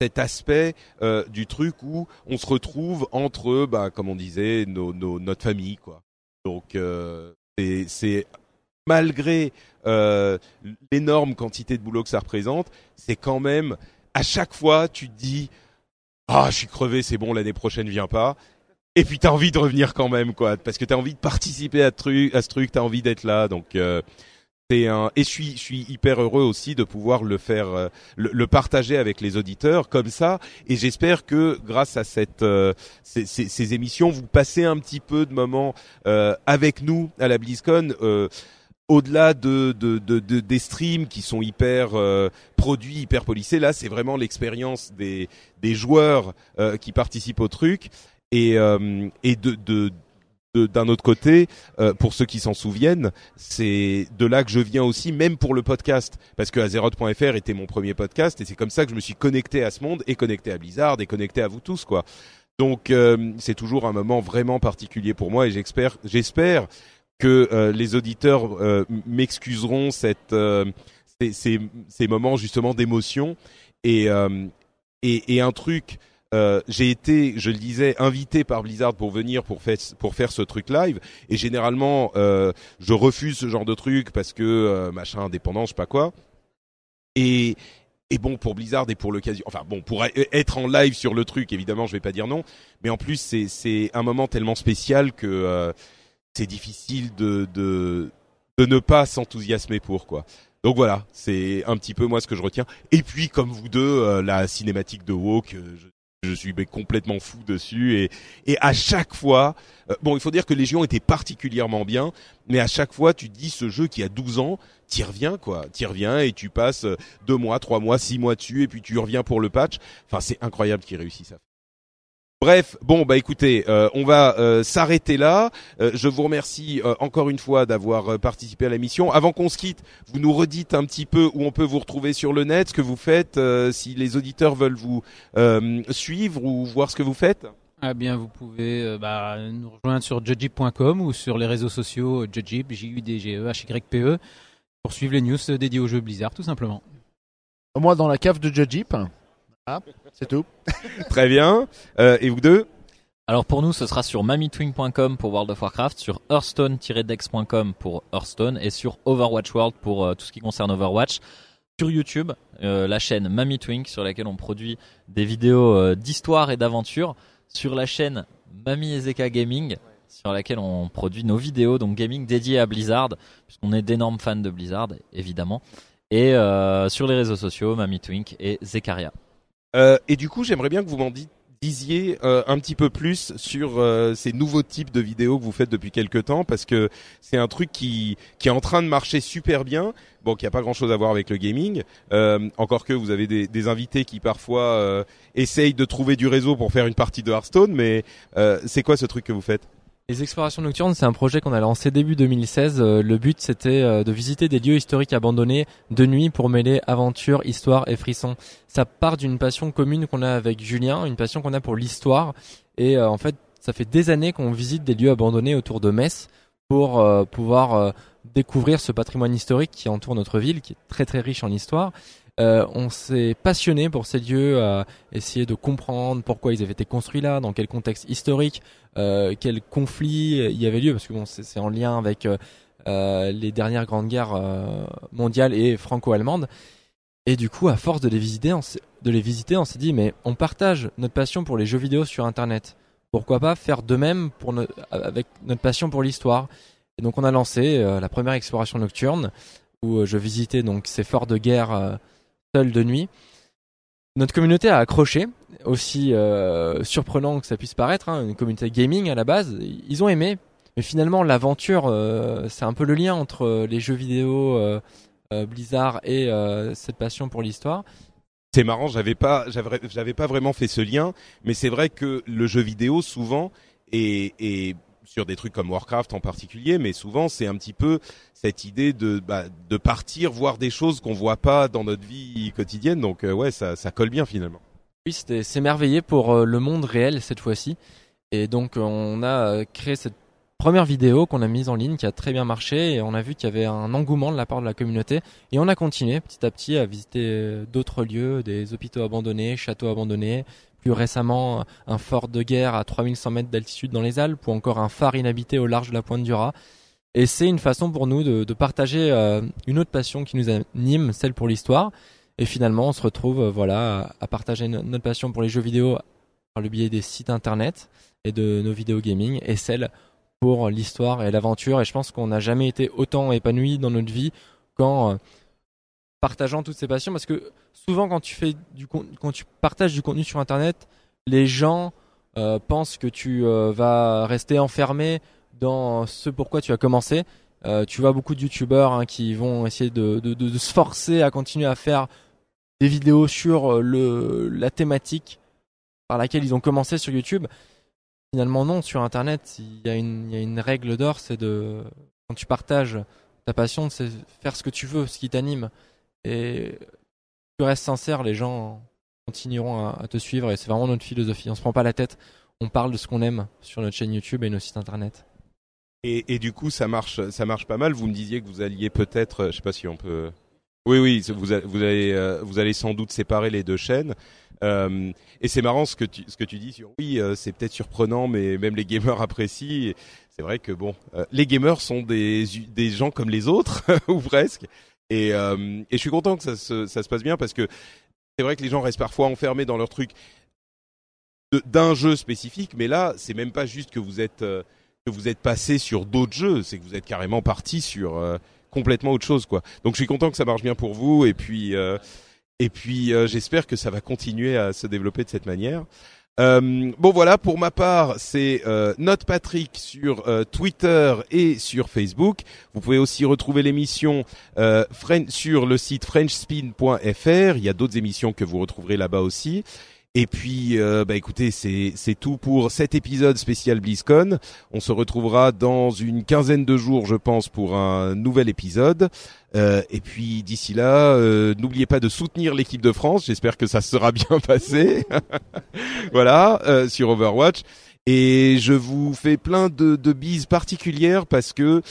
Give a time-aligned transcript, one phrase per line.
[0.00, 4.92] cet aspect euh, du truc où on se retrouve entre, bah, comme on disait, nos,
[4.92, 6.02] nos, notre famille, quoi.
[6.44, 8.26] Donc euh, c'est-
[8.86, 9.52] malgré
[9.86, 10.38] euh,
[10.92, 13.76] l'énorme quantité de boulot que ça représente, c'est quand même
[14.14, 15.50] à chaque fois tu te dis
[16.28, 18.36] ah je suis crevé, c'est bon l'année prochaine vient pas.
[18.94, 21.82] Et puis t'as envie de revenir quand même quoi, parce que t'as envie de participer
[21.82, 24.02] à, truc, à ce truc, t'as envie d'être là, donc euh,
[24.68, 28.96] et je suis je suis hyper heureux aussi de pouvoir le faire euh, le, partager
[28.96, 30.40] avec les auditeurs comme ça.
[30.66, 32.72] Et j'espère que grâce à cette euh,
[33.04, 35.72] ces, émissions vous passez un petit peu de moments
[36.08, 37.94] euh, avec nous à la BlizzCon
[38.88, 41.90] au-delà de, de, de, de, des streams qui sont hyper
[42.56, 45.28] produits, hyper polissés, là c'est vraiment l'expérience des,
[45.60, 46.34] des joueurs
[46.80, 47.88] qui participent au truc.
[48.30, 49.90] Et, et de, de,
[50.64, 51.46] d'un autre côté,
[51.78, 55.54] euh, pour ceux qui s'en souviennent, c'est de là que je viens aussi, même pour
[55.54, 58.96] le podcast, parce que Azeroth.fr était mon premier podcast, et c'est comme ça que je
[58.96, 61.84] me suis connecté à ce monde, et connecté à Blizzard, et connecté à vous tous,
[61.84, 62.04] quoi.
[62.58, 66.66] Donc euh, c'est toujours un moment vraiment particulier pour moi, et j'espère,
[67.18, 68.58] que euh, les auditeurs
[69.06, 70.16] m'excuseront ces,
[72.08, 73.36] moments justement d'émotion
[73.84, 75.98] et un truc
[76.34, 80.68] euh, j'ai été, je le disais, invité par Blizzard pour venir pour faire ce truc
[80.70, 80.98] live.
[81.28, 85.68] Et généralement, euh, je refuse ce genre de truc parce que euh, machin indépendant, je
[85.68, 86.12] sais pas quoi.
[87.14, 87.56] Et
[88.20, 91.52] bon pour Blizzard et pour l'occasion, enfin bon pour être en live sur le truc,
[91.52, 92.42] évidemment, je vais pas dire non.
[92.82, 93.16] Mais en plus,
[93.48, 95.72] c'est un moment tellement spécial que
[96.34, 100.24] c'est difficile de de ne pas s'enthousiasmer pour quoi.
[100.64, 102.66] Donc voilà, c'est un petit peu moi ce que je retiens.
[102.90, 105.86] Et puis comme vous deux, la cinématique de Walk, je
[106.26, 108.10] je suis complètement fou dessus et,
[108.46, 109.54] et à chaque fois,
[109.90, 112.12] euh, bon, il faut dire que Légion était particulièrement bien,
[112.48, 114.58] mais à chaque fois, tu dis ce jeu qui a 12 ans,
[114.88, 116.96] t'y reviens quoi, t'y reviens et tu passes euh,
[117.26, 119.76] deux mois, trois mois, six mois dessus et puis tu reviens pour le patch.
[120.06, 121.38] Enfin, c'est incroyable qu'ils réussissent ça.
[122.46, 125.50] Bref, bon bah écoutez, euh, on va euh, s'arrêter là.
[125.80, 129.10] Euh, je vous remercie encore une fois d'avoir participé à la mission.
[129.10, 132.12] Avant qu'on se quitte, vous nous redites un petit peu où on peut vous retrouver
[132.12, 133.40] sur le net, ce que vous faites,
[133.72, 135.02] si les auditeurs veulent vous
[135.90, 137.48] suivre ou voir ce que vous faites.
[137.82, 142.70] Ah bien, vous pouvez bah, nous rejoindre sur judgip.com ou sur les réseaux sociaux judgip,
[142.70, 144.18] J U D G E H Y P E
[144.84, 146.80] pour suivre les news dédiées aux jeux Blizzard tout simplement.
[147.76, 148.94] Moi dans la cave de Judgip.
[149.66, 149.80] Ah,
[150.12, 150.44] c'est tout.
[151.10, 151.66] Très bien.
[151.98, 152.66] Euh, et vous deux
[153.28, 158.56] alors pour nous, ce sera sur mamitwing.com pour World of Warcraft, sur hearthstone-dex.com pour Hearthstone
[158.62, 161.18] et sur Overwatch World pour euh, tout ce qui concerne Overwatch.
[161.80, 162.30] Sur YouTube,
[162.62, 164.78] euh, la chaîne Mamitwing sur laquelle on produit
[165.08, 167.16] des vidéos euh, d'histoire et d'aventure.
[167.48, 168.26] Sur la chaîne
[168.64, 169.74] Mami Ezeka Gaming
[170.06, 173.08] sur laquelle on produit nos vidéos, donc gaming dédié à Blizzard,
[173.48, 175.62] puisqu'on est d'énormes fans de Blizzard, évidemment.
[176.12, 176.30] Et
[176.88, 179.12] sur les réseaux sociaux, Mamitwink et Zekaria.
[179.76, 181.12] Euh, et du coup, j'aimerais bien que vous m'en
[181.60, 185.52] disiez euh, un petit peu plus sur euh, ces nouveaux types de vidéos que vous
[185.52, 186.88] faites depuis quelques temps parce que
[187.20, 189.92] c'est un truc qui est en train de marcher super bien.
[190.24, 191.82] Bon qui a pas grand chose à voir avec le gaming.
[192.56, 195.04] Encore que vous avez des invités qui parfois
[195.34, 198.02] essayent de trouver du réseau pour faire une partie de Hearthstone mais
[198.66, 199.62] c'est quoi ce truc que vous faites?
[200.08, 202.80] Les explorations nocturnes, c'est un projet qu'on a lancé début 2016.
[202.80, 206.80] Euh, le but, c'était euh, de visiter des lieux historiques abandonnés de nuit pour mêler
[206.86, 208.36] aventure, histoire et frisson.
[208.68, 212.34] Ça part d'une passion commune qu'on a avec Julien, une passion qu'on a pour l'histoire.
[212.78, 215.90] Et euh, en fait, ça fait des années qu'on visite des lieux abandonnés autour de
[215.90, 216.28] Metz
[216.68, 217.94] pour pouvoir
[218.34, 221.92] découvrir ce patrimoine historique qui entoure notre ville, qui est très très riche en histoire.
[222.38, 226.84] Euh, on s'est passionné pour ces lieux, à essayer de comprendre pourquoi ils avaient été
[226.84, 228.60] construits là, dans quel contexte historique,
[228.98, 233.52] euh, quel conflit y avait lieu, parce que bon, c'est en lien avec euh, les
[233.52, 234.38] dernières grandes guerres
[235.12, 236.46] mondiales et franco-allemandes.
[237.24, 238.60] Et du coup, à force de les visiter, on
[239.02, 242.04] de les visiter, on s'est dit, mais on partage notre passion pour les jeux vidéo
[242.04, 242.76] sur Internet.
[243.12, 244.54] Pourquoi pas faire de même pour
[244.90, 246.48] avec notre passion pour l'histoire?
[246.98, 249.32] Et donc, on a lancé la première exploration nocturne
[249.82, 251.98] où je visitais donc ces forts de guerre
[252.64, 253.08] de nuit.
[254.16, 255.26] Notre communauté a accroché,
[255.64, 259.58] aussi euh, surprenant que ça puisse paraître, hein, une communauté gaming à la base.
[259.60, 260.38] Ils ont aimé,
[260.76, 264.80] mais finalement l'aventure, euh, c'est un peu le lien entre les jeux vidéo euh,
[265.46, 266.30] Blizzard et
[266.74, 267.84] cette passion pour l'histoire.
[268.54, 271.12] C'est marrant, j'avais pas, j'avais pas vraiment fait ce lien,
[271.44, 273.52] mais c'est vrai que le jeu vidéo souvent
[273.92, 274.76] est
[275.06, 278.00] sur des trucs comme Warcraft en particulier, mais souvent c'est un petit peu
[278.34, 282.52] cette idée de bah, de partir voir des choses qu'on voit pas dans notre vie
[282.54, 283.00] quotidienne.
[283.00, 284.60] Donc euh, ouais, ça, ça colle bien finalement.
[285.06, 287.76] Oui, c'était s'émerveiller pour euh, le monde réel cette fois-ci.
[288.32, 290.16] Et donc on a euh, créé cette
[290.58, 293.22] première vidéo qu'on a mise en ligne qui a très bien marché et on a
[293.22, 295.20] vu qu'il y avait un engouement de la part de la communauté
[295.52, 299.88] et on a continué petit à petit à visiter d'autres lieux, des hôpitaux abandonnés, châteaux
[299.88, 300.44] abandonnés,
[300.90, 304.88] récemment un fort de guerre à 3100 mètres d'altitude dans les Alpes ou encore un
[304.88, 306.52] phare inhabité au large de la pointe du Raz.
[307.14, 311.12] Et c'est une façon pour nous de, partager euh, une autre passion qui nous anime,
[311.12, 311.90] celle pour l'histoire.
[312.38, 315.62] Et finalement, on se retrouve euh, voilà à, partager no- notre passion pour les jeux
[315.62, 315.98] vidéo
[316.52, 317.88] par le biais des sites internet
[318.24, 319.90] et de nos vidéos gaming et celle
[320.40, 321.80] pour l'histoire et l'aventure.
[321.80, 324.32] Et je pense qu'on n'a jamais été autant épanoui dans notre vie
[324.74, 325.16] qu'en euh,
[326.26, 327.12] partageant toutes ces passions.
[327.12, 330.88] Parce que souvent, quand tu fais du quand tu partages du contenu sur internet,
[331.26, 331.92] les gens
[332.36, 335.20] euh, pensent que tu euh, vas rester enfermé
[335.60, 337.22] dans ce pourquoi tu as commencé.
[337.64, 341.66] Euh, tu vois beaucoup de youtubeurs hein, qui vont essayer de, se forcer à continuer
[341.66, 342.08] à faire
[342.80, 345.38] des vidéos sur le, la thématique
[346.08, 347.46] par laquelle ils ont commencé sur YouTube.
[348.32, 351.36] Finalement, non, sur Internet, il y a une, il y a une règle d'or, c'est
[351.36, 351.82] de,
[352.28, 352.98] quand tu partages
[353.46, 354.08] ta passion, c'est
[354.42, 355.70] faire ce que tu veux, ce qui t'anime.
[356.26, 356.78] Et
[357.56, 358.82] tu restes sincère, les gens
[359.26, 361.48] continueront à, te suivre et c'est vraiment notre philosophie.
[361.50, 362.18] On se prend pas la tête,
[362.60, 365.24] on parle de ce qu'on aime sur notre chaîne YouTube et nos sites internet.
[366.02, 367.92] Et, du coup, ça marche, ça marche pas mal.
[367.92, 370.30] Vous me disiez que vous alliez peut-être, euh, je sais pas si on peut.
[370.86, 374.14] Oui, oui, vous, allez, euh, vous allez sans doute séparer les deux chaînes.
[374.62, 376.90] Euh, et c'est marrant ce que tu, ce que tu dis sur.
[377.00, 379.94] Oui, c'est peut-être surprenant, mais même les gamers apprécient.
[380.30, 380.94] C'est vrai que bon,
[381.32, 384.66] les gamers sont des, des gens comme les autres ou presque.
[385.10, 387.68] Et, euh, et je suis content que ça se, ça se passe bien parce que
[388.36, 390.10] c'est vrai que les gens restent parfois enfermés dans leur truc
[391.64, 394.62] d'un jeu spécifique, mais là, c'est même pas juste que vous êtes euh,
[395.06, 398.38] que vous êtes passé sur d'autres jeux, c'est que vous êtes carrément parti sur euh,
[398.70, 399.62] complètement autre chose, quoi.
[399.84, 401.96] Donc, je suis content que ça marche bien pour vous, et puis euh,
[402.58, 405.84] et puis euh, j'espère que ça va continuer à se développer de cette manière.
[406.38, 411.88] Euh, bon voilà, pour ma part, c'est euh, Note Patrick sur euh, Twitter et sur
[411.88, 412.40] Facebook.
[412.74, 414.24] Vous pouvez aussi retrouver l'émission
[414.58, 414.84] euh,
[415.28, 417.56] sur le site frenchspin.fr.
[417.56, 419.64] Il y a d'autres émissions que vous retrouverez là-bas aussi.
[420.18, 424.38] Et puis, euh, bah écoutez, c'est tout pour cet épisode spécial BlizzCon.
[424.72, 429.10] On se retrouvera dans une quinzaine de jours, je pense, pour un nouvel épisode.
[429.54, 433.26] Euh, et puis d'ici là, euh, n'oubliez pas de soutenir l'équipe de France.
[433.26, 435.04] J'espère que ça sera bien passé.
[436.14, 437.60] voilà, euh, sur Overwatch.
[438.06, 441.82] Et je vous fais plein de, de bises particulières parce que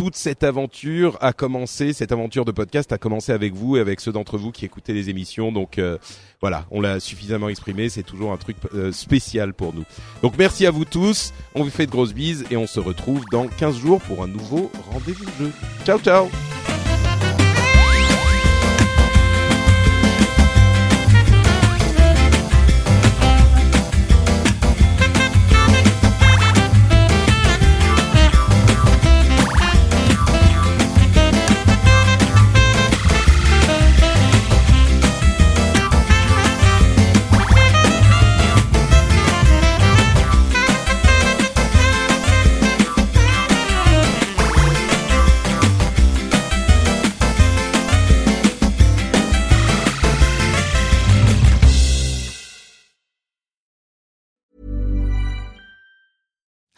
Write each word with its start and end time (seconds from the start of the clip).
toute 0.00 0.16
cette 0.16 0.44
aventure 0.44 1.18
a 1.20 1.34
commencé, 1.34 1.92
cette 1.92 2.10
aventure 2.10 2.46
de 2.46 2.52
podcast 2.52 2.90
a 2.90 2.96
commencé 2.96 3.32
avec 3.32 3.52
vous 3.52 3.76
et 3.76 3.80
avec 3.80 4.00
ceux 4.00 4.12
d'entre 4.12 4.38
vous 4.38 4.50
qui 4.50 4.64
écoutez 4.64 4.94
les 4.94 5.10
émissions. 5.10 5.52
Donc 5.52 5.78
euh, 5.78 5.98
voilà, 6.40 6.64
on 6.70 6.80
l'a 6.80 7.00
suffisamment 7.00 7.50
exprimé, 7.50 7.90
c'est 7.90 8.02
toujours 8.02 8.32
un 8.32 8.38
truc 8.38 8.56
euh, 8.74 8.92
spécial 8.92 9.52
pour 9.52 9.74
nous. 9.74 9.84
Donc 10.22 10.38
merci 10.38 10.64
à 10.64 10.70
vous 10.70 10.86
tous, 10.86 11.34
on 11.54 11.64
vous 11.64 11.70
fait 11.70 11.84
de 11.84 11.90
grosses 11.90 12.14
bises 12.14 12.46
et 12.50 12.56
on 12.56 12.66
se 12.66 12.80
retrouve 12.80 13.26
dans 13.30 13.46
15 13.46 13.76
jours 13.76 14.00
pour 14.00 14.22
un 14.22 14.26
nouveau 14.26 14.72
rendez-vous 14.90 15.26
de 15.26 15.44
jeu. 15.44 15.52
Ciao 15.84 15.98
ciao 15.98 16.30